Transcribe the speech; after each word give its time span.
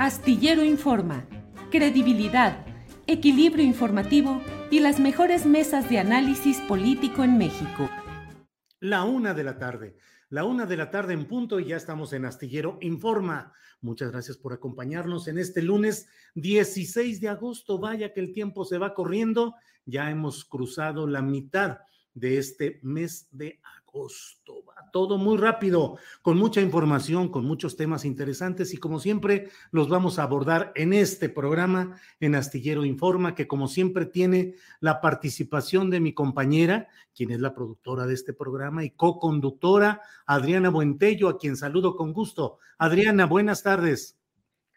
Astillero 0.00 0.64
Informa, 0.64 1.28
credibilidad, 1.70 2.64
equilibrio 3.06 3.62
informativo 3.62 4.40
y 4.70 4.80
las 4.80 4.98
mejores 4.98 5.44
mesas 5.44 5.90
de 5.90 5.98
análisis 5.98 6.58
político 6.60 7.22
en 7.22 7.36
México. 7.36 7.90
La 8.78 9.04
una 9.04 9.34
de 9.34 9.44
la 9.44 9.58
tarde. 9.58 9.98
La 10.30 10.44
una 10.44 10.64
de 10.64 10.78
la 10.78 10.90
tarde 10.90 11.12
en 11.12 11.26
punto 11.26 11.60
y 11.60 11.66
ya 11.66 11.76
estamos 11.76 12.14
en 12.14 12.24
Astillero 12.24 12.78
Informa. 12.80 13.52
Muchas 13.82 14.10
gracias 14.10 14.38
por 14.38 14.54
acompañarnos 14.54 15.28
en 15.28 15.36
este 15.36 15.60
lunes 15.60 16.08
16 16.34 17.20
de 17.20 17.28
agosto. 17.28 17.78
Vaya 17.78 18.14
que 18.14 18.20
el 18.20 18.32
tiempo 18.32 18.64
se 18.64 18.78
va 18.78 18.94
corriendo. 18.94 19.54
Ya 19.84 20.10
hemos 20.10 20.46
cruzado 20.46 21.06
la 21.06 21.20
mitad 21.20 21.80
de 22.14 22.38
este 22.38 22.80
mes 22.82 23.28
de 23.32 23.60
agosto. 23.82 24.64
Todo 24.92 25.18
muy 25.18 25.36
rápido, 25.36 25.98
con 26.22 26.36
mucha 26.38 26.60
información, 26.60 27.28
con 27.28 27.44
muchos 27.44 27.76
temas 27.76 28.04
interesantes 28.04 28.74
y 28.74 28.76
como 28.76 29.00
siempre 29.00 29.48
los 29.70 29.88
vamos 29.88 30.18
a 30.18 30.24
abordar 30.24 30.72
en 30.74 30.92
este 30.92 31.28
programa 31.28 32.00
en 32.20 32.34
Astillero 32.34 32.84
Informa, 32.84 33.34
que 33.34 33.48
como 33.48 33.68
siempre 33.68 34.06
tiene 34.06 34.54
la 34.80 35.00
participación 35.00 35.90
de 35.90 36.00
mi 36.00 36.12
compañera, 36.12 36.88
quien 37.14 37.30
es 37.30 37.40
la 37.40 37.54
productora 37.54 38.06
de 38.06 38.14
este 38.14 38.32
programa 38.32 38.84
y 38.84 38.90
co-conductora, 38.90 40.00
Adriana 40.26 40.70
Buentello, 40.70 41.28
a 41.28 41.38
quien 41.38 41.56
saludo 41.56 41.96
con 41.96 42.12
gusto. 42.12 42.58
Adriana, 42.78 43.26
buenas 43.26 43.62
tardes. 43.62 44.16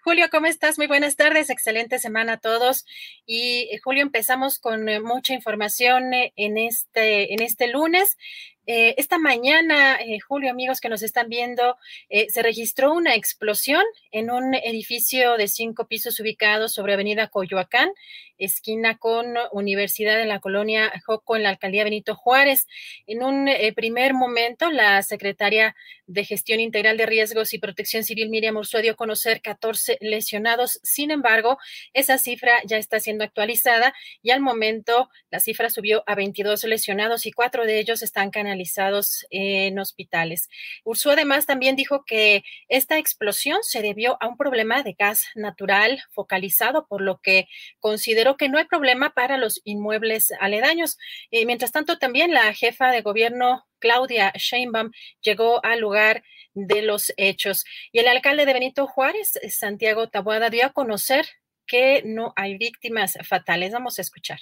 Julio, 0.03 0.25
¿cómo 0.30 0.48
estás? 0.48 0.77
Muy 0.77 0.88
buenas 0.88 1.16
tardes, 1.16 1.50
excelente 1.50 1.98
semana 1.98 2.33
a 2.33 2.38
todos. 2.38 2.86
Y 3.25 3.70
eh, 3.72 3.80
Julio, 3.81 4.02
empezamos 4.02 4.59
con 4.59 4.89
eh, 4.89 5.00
mucha 5.00 5.33
información 5.33 6.14
eh, 6.14 6.33
en 6.36 6.58
este, 6.58 7.33
en 7.33 7.42
este 7.42 7.70
lunes. 7.70 8.17
Eh, 8.66 8.95
esta 8.97 9.17
mañana, 9.17 9.95
eh, 9.95 10.19
Julio, 10.19 10.50
amigos 10.50 10.80
que 10.80 10.88
nos 10.88 11.03
están 11.03 11.28
viendo, 11.28 11.78
eh, 12.09 12.28
se 12.30 12.42
registró 12.42 12.94
una 12.94 13.16
explosión 13.16 13.83
en 14.11 14.31
un 14.31 14.55
edificio 14.55 15.36
de 15.36 15.47
cinco 15.50 15.88
pisos 15.88 16.20
ubicado 16.20 16.70
sobre 16.70 16.94
Avenida 16.94 17.28
Coyoacán, 17.28 17.89
esquina 18.38 18.98
con 18.98 19.36
Universidad 19.52 20.22
en 20.22 20.30
la 20.30 20.39
colonia 20.39 20.92
Joco, 21.06 21.36
en 21.36 21.44
la 21.44 21.50
alcaldía 21.50 21.84
Benito 21.84 22.16
Juárez. 22.16 22.67
En 23.08 23.23
un 23.23 23.50
primer 23.76 24.14
momento, 24.14 24.70
la 24.71 25.02
secretaria 25.04 25.76
de 26.08 26.26
Gestión 26.26 26.60
Integral 26.60 26.98
de 26.98 27.05
Riesgos 27.05 27.54
y 27.54 27.60
Protección 27.60 28.04
Civil, 28.04 28.30
Miriam 28.30 28.58
Ursúa, 28.58 28.82
dio 28.82 28.94
a 28.94 28.95
conocer 28.95 29.42
14 29.42 29.98
lesionados. 30.02 30.80
Sin 30.83 31.11
embargo, 31.11 31.58
esa 31.94 32.17
cifra 32.17 32.61
ya 32.66 32.77
está 32.77 32.99
siendo 32.99 33.23
actualizada 33.23 33.94
y 34.21 34.32
al 34.32 34.42
momento 34.42 35.10
la 35.32 35.39
cifra 35.39 35.70
subió 35.70 36.04
a 36.05 36.15
22 36.15 36.64
lesionados 36.65 37.26
y 37.26 37.32
cuatro 37.32 37.65
de 37.65 37.80
ellos 37.80 38.02
están 38.02 38.32
canalizados 38.32 39.26
en 39.30 39.80
hospitales. 39.80 40.50
Ursúa 40.83 41.14
además 41.14 41.45
también 41.45 41.76
dijo 41.76 42.04
que 42.05 42.44
esta 42.67 42.98
explosión 42.98 43.60
se 43.61 43.82
debió 43.82 44.17
a 44.21 44.27
un 44.27 44.38
problema 44.38 44.83
de 44.83 44.94
gas 44.94 45.27
natural 45.36 46.04
focalizado, 46.11 46.88
por 46.88 47.02
lo 47.02 47.20
que 47.21 47.48
consideró 47.80 48.33
que 48.38 48.49
no 48.49 48.58
hay 48.58 48.66
problema 48.66 49.11
para 49.11 49.38
los 49.38 49.61
inmuebles 49.64 50.32
aledaños. 50.39 50.98
Y 51.30 51.45
mientras 51.45 51.71
tanto, 51.71 51.98
también 51.98 52.33
la 52.33 52.54
jefa 52.54 52.92
de 52.92 53.02
gobierno 53.02 53.66
Claudia 53.80 54.32
Sheinbaum 54.36 54.92
llegó 55.21 55.64
al 55.66 55.80
lugar 55.80 56.23
de 56.54 56.82
los 56.82 57.14
hechos. 57.17 57.66
Y 57.92 57.99
el 57.99 58.08
alcalde 58.08 58.45
de 58.45 58.54
Benito 58.54 58.88
Juárez, 58.88 59.39
Santiago 59.49 60.10
Taboada, 60.10 60.49
dio 60.49 60.66
a 60.66 60.73
conocer 60.73 61.26
que 61.66 62.04
no 62.05 62.33
hay 62.36 62.58
víctimas 62.58 63.17
fatales. 63.27 63.71
Vamos 63.71 63.99
a 63.99 64.02
escuchar 64.02 64.39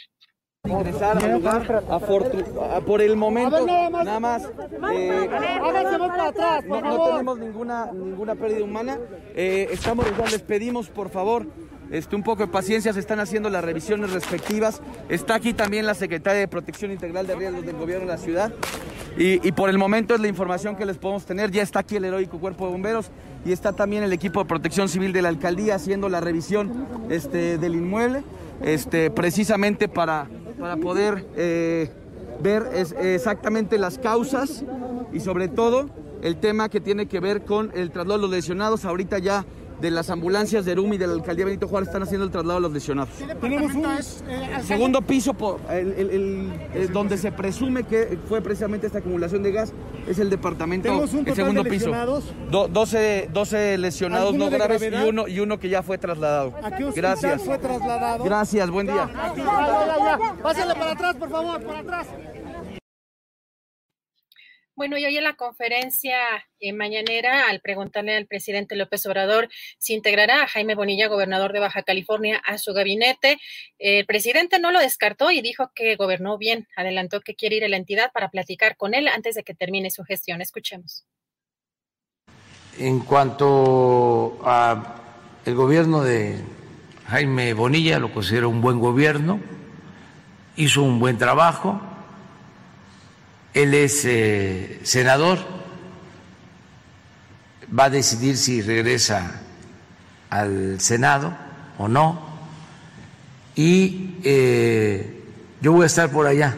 ingresar 0.64 1.18
al 1.18 1.32
lugar 1.32 1.84
por 2.86 3.02
el 3.02 3.16
momento 3.16 3.66
nada 3.66 4.20
más, 4.20 4.44
eh, 4.94 5.30
no, 6.68 7.06
tenemos 7.08 7.40
ninguna 7.40 7.92
ninguna 7.92 8.36
pérdida 8.36 8.64
humana 8.64 9.00
eh, 9.36 9.70
estamos 9.72 10.06
les 10.32 10.44
pedimos 10.44 10.88
por 10.90 11.10
favor 11.10 11.48
este, 11.92 12.16
un 12.16 12.24
poco 12.24 12.46
de 12.46 12.52
paciencia, 12.52 12.94
se 12.94 13.00
están 13.00 13.20
haciendo 13.20 13.50
las 13.50 13.64
revisiones 13.64 14.12
respectivas. 14.12 14.82
Está 15.10 15.36
aquí 15.36 15.54
también 15.54 15.86
la 15.86 15.94
Secretaria 15.94 16.40
de 16.40 16.48
Protección 16.48 16.92
Integral 16.92 17.28
de 17.28 17.36
Riesgos 17.36 17.66
del 17.66 17.76
Gobierno 17.76 18.06
de 18.06 18.14
la 18.14 18.18
Ciudad. 18.18 18.54
Y, 19.18 19.46
y, 19.46 19.52
por 19.52 19.70
el 19.70 19.78
momento 19.78 20.16
es 20.16 20.22
la 20.22 20.30
información 20.30 20.78
que 20.78 20.86
les 20.86 20.98
podemos 20.98 21.26
tener. 21.26 21.52
Ya 21.52 21.62
está 21.62 21.80
aquí 21.80 21.98
el 21.98 22.06
heroico 22.06 22.40
Cuerpo 22.40 22.66
de 22.66 22.72
Bomberos 22.72 23.12
y 23.46 23.52
está 23.52 23.74
también 23.74 24.04
el 24.04 24.14
equipo 24.14 24.40
de 24.40 24.46
Protección 24.46 24.88
Civil 24.88 25.12
de 25.12 25.22
la 25.22 25.30
Alcaldía 25.30 25.76
haciendo 25.76 26.08
la 26.08 26.22
revisión 26.22 26.88
este, 27.10 27.58
del 27.58 27.76
inmueble, 27.76 28.24
este, 28.64 29.12
precisamente 29.12 29.90
para, 29.90 30.28
para 30.58 30.78
poder 30.78 31.26
eh, 31.36 31.92
ver 32.42 32.70
exactamente 32.74 33.78
las 33.78 33.98
causas 33.98 34.64
y 35.12 35.20
sobre 35.20 35.50
todo 35.50 35.90
el 36.22 36.38
tema 36.38 36.70
que 36.70 36.80
tiene 36.80 37.08
que 37.08 37.20
ver 37.20 37.44
con 37.44 37.72
el 37.74 37.92
traslado 37.92 38.20
de 38.20 38.22
los 38.28 38.32
lesionados. 38.32 38.86
Ahorita 38.86 39.20
ya 39.20 39.46
de 39.82 39.92
las 39.92 40.10
ambulancias 40.10 40.64
de 40.64 40.76
Rumi 40.76 40.96
y 40.96 41.00
de 41.00 41.08
la 41.08 41.14
alcaldía 41.14 41.46
Benito 41.46 41.68
Juárez 41.68 41.90
están 41.90 42.04
haciendo 42.04 42.26
el 42.26 42.32
traslado 42.32 42.60
de 42.60 42.62
los 42.62 42.72
lesionados. 42.72 43.10
Tenemos 43.42 43.74
un 43.74 43.86
eh, 43.86 44.64
segundo 44.64 45.02
piso 45.02 45.34
por 45.34 45.60
el, 45.70 46.52
donde 46.94 47.18
se 47.18 47.32
presume 47.32 47.84
que 47.84 48.20
fue 48.30 48.42
precisamente 48.42 48.88
esta 48.88 49.00
acumulación 49.00 49.44
de 49.44 49.52
gas, 49.52 49.74
es 50.08 50.20
el 50.20 50.30
departamento, 50.30 51.04
el 51.04 51.36
segundo 51.36 51.64
piso. 51.64 51.92
12, 52.50 53.30
12 53.34 53.78
lesionados 53.78 54.36
no 54.36 54.50
graves 54.50 54.82
y 54.84 55.08
uno, 55.08 55.28
y 55.28 55.40
uno 55.40 55.60
que 55.60 55.70
ya 55.70 55.82
fue 55.82 55.98
trasladado. 55.98 56.54
Gracias. 56.96 57.42
fue 57.44 57.58
trasladado? 57.58 58.24
Gracias, 58.24 58.70
buen 58.70 58.88
día. 58.88 59.10
Pásale 60.42 60.74
para 60.76 60.92
atrás, 60.92 61.16
por 61.16 61.30
favor, 61.30 61.62
para 61.64 61.80
atrás. 61.80 62.08
Bueno, 64.82 64.98
y 64.98 65.06
hoy 65.06 65.16
en 65.16 65.26
la 65.26 65.36
conferencia 65.36 66.18
eh, 66.60 66.74
mañanera, 66.74 67.48
al 67.52 67.62
preguntarle 67.62 68.18
al 68.18 68.26
presidente 68.26 68.76
López 68.76 69.06
Obrador 69.06 69.48
si 69.78 69.94
integrará 69.94 70.42
a 70.42 70.48
Jaime 70.48 70.74
Bonilla, 70.74 71.08
gobernador 71.08 71.54
de 71.54 71.60
Baja 71.60 71.84
California, 71.84 72.42
a 72.44 72.58
su 72.58 72.74
gabinete, 72.74 73.38
el 73.78 74.08
presidente 74.08 74.58
no 74.58 74.72
lo 74.72 74.80
descartó 74.80 75.30
y 75.30 75.42
dijo 75.42 75.70
que 75.76 75.96
gobernó 75.98 76.40
bien. 76.40 76.68
Adelantó 76.76 77.22
que 77.22 77.36
quiere 77.36 77.58
ir 77.58 77.64
a 77.64 77.68
la 77.68 77.78
entidad 77.78 78.12
para 78.12 78.30
platicar 78.30 78.76
con 78.76 78.96
él 78.96 79.08
antes 79.08 79.36
de 79.36 79.44
que 79.44 79.54
termine 79.54 79.92
su 79.92 80.04
gestión. 80.04 80.42
Escuchemos. 80.42 81.06
En 82.80 83.02
cuanto 83.02 84.42
a 84.44 84.96
el 85.46 85.54
gobierno 85.54 86.02
de 86.02 86.40
Jaime 87.06 87.54
Bonilla, 87.54 88.00
lo 88.00 88.12
considero 88.12 88.50
un 88.50 88.62
buen 88.62 88.80
gobierno, 88.80 89.40
hizo 90.56 90.82
un 90.82 91.00
buen 91.00 91.20
trabajo 91.20 91.80
él 93.54 93.74
es 93.74 94.06
eh, 94.06 94.80
senador, 94.84 95.40
va 97.78 97.86
a 97.86 97.90
decidir 97.90 98.38
si 98.38 98.62
regresa 98.62 99.42
al 100.30 100.80
Senado 100.80 101.34
o 101.78 101.88
no, 101.88 102.32
y 103.56 104.16
eh, 104.24 105.24
yo 105.62 105.74
voy 105.74 105.84
a 105.84 105.88
estar 105.88 106.10
por 106.10 106.28
allá 106.28 106.58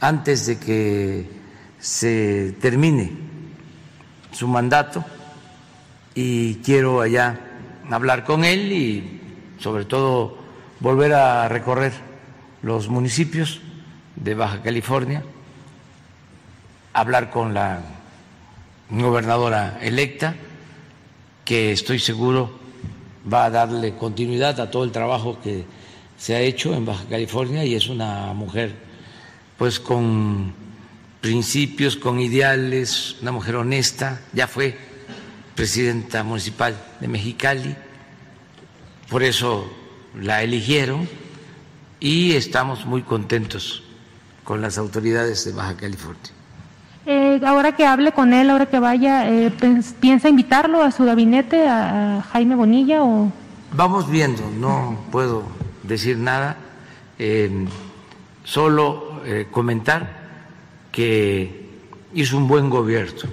antes 0.00 0.46
de 0.46 0.58
que 0.58 1.26
se 1.78 2.54
termine 2.60 3.12
su 4.32 4.48
mandato. 4.48 5.04
Y 6.14 6.56
quiero 6.56 7.00
allá 7.00 7.40
hablar 7.90 8.24
con 8.24 8.44
él 8.44 8.72
y 8.72 9.20
sobre 9.58 9.84
todo 9.84 10.38
volver 10.80 11.14
a 11.14 11.48
recorrer 11.48 11.92
los 12.62 12.88
municipios 12.88 13.60
de 14.16 14.34
Baja 14.34 14.62
California 14.62 15.22
hablar 17.00 17.30
con 17.30 17.54
la 17.54 17.80
gobernadora 18.90 19.78
electa, 19.82 20.34
que 21.44 21.72
estoy 21.72 21.98
seguro 21.98 22.50
va 23.30 23.44
a 23.44 23.50
darle 23.50 23.96
continuidad 23.96 24.60
a 24.60 24.70
todo 24.70 24.84
el 24.84 24.92
trabajo 24.92 25.38
que 25.42 25.64
se 26.18 26.34
ha 26.34 26.40
hecho 26.40 26.74
en 26.74 26.84
Baja 26.84 27.04
California 27.08 27.64
y 27.64 27.74
es 27.74 27.88
una 27.88 28.32
mujer 28.34 28.74
pues 29.56 29.78
con 29.78 30.54
principios, 31.20 31.96
con 31.96 32.18
ideales, 32.18 33.16
una 33.20 33.32
mujer 33.32 33.56
honesta, 33.56 34.20
ya 34.32 34.46
fue 34.46 34.76
presidenta 35.54 36.22
municipal 36.22 36.74
de 37.00 37.08
Mexicali, 37.08 37.76
por 39.08 39.22
eso 39.22 39.70
la 40.18 40.42
eligieron 40.42 41.08
y 42.00 42.32
estamos 42.32 42.86
muy 42.86 43.02
contentos 43.02 43.82
con 44.44 44.62
las 44.62 44.78
autoridades 44.78 45.44
de 45.44 45.52
Baja 45.52 45.76
California. 45.76 46.39
Eh, 47.06 47.40
ahora 47.44 47.74
que 47.74 47.86
hable 47.86 48.12
con 48.12 48.34
él, 48.34 48.50
ahora 48.50 48.66
que 48.66 48.78
vaya, 48.78 49.28
eh, 49.30 49.50
¿piensa 50.00 50.28
invitarlo 50.28 50.82
a 50.82 50.90
su 50.90 51.04
gabinete, 51.04 51.66
a, 51.66 52.22
Jaime 52.32 52.54
Bonilla? 52.54 53.02
O... 53.02 53.32
Vamos 53.72 54.10
viendo, 54.10 54.42
no 54.50 55.06
puedo 55.10 55.44
decir 55.82 56.18
nada, 56.18 56.56
eh, 57.18 57.66
solo 58.44 59.08
comentar 59.50 60.18
que 60.90 61.68
hizo 62.14 62.36
un 62.36 62.48
buen 62.48 62.70
gobierno. 62.70 63.30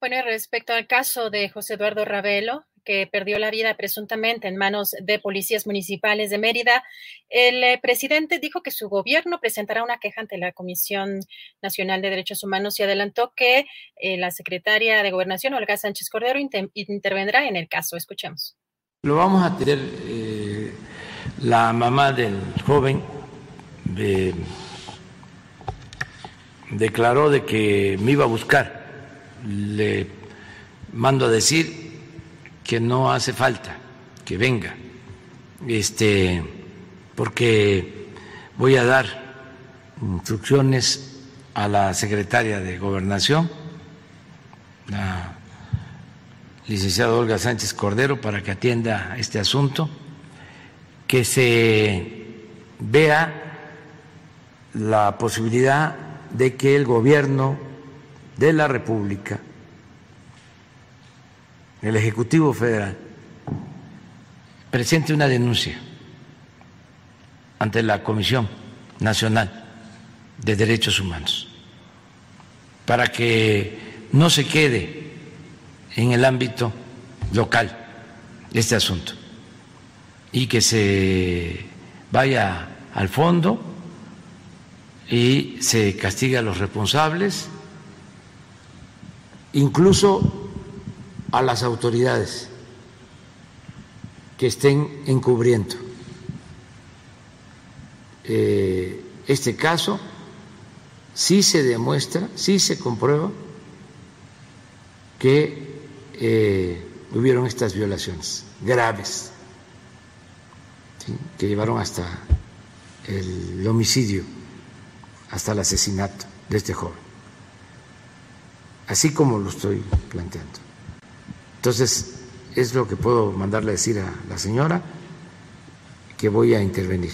Bueno, 0.00 0.16
respecto 0.24 0.72
al 0.72 0.86
caso 0.86 1.30
de 1.30 1.48
José 1.50 1.74
Eduardo 1.74 2.04
Ravelo, 2.04 2.64
que 2.90 3.06
perdió 3.06 3.38
la 3.38 3.52
vida 3.52 3.76
presuntamente 3.76 4.48
en 4.48 4.56
manos 4.56 4.96
de 5.00 5.20
policías 5.20 5.64
municipales 5.64 6.28
de 6.28 6.38
Mérida, 6.38 6.82
el 7.28 7.62
eh, 7.62 7.78
presidente 7.80 8.40
dijo 8.40 8.64
que 8.64 8.72
su 8.72 8.88
gobierno 8.88 9.38
presentará 9.38 9.84
una 9.84 9.98
queja 9.98 10.22
ante 10.22 10.38
la 10.38 10.50
Comisión 10.50 11.20
Nacional 11.62 12.02
de 12.02 12.10
Derechos 12.10 12.42
Humanos 12.42 12.80
y 12.80 12.82
adelantó 12.82 13.32
que 13.36 13.66
eh, 13.94 14.16
la 14.16 14.32
secretaria 14.32 15.04
de 15.04 15.10
Gobernación, 15.12 15.54
Olga 15.54 15.76
Sánchez 15.76 16.10
Cordero, 16.10 16.40
intervendrá 16.74 17.46
en 17.46 17.54
el 17.54 17.68
caso. 17.68 17.96
Escuchemos. 17.96 18.56
Lo 19.04 19.14
vamos 19.14 19.44
a 19.44 19.56
tener 19.56 19.78
eh, 20.08 20.72
la 21.42 21.72
mamá 21.72 22.12
del 22.12 22.40
joven. 22.66 23.04
declaró 26.72 27.30
de 27.30 27.44
que 27.44 27.96
me 28.00 28.10
iba 28.10 28.24
a 28.24 28.26
buscar. 28.26 28.84
Le 29.46 30.08
mando 30.92 31.26
a 31.26 31.30
decir 31.30 31.79
que 32.70 32.78
no 32.78 33.10
hace 33.10 33.32
falta 33.32 33.76
que 34.24 34.36
venga, 34.36 34.76
este, 35.66 36.40
porque 37.16 38.12
voy 38.56 38.76
a 38.76 38.84
dar 38.84 39.06
instrucciones 40.00 41.18
a 41.54 41.66
la 41.66 41.92
secretaria 41.94 42.60
de 42.60 42.78
Gobernación, 42.78 43.50
la 44.86 45.32
licenciada 46.68 47.12
Olga 47.12 47.38
Sánchez 47.38 47.74
Cordero, 47.74 48.20
para 48.20 48.40
que 48.40 48.52
atienda 48.52 49.16
este 49.18 49.40
asunto, 49.40 49.90
que 51.08 51.24
se 51.24 52.36
vea 52.78 53.34
la 54.74 55.18
posibilidad 55.18 55.96
de 56.30 56.54
que 56.54 56.76
el 56.76 56.84
gobierno 56.84 57.58
de 58.36 58.52
la 58.52 58.68
República 58.68 59.40
el 61.82 61.96
Ejecutivo 61.96 62.52
Federal 62.52 62.96
presente 64.70 65.12
una 65.12 65.26
denuncia 65.26 65.78
ante 67.58 67.82
la 67.82 68.02
Comisión 68.02 68.48
Nacional 69.00 69.64
de 70.38 70.56
Derechos 70.56 71.00
Humanos 71.00 71.48
para 72.86 73.08
que 73.08 74.08
no 74.12 74.30
se 74.30 74.46
quede 74.46 75.12
en 75.96 76.12
el 76.12 76.24
ámbito 76.24 76.72
local 77.32 77.76
este 78.52 78.76
asunto 78.76 79.12
y 80.32 80.46
que 80.46 80.60
se 80.60 81.66
vaya 82.10 82.68
al 82.94 83.08
fondo 83.08 83.60
y 85.08 85.58
se 85.60 85.96
castigue 85.96 86.38
a 86.38 86.42
los 86.42 86.58
responsables, 86.58 87.48
incluso 89.52 90.39
a 91.32 91.42
las 91.42 91.62
autoridades 91.62 92.48
que 94.38 94.46
estén 94.46 95.02
encubriendo 95.06 95.90
eh, 98.32 99.02
este 99.26 99.56
caso, 99.56 99.98
sí 101.14 101.42
se 101.42 101.64
demuestra, 101.64 102.28
sí 102.36 102.60
se 102.60 102.78
comprueba 102.78 103.28
que 105.18 105.80
eh, 106.14 106.86
hubieron 107.12 107.46
estas 107.46 107.74
violaciones 107.74 108.44
graves 108.60 109.32
que 111.36 111.48
llevaron 111.48 111.80
hasta 111.80 112.06
el 113.08 113.66
homicidio, 113.66 114.22
hasta 115.32 115.50
el 115.50 115.58
asesinato 115.58 116.26
de 116.48 116.56
este 116.56 116.72
joven, 116.72 116.98
así 118.86 119.12
como 119.12 119.38
lo 119.38 119.50
estoy 119.50 119.82
planteando. 120.08 120.59
Entonces, 121.60 122.24
es 122.56 122.72
lo 122.72 122.88
que 122.88 122.96
puedo 122.96 123.32
mandarle 123.32 123.72
a 123.72 123.72
decir 123.72 123.98
a 123.98 124.10
la 124.30 124.38
señora, 124.38 124.80
que 126.16 126.30
voy 126.30 126.54
a 126.54 126.62
intervenir. 126.62 127.12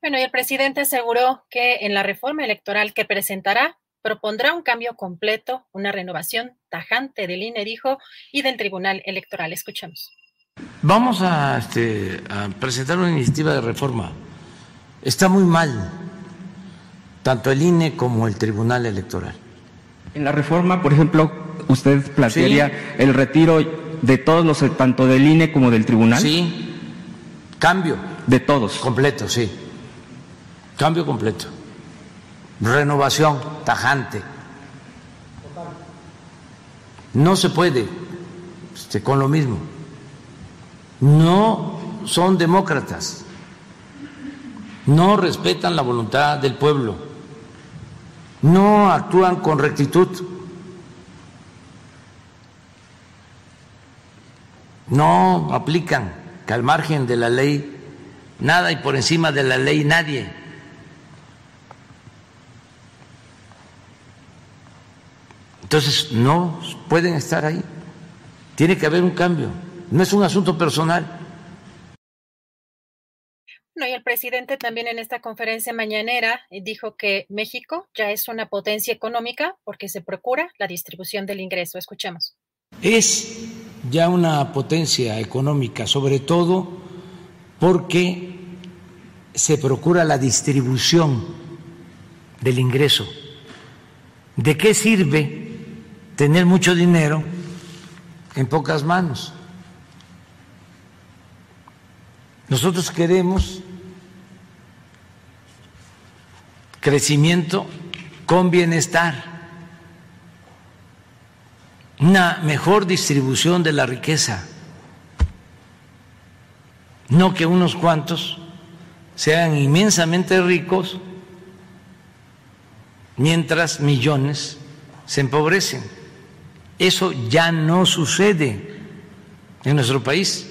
Bueno, 0.00 0.18
y 0.18 0.22
el 0.22 0.30
presidente 0.32 0.80
aseguró 0.80 1.44
que 1.50 1.76
en 1.82 1.94
la 1.94 2.02
reforma 2.02 2.44
electoral 2.44 2.92
que 2.94 3.04
presentará 3.04 3.78
propondrá 4.02 4.54
un 4.54 4.62
cambio 4.62 4.96
completo, 4.96 5.64
una 5.70 5.92
renovación 5.92 6.58
tajante 6.68 7.28
del 7.28 7.44
INE, 7.44 7.64
dijo, 7.64 7.98
y 8.32 8.42
del 8.42 8.56
Tribunal 8.56 9.00
Electoral. 9.06 9.52
Escuchemos. 9.52 10.10
Vamos 10.82 11.22
a, 11.22 11.58
este, 11.58 12.20
a 12.28 12.48
presentar 12.48 12.98
una 12.98 13.12
iniciativa 13.12 13.54
de 13.54 13.60
reforma. 13.60 14.10
Está 15.00 15.28
muy 15.28 15.44
mal 15.44 15.92
tanto 17.22 17.52
el 17.52 17.62
INE 17.62 17.96
como 17.96 18.26
el 18.26 18.36
Tribunal 18.36 18.84
Electoral. 18.84 19.36
En 20.14 20.24
la 20.24 20.32
reforma, 20.32 20.82
por 20.82 20.92
ejemplo, 20.92 21.51
¿usted 21.68 22.12
plantearía 22.12 22.94
el 22.98 23.14
retiro 23.14 23.60
de 24.02 24.18
todos 24.18 24.44
los, 24.44 24.76
tanto 24.76 25.06
del 25.06 25.26
INE 25.26 25.52
como 25.52 25.70
del 25.70 25.86
tribunal? 25.86 26.20
Sí, 26.20 26.74
cambio. 27.58 27.96
De 28.26 28.40
todos. 28.40 28.78
Completo, 28.78 29.28
sí. 29.28 29.50
Cambio 30.76 31.04
completo. 31.04 31.46
Renovación 32.60 33.38
tajante. 33.64 34.22
No 37.14 37.36
se 37.36 37.50
puede 37.50 37.86
este, 38.74 39.02
con 39.02 39.18
lo 39.18 39.28
mismo. 39.28 39.58
No 41.00 41.80
son 42.04 42.38
demócratas. 42.38 43.24
No 44.86 45.16
respetan 45.16 45.76
la 45.76 45.82
voluntad 45.82 46.38
del 46.38 46.54
pueblo. 46.54 46.96
No 48.42 48.90
actúan 48.90 49.36
con 49.36 49.58
rectitud. 49.58 50.08
No 54.88 55.48
aplican 55.52 56.12
que 56.46 56.52
al 56.52 56.62
margen 56.62 57.06
de 57.06 57.16
la 57.16 57.28
ley 57.28 57.76
nada 58.40 58.72
y 58.72 58.76
por 58.76 58.96
encima 58.96 59.32
de 59.32 59.42
la 59.42 59.56
ley 59.56 59.84
nadie. 59.84 60.30
Entonces 65.62 66.12
no 66.12 66.60
pueden 66.88 67.14
estar 67.14 67.46
ahí. 67.46 67.62
Tiene 68.56 68.76
que 68.76 68.84
haber 68.84 69.02
un 69.02 69.12
cambio. 69.12 69.48
No 69.90 70.02
es 70.02 70.12
un 70.12 70.22
asunto 70.22 70.58
personal. 70.58 71.18
No, 73.74 73.86
y 73.86 73.92
el 73.92 74.02
presidente 74.02 74.58
también 74.58 74.86
en 74.86 74.98
esta 74.98 75.20
conferencia 75.20 75.72
mañanera 75.72 76.42
dijo 76.50 76.94
que 76.96 77.24
México 77.30 77.88
ya 77.94 78.10
es 78.10 78.28
una 78.28 78.50
potencia 78.50 78.92
económica 78.92 79.56
porque 79.64 79.88
se 79.88 80.02
procura 80.02 80.52
la 80.58 80.66
distribución 80.66 81.24
del 81.24 81.40
ingreso. 81.40 81.78
Escuchemos. 81.78 82.36
Es 82.82 83.34
ya 83.90 84.08
una 84.08 84.52
potencia 84.52 85.18
económica, 85.18 85.86
sobre 85.86 86.20
todo 86.20 86.80
porque 87.58 88.40
se 89.34 89.58
procura 89.58 90.04
la 90.04 90.18
distribución 90.18 91.24
del 92.40 92.58
ingreso. 92.58 93.06
¿De 94.36 94.56
qué 94.56 94.74
sirve 94.74 95.48
tener 96.16 96.46
mucho 96.46 96.74
dinero 96.74 97.22
en 98.34 98.46
pocas 98.46 98.82
manos? 98.82 99.32
Nosotros 102.48 102.90
queremos 102.90 103.60
crecimiento 106.80 107.66
con 108.26 108.50
bienestar 108.50 109.31
una 112.02 112.40
mejor 112.42 112.86
distribución 112.86 113.62
de 113.62 113.72
la 113.72 113.86
riqueza, 113.86 114.44
no 117.08 117.32
que 117.32 117.46
unos 117.46 117.76
cuantos 117.76 118.38
sean 119.14 119.56
inmensamente 119.56 120.42
ricos 120.42 120.98
mientras 123.16 123.80
millones 123.80 124.58
se 125.06 125.20
empobrecen. 125.20 125.82
Eso 126.78 127.12
ya 127.28 127.52
no 127.52 127.86
sucede 127.86 128.80
en 129.62 129.76
nuestro 129.76 130.02
país. 130.02 130.48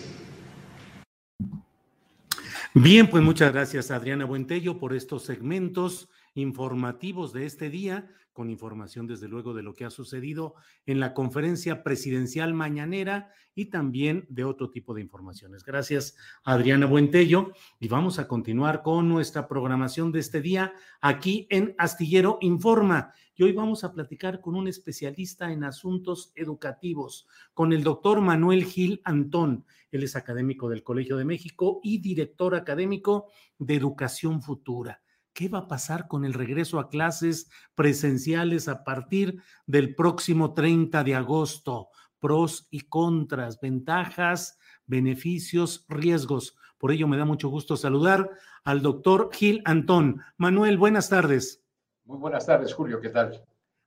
Bien, 2.73 3.09
pues 3.09 3.21
muchas 3.21 3.51
gracias 3.51 3.91
Adriana 3.91 4.23
Buentello 4.23 4.79
por 4.79 4.93
estos 4.93 5.23
segmentos 5.25 6.07
informativos 6.33 7.33
de 7.33 7.45
este 7.45 7.69
día, 7.69 8.07
con 8.33 8.49
información 8.49 9.07
desde 9.07 9.27
luego 9.27 9.53
de 9.53 9.63
lo 9.63 9.73
que 9.73 9.85
ha 9.85 9.89
sucedido 9.89 10.55
en 10.85 10.99
la 10.99 11.13
conferencia 11.13 11.83
presidencial 11.83 12.53
mañanera 12.53 13.31
y 13.55 13.65
también 13.65 14.25
de 14.29 14.43
otro 14.43 14.69
tipo 14.69 14.93
de 14.93 15.01
informaciones. 15.01 15.63
Gracias 15.63 16.15
Adriana 16.43 16.85
Buentello 16.85 17.51
y 17.79 17.87
vamos 17.87 18.19
a 18.19 18.27
continuar 18.27 18.81
con 18.81 19.09
nuestra 19.09 19.47
programación 19.47 20.11
de 20.11 20.19
este 20.19 20.41
día 20.41 20.73
aquí 21.01 21.47
en 21.49 21.75
Astillero 21.77 22.37
Informa. 22.41 23.13
Y 23.35 23.43
hoy 23.43 23.53
vamos 23.53 23.83
a 23.83 23.91
platicar 23.93 24.39
con 24.39 24.55
un 24.55 24.67
especialista 24.67 25.51
en 25.51 25.63
asuntos 25.63 26.31
educativos, 26.35 27.27
con 27.53 27.73
el 27.73 27.83
doctor 27.83 28.21
Manuel 28.21 28.65
Gil 28.65 29.01
Antón. 29.03 29.65
Él 29.91 30.03
es 30.03 30.15
académico 30.15 30.69
del 30.69 30.83
Colegio 30.83 31.17
de 31.17 31.25
México 31.25 31.79
y 31.83 31.99
director 31.99 32.55
académico 32.55 33.31
de 33.57 33.75
Educación 33.75 34.41
Futura. 34.41 35.01
¿Qué 35.33 35.47
va 35.47 35.59
a 35.59 35.67
pasar 35.67 36.07
con 36.07 36.25
el 36.25 36.33
regreso 36.33 36.79
a 36.79 36.89
clases 36.89 37.49
presenciales 37.73 38.67
a 38.67 38.83
partir 38.83 39.41
del 39.65 39.95
próximo 39.95 40.53
30 40.53 41.03
de 41.03 41.15
agosto? 41.15 41.89
Pros 42.19 42.67
y 42.69 42.81
contras, 42.81 43.59
ventajas, 43.61 44.59
beneficios, 44.85 45.85
riesgos. 45.87 46.55
Por 46.77 46.91
ello 46.91 47.07
me 47.07 47.17
da 47.17 47.25
mucho 47.25 47.49
gusto 47.49 47.77
saludar 47.77 48.29
al 48.63 48.81
doctor 48.81 49.29
Gil 49.31 49.61
Antón. 49.65 50.21
Manuel, 50.37 50.77
buenas 50.77 51.09
tardes. 51.09 51.63
Muy 52.03 52.17
buenas 52.17 52.45
tardes, 52.45 52.73
Julio, 52.73 52.99
¿qué 52.99 53.09
tal? 53.09 53.43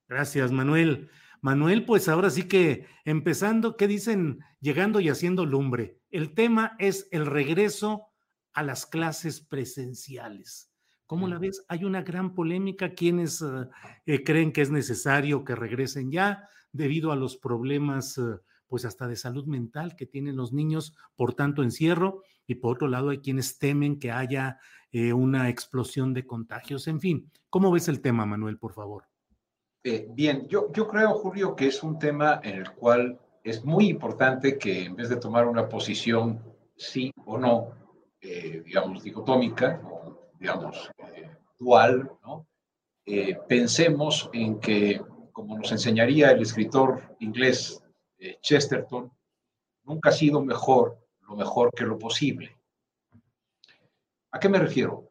Gracias, 0.09 0.51
Manuel. 0.51 1.11
Manuel, 1.43 1.85
pues 1.85 2.09
ahora 2.09 2.31
sí 2.31 2.49
que 2.49 2.87
empezando, 3.05 3.77
¿qué 3.77 3.87
dicen? 3.87 4.41
Llegando 4.61 4.99
y 5.01 5.11
haciendo 5.11 5.45
lumbre. 5.45 6.01
El 6.11 6.33
tema 6.33 6.75
es 6.79 7.07
el 7.11 7.27
regreso 7.27 8.07
a 8.55 8.63
las 8.63 8.87
clases 8.87 9.41
presenciales. 9.41 10.74
¿Cómo 11.15 11.29
la 11.29 11.39
ves? 11.39 11.65
Hay 11.69 11.85
una 11.85 12.03
gran 12.03 12.35
polémica. 12.35 12.93
Quienes 12.93 13.41
eh, 13.41 13.69
eh, 14.05 14.25
creen 14.25 14.53
que 14.53 14.63
es 14.63 14.73
necesario 14.73 15.45
que 15.45 15.55
regresen 15.55 16.11
ya 16.11 16.49
debido 16.73 17.13
a 17.13 17.17
los 17.17 17.37
problemas, 17.37 18.19
eh, 18.19 18.41
pues 18.67 18.85
hasta 18.85 19.07
de 19.07 19.15
salud 19.15 19.47
mental 19.47 19.95
que 19.95 20.07
tienen 20.07 20.35
los 20.35 20.53
niños 20.53 20.97
por 21.15 21.35
tanto 21.35 21.63
encierro. 21.63 22.25
Y 22.49 22.57
por 22.57 22.75
otro 22.75 22.89
lado, 22.89 23.11
hay 23.11 23.19
quienes 23.19 23.61
temen 23.61 24.01
que 24.01 24.11
haya 24.11 24.59
una 25.15 25.49
explosión 25.49 26.15
de 26.15 26.27
contagios. 26.27 26.89
En 26.89 26.99
fin, 26.99 27.31
¿cómo 27.49 27.71
ves 27.71 27.87
el 27.87 28.01
tema, 28.01 28.27
Manuel, 28.27 28.59
por 28.59 28.73
favor? 28.73 29.05
bien, 30.15 30.49
yo, 30.49 30.73
yo 30.73 30.89
creo, 30.89 31.15
Julio, 31.15 31.55
que 31.55 31.67
es 31.67 31.83
un 31.83 31.99
tema 31.99 32.41
en 32.43 32.59
el 32.59 32.73
cual 32.73 33.21
es 33.45 33.65
muy 33.65 33.89
importante 33.89 34.57
que 34.59 34.85
en 34.85 34.97
vez 34.97 35.09
de 35.09 35.17
tomar 35.17 35.47
una 35.47 35.69
posición 35.69 36.41
sí 36.77 37.13
o 37.25 37.39
no, 37.39 37.71
digamos, 38.21 39.03
dicotómica, 39.03 39.81
digamos, 40.45 40.91
eh, 43.07 43.37
pensemos 43.49 44.31
en 44.33 44.61
que, 44.61 45.01
como 45.33 45.59
nos 45.59 45.71
enseñaría 45.73 46.31
el 46.31 46.43
escritor 46.43 47.17
inglés 47.21 47.83
eh, 48.19 48.39
Chesterton, 48.41 49.13
nunca 49.85 50.11
ha 50.11 50.13
sido 50.13 50.43
mejor 50.43 50.99
lo 51.29 51.37
mejor 51.37 51.71
que 51.75 51.85
lo 51.85 51.99
posible. 51.99 52.57
¿A 54.31 54.41
qué 54.41 54.49
me 54.49 54.59
refiero? 54.59 55.11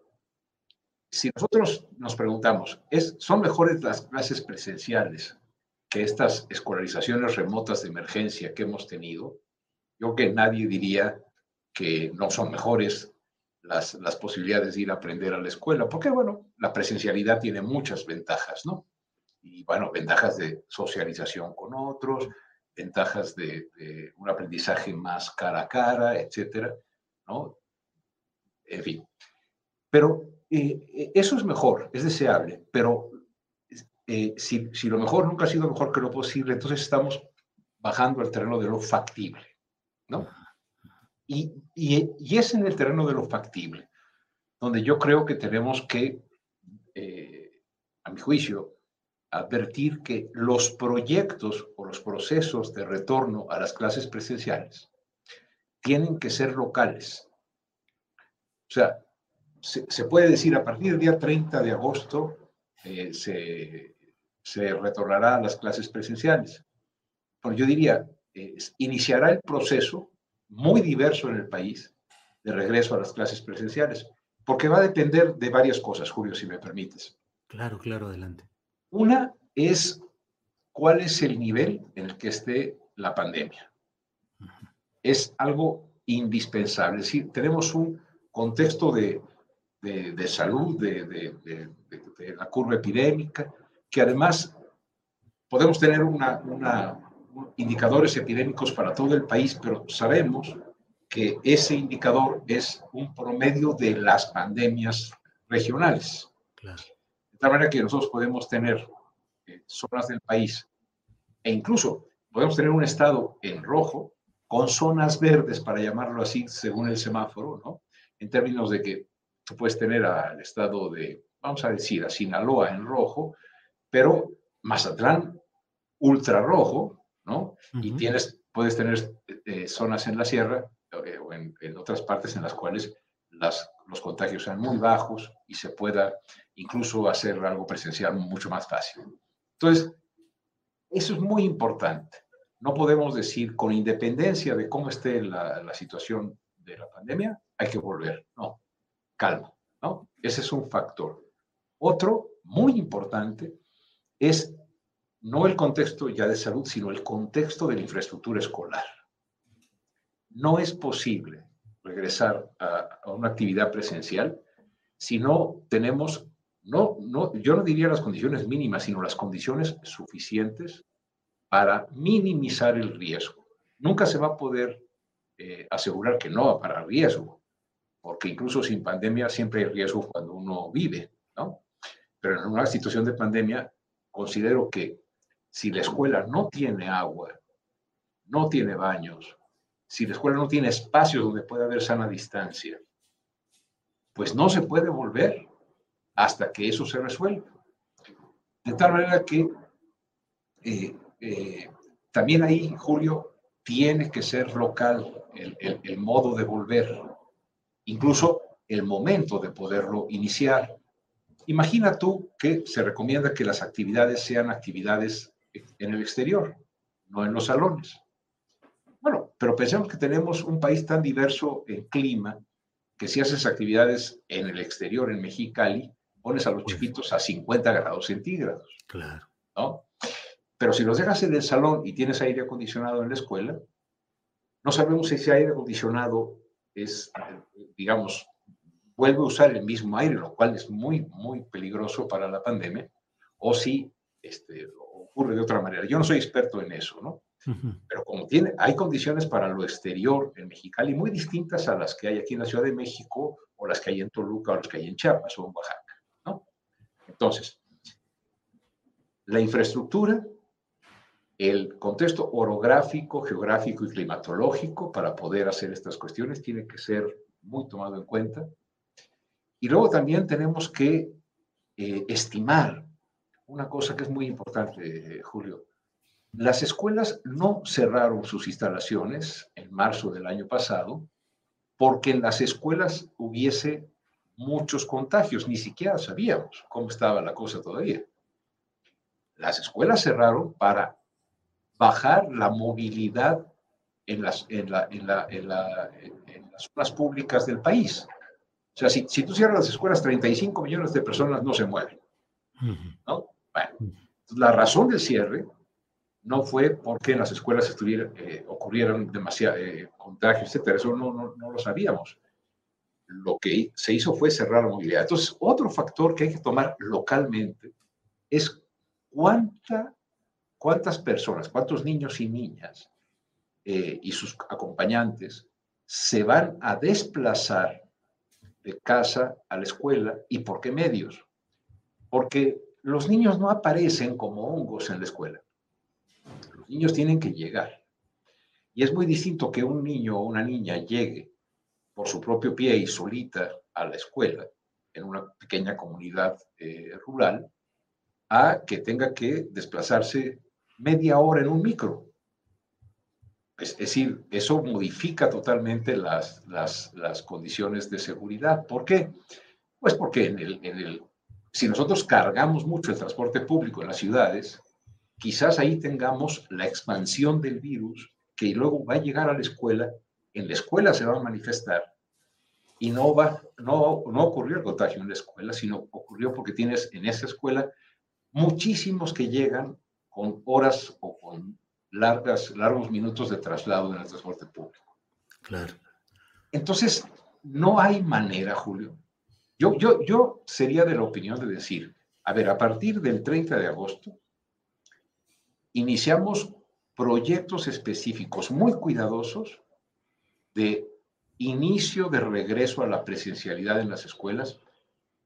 Si 1.11 1.29
nosotros 1.35 1.85
nos 1.97 2.15
preguntamos, 2.15 2.79
¿es, 2.89 3.15
¿son 3.19 3.41
mejores 3.41 3.81
las 3.83 4.01
clases 4.01 4.41
presenciales 4.41 5.37
que 5.89 6.03
estas 6.03 6.47
escolarizaciones 6.49 7.35
remotas 7.35 7.83
de 7.83 7.89
emergencia 7.89 8.53
que 8.53 8.63
hemos 8.63 8.87
tenido? 8.87 9.39
Yo 9.99 10.15
que 10.15 10.33
nadie 10.33 10.67
diría 10.67 11.21
que 11.71 12.11
no 12.15 12.29
son 12.29 12.51
mejores 12.51 13.12
las, 13.63 13.95
las, 13.95 14.15
posibilidades 14.17 14.75
de 14.75 14.81
ir 14.81 14.91
a 14.91 14.95
aprender 14.95 15.33
a 15.33 15.39
la 15.39 15.47
escuela, 15.47 15.87
porque 15.89 16.09
bueno, 16.09 16.51
la 16.57 16.71
presencialidad 16.71 17.39
tiene 17.39 17.61
muchas 17.61 18.05
ventajas, 18.05 18.65
¿no? 18.65 18.87
Y 19.41 19.63
bueno, 19.63 19.91
ventajas 19.91 20.37
de 20.37 20.63
socialización 20.67 21.53
con 21.53 21.73
otros, 21.73 22.29
ventajas 22.75 23.35
de, 23.35 23.69
un 24.17 24.29
aprendizaje 24.29 24.93
más 24.93 25.31
cara 25.31 25.61
a 25.61 25.67
cara, 25.67 26.19
etcétera, 26.19 26.73
¿no? 27.27 27.57
En 28.65 28.83
fin. 28.83 29.07
Pero 29.89 30.29
eh, 30.49 31.11
eso 31.13 31.37
es 31.37 31.43
mejor, 31.43 31.89
es 31.93 32.03
deseable, 32.03 32.63
pero 32.71 33.11
eh, 34.07 34.33
si, 34.37 34.69
si 34.73 34.89
lo 34.89 34.97
mejor 34.97 35.27
nunca 35.27 35.45
ha 35.45 35.47
sido 35.47 35.69
mejor 35.69 35.91
que 35.91 36.01
lo 36.01 36.11
posible, 36.11 36.53
entonces 36.53 36.81
estamos 36.81 37.21
bajando 37.79 38.21
al 38.21 38.31
terreno 38.31 38.57
de 38.59 38.67
lo 38.67 38.79
factible, 38.79 39.45
¿no? 40.07 40.27
Y, 41.27 41.63
es 42.37 42.53
en 42.53 42.65
el 42.65 42.75
terreno 42.75 43.07
de 43.07 43.13
lo 43.13 43.23
factible, 43.23 43.89
donde 44.59 44.83
yo 44.83 44.99
creo 44.99 45.25
que 45.25 45.35
tenemos 45.35 45.81
que, 45.83 46.21
eh, 46.93 47.61
a 48.03 48.11
mi 48.11 48.19
juicio, 48.19 48.75
advertir 49.31 50.01
que 50.03 50.29
los 50.33 50.71
proyectos 50.71 51.67
o 51.75 51.85
los 51.85 51.99
procesos 52.01 52.73
de 52.73 52.85
retorno 52.85 53.47
a 53.49 53.59
las 53.59 53.73
clases 53.73 54.05
presenciales 54.07 54.91
tienen 55.81 56.19
que 56.19 56.29
ser 56.29 56.53
locales. 56.53 57.27
O 58.69 58.73
sea, 58.73 58.99
se, 59.59 60.05
puede 60.05 60.29
decir 60.29 60.55
a 60.55 60.63
partir 60.63 60.91
del 60.91 60.99
día 60.99 61.17
30 61.17 61.61
de 61.61 61.71
agosto 61.71 62.51
eh, 62.83 63.13
se, 63.13 63.95
retornará 64.73 65.35
a 65.35 65.41
las 65.41 65.55
clases 65.55 65.89
presenciales. 65.89 66.63
Pero 67.41 67.55
yo 67.55 67.65
diría, 67.65 68.07
iniciará 68.77 69.31
el 69.31 69.41
proceso 69.41 70.12
muy 70.55 70.81
diverso 70.81 71.29
en 71.29 71.35
el 71.35 71.47
país 71.47 71.93
de 72.43 72.53
regreso 72.53 72.95
a 72.95 72.99
las 72.99 73.13
clases 73.13 73.41
presenciales, 73.41 74.07
porque 74.45 74.67
va 74.67 74.77
a 74.77 74.87
depender 74.87 75.35
de 75.35 75.49
varias 75.49 75.79
cosas, 75.79 76.09
Julio, 76.09 76.35
si 76.35 76.45
me 76.45 76.59
permites. 76.59 77.17
Claro, 77.47 77.77
claro, 77.79 78.07
adelante. 78.07 78.45
Una 78.89 79.33
es 79.55 80.01
cuál 80.71 81.01
es 81.01 81.21
el 81.21 81.39
nivel 81.39 81.85
en 81.95 82.05
el 82.05 82.17
que 82.17 82.29
esté 82.29 82.77
la 82.95 83.15
pandemia. 83.15 83.71
Es 85.01 85.33
algo 85.37 85.89
indispensable. 86.05 86.99
Es 86.99 87.05
decir, 87.05 87.31
tenemos 87.31 87.73
un 87.73 88.01
contexto 88.31 88.91
de, 88.91 89.21
de, 89.81 90.27
salud, 90.27 90.79
de, 90.79 91.05
de, 91.05 92.35
la 92.35 92.45
curva 92.45 92.75
epidémica, 92.75 93.53
que 93.89 94.01
además 94.01 94.55
podemos 95.49 95.79
tener 95.79 96.03
una, 96.03 96.39
una, 96.39 97.02
indicadores 97.57 98.15
epidémicos 98.17 98.71
para 98.71 98.93
todo 98.93 99.15
el 99.15 99.25
país, 99.25 99.59
pero 99.61 99.85
sabemos 99.87 100.55
que 101.09 101.37
ese 101.43 101.75
indicador 101.75 102.43
es 102.47 102.83
un 102.91 103.13
promedio 103.13 103.73
de 103.73 103.95
las 103.95 104.27
pandemias 104.27 105.11
regionales. 105.47 106.29
De 106.61 107.37
tal 107.37 107.51
manera 107.51 107.69
que 107.69 107.81
nosotros 107.81 108.09
podemos 108.09 108.47
tener 108.49 108.87
eh, 109.45 109.61
zonas 109.67 110.07
del 110.07 110.21
país 110.21 110.67
e 111.43 111.51
incluso 111.51 112.07
podemos 112.31 112.55
tener 112.55 112.71
un 112.71 112.83
estado 112.83 113.37
en 113.41 113.63
rojo 113.63 114.13
con 114.47 114.67
zonas 114.67 115.19
verdes, 115.19 115.59
para 115.59 115.81
llamarlo 115.81 116.21
así, 116.21 116.47
según 116.47 116.87
el 116.87 116.97
semáforo, 116.97 117.61
¿no? 117.63 117.81
En 118.19 118.29
términos 118.29 118.69
de 118.69 118.81
que 118.81 119.07
tú 119.43 119.55
puedes 119.57 119.77
tener 119.77 120.05
al 120.05 120.39
estado 120.39 120.89
de, 120.89 121.25
vamos 121.41 121.63
a 121.65 121.71
decir, 121.71 122.05
a 122.05 122.09
Sinaloa 122.09 122.69
en 122.69 122.85
rojo, 122.85 123.35
pero 123.89 124.29
Mazatlán 124.61 125.39
ultra 125.99 126.41
rojo, 126.41 127.02
¿no? 127.25 127.57
Y 127.73 127.91
tienes, 127.91 128.41
puedes 128.51 128.75
tener 128.75 129.19
eh, 129.45 129.67
zonas 129.67 130.07
en 130.07 130.17
la 130.17 130.25
sierra 130.25 130.69
eh, 131.05 131.17
o 131.17 131.33
en, 131.33 131.77
otras 131.77 132.01
partes 132.01 132.35
en 132.35 132.43
las 132.43 132.53
cuales 132.53 132.95
las, 133.31 133.69
los 133.87 134.01
contagios 134.01 134.43
sean 134.43 134.59
muy 134.59 134.77
bajos 134.77 135.31
y 135.47 135.55
se 135.55 135.69
pueda 135.69 136.13
incluso 136.55 137.09
hacer 137.09 137.43
algo 137.45 137.65
presencial 137.65 138.15
mucho 138.15 138.49
más 138.49 138.67
fácil. 138.67 139.03
Entonces, 139.59 139.91
eso 140.89 141.13
es 141.13 141.19
muy 141.19 141.43
importante. 141.43 142.17
No 142.59 142.73
podemos 142.73 143.15
decir, 143.15 143.55
con 143.55 143.71
independencia 143.71 144.55
de 144.55 144.69
cómo 144.69 144.89
esté 144.89 145.21
la, 145.21 145.61
la 145.63 145.73
situación 145.73 146.37
de 146.55 146.77
la 146.77 146.89
pandemia, 146.89 147.41
hay 147.57 147.69
que 147.69 147.79
volver. 147.79 148.25
No, 148.37 148.61
calma, 149.17 149.53
¿no? 149.81 150.09
Ese 150.21 150.41
es 150.41 150.51
un 150.51 150.69
factor. 150.69 151.23
Otro 151.79 152.29
muy 152.43 152.73
importante 152.73 153.59
es 154.19 154.55
no 155.23 155.47
el 155.47 155.55
contexto 155.55 156.09
ya 156.09 156.27
de 156.27 156.35
salud, 156.35 156.65
sino 156.65 156.91
el 156.91 157.01
contexto 157.01 157.67
de 157.67 157.75
la 157.75 157.81
infraestructura 157.81 158.39
escolar. 158.39 158.83
No 160.29 160.59
es 160.59 160.73
posible 160.73 161.45
regresar 161.81 162.51
a, 162.59 162.99
una 163.05 163.29
actividad 163.29 163.71
presencial 163.71 164.39
si 164.97 165.19
no 165.19 165.63
tenemos, 165.69 166.27
no, 166.63 166.97
no, 166.99 167.33
yo 167.35 167.55
no 167.55 167.63
diría 167.63 167.87
las 167.87 168.01
condiciones 168.01 168.47
mínimas, 168.47 168.83
sino 168.83 169.01
las 169.01 169.15
condiciones 169.15 169.77
suficientes 169.83 170.83
para 171.49 171.87
minimizar 171.91 172.77
el 172.77 172.93
riesgo. 172.97 173.47
Nunca 173.79 174.05
se 174.05 174.17
va 174.17 174.27
a 174.27 174.37
poder 174.37 174.81
eh, 175.37 175.67
asegurar 175.69 176.17
que 176.17 176.29
no 176.29 176.47
va 176.47 176.59
para 176.59 176.83
riesgo, 176.83 177.41
porque 178.01 178.29
incluso 178.29 178.61
sin 178.61 178.83
pandemia 178.83 179.29
siempre 179.29 179.61
hay 179.61 179.69
riesgo 179.69 180.07
cuando 180.07 180.33
uno 180.33 180.69
vive, 180.71 181.11
¿no? 181.37 181.61
Pero 182.19 182.41
en 182.41 182.51
una 182.51 182.65
situación 182.65 183.05
de 183.05 183.13
pandemia 183.13 183.73
considero 184.11 184.69
que 184.69 185.02
si 185.53 185.69
la 185.69 185.81
escuela 185.81 186.25
no 186.27 186.49
tiene 186.49 186.89
agua, 186.89 187.39
no 188.25 188.49
tiene 188.49 188.73
baños, 188.73 189.37
si 189.85 190.07
la 190.07 190.13
escuela 190.13 190.37
no 190.37 190.47
tiene 190.47 190.69
espacios 190.69 191.23
donde 191.23 191.43
pueda 191.43 191.65
haber 191.65 191.79
sana 191.79 192.07
distancia, 192.07 192.79
pues 194.13 194.33
no 194.33 194.49
se 194.49 194.63
puede 194.63 194.89
volver 194.89 195.47
hasta 196.15 196.51
que 196.51 196.69
eso 196.69 196.87
se 196.87 196.97
resuelva. 196.97 197.45
De 198.63 198.73
tal 198.73 198.93
manera 198.93 199.23
que 199.23 199.47
eh, 200.63 200.95
eh, 201.19 201.69
también 202.11 202.41
ahí, 202.41 202.73
Julio, 202.75 203.35
tiene 203.61 204.09
que 204.09 204.23
ser 204.23 204.55
local 204.55 205.23
el, 205.35 205.55
el 205.83 205.97
modo 205.99 206.35
de 206.35 206.45
volver, 206.45 206.99
incluso 207.85 208.41
el 208.67 208.81
momento 208.81 209.37
de 209.37 209.51
poderlo 209.51 210.07
iniciar. 210.09 210.75
Imagina 211.45 211.99
tú 211.99 212.31
que 212.39 212.63
se 212.65 212.81
recomienda 212.81 213.35
que 213.35 213.45
las 213.45 213.61
actividades 213.61 214.23
sean 214.23 214.49
actividades 214.49 215.32
en 215.53 215.93
el 215.93 216.01
exterior, 216.01 216.55
no 217.07 217.25
en 217.25 217.33
los 217.33 217.45
salones. 217.45 217.99
Bueno, 218.99 219.33
pero 219.37 219.55
pensemos 219.55 219.87
que 219.87 219.97
tenemos 219.97 220.43
un 220.43 220.59
país 220.59 220.85
tan 220.85 221.01
diverso 221.01 221.63
en 221.67 221.83
clima 221.87 222.39
que 222.97 223.07
si 223.07 223.21
haces 223.21 223.45
actividades 223.45 224.21
en 224.27 224.47
el 224.47 224.59
exterior, 224.59 225.11
en 225.11 225.21
Mexicali, 225.21 225.91
pones 226.21 226.47
a 226.47 226.51
los 226.51 226.63
chiquitos 226.65 227.11
a 227.11 227.19
50 227.19 227.71
grados 227.71 228.05
centígrados. 228.05 228.77
Claro. 228.87 229.27
¿No? 229.55 229.85
Pero 230.57 230.71
si 230.71 230.83
los 230.83 230.97
dejas 230.97 231.21
en 231.23 231.35
el 231.35 231.43
salón 231.43 231.81
y 231.85 231.93
tienes 231.93 232.21
aire 232.21 232.41
acondicionado 232.41 233.03
en 233.03 233.09
la 233.09 233.15
escuela, 233.15 233.59
no 234.63 234.71
sabemos 234.71 235.09
si 235.09 235.15
ese 235.15 235.33
aire 235.33 235.51
acondicionado 235.51 236.39
es, 236.73 237.11
digamos, 237.75 238.25
vuelve 238.95 239.17
a 239.17 239.23
usar 239.23 239.55
el 239.55 239.65
mismo 239.65 239.97
aire, 239.97 240.15
lo 240.15 240.35
cual 240.35 240.55
es 240.55 240.69
muy, 240.69 241.01
muy 241.01 241.43
peligroso 241.43 242.07
para 242.07 242.29
la 242.29 242.41
pandemia, 242.41 242.89
o 243.37 243.53
si 243.53 243.91
este, 244.21 244.69
ocurre 245.13 245.35
de 245.35 245.41
otra 245.41 245.61
manera. 245.61 245.85
Yo 245.85 245.97
no 245.97 246.03
soy 246.03 246.17
experto 246.17 246.61
en 246.61 246.71
eso, 246.71 246.99
¿no? 247.01 247.21
Pero 247.87 248.03
como 248.03 248.25
tiene, 248.25 248.53
hay 248.57 248.75
condiciones 248.75 249.25
para 249.25 249.49
lo 249.49 249.63
exterior 249.63 250.31
en 250.37 250.47
Mexicali 250.47 250.95
muy 250.95 251.11
distintas 251.11 251.67
a 251.67 251.77
las 251.77 251.93
que 251.95 252.07
hay 252.07 252.17
aquí 252.17 252.33
en 252.33 252.39
la 252.39 252.45
Ciudad 252.45 252.63
de 252.63 252.73
México 252.73 253.37
o 253.57 253.67
las 253.67 253.79
que 253.79 253.91
hay 253.91 254.01
en 254.01 254.09
Toluca 254.09 254.53
o 254.53 254.55
las 254.55 254.67
que 254.67 254.77
hay 254.77 254.87
en 254.87 254.95
Chiapas 254.95 255.37
o 255.37 255.47
en 255.47 255.53
Oaxaca, 255.53 256.01
¿no? 256.25 256.47
Entonces, 257.07 257.59
la 259.25 259.39
infraestructura, 259.39 260.25
el 261.37 261.77
contexto 261.77 262.29
orográfico, 262.31 263.21
geográfico 263.21 263.85
y 263.85 263.89
climatológico 263.89 264.91
para 264.91 265.15
poder 265.15 265.47
hacer 265.49 265.71
estas 265.73 265.97
cuestiones 265.97 266.41
tiene 266.41 266.65
que 266.65 266.77
ser 266.77 267.05
muy 267.41 267.67
tomado 267.67 267.97
en 267.97 268.05
cuenta. 268.05 268.47
Y 269.59 269.67
luego 269.67 269.89
también 269.89 270.25
tenemos 270.27 270.69
que 270.69 271.11
eh, 271.75 272.05
estimar 272.07 272.85
una 273.53 273.69
cosa 273.69 273.95
que 273.95 274.03
es 274.03 274.09
muy 274.09 274.25
importante, 274.25 275.21
Julio. 275.21 275.65
Las 276.31 276.63
escuelas 276.63 277.21
no 277.23 277.61
cerraron 277.65 278.25
sus 278.25 278.47
instalaciones 278.47 279.47
en 279.53 279.71
marzo 279.71 280.09
del 280.09 280.25
año 280.25 280.47
pasado 280.47 281.03
porque 281.77 282.09
en 282.09 282.21
las 282.21 282.41
escuelas 282.41 283.07
hubiese 283.17 283.87
muchos 284.35 284.87
contagios, 284.87 285.47
ni 285.47 285.57
siquiera 285.57 285.99
sabíamos 285.99 286.65
cómo 286.67 286.89
estaba 286.89 287.21
la 287.21 287.35
cosa 287.35 287.61
todavía. 287.61 288.03
Las 289.35 289.59
escuelas 289.59 290.01
cerraron 290.01 290.53
para 290.53 290.97
bajar 291.77 292.31
la 292.31 292.49
movilidad 292.49 293.45
en 294.07 294.23
las, 294.23 294.47
en 294.49 294.71
la, 294.71 294.87
en 294.89 295.05
la, 295.05 295.27
en 295.29 295.47
la, 295.47 295.91
en 296.01 296.51
las 296.51 296.63
zonas 296.73 296.91
públicas 296.91 297.45
del 297.45 297.61
país. 297.61 298.07
O 298.75 298.77
sea, 298.79 298.89
si, 298.89 299.05
si, 299.07 299.23
tú 299.23 299.35
cierras 299.35 299.59
las 299.59 299.69
escuelas, 299.69 300.01
35 300.01 300.63
millones 300.63 300.91
de 300.93 301.01
personas 301.03 301.43
no 301.43 301.53
se 301.53 301.65
mueven. 301.65 301.99
¿no? 303.05 303.32
Bueno, 303.53 303.93
la 304.35 304.51
razón 304.51 304.87
del 304.87 304.99
cierre 304.99 305.45
no 306.23 306.43
fue 306.43 306.71
porque 306.71 307.11
en 307.11 307.19
las 307.19 307.31
escuelas 307.31 307.75
eh, 307.81 308.45
ocurrieran 308.47 309.11
demasiados 309.11 309.59
eh, 309.59 309.89
contagios, 309.97 310.47
etcétera. 310.47 310.77
Eso 310.77 310.95
no, 310.95 311.13
no, 311.13 311.35
no, 311.35 311.51
lo 311.51 311.59
sabíamos. 311.59 312.17
Lo 313.07 313.37
que 313.37 313.71
se 313.75 313.93
hizo 313.93 314.13
fue 314.15 314.31
cerrar 314.31 314.63
la 314.63 314.69
movilidad. 314.69 315.01
Entonces, 315.01 315.35
otro 315.39 315.69
factor 315.69 316.15
que 316.15 316.23
hay 316.25 316.33
que 316.33 316.39
tomar 316.39 316.75
localmente 316.79 317.73
es 318.29 318.61
cuánta, 319.09 319.93
cuántas 320.57 320.97
personas, 320.97 321.49
cuántos 321.49 321.83
niños 321.83 322.19
y 322.21 322.29
niñas 322.29 322.89
eh, 323.65 323.99
y 324.01 324.11
sus 324.11 324.35
acompañantes 324.49 325.45
se 325.85 326.23
van 326.23 326.57
a 326.61 326.77
desplazar 326.77 327.83
de 328.63 328.79
casa 328.79 329.35
a 329.49 329.57
la 329.57 329.63
escuela 329.63 330.17
y 330.29 330.39
por 330.39 330.61
qué 330.61 330.71
medios. 330.71 331.25
Porque 332.09 332.62
los 332.83 333.09
niños 333.09 333.39
no 333.39 333.49
aparecen 333.49 334.17
como 334.17 334.45
hongos 334.45 334.89
en 334.89 334.99
la 334.99 335.05
escuela. 335.05 335.41
Los 336.55 336.69
niños 336.69 336.93
tienen 336.93 337.19
que 337.19 337.31
llegar. 337.31 337.81
Y 338.73 338.83
es 338.83 338.93
muy 338.93 339.05
distinto 339.05 339.51
que 339.51 339.63
un 339.63 339.83
niño 339.83 340.19
o 340.19 340.23
una 340.23 340.43
niña 340.43 340.77
llegue 340.77 341.31
por 341.93 342.07
su 342.07 342.19
propio 342.19 342.55
pie 342.55 342.75
y 342.75 342.87
solita 342.87 343.51
a 343.73 343.85
la 343.85 343.95
escuela 343.95 344.45
en 344.93 345.03
una 345.05 345.31
pequeña 345.33 345.77
comunidad 345.77 346.37
eh, 346.57 346.91
rural, 347.05 347.49
a 348.29 348.61
que 348.65 348.79
tenga 348.79 349.13
que 349.13 349.47
desplazarse 349.49 350.39
media 350.77 351.19
hora 351.19 351.41
en 351.41 351.47
un 351.47 351.61
micro. 351.61 352.07
Es, 353.57 353.77
decir, 353.77 354.25
eso 354.29 354.61
modifica 354.61 355.29
totalmente 355.29 355.95
las, 355.95 356.45
las, 356.47 356.93
las, 356.95 357.23
condiciones 357.23 357.89
de 357.89 357.99
seguridad. 357.99 358.65
¿Por 358.67 358.83
qué? 358.83 359.11
Pues 359.79 359.93
porque 359.93 360.25
en 360.25 360.39
el, 360.39 360.59
en 360.63 360.77
el 360.77 361.03
si 361.53 361.69
nosotros 361.69 362.03
cargamos 362.03 362.65
mucho 362.65 362.91
el 362.91 362.97
transporte 362.97 363.41
público 363.41 363.81
en 363.81 363.87
las 363.87 363.97
ciudades, 363.97 364.59
quizás 365.19 365.59
ahí 365.59 365.79
tengamos 365.79 366.45
la 366.49 366.65
expansión 366.65 367.39
del 367.41 367.59
virus 367.59 368.11
que 368.35 368.55
luego 368.55 368.83
va 368.83 368.95
a 368.95 369.01
llegar 369.01 369.29
a 369.29 369.33
la 369.33 369.41
escuela, 369.41 369.91
en 370.33 370.47
la 370.47 370.53
escuela 370.53 370.93
se 370.95 371.05
va 371.05 371.15
a 371.17 371.23
manifestar 371.23 371.93
y 372.79 372.89
no 372.89 373.13
va, 373.13 373.39
no, 373.59 374.03
no 374.11 374.23
ocurrió 374.23 374.57
el 374.57 374.63
contagio 374.63 375.01
en 375.01 375.07
la 375.07 375.13
escuela, 375.13 375.53
sino 375.53 375.87
ocurrió 375.91 376.33
porque 376.33 376.53
tienes 376.53 376.89
en 376.91 377.05
esa 377.05 377.27
escuela 377.27 377.71
muchísimos 378.31 379.13
que 379.13 379.29
llegan 379.29 379.77
con 380.09 380.41
horas 380.45 380.97
o 381.01 381.19
con 381.19 381.59
largas, 381.91 382.49
largos 382.57 382.89
minutos 382.89 383.29
de 383.29 383.37
traslado 383.37 383.93
en 383.93 384.01
el 384.01 384.07
transporte 384.07 384.47
público. 384.47 384.97
Claro. 385.43 385.75
Entonces, 386.51 387.05
no 387.43 387.79
hay 387.79 388.01
manera, 388.01 388.55
Julio, 388.55 388.97
yo, 389.63 389.77
yo, 389.77 390.01
yo 390.01 390.43
sería 390.45 390.83
de 390.83 390.95
la 390.95 391.03
opinión 391.03 391.39
de 391.39 391.45
decir, 391.45 391.95
a 392.25 392.33
ver, 392.33 392.49
a 392.49 392.57
partir 392.57 392.99
del 392.99 393.23
30 393.23 393.57
de 393.57 393.67
agosto, 393.67 394.17
iniciamos 395.71 396.53
proyectos 396.95 397.67
específicos 397.67 398.51
muy 398.51 398.73
cuidadosos 398.73 399.61
de 400.53 400.87
inicio 401.37 402.09
de 402.09 402.19
regreso 402.19 402.83
a 402.83 402.87
la 402.87 403.05
presencialidad 403.05 403.79
en 403.79 403.89
las 403.89 404.05
escuelas 404.05 404.59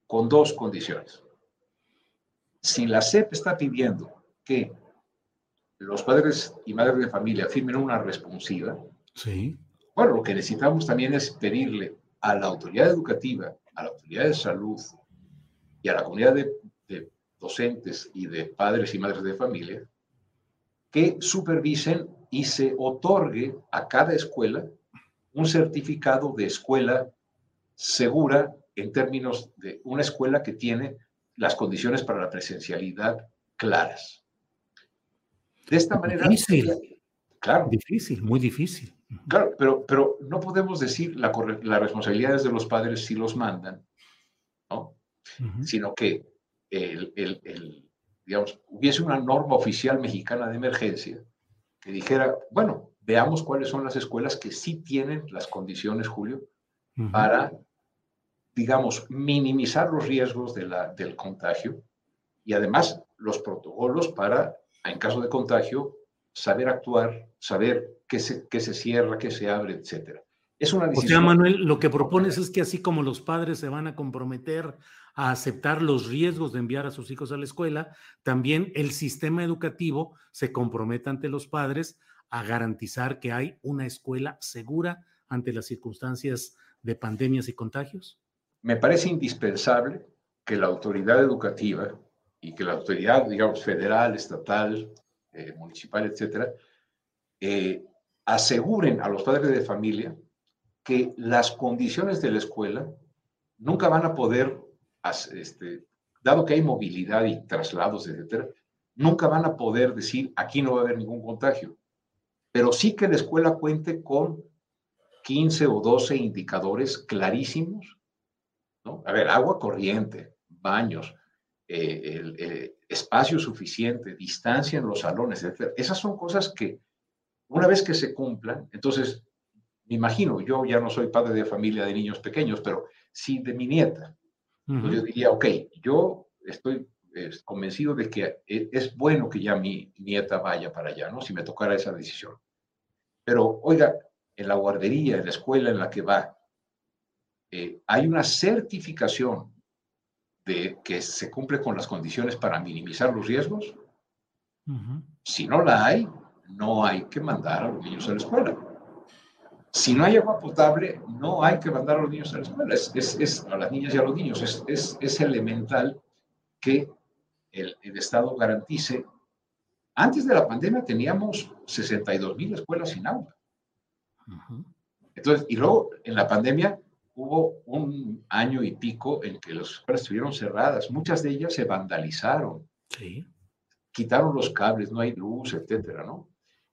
con 0.06 0.30
dos 0.30 0.54
condiciones. 0.54 1.24
Si 2.62 2.86
la 2.86 3.02
SEP 3.02 3.34
está 3.34 3.58
pidiendo 3.58 4.14
que 4.44 4.72
los 5.80 6.04
padres 6.04 6.54
y 6.66 6.74
madres 6.74 7.00
de 7.00 7.10
familia 7.10 7.50
firmen 7.50 7.76
una 7.76 7.98
responsiva, 7.98 8.78
sí. 9.16 9.58
bueno, 9.96 10.16
lo 10.16 10.24
que 10.24 10.36
necesitamos 10.36 10.86
también 10.86 11.14
es 11.16 11.32
pedirle 11.32 11.96
a 12.22 12.36
la 12.36 12.48
autoridad 12.48 12.90
educativa 12.90 13.56
a 13.78 13.84
la 13.84 13.90
autoridad 13.90 14.26
de 14.26 14.34
salud 14.34 14.82
y 15.82 15.90
a 15.90 15.94
la 15.94 16.04
comunidad 16.04 16.34
de, 16.34 16.52
docentes 17.40 18.10
y 18.16 18.26
de 18.26 18.46
padres 18.46 18.96
y 18.96 19.00
madres 19.00 19.22
de 19.22 19.36
familia 19.36 19.88
que 20.90 21.18
supervisen 21.20 22.08
y 22.32 22.46
se 22.46 22.74
otorgue 22.76 23.56
a 23.72 23.88
cada 23.88 24.14
escuela 24.14 24.66
un 25.34 25.46
certificado 25.46 26.34
de 26.36 26.46
escuela 26.46 27.12
segura 27.76 28.56
en 28.76 28.92
términos 28.92 29.52
de 29.58 29.82
una 29.84 30.02
escuela 30.02 30.42
que 30.42 30.54
tiene 30.54 30.98
las 31.36 31.54
condiciones 31.54 32.04
para 32.04 32.22
la 32.22 32.32
presencialidad 32.32 33.28
claras. 33.56 34.26
De 35.70 35.78
esta 35.78 36.00
manera... 36.00 36.28
Difícil. 36.28 36.98
Claro. 37.40 37.68
Difícil, 37.70 38.24
muy 38.24 38.40
difícil. 38.40 38.97
Claro, 39.28 39.56
pero, 39.58 39.86
pero 39.86 40.18
no 40.22 40.40
podemos 40.40 40.80
decir 40.80 41.16
la, 41.16 41.32
la 41.64 41.80
responsabilidad 41.80 42.36
es 42.36 42.44
de 42.44 42.52
los 42.52 42.66
padres 42.66 43.06
si 43.06 43.16
los 43.16 43.36
mandan, 43.36 43.86
¿no? 44.70 44.96
Sino 45.64 45.94
que 45.94 46.26
el, 46.70 47.14
el, 47.16 47.40
el, 47.44 47.90
digamos, 48.26 48.60
hubiese 48.68 49.04
una 49.04 49.20
norma 49.20 49.56
oficial 49.56 50.00
mexicana 50.00 50.48
de 50.50 50.58
emergencia 50.58 51.24
que 51.80 51.92
dijera, 51.92 52.36
bueno, 52.52 52.92
veamos 53.02 53.44
cuáles 53.44 53.70
son 53.70 53.86
las 53.86 53.96
escuelas 53.96 54.36
que 54.36 54.52
sí 54.52 54.82
tienen 54.84 55.26
las 55.32 55.48
condiciones, 55.48 56.08
Julio, 56.08 56.42
para, 57.12 57.54
digamos, 58.56 59.10
minimizar 59.10 59.92
los 59.92 60.08
riesgos 60.08 60.54
de 60.54 60.66
la, 60.66 60.94
del 60.94 61.16
contagio 61.16 61.84
y 62.44 62.54
además 62.54 63.02
los 63.18 63.40
protocolos 63.40 64.10
para, 64.10 64.58
en 64.84 65.00
caso 65.00 65.22
de 65.22 65.30
contagio, 65.30 65.96
saber 66.34 66.68
actuar, 66.68 67.30
saber 67.40 67.97
qué 68.08 68.20
se, 68.20 68.48
qué 68.48 68.60
se 68.60 68.74
cierra, 68.74 69.18
qué 69.18 69.32
se 69.32 69.50
abre, 69.50 69.76
etcétera. 69.76 70.22
Es 70.60 70.74
una 70.74 70.88
decisión. 70.88 71.06
O 71.06 71.10
sea, 71.10 71.22
Manuel, 71.22 71.66
lo 71.66 71.80
que 71.80 71.90
propones 71.90 72.38
es 72.38 72.50
que 72.50 72.62
así 72.62 72.82
como 72.82 73.04
los 73.04 73.22
padres 73.22 73.60
se 73.60 73.70
van 73.70 73.88
a 73.88 73.96
comprometer 73.96 74.78
a 75.14 75.32
aceptar 75.32 75.82
los 75.82 76.08
riesgos 76.08 76.54
de 76.54 76.60
enviar 76.60 76.86
a 76.86 76.92
sus 76.92 77.12
hijos 77.12 77.32
a 77.32 77.38
la 77.38 77.44
escuela, 77.44 77.96
también 78.24 78.72
el 78.76 78.92
sistema 78.92 79.44
educativo 79.44 80.16
se 80.32 80.52
compromete 80.52 81.10
ante 81.10 81.30
los 81.30 81.48
padres 81.48 82.00
a 82.30 82.44
garantizar 82.44 83.20
que 83.20 83.32
hay 83.32 83.58
una 83.62 83.86
escuela 83.86 84.38
segura 84.42 85.06
ante 85.28 85.54
las 85.54 85.66
circunstancias 85.66 86.56
de 86.82 86.96
pandemias 86.96 87.48
y 87.50 87.54
contagios? 87.54 88.20
Me 88.62 88.78
parece 88.78 89.10
indispensable 89.10 90.06
que 90.44 90.56
la 90.56 90.68
autoridad 90.68 91.20
educativa 91.20 92.00
y 92.40 92.56
que 92.56 92.64
la 92.64 92.74
autoridad, 92.74 93.28
digamos, 93.28 93.64
federal, 93.64 94.16
estatal, 94.16 94.92
eh, 95.34 95.54
municipal, 95.58 96.06
etcétera, 96.06 96.52
eh, 97.40 97.86
aseguren 98.28 99.02
a 99.02 99.08
los 99.08 99.24
padres 99.24 99.50
de 99.50 99.62
familia 99.62 100.16
que 100.84 101.14
las 101.18 101.52
condiciones 101.52 102.22
de 102.22 102.30
la 102.30 102.38
escuela 102.38 102.88
nunca 103.58 103.88
van 103.88 104.06
a 104.06 104.14
poder, 104.14 104.60
este, 105.34 105.86
dado 106.22 106.44
que 106.46 106.54
hay 106.54 106.62
movilidad 106.62 107.24
y 107.24 107.48
traslados, 107.48 108.06
etcétera, 108.08 108.50
nunca 108.96 109.28
van 109.28 109.46
a 109.46 109.56
poder 109.56 109.96
decir 109.96 110.34
aquí 110.36 110.62
no 110.62 110.74
va 110.74 110.82
a 110.82 110.84
haber 110.84 110.98
ningún 110.98 111.24
contagio, 111.24 111.78
pero 112.52 112.74
sí 112.74 112.96
que 112.96 113.08
la 113.08 113.16
escuela 113.16 113.54
cuente 113.54 114.04
con 114.04 114.44
15 115.24 115.68
o 115.68 115.80
12 115.80 116.18
indicadores 116.18 116.98
clarísimos, 116.98 117.98
¿no? 118.84 119.04
A 119.06 119.14
ver, 119.14 119.30
agua 119.30 119.58
corriente, 119.58 120.36
baños, 120.50 121.16
eh, 121.68 122.02
el, 122.16 122.74
espacio 122.90 123.38
suficiente, 123.38 124.16
distancia 124.16 124.80
en 124.80 124.88
los 124.88 125.02
salones, 125.02 125.44
etc. 125.44 125.74
Esas 125.76 125.98
son 125.98 126.16
cosas 126.16 126.54
que 126.54 126.80
una 127.50 127.68
vez 127.68 127.82
que 127.82 127.94
se 127.94 128.14
cumplan, 128.14 128.70
entonces, 128.72 129.24
me 129.86 129.96
imagino, 129.96 130.42
yo 130.42 130.66
ya 130.66 130.80
no 130.80 130.90
soy 130.90 131.08
padre 131.08 131.34
de 131.34 131.46
familia 131.46 131.86
de 131.86 131.94
niños 131.94 132.20
pequeños, 132.20 132.62
pero 132.62 132.86
sí 133.12 133.40
de 133.40 133.54
mi 133.54 133.68
nieta. 133.68 134.16
yo 134.68 135.02
diría, 135.02 135.32
ok, 135.32 135.46
yo 135.82 136.28
estoy 136.42 136.88
convencido 137.44 137.96
de 137.96 138.10
que 138.10 138.42
e, 138.46 138.70
es 138.72 138.96
bueno 138.96 139.30
que 139.30 139.40
ya 139.40 139.56
mi 139.56 139.94
nieta 139.98 140.40
vaya 140.40 140.72
para 140.72 140.90
allá, 140.90 141.10
¿no? 141.10 141.22
Si 141.22 141.34
me 141.34 141.44
tocara 141.44 141.76
esa 141.76 141.92
decisión. 141.92 142.36
Pero, 143.24 143.60
oiga, 143.64 143.96
en 144.36 144.48
la 144.48 144.56
guardería, 144.56 145.18
en 145.18 145.24
la 145.24 145.32
escuela 145.32 145.70
en 145.70 145.80
la 145.80 145.90
que 145.90 146.02
va, 146.02 146.38
eh, 147.52 147.82
hay 147.88 148.08
una 148.08 148.24
certificación 148.24 149.54
de 150.46 150.80
que 150.84 151.02
se 151.02 151.30
cumple 151.30 151.62
con 151.62 151.76
las 151.76 151.88
condiciones 151.88 152.36
para 152.36 152.60
minimizar 152.60 153.14
los 153.14 153.28
riesgos. 153.28 153.74
Si 155.24 155.48
no 155.48 155.64
la 155.64 155.86
hay, 155.86 156.08
no 156.50 156.86
hay 156.86 157.04
que 157.04 157.20
mandar 157.20 157.64
a 157.64 157.70
los 157.70 157.84
niños 157.84 158.08
a 158.08 158.12
la 158.12 158.18
escuela. 158.18 158.58
Si 159.72 159.94
no 159.94 160.06
hay 160.06 160.18
agua 160.18 160.40
potable, 160.40 161.02
no 161.08 161.44
hay 161.44 161.60
que 161.60 161.70
mandar 161.70 161.98
a 161.98 162.02
los 162.02 162.10
niños 162.10 162.34
a 162.34 162.38
la 162.38 162.44
escuela. 162.44 162.74
Es, 162.74 163.46
a 163.46 163.58
las 163.58 163.72
niñas 163.72 163.94
y 163.94 163.98
a 163.98 164.04
los 164.04 164.16
niños. 164.16 164.64
Es, 164.68 164.98
es 165.00 165.22
elemental 165.22 166.02
que 166.60 166.90
el, 167.52 167.78
el, 167.82 167.98
Estado 167.98 168.36
garantice. 168.36 169.06
Antes 169.96 170.26
de 170.26 170.34
la 170.34 170.48
pandemia 170.48 170.84
teníamos 170.84 171.52
62 171.66 172.36
mil 172.36 172.54
escuelas 172.54 172.90
sin 172.90 173.06
agua. 173.06 173.36
Entonces, 175.16 175.46
y 175.50 175.56
luego 175.56 175.92
en 176.04 176.16
la 176.16 176.28
pandemia 176.28 176.80
hubo 177.16 177.62
un 177.66 178.24
año 178.30 178.64
y 178.64 178.76
pico 178.76 179.24
en 179.24 179.40
que 179.40 179.54
las 179.54 179.72
escuelas 179.72 180.02
estuvieron 180.02 180.34
cerradas. 180.34 180.92
Muchas 180.92 181.24
de 181.24 181.32
ellas 181.32 181.54
se 181.54 181.66
vandalizaron. 181.66 182.68
Sí. 182.90 183.28
Quitaron 183.92 184.36
los 184.36 184.52
cables, 184.52 184.92
no 184.92 185.00
hay 185.00 185.14
luz, 185.14 185.54
etcétera, 185.54 186.04
¿no? 186.04 186.28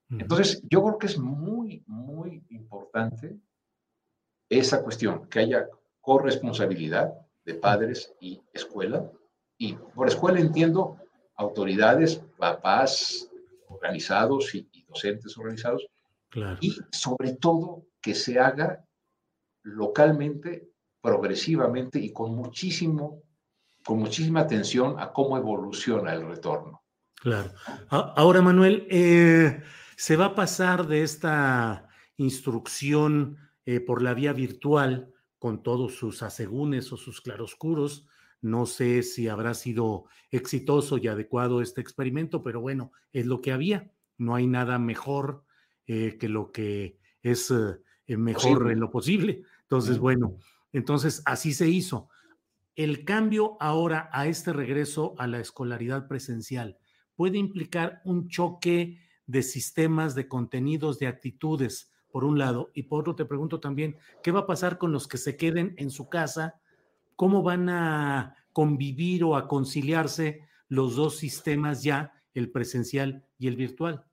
Entonces, 0.09 0.61
yo 0.69 0.83
creo 0.83 0.97
que 0.97 1.07
es 1.07 1.17
muy, 1.17 1.83
muy 1.87 2.43
importante 2.49 3.37
esa 4.49 4.83
cuestión, 4.83 5.27
que 5.27 5.39
haya 5.39 5.67
corresponsabilidad 6.01 7.13
de 7.43 7.55
padres 7.55 8.13
y 8.19 8.39
escuela. 8.53 9.09
Y 9.57 9.73
por 9.73 10.07
escuela 10.07 10.39
entiendo 10.39 10.97
autoridades, 11.35 12.21
papás 12.37 13.29
organizados 13.67 14.53
y, 14.53 14.69
docentes 14.87 15.37
organizados. 15.37 15.85
Y 16.61 16.77
sobre 16.91 17.33
todo 17.33 17.87
que 18.01 18.13
se 18.13 18.39
haga 18.39 18.85
localmente, 19.63 20.69
progresivamente 21.01 21.99
y 21.99 22.13
con 22.13 22.35
muchísimo, 22.35 23.23
con 23.83 23.99
muchísima 23.99 24.41
atención 24.41 24.99
a 24.99 25.11
cómo 25.11 25.37
evoluciona 25.37 26.13
el 26.13 26.27
retorno. 26.27 26.83
Claro. 27.15 27.51
Ahora, 27.89 28.41
Manuel, 28.41 28.87
eh, 28.89 29.61
se 29.95 30.15
va 30.15 30.25
a 30.25 30.35
pasar 30.35 30.87
de 30.87 31.03
esta 31.03 31.87
instrucción 32.17 33.37
eh, 33.65 33.79
por 33.79 34.01
la 34.01 34.13
vía 34.13 34.33
virtual 34.33 35.13
con 35.39 35.63
todos 35.63 35.95
sus 35.95 36.23
asegúnes 36.23 36.91
o 36.91 36.97
sus 36.97 37.21
claroscuros. 37.21 38.07
No 38.41 38.65
sé 38.65 39.03
si 39.03 39.27
habrá 39.27 39.53
sido 39.53 40.05
exitoso 40.31 40.97
y 40.97 41.07
adecuado 41.07 41.61
este 41.61 41.81
experimento, 41.81 42.43
pero 42.43 42.61
bueno, 42.61 42.91
es 43.11 43.25
lo 43.25 43.41
que 43.41 43.51
había. 43.51 43.91
No 44.17 44.35
hay 44.35 44.47
nada 44.47 44.79
mejor 44.79 45.43
eh, 45.87 46.17
que 46.19 46.29
lo 46.29 46.51
que 46.51 46.99
es 47.21 47.51
eh, 47.51 48.17
mejor 48.17 48.71
en 48.71 48.79
lo 48.79 48.91
posible. 48.91 49.43
Entonces, 49.63 49.97
bueno, 49.97 50.37
entonces 50.73 51.21
así 51.25 51.53
se 51.53 51.69
hizo. 51.69 52.09
El 52.75 53.05
cambio 53.05 53.57
ahora 53.59 54.09
a 54.11 54.27
este 54.27 54.51
regreso 54.51 55.15
a 55.17 55.27
la 55.27 55.39
escolaridad 55.39 56.07
presencial 56.07 56.77
puede 57.15 57.37
implicar 57.37 58.01
un 58.03 58.27
choque 58.27 58.99
de 59.27 59.43
sistemas, 59.43 60.15
de 60.15 60.27
contenidos, 60.27 60.99
de 60.99 61.07
actitudes, 61.07 61.91
por 62.11 62.23
un 62.23 62.37
lado. 62.39 62.71
Y 62.73 62.83
por 62.83 63.01
otro, 63.01 63.15
te 63.15 63.25
pregunto 63.25 63.59
también, 63.59 63.97
¿qué 64.23 64.31
va 64.31 64.41
a 64.41 64.47
pasar 64.47 64.77
con 64.77 64.91
los 64.91 65.07
que 65.07 65.17
se 65.17 65.35
queden 65.35 65.73
en 65.77 65.89
su 65.89 66.09
casa? 66.09 66.61
¿Cómo 67.15 67.43
van 67.43 67.69
a 67.69 68.35
convivir 68.53 69.23
o 69.23 69.35
a 69.35 69.47
conciliarse 69.47 70.47
los 70.69 70.95
dos 70.95 71.17
sistemas 71.17 71.83
ya, 71.83 72.13
el 72.33 72.51
presencial 72.51 73.25
y 73.37 73.47
el 73.47 73.55
virtual? 73.55 74.05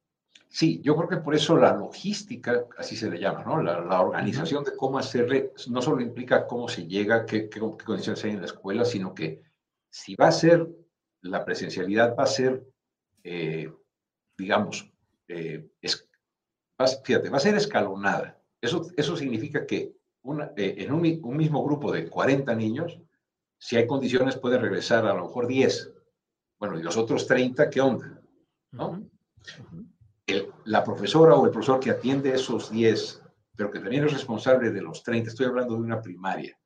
Sí, 0.48 0.82
yo 0.82 0.94
creo 0.96 1.08
que 1.08 1.16
por 1.16 1.34
eso 1.34 1.56
la 1.56 1.74
logística, 1.74 2.66
así 2.76 2.94
se 2.94 3.08
le 3.08 3.18
llama, 3.18 3.42
¿no? 3.42 3.62
La, 3.62 4.00
organización 4.02 4.62
de 4.64 4.76
cómo 4.76 4.98
hacerle, 4.98 5.52
no 5.70 5.80
solo 5.80 6.02
implica 6.02 6.46
cómo 6.46 6.68
se 6.68 6.86
llega, 6.86 7.24
qué, 7.24 7.48
qué, 7.48 7.58
condiciones 7.58 8.22
hay 8.22 8.32
en 8.32 8.40
la 8.40 8.46
escuela, 8.46 8.84
sino 8.84 9.14
que 9.14 9.40
si 9.88 10.14
va 10.14 10.28
a 10.28 10.32
ser, 10.32 10.68
la 11.22 11.42
presencialidad 11.44 12.14
va 12.18 12.24
a 12.24 12.26
ser, 12.26 12.66
eh, 13.24 13.72
digamos, 14.36 14.91
eh, 15.32 15.70
es, 15.80 16.08
fíjate, 17.04 17.30
va 17.30 17.38
a 17.38 17.40
ser 17.40 17.54
escalonada. 17.54 18.38
Eso, 18.60 18.86
eso 18.96 19.16
significa 19.16 19.66
que 19.66 19.96
una, 20.22 20.52
eh, 20.56 20.74
en 20.78 20.92
un, 20.92 21.20
un, 21.22 21.36
mismo 21.36 21.64
grupo 21.64 21.90
de 21.90 22.08
40 22.08 22.54
niños, 22.54 22.98
si 23.58 23.76
hay 23.76 23.86
condiciones, 23.86 24.36
puede 24.36 24.58
regresar 24.58 25.06
a 25.06 25.14
lo 25.14 25.24
mejor 25.24 25.46
10. 25.46 25.92
Bueno, 26.58 26.78
y 26.78 26.82
los 26.82 26.96
otros 26.96 27.26
30, 27.26 27.70
¿qué 27.70 27.80
onda? 27.80 28.20
¿No? 28.72 29.02
El, 30.26 30.52
la 30.64 30.84
profesora 30.84 31.34
o 31.34 31.46
el 31.46 31.50
profesor 31.50 31.80
que 31.80 31.90
atiende 31.90 32.34
esos 32.34 32.70
10, 32.70 33.22
pero 33.56 33.70
que 33.70 33.80
también 33.80 34.04
es 34.04 34.12
responsable 34.12 34.70
de 34.70 34.82
los 34.82 35.02
30, 35.02 35.30
estoy 35.30 35.46
hablando 35.46 35.74
de 35.74 35.80
una 35.80 36.00
primaria, 36.00 36.58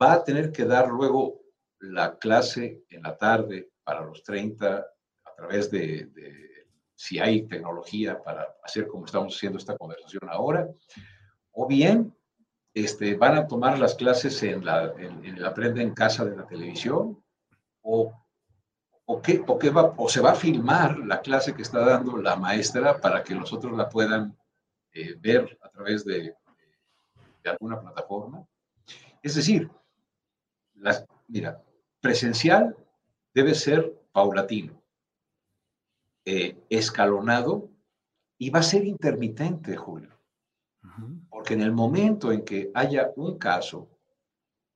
va 0.00 0.12
a 0.12 0.24
tener 0.24 0.52
que 0.52 0.64
dar 0.64 0.88
luego 0.88 1.40
la 1.80 2.18
clase 2.18 2.84
en 2.90 3.02
la 3.02 3.16
tarde 3.16 3.70
para 3.82 4.04
los 4.04 4.22
30 4.22 4.86
a 5.24 5.34
través 5.34 5.70
de, 5.70 6.06
de 6.06 6.51
si 7.02 7.18
hay 7.18 7.42
tecnología 7.48 8.22
para 8.22 8.54
hacer 8.62 8.86
como 8.86 9.06
estamos 9.06 9.34
haciendo 9.34 9.58
esta 9.58 9.76
conversación 9.76 10.22
ahora, 10.28 10.68
o 11.50 11.66
bien 11.66 12.16
este, 12.74 13.16
van 13.16 13.36
a 13.36 13.48
tomar 13.48 13.76
las 13.80 13.96
clases 13.96 14.40
en, 14.44 14.64
la, 14.64 14.94
en, 14.96 15.24
el 15.24 15.44
Aprende 15.44 15.82
en 15.82 15.94
Casa 15.94 16.24
de 16.24 16.36
la 16.36 16.46
televisión, 16.46 17.20
o, 17.80 18.12
o, 19.04 19.20
qué, 19.20 19.42
o, 19.44 19.58
qué 19.58 19.70
va, 19.70 19.92
o 19.96 20.08
se 20.08 20.20
va 20.20 20.30
a 20.30 20.36
filmar 20.36 20.96
la 21.00 21.20
clase 21.20 21.54
que 21.54 21.62
está 21.62 21.80
dando 21.80 22.16
la 22.18 22.36
maestra 22.36 23.00
para 23.00 23.24
que 23.24 23.34
los 23.34 23.52
otros 23.52 23.76
la 23.76 23.88
puedan 23.88 24.38
eh, 24.92 25.16
ver 25.18 25.58
a 25.60 25.70
través 25.70 26.04
de, 26.04 26.36
de, 27.42 27.50
alguna 27.50 27.80
plataforma. 27.80 28.46
Es 29.20 29.34
decir, 29.34 29.68
las, 30.74 31.04
mira, 31.26 31.60
presencial 32.00 32.76
debe 33.34 33.56
ser 33.56 33.92
paulatino 34.12 34.81
eh, 36.24 36.56
escalonado 36.68 37.70
y 38.38 38.50
va 38.50 38.60
a 38.60 38.64
ser 38.64 38.84
intermitente, 38.84 39.76
Julio. 39.76 40.10
Porque 41.30 41.54
en 41.54 41.62
el 41.62 41.72
momento 41.72 42.32
en 42.32 42.44
que 42.44 42.70
haya 42.74 43.12
un 43.16 43.38
caso, 43.38 43.88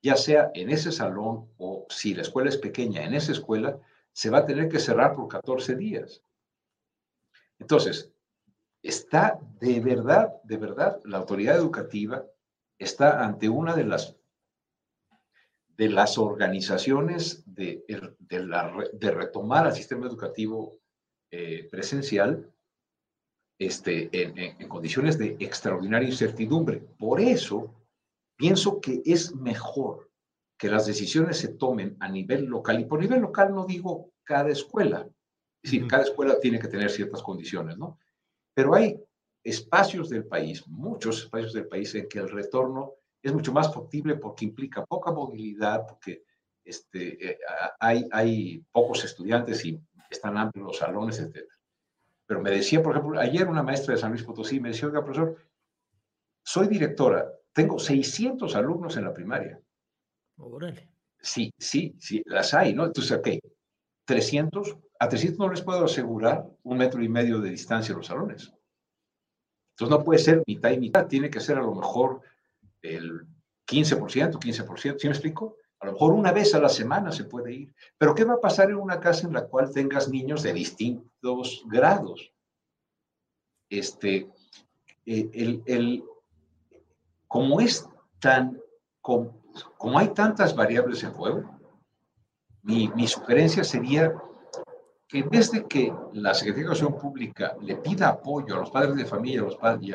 ya 0.02 0.16
sea 0.16 0.50
en 0.54 0.70
ese 0.70 0.92
salón 0.92 1.50
o 1.58 1.86
si 1.88 2.14
la 2.14 2.22
escuela 2.22 2.48
es 2.48 2.56
pequeña, 2.56 3.04
en 3.04 3.14
esa 3.14 3.32
escuela, 3.32 3.78
se 4.12 4.30
va 4.30 4.38
a 4.38 4.46
tener 4.46 4.68
que 4.68 4.78
cerrar 4.78 5.14
por 5.14 5.28
14 5.28 5.76
días. 5.76 6.22
Entonces, 7.58 8.12
está 8.82 9.38
de 9.60 9.80
verdad, 9.80 10.32
de 10.44 10.56
verdad, 10.56 11.00
la 11.04 11.18
autoridad 11.18 11.56
educativa 11.56 12.24
está 12.78 13.24
ante 13.24 13.48
una 13.48 13.74
de 13.74 13.84
las 13.84 14.16
de 15.76 15.90
las 15.90 16.16
organizaciones 16.16 17.42
de, 17.46 17.84
de, 17.86 18.88
de 18.94 19.10
retomar 19.10 19.66
al 19.66 19.74
sistema 19.74 20.06
educativo 20.06 20.78
eh, 21.30 21.68
presencial 21.70 22.50
este, 23.58 24.10
en, 24.12 24.68
condiciones 24.68 25.18
de 25.18 25.36
extraordinaria 25.40 26.08
incertidumbre. 26.08 26.78
Por 26.98 27.20
eso, 27.20 27.74
pienso 28.36 28.80
que 28.80 29.02
es 29.04 29.34
mejor 29.34 30.10
que 30.58 30.68
las 30.68 30.86
decisiones 30.86 31.38
se 31.38 31.48
tomen 31.48 31.96
a 32.00 32.08
nivel 32.08 32.44
local, 32.44 32.80
y 32.80 32.84
por 32.84 33.00
nivel 33.00 33.20
local 33.20 33.54
no 33.54 33.66
digo 33.66 34.12
cada 34.24 34.50
escuela, 34.50 35.08
es 35.62 35.72
decir, 35.72 35.86
cada 35.86 36.04
escuela 36.04 36.38
tiene 36.40 36.58
que 36.58 36.68
tener 36.68 36.90
ciertas 36.90 37.22
condiciones, 37.22 37.76
¿no? 37.76 37.98
Pero 38.54 38.74
hay 38.74 38.98
espacios 39.44 40.08
del 40.08 40.26
país, 40.26 40.66
muchos 40.66 41.20
espacios 41.24 41.52
del 41.52 41.68
país 41.68 41.94
en 41.94 42.08
que 42.08 42.18
el 42.18 42.30
retorno 42.30 42.94
es 43.22 43.32
mucho 43.32 43.52
más 43.52 43.72
factible 43.72 44.16
porque 44.16 44.44
implica 44.44 44.84
poca 44.84 45.12
movilidad, 45.12 45.86
porque 45.86 46.24
este, 46.64 47.30
eh, 47.30 47.38
hay, 47.78 48.06
hay 48.10 48.64
pocos 48.72 49.04
estudiantes 49.04 49.64
y 49.64 49.80
están 50.10 50.36
amplios 50.36 50.66
los 50.66 50.78
salones, 50.78 51.18
etc. 51.18 51.44
Pero 52.26 52.40
me 52.40 52.50
decía, 52.50 52.82
por 52.82 52.96
ejemplo, 52.96 53.20
ayer 53.20 53.46
una 53.46 53.62
maestra 53.62 53.94
de 53.94 54.00
San 54.00 54.10
Luis 54.10 54.24
Potosí 54.24 54.60
me 54.60 54.70
decía, 54.70 54.88
oiga, 54.88 55.04
profesor, 55.04 55.36
soy 56.42 56.68
directora, 56.68 57.30
tengo 57.52 57.78
600 57.78 58.54
alumnos 58.56 58.96
en 58.96 59.04
la 59.04 59.14
primaria. 59.14 59.60
Órale. 60.38 60.88
Sí, 61.20 61.52
sí, 61.58 61.96
sí, 61.98 62.22
las 62.26 62.54
hay, 62.54 62.74
¿no? 62.74 62.84
Entonces, 62.84 63.16
ok, 63.16 63.28
300, 64.04 64.76
a 65.00 65.08
300 65.08 65.38
no 65.38 65.50
les 65.50 65.62
puedo 65.62 65.84
asegurar 65.84 66.46
un 66.62 66.78
metro 66.78 67.02
y 67.02 67.08
medio 67.08 67.40
de 67.40 67.50
distancia 67.50 67.94
a 67.94 67.98
los 67.98 68.06
salones. 68.06 68.52
Entonces 69.72 69.98
no 69.98 70.04
puede 70.04 70.18
ser 70.20 70.42
mitad 70.46 70.70
y 70.70 70.78
mitad, 70.78 71.06
tiene 71.06 71.28
que 71.28 71.40
ser 71.40 71.58
a 71.58 71.62
lo 71.62 71.74
mejor 71.74 72.20
el 72.80 73.26
15%, 73.66 74.38
15%, 74.38 74.98
¿sí 74.98 75.06
me 75.06 75.12
explico? 75.12 75.56
A 75.80 75.86
lo 75.86 75.92
mejor 75.92 76.12
una 76.14 76.32
vez 76.32 76.54
a 76.54 76.60
la 76.60 76.68
semana 76.68 77.12
se 77.12 77.24
puede 77.24 77.52
ir. 77.52 77.74
Pero 77.98 78.14
¿qué 78.14 78.24
va 78.24 78.34
a 78.34 78.40
pasar 78.40 78.70
en 78.70 78.76
una 78.76 79.00
casa 79.00 79.26
en 79.26 79.34
la 79.34 79.46
cual 79.46 79.72
tengas 79.72 80.08
niños 80.08 80.42
de 80.42 80.52
distintos 80.52 81.64
grados? 81.66 82.32
Este, 83.68 84.30
eh, 85.04 85.30
el, 85.32 85.62
el, 85.66 86.04
como 87.28 87.60
es 87.60 87.88
tan, 88.20 88.60
como, 89.00 89.42
hay 89.98 90.08
tantas 90.08 90.54
variables 90.54 91.02
en 91.02 91.12
juego, 91.12 91.58
mi, 92.62 92.88
mi 92.88 93.06
sugerencia 93.06 93.62
sería 93.62 94.14
que 95.08 95.22
desde 95.22 95.66
que 95.66 95.92
la 96.14 96.34
Secretaría 96.34 96.54
de 96.54 96.72
Educación 96.72 96.98
Pública 96.98 97.56
le 97.60 97.76
pida 97.76 98.08
apoyo 98.08 98.56
a 98.56 98.58
los 98.58 98.70
padres 98.70 98.96
de 98.96 99.04
familia 99.04 99.40
a 99.40 99.44
los 99.44 99.56
padres, 99.56 99.86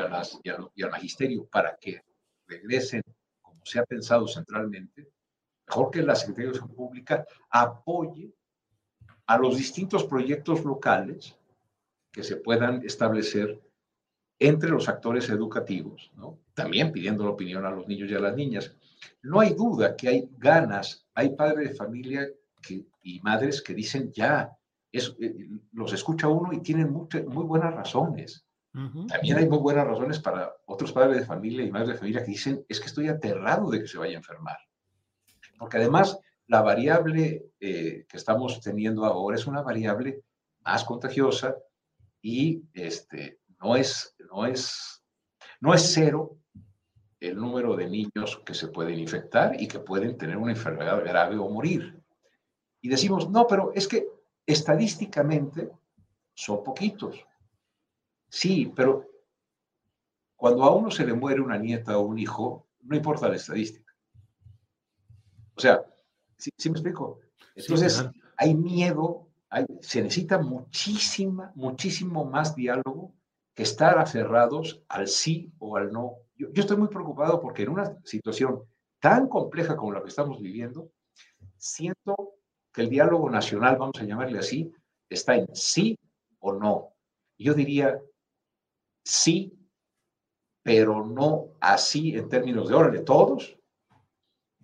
y 0.73 0.83
al 0.83 0.91
magisterio 0.91 1.45
para 1.47 1.75
que 1.75 2.01
regresen 2.47 3.01
como 3.41 3.61
se 3.65 3.79
ha 3.79 3.83
pensado 3.83 4.27
centralmente, 4.27 5.09
mejor 5.71 5.91
que 5.91 6.03
la 6.03 6.15
Secretaría 6.15 6.51
de 6.51 6.57
Educación 6.57 6.75
Pública 6.75 7.25
apoye 7.49 8.33
a 9.25 9.37
los 9.37 9.57
distintos 9.57 10.03
proyectos 10.03 10.65
locales 10.65 11.37
que 12.11 12.23
se 12.23 12.35
puedan 12.35 12.83
establecer 12.83 13.61
entre 14.37 14.69
los 14.69 14.89
actores 14.89 15.29
educativos, 15.29 16.11
¿no? 16.15 16.39
también 16.53 16.91
pidiendo 16.91 17.23
la 17.23 17.29
opinión 17.29 17.65
a 17.65 17.71
los 17.71 17.87
niños 17.87 18.09
y 18.11 18.15
a 18.15 18.19
las 18.19 18.35
niñas. 18.35 18.75
No 19.21 19.39
hay 19.39 19.53
duda 19.53 19.95
que 19.95 20.09
hay 20.09 20.29
ganas, 20.37 21.07
hay 21.13 21.35
padres 21.35 21.69
de 21.69 21.75
familia 21.75 22.27
que, 22.61 22.85
y 23.03 23.21
madres 23.21 23.61
que 23.61 23.73
dicen 23.73 24.11
ya, 24.11 24.51
es, 24.91 25.15
eh, 25.21 25.47
los 25.71 25.93
escucha 25.93 26.27
uno 26.27 26.51
y 26.51 26.59
tienen 26.59 26.91
muchas, 26.91 27.23
muy 27.25 27.45
buenas 27.45 27.73
razones. 27.73 28.45
Uh 28.73 28.79
-huh. 28.79 29.07
También 29.07 29.37
hay 29.37 29.47
muy 29.47 29.59
buenas 29.59 29.87
razones 29.87 30.19
para 30.19 30.51
otros 30.65 30.91
padres 30.91 31.19
de 31.19 31.25
familia 31.25 31.63
y 31.63 31.71
madres 31.71 31.89
de 31.89 31.99
familia 31.99 32.23
que 32.25 32.31
dicen, 32.31 32.65
es 32.67 32.79
que 32.79 32.87
estoy 32.87 33.07
aterrado 33.07 33.69
de 33.69 33.79
que 33.79 33.87
se 33.87 33.97
vaya 33.97 34.15
a 34.15 34.17
enfermar. 34.17 34.57
Porque 35.61 35.77
además 35.77 36.17
la 36.47 36.63
variable 36.63 37.51
eh, 37.59 38.07
que 38.09 38.17
estamos 38.17 38.59
teniendo 38.61 39.05
ahora 39.05 39.35
es 39.35 39.45
una 39.45 39.61
variable 39.61 40.23
más 40.61 40.83
contagiosa 40.83 41.55
y 42.19 42.63
este, 42.73 43.41
no, 43.59 43.75
es, 43.75 44.15
no, 44.31 44.47
es, 44.47 45.03
no 45.59 45.75
es 45.75 45.93
cero 45.93 46.35
el 47.19 47.35
número 47.35 47.75
de 47.75 47.87
niños 47.87 48.41
que 48.43 48.55
se 48.55 48.69
pueden 48.69 48.97
infectar 48.97 49.61
y 49.61 49.67
que 49.67 49.77
pueden 49.77 50.17
tener 50.17 50.35
una 50.35 50.53
enfermedad 50.53 51.05
grave 51.05 51.37
o 51.37 51.47
morir. 51.47 52.01
Y 52.81 52.89
decimos, 52.89 53.29
no, 53.29 53.45
pero 53.45 53.71
es 53.75 53.87
que 53.87 54.07
estadísticamente 54.47 55.69
son 56.33 56.63
poquitos. 56.63 57.23
Sí, 58.29 58.73
pero 58.75 59.07
cuando 60.35 60.63
a 60.63 60.75
uno 60.75 60.89
se 60.89 61.05
le 61.05 61.13
muere 61.13 61.39
una 61.39 61.59
nieta 61.59 61.99
o 61.99 62.01
un 62.01 62.17
hijo, 62.17 62.65
no 62.81 62.95
importa 62.95 63.29
la 63.29 63.35
estadística. 63.35 63.90
O 65.61 65.63
sea, 65.63 65.85
¿sí, 66.37 66.49
¿sí 66.57 66.71
me 66.71 66.73
explico? 66.73 67.19
Entonces, 67.53 67.97
sí, 67.97 68.21
hay 68.35 68.55
miedo, 68.55 69.27
hay, 69.47 69.63
se 69.81 70.01
necesita 70.01 70.39
muchísima, 70.39 71.51
muchísimo 71.53 72.25
más 72.25 72.55
diálogo 72.55 73.13
que 73.53 73.61
estar 73.61 73.99
aferrados 73.99 74.81
al 74.87 75.07
sí 75.07 75.53
o 75.59 75.77
al 75.77 75.91
no. 75.91 76.15
Yo, 76.35 76.51
yo 76.51 76.61
estoy 76.61 76.77
muy 76.77 76.87
preocupado 76.87 77.39
porque 77.39 77.61
en 77.61 77.69
una 77.69 77.95
situación 78.03 78.63
tan 78.99 79.27
compleja 79.27 79.77
como 79.77 79.91
la 79.91 80.01
que 80.01 80.07
estamos 80.07 80.41
viviendo, 80.41 80.89
siento 81.57 82.33
que 82.73 82.81
el 82.81 82.89
diálogo 82.89 83.29
nacional, 83.29 83.77
vamos 83.77 83.99
a 83.99 84.03
llamarle 84.03 84.39
así, 84.39 84.73
está 85.07 85.35
en 85.35 85.55
sí 85.55 85.95
o 86.39 86.53
no. 86.53 86.95
Yo 87.37 87.53
diría 87.53 88.01
sí, 89.05 89.55
pero 90.63 91.05
no 91.05 91.49
así 91.59 92.15
en 92.15 92.29
términos 92.29 92.67
de 92.67 92.89
de 92.89 93.03
todos, 93.03 93.55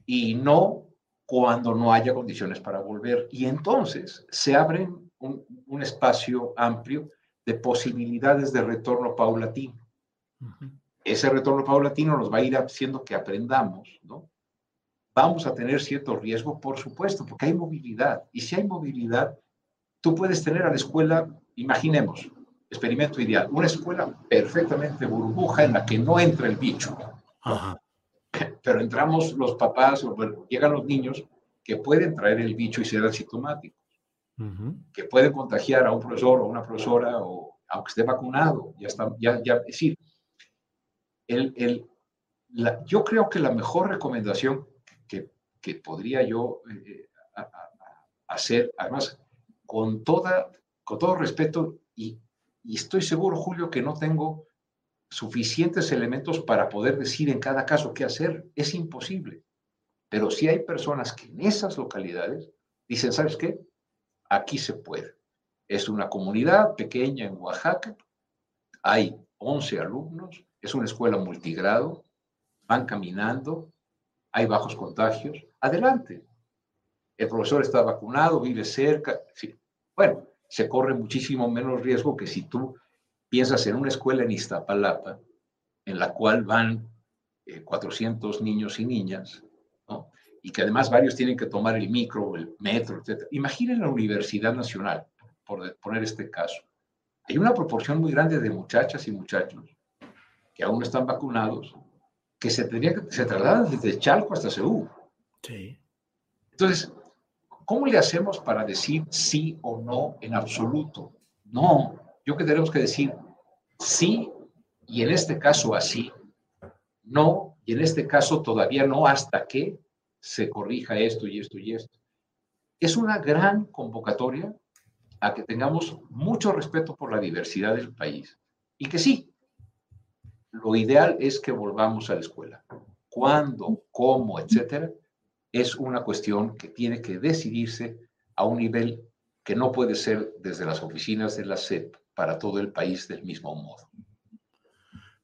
y 0.08 0.34
no 0.34 0.87
cuando 1.28 1.76
no 1.76 1.94
haya 1.94 2.14
condiciones 2.14 2.60
para 2.60 2.80
volver. 2.80 3.28
Y 3.32 3.46
entonces 3.46 4.26
se 4.32 4.56
abre 4.56 4.90
un, 5.20 5.46
un 5.68 5.84
espacio 5.84 6.54
amplio 6.56 7.12
de 7.46 7.54
posibilidades 7.54 8.54
de 8.54 8.62
retorno 8.62 9.16
paulatino. 9.16 9.78
Uh 10.42 10.46
-huh. 10.46 10.72
Ese 11.04 11.30
retorno 11.30 11.64
paulatino 11.64 12.18
nos 12.18 12.32
va 12.32 12.38
a 12.38 12.44
ir 12.44 12.58
haciendo 12.58 13.04
que 13.04 13.14
aprendamos, 13.14 14.00
¿no? 14.04 14.30
Vamos 15.16 15.48
a 15.48 15.54
tener 15.54 15.82
cierto 15.82 16.16
riesgo, 16.16 16.60
por 16.60 16.78
supuesto, 16.78 17.26
porque 17.26 17.48
hay 17.48 17.54
movilidad. 17.54 18.24
Y 18.32 18.42
si 18.42 18.56
hay 18.56 18.66
movilidad, 18.66 19.38
tú 20.02 20.14
puedes 20.14 20.44
tener 20.44 20.64
a 20.64 20.70
la 20.70 20.76
escuela, 20.76 21.28
imaginemos, 21.56 22.30
experimento 22.70 23.20
ideal, 23.22 23.48
una 23.52 23.68
escuela 23.68 24.14
perfectamente 24.30 25.06
burbuja 25.06 25.64
en 25.64 25.74
la 25.74 25.86
que 25.86 25.98
no 25.98 26.20
entra 26.20 26.48
el 26.48 26.58
bicho. 26.58 26.98
Ajá. 27.42 27.82
Pero 28.68 28.82
entramos 28.82 29.32
los 29.32 29.56
papás, 29.56 30.04
o 30.04 30.14
bueno, 30.14 30.46
llegan 30.50 30.74
los 30.74 30.84
niños 30.84 31.24
que 31.64 31.78
pueden 31.78 32.14
traer 32.14 32.42
el 32.42 32.54
bicho 32.54 32.82
y 32.82 32.86
ser 32.86 33.02
asintomáticos, 33.06 33.80
uh 34.40 34.44
-huh. 34.44 34.92
que 34.92 35.06
pueden 35.06 35.32
contagiar 35.32 35.88
a 35.88 35.94
un 35.94 36.02
profesor 36.02 36.42
o 36.42 36.48
una 36.48 36.66
profesora, 36.68 37.18
o 37.22 37.60
aunque 37.70 37.92
esté 37.92 38.04
vacunado, 38.04 38.74
ya 38.78 38.88
está, 38.88 39.16
ya, 39.20 39.42
ya, 39.42 39.54
es 39.60 39.68
decir, 39.68 39.98
el, 41.28 41.54
el, 41.56 41.86
la, 42.50 42.84
yo 42.84 43.06
creo 43.06 43.30
que 43.30 43.40
la 43.40 43.52
mejor 43.52 43.88
recomendación 43.88 44.68
que, 45.08 45.32
que 45.62 45.76
podría 45.76 46.24
yo 46.24 46.62
eh, 46.70 47.08
a, 47.38 47.44
a, 47.44 48.34
hacer, 48.36 48.74
además, 48.78 49.18
con, 49.66 50.04
toda, 50.04 50.52
con 50.84 50.98
todo 51.00 51.16
respeto, 51.16 51.80
y, 51.96 52.20
y 52.66 52.76
estoy 52.76 53.02
seguro, 53.02 53.38
Julio, 53.38 53.70
que 53.70 53.82
no 53.82 53.94
tengo 53.94 54.47
suficientes 55.10 55.92
elementos 55.92 56.42
para 56.42 56.70
poder 56.70 56.98
decir 56.98 57.30
en 57.30 57.40
cada 57.40 57.66
caso 57.66 57.94
qué 57.94 58.04
hacer, 58.04 58.50
es 58.56 58.74
imposible. 58.74 59.44
Pero 60.10 60.32
si 60.32 60.48
hay 60.48 60.60
personas 60.60 61.14
que 61.14 61.28
en 61.28 61.42
esas 61.42 61.78
localidades 61.78 62.50
dicen, 62.88 63.12
¿sabes 63.12 63.38
qué? 63.38 63.60
Aquí 64.30 64.58
se 64.58 64.74
puede. 64.74 65.16
Es 65.68 65.90
una 65.90 66.10
comunidad 66.10 66.76
pequeña 66.76 67.26
en 67.26 67.38
Oaxaca, 67.38 67.96
hay 68.82 69.18
11 69.38 69.80
alumnos, 69.80 70.46
es 70.62 70.74
una 70.74 70.86
escuela 70.86 71.18
multigrado, 71.18 72.06
van 72.64 72.86
caminando, 72.86 73.72
hay 74.32 74.46
bajos 74.46 74.76
contagios, 74.76 75.46
adelante. 75.60 76.26
El 77.18 77.28
profesor 77.28 77.62
está 77.62 77.82
vacunado, 77.82 78.40
vive 78.40 78.64
cerca, 78.64 79.20
sí. 79.34 79.58
Bueno, 79.96 80.28
se 80.48 80.70
corre 80.70 80.94
muchísimo 80.94 81.50
menos 81.50 81.82
riesgo 81.82 82.16
que 82.16 82.28
si 82.28 82.44
tú 82.44 82.76
piensas 83.30 83.66
en 83.68 83.76
una 83.76 83.90
escuela 83.90 84.24
en 84.24 84.32
Iztapalapa, 84.32 85.20
en 85.86 86.00
la 86.00 86.14
cual 86.14 86.44
van 86.44 86.90
eh, 87.46 87.64
400 87.64 88.42
niños 88.42 88.80
y 88.80 88.86
niñas, 88.86 89.44
¿no? 89.88 90.12
y 90.42 90.52
que 90.52 90.62
además 90.62 90.90
varios 90.90 91.16
tienen 91.16 91.38
que 91.38 91.46
tomar 91.46 91.76
el 91.76 91.90
micro, 91.90 92.36
el 92.36 92.56
metro, 92.60 93.02
etc. 93.06 93.24
Imaginen 93.32 93.82
la 93.82 93.90
Universidad 93.90 94.54
Nacional, 94.54 95.06
por 95.46 95.76
poner 95.78 96.04
este 96.04 96.30
caso. 96.30 96.62
Hay 97.28 97.38
una 97.38 97.54
proporción 97.54 98.00
muy 98.00 98.12
grande 98.12 98.40
de 98.40 98.50
muchachas 98.50 99.08
y 99.08 99.12
muchachos 99.12 99.64
que 100.54 100.64
aún 100.64 100.80
no 100.80 100.86
están 100.86 101.06
vacunados, 101.06 101.76
que 102.40 102.50
se, 102.50 102.66
tenía 102.66 102.94
que, 102.96 103.12
se 103.12 103.26
trasladan 103.26 103.70
desde 103.70 104.00
Chalco 104.00 104.34
hasta 104.34 104.50
Seúl. 104.50 104.90
Sí. 105.44 105.78
Entonces, 106.52 106.92
¿cómo 107.66 107.86
le 107.86 107.98
hacemos 107.98 108.40
para 108.40 108.66
decir 108.66 109.06
sí 109.10 109.58
o 109.62 109.80
no 109.80 110.18
en 110.20 110.34
absoluto? 110.34 111.14
No, 111.46 112.07
yo 112.28 112.36
que 112.36 112.44
tenemos 112.44 112.70
que 112.70 112.80
decir 112.80 113.14
sí 113.80 114.30
y 114.86 115.02
en 115.02 115.12
este 115.12 115.40
caso 115.40 115.74
así, 115.74 116.12
no 117.04 117.58
y 117.64 117.72
en 117.72 117.80
este 117.80 118.06
caso 118.06 118.42
todavía 118.42 118.86
no 118.86 119.08
hasta 119.08 119.48
que 119.48 119.80
se 120.20 120.50
corrija 120.50 120.98
esto 121.00 121.26
y 121.26 121.40
esto 121.40 121.58
y 121.58 121.74
esto. 121.74 121.98
Es 122.82 122.98
una 122.98 123.20
gran 123.20 123.66
convocatoria 123.68 124.54
a 125.22 125.34
que 125.34 125.44
tengamos 125.44 126.00
mucho 126.10 126.52
respeto 126.52 126.98
por 126.98 127.14
la 127.14 127.22
diversidad 127.22 127.76
del 127.76 127.94
país 127.94 128.38
y 128.78 128.90
que 128.90 129.00
sí, 129.00 129.32
lo 130.52 130.76
ideal 130.76 131.16
es 131.22 131.40
que 131.40 131.54
volvamos 131.54 132.10
a 132.10 132.16
la 132.16 132.22
escuela. 132.22 132.66
¿Cuándo? 133.08 133.84
¿Cómo? 133.90 134.38
Etcétera. 134.38 134.92
es 135.54 135.76
una 135.76 136.04
cuestión 136.04 136.58
que 136.58 136.68
tiene 136.68 137.02
que 137.02 137.20
decidirse 137.20 137.98
a 138.36 138.44
un 138.44 138.58
nivel 138.58 139.02
que 139.46 139.56
no 139.56 139.72
puede 139.72 139.96
ser 139.96 140.34
desde 140.40 140.66
las 140.66 140.84
oficinas 140.84 141.38
de 141.38 141.46
la 141.46 141.56
SEP 141.56 141.96
para 142.18 142.40
todo 142.40 142.60
el 142.60 142.72
país 142.72 143.08
del 143.08 143.24
mismo 143.24 143.54
modo. 143.54 143.92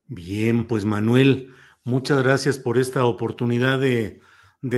Bien, 0.05 0.67
pues 0.67 0.85
Manuel, 0.85 1.51
muchas 1.83 2.21
gracias 2.21 2.59
por 2.59 2.77
esta 2.77 3.03
oportunidad 3.05 3.79
de, 3.79 4.21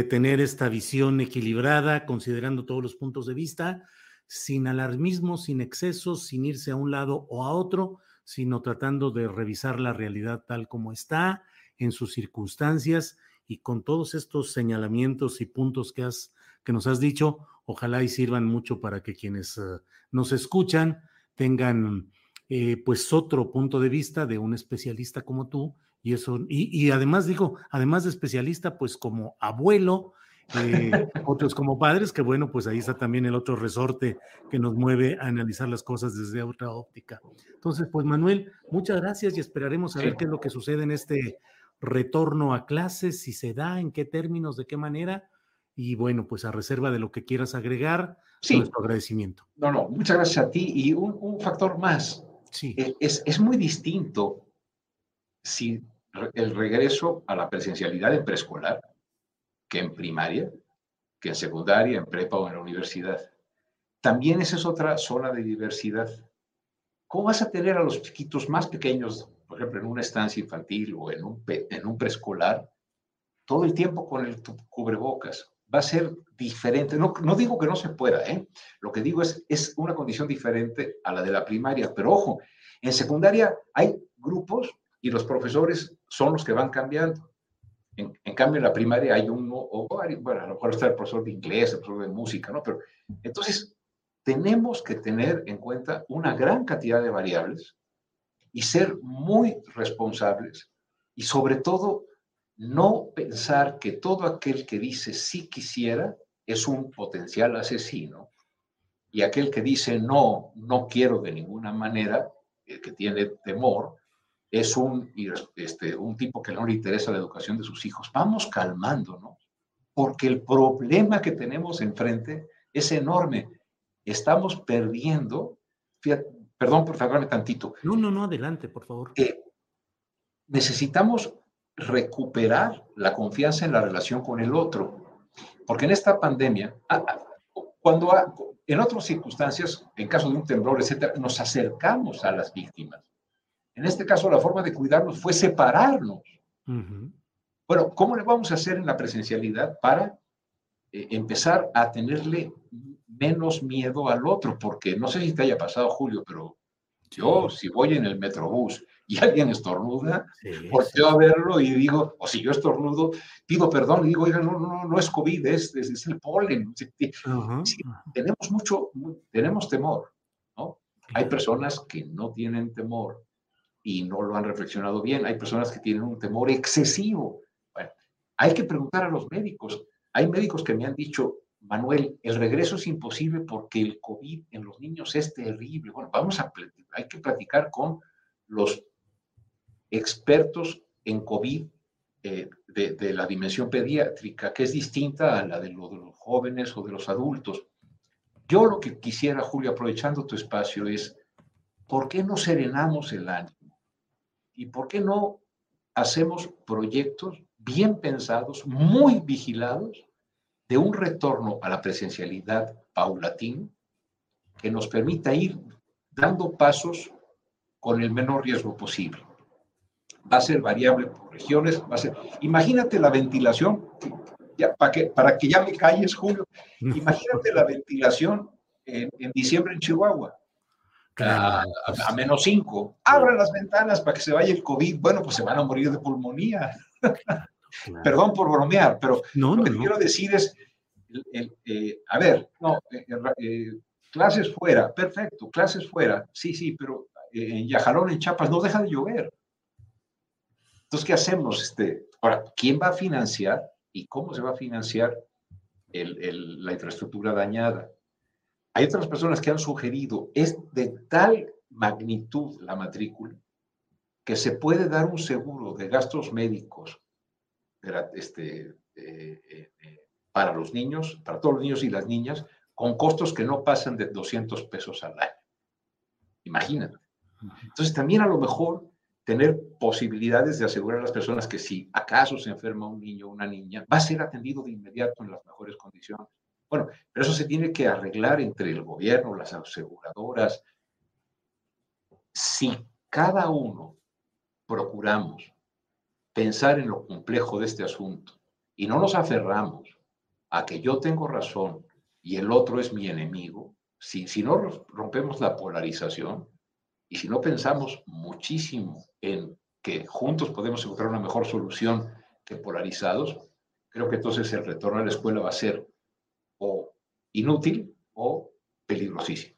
tener 0.09 0.39
esta 0.39 0.69
visión 0.69 1.19
equilibrada, 1.19 2.05
considerando 2.05 2.63
todos 2.63 2.81
los 2.81 2.95
puntos 2.95 3.25
de 3.25 3.33
vista, 3.33 3.89
sin 4.27 4.65
alarmismo, 4.65 5.37
sin 5.37 5.59
excesos, 5.59 6.27
sin 6.27 6.45
irse 6.45 6.71
a 6.71 6.77
un 6.77 6.89
lado 6.89 7.27
o 7.29 7.43
a 7.43 7.51
otro, 7.51 7.99
sino 8.23 8.61
tratando 8.61 9.11
de 9.11 9.27
revisar 9.27 9.81
la 9.81 9.91
realidad 9.91 10.45
tal 10.47 10.69
como 10.69 10.93
está, 10.93 11.43
en 11.77 11.91
sus 11.91 12.13
circunstancias 12.13 13.17
y 13.45 13.57
con 13.57 13.83
todos 13.83 14.15
estos 14.15 14.53
señalamientos 14.53 15.41
y 15.41 15.47
puntos 15.47 15.91
que, 15.91 16.03
has, 16.03 16.33
que 16.63 16.71
nos 16.71 16.87
has 16.87 17.01
dicho, 17.01 17.39
ojalá 17.65 18.03
y 18.03 18.07
sirvan 18.07 18.45
mucho 18.45 18.79
para 18.79 19.03
que 19.03 19.15
quienes 19.15 19.57
uh, 19.57 19.81
nos 20.11 20.31
escuchan 20.31 21.01
tengan 21.35 22.11
eh, 22.49 22.77
pues 22.83 23.13
otro 23.13 23.51
punto 23.51 23.79
de 23.79 23.89
vista 23.89 24.25
de 24.25 24.37
un 24.37 24.53
especialista 24.53 25.21
como 25.21 25.47
tú 25.47 25.75
y 26.01 26.13
eso, 26.13 26.39
y, 26.47 26.69
y 26.85 26.91
además 26.91 27.25
digo, 27.25 27.57
además 27.71 28.03
de 28.03 28.11
especialista, 28.11 28.77
pues 28.77 28.95
como 28.95 29.35
abuelo, 29.39 30.13
eh, 30.53 30.91
otros 31.25 31.55
como 31.55 31.79
padres, 31.79 32.13
que 32.13 32.21
bueno, 32.21 32.51
pues 32.51 32.67
ahí 32.67 32.77
está 32.77 32.97
también 32.97 33.25
el 33.25 33.35
otro 33.35 33.55
resorte 33.55 34.19
que 34.49 34.59
nos 34.59 34.75
mueve 34.75 35.17
a 35.19 35.27
analizar 35.27 35.67
las 35.67 35.83
cosas 35.83 36.15
desde 36.15 36.43
otra 36.43 36.69
óptica. 36.71 37.19
Entonces, 37.53 37.87
pues 37.91 38.05
Manuel, 38.05 38.51
muchas 38.71 39.01
gracias 39.01 39.35
y 39.37 39.39
esperaremos 39.39 39.95
a 39.95 40.01
ver 40.01 40.15
qué 40.15 40.25
es 40.25 40.29
lo 40.29 40.39
que 40.39 40.49
sucede 40.49 40.83
en 40.83 40.91
este 40.91 41.39
retorno 41.81 42.53
a 42.53 42.65
clases, 42.65 43.21
si 43.21 43.33
se 43.33 43.53
da, 43.53 43.79
en 43.79 43.91
qué 43.91 44.05
términos, 44.05 44.55
de 44.55 44.65
qué 44.65 44.77
manera. 44.77 45.29
Y 45.75 45.95
bueno, 45.95 46.27
pues 46.27 46.45
a 46.45 46.51
reserva 46.51 46.91
de 46.91 46.99
lo 46.99 47.11
que 47.11 47.25
quieras 47.25 47.55
agregar, 47.55 48.19
sí. 48.41 48.57
nuestro 48.57 48.81
agradecimiento. 48.81 49.47
No, 49.55 49.71
no, 49.71 49.89
muchas 49.89 50.17
gracias 50.17 50.45
a 50.45 50.51
ti. 50.51 50.71
Y 50.73 50.93
un, 50.93 51.17
un 51.19 51.39
factor 51.39 51.77
más. 51.77 52.25
Sí. 52.51 52.75
Es, 52.99 53.21
es, 53.25 53.39
muy 53.39 53.57
distinto 53.57 54.47
si 55.43 55.83
el 56.33 56.55
regreso 56.55 57.23
a 57.27 57.35
la 57.35 57.49
presencialidad 57.49 58.13
en 58.13 58.23
preescolar 58.23 58.79
que 59.67 59.79
en 59.79 59.93
primaria, 59.93 60.49
que 61.19 61.29
en 61.29 61.35
secundaria, 61.35 61.97
en 61.97 62.05
prepa 62.05 62.37
o 62.37 62.47
en 62.47 62.53
la 62.53 62.61
universidad. 62.61 63.19
También 63.99 64.41
esa 64.41 64.55
es 64.55 64.65
otra 64.65 64.97
zona 64.97 65.31
de 65.33 65.43
diversidad. 65.43 66.09
¿Cómo 67.07 67.25
vas 67.25 67.41
a 67.41 67.51
tener 67.51 67.77
a 67.77 67.83
los 67.83 68.01
chiquitos 68.01 68.47
más 68.47 68.67
pequeños 68.67 69.29
por 69.47 69.59
ejemplo, 69.59 69.79
en 69.79 69.87
una 69.87 70.01
estancia 70.01 70.41
infantil 70.41 70.93
o 70.97 71.11
en 71.11 71.23
un, 71.23 71.43
en 71.47 71.85
un 71.85 71.97
preescolar, 71.97 72.69
todo 73.45 73.63
el 73.63 73.73
tiempo 73.73 74.07
con 74.09 74.25
el 74.25 74.41
cubrebocas. 74.69 75.51
Va 75.75 75.79
a 75.79 75.81
ser 75.81 76.15
diferente. 76.37 76.95
No, 76.95 77.13
no 77.21 77.35
digo 77.35 77.59
que 77.59 77.67
no 77.67 77.75
se 77.75 77.89
pueda, 77.89 78.25
¿eh? 78.25 78.47
Lo 78.79 78.93
que 78.93 79.01
digo 79.01 79.21
es, 79.21 79.43
es 79.49 79.73
una 79.75 79.93
condición 79.93 80.25
diferente 80.25 80.99
a 81.03 81.11
la 81.11 81.21
de 81.21 81.31
la 81.31 81.43
primaria. 81.43 81.93
Pero 81.93 82.13
ojo, 82.13 82.39
en 82.81 82.93
secundaria 82.93 83.53
hay 83.73 83.93
grupos 84.15 84.73
y 85.01 85.09
los 85.09 85.25
profesores 85.25 85.93
son 86.07 86.31
los 86.31 86.45
que 86.45 86.53
van 86.53 86.69
cambiando. 86.69 87.29
En, 87.97 88.17
en, 88.23 88.35
cambio, 88.35 88.59
en 88.59 88.63
la 88.63 88.71
primaria 88.71 89.15
hay 89.15 89.27
uno, 89.27 89.53
o 89.53 89.85
bueno, 90.21 90.41
a 90.41 90.47
lo 90.47 90.53
mejor 90.53 90.69
está 90.69 90.85
el 90.85 90.95
profesor 90.95 91.25
de 91.25 91.31
inglés, 91.31 91.73
el 91.73 91.79
profesor 91.79 92.07
de 92.07 92.13
música, 92.13 92.53
¿no? 92.53 92.63
Pero 92.63 92.79
entonces, 93.21 93.75
tenemos 94.23 94.81
que 94.81 94.95
tener 94.95 95.43
en 95.45 95.57
cuenta 95.57 96.05
una 96.07 96.37
gran 96.37 96.63
cantidad 96.63 97.03
de 97.03 97.09
variables 97.09 97.75
y 98.53 98.61
ser 98.61 98.95
muy 99.01 99.57
responsables 99.75 100.71
y 101.15 101.23
sobre 101.23 101.57
todo 101.57 102.05
no 102.57 103.09
pensar 103.15 103.79
que 103.79 103.93
todo 103.93 104.25
aquel 104.25 104.65
que 104.65 104.79
dice 104.79 105.13
sí 105.13 105.47
quisiera 105.47 106.15
es 106.45 106.67
un 106.67 106.91
potencial 106.91 107.55
asesino 107.55 108.29
y 109.11 109.21
aquel 109.21 109.49
que 109.49 109.61
dice 109.61 109.99
no, 109.99 110.51
no 110.55 110.87
quiero 110.87 111.19
de 111.19 111.31
ninguna 111.31 111.71
manera, 111.71 112.31
el 112.65 112.81
que 112.81 112.91
tiene 112.91 113.25
temor, 113.43 113.95
es 114.51 114.75
un, 114.77 115.11
este, 115.55 115.95
un 115.95 116.17
tipo 116.17 116.41
que 116.41 116.53
no 116.53 116.65
le 116.65 116.73
interesa 116.73 117.11
la 117.11 117.17
educación 117.17 117.57
de 117.57 117.63
sus 117.63 117.85
hijos. 117.85 118.11
Vamos 118.13 118.47
calmándonos, 118.47 119.49
porque 119.93 120.27
el 120.27 120.41
problema 120.41 121.21
que 121.21 121.31
tenemos 121.31 121.81
enfrente 121.81 122.49
es 122.71 122.91
enorme. 122.91 123.49
Estamos 124.03 124.61
perdiendo, 124.61 125.59
fíjate, 125.99 126.35
Perdón 126.57 126.85
por 126.85 126.95
fallarme 126.95 127.25
tantito. 127.25 127.75
No, 127.83 127.95
no, 127.95 128.09
no, 128.11 128.23
adelante, 128.23 128.69
por 128.69 128.85
favor. 128.85 129.11
Eh, 129.15 129.43
necesitamos 130.47 131.33
recuperar 131.77 132.83
la 132.95 133.13
confianza 133.13 133.65
en 133.65 133.73
la 133.73 133.81
relación 133.81 134.21
con 134.21 134.39
el 134.39 134.53
otro, 134.55 135.23
porque 135.67 135.85
en 135.85 135.91
esta 135.91 136.19
pandemia, 136.19 136.75
ah, 136.89 137.03
ah, 137.07 137.19
cuando 137.79 138.11
en 138.67 138.79
otras 138.79 139.05
circunstancias, 139.05 139.85
en 139.95 140.07
caso 140.07 140.29
de 140.29 140.37
un 140.37 140.45
temblor, 140.45 140.81
etcétera, 140.81 141.13
nos 141.17 141.39
acercamos 141.39 142.23
a 142.23 142.31
las 142.31 142.53
víctimas. 142.53 143.03
En 143.75 143.85
este 143.85 144.05
caso, 144.05 144.29
la 144.29 144.39
forma 144.39 144.63
de 144.63 144.73
cuidarnos 144.73 145.19
fue 145.19 145.33
separarnos. 145.33 146.21
Uh 146.67 146.71
-huh. 146.71 147.11
Bueno, 147.67 147.93
¿cómo 147.93 148.15
le 148.15 148.23
vamos 148.23 148.51
a 148.51 148.55
hacer 148.55 148.77
en 148.77 148.85
la 148.85 148.95
presencialidad 148.97 149.77
para 149.81 150.17
eh, 150.91 151.07
empezar 151.11 151.69
a 151.73 151.91
tenerle 151.91 152.53
menos 153.07 153.63
miedo 153.63 154.09
al 154.09 154.25
otro, 154.25 154.57
porque 154.57 154.95
no 154.95 155.07
sé 155.07 155.21
si 155.21 155.33
te 155.33 155.43
haya 155.43 155.57
pasado, 155.57 155.89
Julio, 155.89 156.23
pero 156.25 156.57
yo 157.11 157.49
si 157.49 157.69
voy 157.69 157.95
en 157.95 158.05
el 158.05 158.19
metrobús 158.19 158.85
y 159.07 159.17
alguien 159.17 159.49
estornuda, 159.49 160.25
sí, 160.41 160.69
volteo 160.69 161.09
sí. 161.09 161.13
a 161.13 161.17
verlo 161.17 161.59
y 161.59 161.71
digo, 161.73 162.15
o 162.17 162.27
si 162.27 162.41
yo 162.41 162.51
estornudo, 162.51 163.11
pido 163.45 163.69
perdón 163.69 164.05
y 164.05 164.09
digo, 164.09 164.23
oiga, 164.23 164.39
no, 164.39 164.59
no, 164.59 164.85
no 164.85 164.99
es 164.99 165.09
COVID, 165.09 165.45
es, 165.45 165.75
es, 165.75 165.89
es 165.91 166.07
el 166.07 166.19
polen. 166.19 166.73
Sí, 166.75 166.85
uh 167.27 167.29
-huh. 167.29 168.03
tenemos 168.13 168.51
mucho, 168.51 168.91
tenemos 169.31 169.69
temor, 169.69 170.11
¿no? 170.57 170.79
Hay 171.13 171.25
personas 171.25 171.79
que 171.81 172.05
no 172.05 172.33
tienen 172.33 172.73
temor 172.73 173.23
y 173.83 174.03
no 174.03 174.23
lo 174.23 174.35
han 174.35 174.43
reflexionado 174.43 175.01
bien, 175.03 175.25
hay 175.25 175.37
personas 175.37 175.71
que 175.71 175.79
tienen 175.79 176.01
un 176.01 176.17
temor 176.17 176.49
excesivo. 176.49 177.41
Bueno, 177.73 177.91
hay 178.37 178.53
que 178.55 178.63
preguntar 178.63 179.03
a 179.03 179.09
los 179.09 179.29
médicos. 179.29 179.85
Hay 180.13 180.27
médicos 180.27 180.63
que 180.63 180.73
me 180.73 180.85
han 180.85 180.95
dicho, 180.95 181.41
Manuel, 181.61 182.17
el 182.23 182.35
regreso 182.35 182.77
es 182.77 182.87
imposible 182.87 183.41
porque 183.41 183.81
el 183.81 183.99
COVID 183.99 184.45
en 184.49 184.63
los 184.63 184.79
niños 184.79 185.13
es 185.15 185.33
terrible. 185.33 185.91
Bueno, 185.91 186.09
vamos 186.11 186.39
a, 186.39 186.51
hay 186.93 187.07
que 187.07 187.19
platicar 187.19 187.69
con 187.69 187.99
los 188.47 188.83
expertos 189.97 190.81
en 191.03 191.21
COVID 191.21 191.67
eh, 192.23 192.49
de, 192.67 193.13
la 193.13 193.25
dimensión 193.25 193.69
pediátrica, 193.69 194.53
que 194.53 194.63
es 194.63 194.73
distinta 194.73 195.39
a 195.39 195.45
la 195.45 195.59
de, 195.59 195.69
lo, 195.69 195.89
de 195.89 195.97
los 195.97 196.15
jóvenes 196.15 196.75
o 196.75 196.81
de 196.81 196.91
los 196.91 197.07
adultos. 197.07 197.65
Yo 198.47 198.65
lo 198.65 198.79
que 198.79 198.99
quisiera, 198.99 199.41
Julio, 199.41 199.71
aprovechando 199.71 200.25
tu 200.25 200.35
espacio, 200.35 200.87
es, 200.87 201.15
¿por 201.87 202.07
qué 202.07 202.23
no 202.23 202.37
serenamos 202.37 203.13
el 203.13 203.29
ánimo? 203.29 203.79
¿Y 204.55 204.67
por 204.67 204.87
qué 204.87 205.01
no 205.01 205.41
hacemos 205.93 206.49
proyectos 206.65 207.41
bien 207.57 207.99
pensados, 207.99 208.65
muy 208.67 209.21
vigilados, 209.21 210.05
de 210.67 210.77
un 210.77 210.93
retorno 210.93 211.59
a 211.61 211.69
la 211.69 211.81
presencialidad 211.81 212.75
paulatino 212.93 213.69
que 214.57 214.71
nos 214.71 214.87
permita 214.87 215.33
ir 215.33 215.57
dando 216.11 216.51
pasos 216.57 217.11
con 217.79 218.01
el 218.01 218.11
menor 218.11 218.43
riesgo 218.43 218.75
posible. 218.75 219.21
Va 220.31 220.37
a 220.37 220.41
ser 220.41 220.61
variable 220.61 221.07
por 221.07 221.31
regiones, 221.31 221.81
va 221.81 221.95
a 221.95 221.97
ser... 221.97 222.13
Imagínate 222.41 222.99
la 222.99 223.09
ventilación, 223.09 223.87
ya, 224.57 224.73
para, 224.73 224.91
que, 224.91 225.05
para 225.05 225.37
que 225.37 225.49
ya 225.49 225.63
me 225.63 225.73
calles, 225.73 226.15
Julio, 226.15 226.47
imagínate 226.79 227.53
la 227.53 227.63
ventilación 227.63 228.49
en, 228.85 229.09
en 229.19 229.31
diciembre 229.33 229.73
en 229.73 229.79
Chihuahua. 229.79 230.35
A, 231.17 231.63
menos 232.15 232.43
5. 232.43 232.97
Abran 233.05 233.37
las 233.37 233.51
ventanas 233.51 234.01
para 234.01 234.15
que 234.15 234.21
se 234.21 234.33
vaya 234.33 234.53
el 234.53 234.61
COVID. 234.61 234.99
Bueno, 234.99 235.21
pues 235.21 235.37
se 235.37 235.43
van 235.43 235.57
a 235.57 235.63
morir 235.63 235.91
de 235.91 235.99
pulmonía. 235.99 236.71
Claro. 236.99 238.03
Perdón 238.03 238.33
por 238.33 238.49
bromear, 238.49 238.99
pero 238.99 239.21
no, 239.33 239.55
lo 239.55 239.63
que 239.63 239.69
no, 239.69 239.79
quiero 239.79 239.97
decir 239.97 240.33
es, 240.33 240.55
el, 241.09 241.23
el, 241.33 241.57
eh, 241.65 241.99
a 242.09 242.19
ver, 242.19 242.49
no, 242.61 242.79
eh, 242.91 243.05
eh, 243.37 243.71
clases 244.11 244.53
fuera, 244.53 244.93
perfecto, 244.93 245.49
clases 245.49 245.89
fuera, 245.89 246.25
sí, 246.31 246.53
sí, 246.53 246.71
pero 246.71 247.07
en 247.33 247.67
Yajalón, 247.67 248.11
en 248.11 248.19
Chiapas, 248.19 248.49
no 248.49 248.61
deja 248.61 248.81
de 248.81 248.89
llover. 248.89 249.33
Entonces, 250.85 251.05
¿qué 251.05 251.13
hacemos? 251.13 251.61
Este, 251.61 252.07
ahora, 252.21 252.43
¿quién 252.55 252.79
va 252.81 252.87
a 252.87 252.93
financiar 252.93 253.63
y 253.91 254.07
cómo 254.07 254.33
se 254.33 254.41
va 254.41 254.51
a 254.51 254.55
financiar 254.55 255.17
el, 255.91 256.63
la 256.63 256.73
infraestructura 256.73 257.33
dañada? 257.33 257.91
Hay 258.73 258.85
otras 258.85 259.07
personas 259.07 259.41
que 259.41 259.49
han 259.49 259.59
sugerido, 259.59 260.31
es 260.33 260.57
de 260.73 260.89
tal 261.09 261.53
magnitud 261.69 262.61
la 262.61 262.75
matrícula 262.75 263.35
que 264.25 264.35
se 264.35 264.53
puede 264.53 264.89
dar 264.89 265.05
un 265.05 265.19
seguro 265.19 265.73
de 265.73 265.87
gastos 265.87 266.33
médicos 266.33 266.99
este, 268.15 268.75
eh, 268.95 269.41
eh, 269.79 269.99
para 270.31 270.51
los 270.51 270.73
niños, 270.73 271.21
para 271.23 271.39
todos 271.39 271.55
los 271.55 271.63
niños 271.63 271.83
y 271.83 271.89
las 271.89 272.07
niñas, 272.07 272.45
con 272.73 272.97
costos 272.97 273.33
que 273.33 273.43
no 273.43 273.63
pasan 273.63 273.95
de 273.95 274.07
200 274.07 274.63
pesos 274.63 275.03
al 275.03 275.19
año. 275.19 275.31
Imagínate. 276.43 276.97
Entonces 277.61 277.93
también 277.93 278.21
a 278.21 278.27
lo 278.27 278.39
mejor 278.39 278.89
tener 279.25 279.59
posibilidades 279.79 280.59
de 280.59 280.65
asegurar 280.65 280.99
a 280.99 281.03
las 281.03 281.11
personas 281.11 281.47
que 281.47 281.57
si 281.57 281.89
acaso 281.91 282.37
se 282.37 282.51
enferma 282.51 282.87
un 282.87 282.99
niño 282.99 283.27
o 283.27 283.31
una 283.31 283.47
niña, 283.47 283.83
va 283.91 283.97
a 283.97 283.99
ser 283.99 284.21
atendido 284.21 284.61
de 284.63 284.71
inmediato 284.71 285.23
en 285.23 285.31
las 285.31 285.43
mejores 285.45 285.75
condiciones. 285.75 286.27
Bueno, 286.69 286.87
pero 287.11 287.25
eso 287.25 287.33
se 287.33 287.45
tiene 287.45 287.71
que 287.71 287.87
arreglar 287.87 288.39
entre 288.39 288.69
el 288.69 288.83
gobierno, 288.83 289.35
las 289.35 289.51
aseguradoras. 289.53 290.63
Si 292.31 292.71
cada 293.09 293.49
uno 293.49 293.97
procuramos 294.67 295.51
pensar 296.31 296.79
en 296.79 296.89
lo 296.89 297.07
complejo 297.07 297.59
de 297.59 297.65
este 297.65 297.83
asunto 297.83 298.33
y 298.75 298.85
no 298.85 298.99
nos 298.99 299.15
aferramos 299.15 299.89
a 300.51 300.65
que 300.65 300.81
yo 300.81 300.99
tengo 300.99 301.27
razón 301.27 301.85
y 302.21 302.35
el 302.35 302.51
otro 302.51 302.79
es 302.79 302.93
mi 302.93 303.07
enemigo, 303.07 303.75
si, 303.97 304.27
si 304.27 304.43
no 304.43 304.57
rompemos 304.89 305.39
la 305.41 305.55
polarización 305.55 306.47
y 307.09 307.17
si 307.17 307.27
no 307.27 307.41
pensamos 307.41 308.03
muchísimo 308.05 309.05
en 309.21 309.57
que 309.81 310.05
juntos 310.07 310.49
podemos 310.49 310.83
encontrar 310.83 311.09
una 311.09 311.19
mejor 311.19 311.45
solución 311.45 312.09
que 312.43 312.55
polarizados, 312.55 313.37
creo 313.89 314.09
que 314.09 314.15
entonces 314.17 314.51
el 314.53 314.65
retorno 314.65 314.99
a 314.99 315.03
la 315.03 315.11
escuela 315.11 315.41
va 315.41 315.49
a 315.49 315.53
ser 315.53 315.87
o 316.57 316.91
inútil 317.33 317.95
o 318.13 318.51
peligrosísimo. 318.85 319.55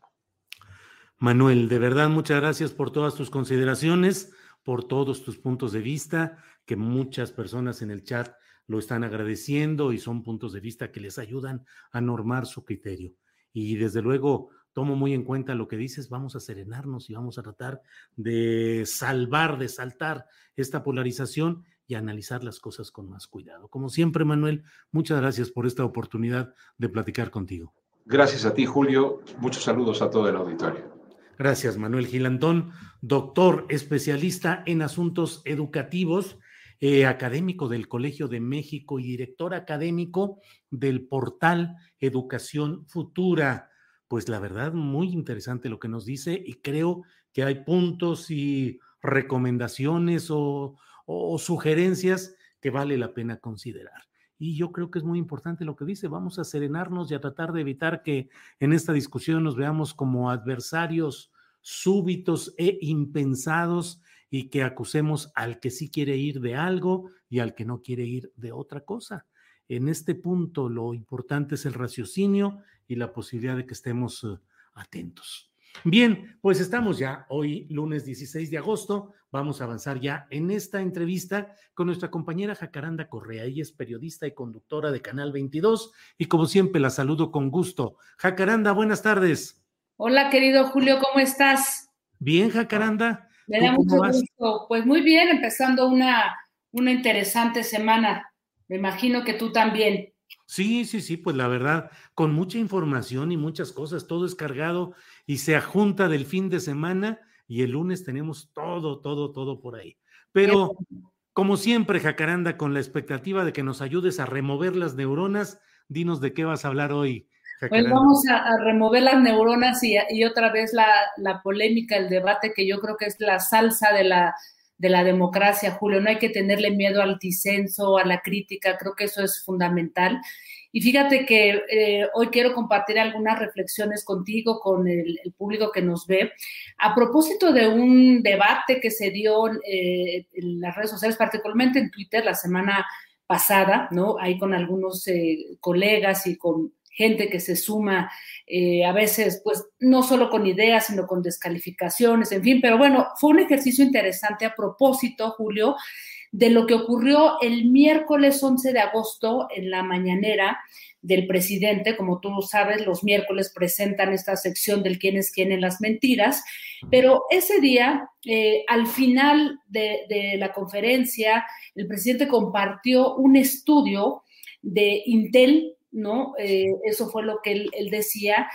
Manuel, 1.20 1.70
de 1.70 1.80
verdad, 1.80 2.10
muchas 2.10 2.40
gracias 2.40 2.72
por 2.72 2.92
todas 2.92 3.16
tus 3.16 3.30
consideraciones, 3.30 4.32
por 4.64 4.84
todos 4.84 5.24
tus 5.24 5.38
puntos 5.38 5.72
de 5.72 5.80
vista, 5.80 6.44
que 6.66 6.76
muchas 6.76 7.32
personas 7.32 7.82
en 7.82 7.90
el 7.90 8.04
chat 8.04 8.36
lo 8.68 8.80
están 8.80 9.04
agradeciendo 9.04 9.94
y 9.94 9.98
son 9.98 10.24
puntos 10.24 10.54
de 10.54 10.60
vista 10.60 10.92
que 10.92 11.00
les 11.00 11.18
ayudan 11.18 11.66
a 11.92 12.02
normar 12.02 12.46
su 12.46 12.66
criterio. 12.66 13.14
Y 13.54 13.78
desde 13.78 14.02
luego, 14.02 14.50
tomo 14.78 14.96
muy 14.96 15.16
en 15.16 15.24
cuenta 15.24 15.56
lo 15.56 15.68
que 15.68 15.76
dices, 15.76 16.08
vamos 16.08 16.36
a 16.36 16.40
serenarnos 16.40 17.10
y 17.10 17.16
vamos 17.16 17.40
a 17.40 17.42
tratar 17.42 17.82
de 18.16 18.84
salvar, 18.86 19.58
de 19.58 19.70
saltar 19.70 20.28
esta 20.56 20.84
polarización 20.84 21.66
y 21.88 21.96
analizar 21.96 22.44
las 22.44 22.60
cosas 22.60 22.92
con 22.92 23.10
más 23.10 23.26
cuidado. 23.26 23.70
Como 23.70 23.90
siempre, 23.90 24.24
Manuel, 24.24 24.66
muchas 24.92 25.20
gracias 25.20 25.50
por 25.50 25.66
esta 25.66 25.84
oportunidad 25.84 26.54
de 26.78 26.90
platicar 26.90 27.32
contigo. 27.32 27.74
Gracias 28.06 28.46
a 28.46 28.54
ti, 28.54 28.68
Julio. 28.68 29.22
Muchos 29.40 29.64
saludos 29.64 30.04
a 30.04 30.12
todo 30.12 30.30
el 30.30 30.36
auditorio. 30.36 30.94
Gracias, 31.40 31.76
Manuel 31.80 32.06
Gilantón, 32.06 32.70
doctor 33.02 33.66
especialista 33.70 34.62
en 34.68 34.84
asuntos 34.84 35.42
educativos, 35.46 36.38
eh, 36.80 37.08
académico 37.08 37.68
del 37.68 37.88
Colegio 37.88 38.28
de 38.28 38.42
México 38.42 39.00
y 39.00 39.06
director 39.06 39.56
académico 39.56 40.40
del 40.70 41.08
portal 41.08 41.78
Educación 42.00 42.86
Futura. 42.86 43.72
Pues 44.08 44.30
la 44.30 44.40
verdad, 44.40 44.74
muy 44.74 45.10
interesante 45.10 45.70
lo 45.70 45.80
que 45.80 45.90
nos 45.90 46.06
dice 46.06 46.42
y 46.46 46.56
creo 46.56 47.04
que 47.34 47.44
hay 47.44 47.64
puntos 47.64 48.32
y 48.32 48.80
recomendaciones 49.02 50.28
o, 50.30 50.76
sugerencias 51.38 52.36
que 52.60 52.70
vale 52.70 52.98
la 52.98 53.14
pena 53.14 53.38
considerar. 53.38 54.04
Y 54.38 54.58
yo 54.58 54.72
creo 54.72 54.92
que 54.92 55.00
es 55.00 55.06
muy 55.06 55.20
importante 55.20 55.66
lo 55.66 55.76
que 55.76 55.86
dice, 55.86 56.08
vamos 56.08 56.38
a 56.38 56.44
serenarnos 56.44 57.10
y 57.10 57.16
a 57.16 57.22
tratar 57.22 57.54
de 57.54 57.62
evitar 57.62 58.04
que 58.04 58.30
en 58.60 58.74
esta 58.74 58.94
discusión 58.94 59.44
nos 59.44 59.56
veamos 59.56 59.94
como 59.94 60.30
adversarios 60.30 61.32
súbitos 61.62 62.54
e 62.58 62.78
impensados 62.82 64.02
y 64.30 64.50
que 64.50 64.64
acusemos 64.64 65.32
al 65.36 65.60
que 65.60 65.70
sí 65.70 65.90
quiere 65.90 66.18
ir 66.18 66.42
de 66.42 66.56
algo 66.56 67.10
y 67.30 67.40
al 67.40 67.56
que 67.56 67.66
no 67.66 67.82
quiere 67.82 68.04
ir 68.04 68.32
de 68.36 68.52
otra 68.52 68.82
cosa. 68.82 69.26
En 69.70 69.90
este 69.90 70.16
punto 70.16 70.70
lo 70.70 70.94
importante 70.94 71.56
es 71.56 71.66
el 71.66 71.74
raciocinio 71.74 72.60
y 72.88 72.96
la 72.96 73.12
posibilidad 73.12 73.58
de 73.58 73.66
que 73.66 73.74
estemos 73.74 74.24
eh, 74.24 74.38
atentos. 74.74 75.52
Bien, 75.84 76.38
pues 76.42 76.60
estamos 76.60 76.98
ya 76.98 77.26
hoy, 77.30 77.68
lunes 77.70 78.06
16 78.06 78.50
de 78.50 78.58
agosto. 78.58 79.14
Vamos 79.32 79.62
a 79.62 79.66
avanzar 79.66 80.00
ya 80.00 80.26
en 80.32 80.50
esta 80.52 80.82
entrevista 80.82 81.54
con 81.74 81.88
nuestra 81.88 82.10
compañera 82.10 82.56
Jacaranda 82.56 83.10
Correa. 83.10 83.44
Ella 83.44 83.62
es 83.62 83.72
periodista 83.72 84.26
y 84.26 84.34
conductora 84.34 84.92
de 84.92 85.02
Canal 85.02 85.32
22 85.32 85.92
y 86.18 86.26
como 86.26 86.46
siempre 86.46 86.82
la 86.82 86.90
saludo 86.90 87.32
con 87.32 87.52
gusto. 87.52 87.98
Jacaranda, 88.18 88.72
buenas 88.72 89.04
tardes. 89.04 89.64
Hola, 89.98 90.30
querido 90.30 90.66
Julio, 90.66 91.00
¿cómo 91.00 91.20
estás? 91.20 91.90
Bien, 92.20 92.50
Jacaranda. 92.50 93.28
Me 93.48 93.62
da 93.62 93.72
mucho 93.74 93.98
gusto. 93.98 94.66
Pues 94.68 94.86
muy 94.86 95.02
bien, 95.02 95.30
empezando 95.30 95.88
una, 95.88 96.36
una 96.72 96.92
interesante 96.92 97.64
semana. 97.64 98.32
Me 98.68 98.78
imagino 98.78 99.24
que 99.24 99.34
tú 99.34 99.52
también. 99.52 100.14
Sí, 100.46 100.86
sí, 100.86 101.02
sí, 101.02 101.18
pues 101.18 101.36
la 101.36 101.48
verdad, 101.48 101.92
con 102.14 102.34
mucha 102.34 102.58
información 102.58 103.32
y 103.32 103.38
muchas 103.38 103.72
cosas, 103.72 104.08
todo 104.08 104.26
es 104.26 104.36
cargado 104.36 104.94
y 105.26 105.38
se 105.38 105.56
ajunta 105.56 106.08
del 106.08 106.26
fin 106.26 106.50
de 106.50 106.60
semana 106.60 107.20
y 107.48 107.64
el 107.64 107.72
lunes 107.72 108.04
tenemos 108.04 108.52
todo, 108.54 109.00
todo, 109.00 109.32
todo 109.32 109.60
por 109.60 109.76
ahí. 109.76 109.98
Pero 110.32 110.76
como 111.34 111.58
siempre, 111.58 112.00
Jacaranda, 112.00 112.58
con 112.58 112.74
la 112.74 112.80
expectativa 112.80 113.46
de 113.46 113.54
que 113.54 113.64
nos 113.64 113.82
ayudes 113.82 114.20
a 114.20 114.26
remover 114.26 114.76
las 114.76 114.96
neuronas, 114.96 115.60
dinos 115.88 116.20
de 116.20 116.34
qué 116.34 116.46
vas 116.46 116.66
a 116.66 116.70
hablar 116.70 116.92
hoy. 116.92 117.30
Pues 117.70 117.90
vamos 117.90 118.24
a, 118.30 118.58
remover 118.64 119.04
las 119.04 119.22
neuronas 119.22 119.84
y, 119.84 119.98
y 120.10 120.24
otra 120.26 120.52
vez 120.52 120.74
la, 120.74 120.88
la, 121.18 121.42
polémica, 121.42 121.98
el 121.98 122.08
debate 122.08 122.54
que 122.56 122.68
yo 122.68 122.80
creo 122.80 122.98
que 122.98 123.06
es 123.06 123.16
la 123.20 123.40
salsa 123.40 123.94
de 123.94 124.04
la, 124.04 124.36
de 124.78 124.90
la 124.90 125.04
democracia, 125.04 125.72
Julio. 125.72 126.02
No 126.02 126.10
hay 126.10 126.18
que 126.18 126.30
tenerle 126.30 126.72
miedo 126.72 127.02
al 127.02 127.18
disenso, 127.20 127.98
a 127.98 128.06
la 128.06 128.22
crítica, 128.22 128.78
creo 128.78 128.94
que 128.96 129.06
eso 129.06 129.24
es 129.24 129.44
fundamental. 129.44 130.22
Y 130.72 130.82
fíjate 130.82 131.26
que 131.26 131.62
eh, 131.70 132.08
hoy 132.14 132.28
quiero 132.28 132.54
compartir 132.54 133.00
algunas 133.00 133.40
reflexiones 133.40 134.06
contigo, 134.06 134.60
con 134.60 134.88
el, 134.88 135.20
público 135.38 135.72
que 135.72 135.82
nos 135.82 136.06
ve, 136.06 136.32
a 136.78 136.94
propósito 136.94 137.52
de 137.52 137.68
un 137.68 138.22
debate 138.22 138.80
que 138.80 138.92
se 138.92 139.10
dio 139.10 139.48
eh, 139.64 140.28
en 140.34 140.62
las 140.62 140.76
redes 140.76 140.92
sociales, 140.92 141.18
particularmente 141.18 141.80
en 141.80 141.90
Twitter 141.90 142.24
la 142.24 142.36
semana 142.36 142.86
pasada, 143.26 143.88
¿no? 143.92 144.18
Ahí 144.20 144.38
con 144.38 144.54
algunos 144.54 145.08
eh, 145.08 145.58
colegas 145.60 146.28
y 146.28 146.38
con 146.38 146.74
gente 146.98 147.30
que 147.30 147.40
se 147.40 147.56
suma 147.56 148.12
a 148.86 148.92
veces, 148.94 149.42
pues 149.44 149.66
no 149.80 150.04
solo 150.04 150.30
con 150.30 150.48
ideas, 150.48 150.88
sino 150.88 151.06
con 151.06 151.22
descalificaciones, 151.22 152.32
en 152.32 152.42
fin, 152.42 152.60
pero 152.62 152.78
bueno, 152.78 153.08
fue 153.20 153.32
un 153.32 153.40
ejercicio 153.40 153.84
interesante 153.84 154.46
a 154.46 154.56
propósito, 154.56 155.32
Julio, 155.32 155.76
de 156.32 156.50
lo 156.50 156.66
que 156.66 156.74
ocurrió 156.74 157.40
el 157.42 157.66
miércoles 157.66 158.42
11 158.44 158.74
de 158.74 158.80
agosto 158.80 159.48
en 159.56 159.70
la 159.70 159.84
mañanera 159.84 160.60
del 161.02 161.26
presidente. 161.28 161.96
Como 161.96 162.20
tú 162.20 162.42
sabes, 162.42 162.86
los 162.86 163.04
miércoles 163.04 163.52
presentan 163.56 164.14
esta 164.14 164.36
sección 164.36 164.84
del 164.84 165.00
quién 165.00 165.18
es 165.18 165.32
quién 165.32 165.52
en 165.52 165.62
las 165.62 165.80
mentiras, 165.80 166.44
pero 166.92 167.24
ese 167.30 167.60
día, 167.62 168.10
eh, 168.26 168.64
al 168.68 168.88
final 168.88 169.60
de, 169.68 170.36
la 170.38 170.54
conferencia, 170.54 171.46
el 171.76 171.88
presidente 171.88 172.28
compartió 172.28 173.16
un 173.16 173.36
estudio 173.36 174.24
de 174.62 175.04
Intel, 175.06 175.77
¿no? 175.98 176.34
Eh, 176.40 176.68
eso 176.86 177.10
fue 177.10 177.24
lo 177.24 177.42
que 177.44 177.52
él 177.52 177.90
decía, 177.92 178.48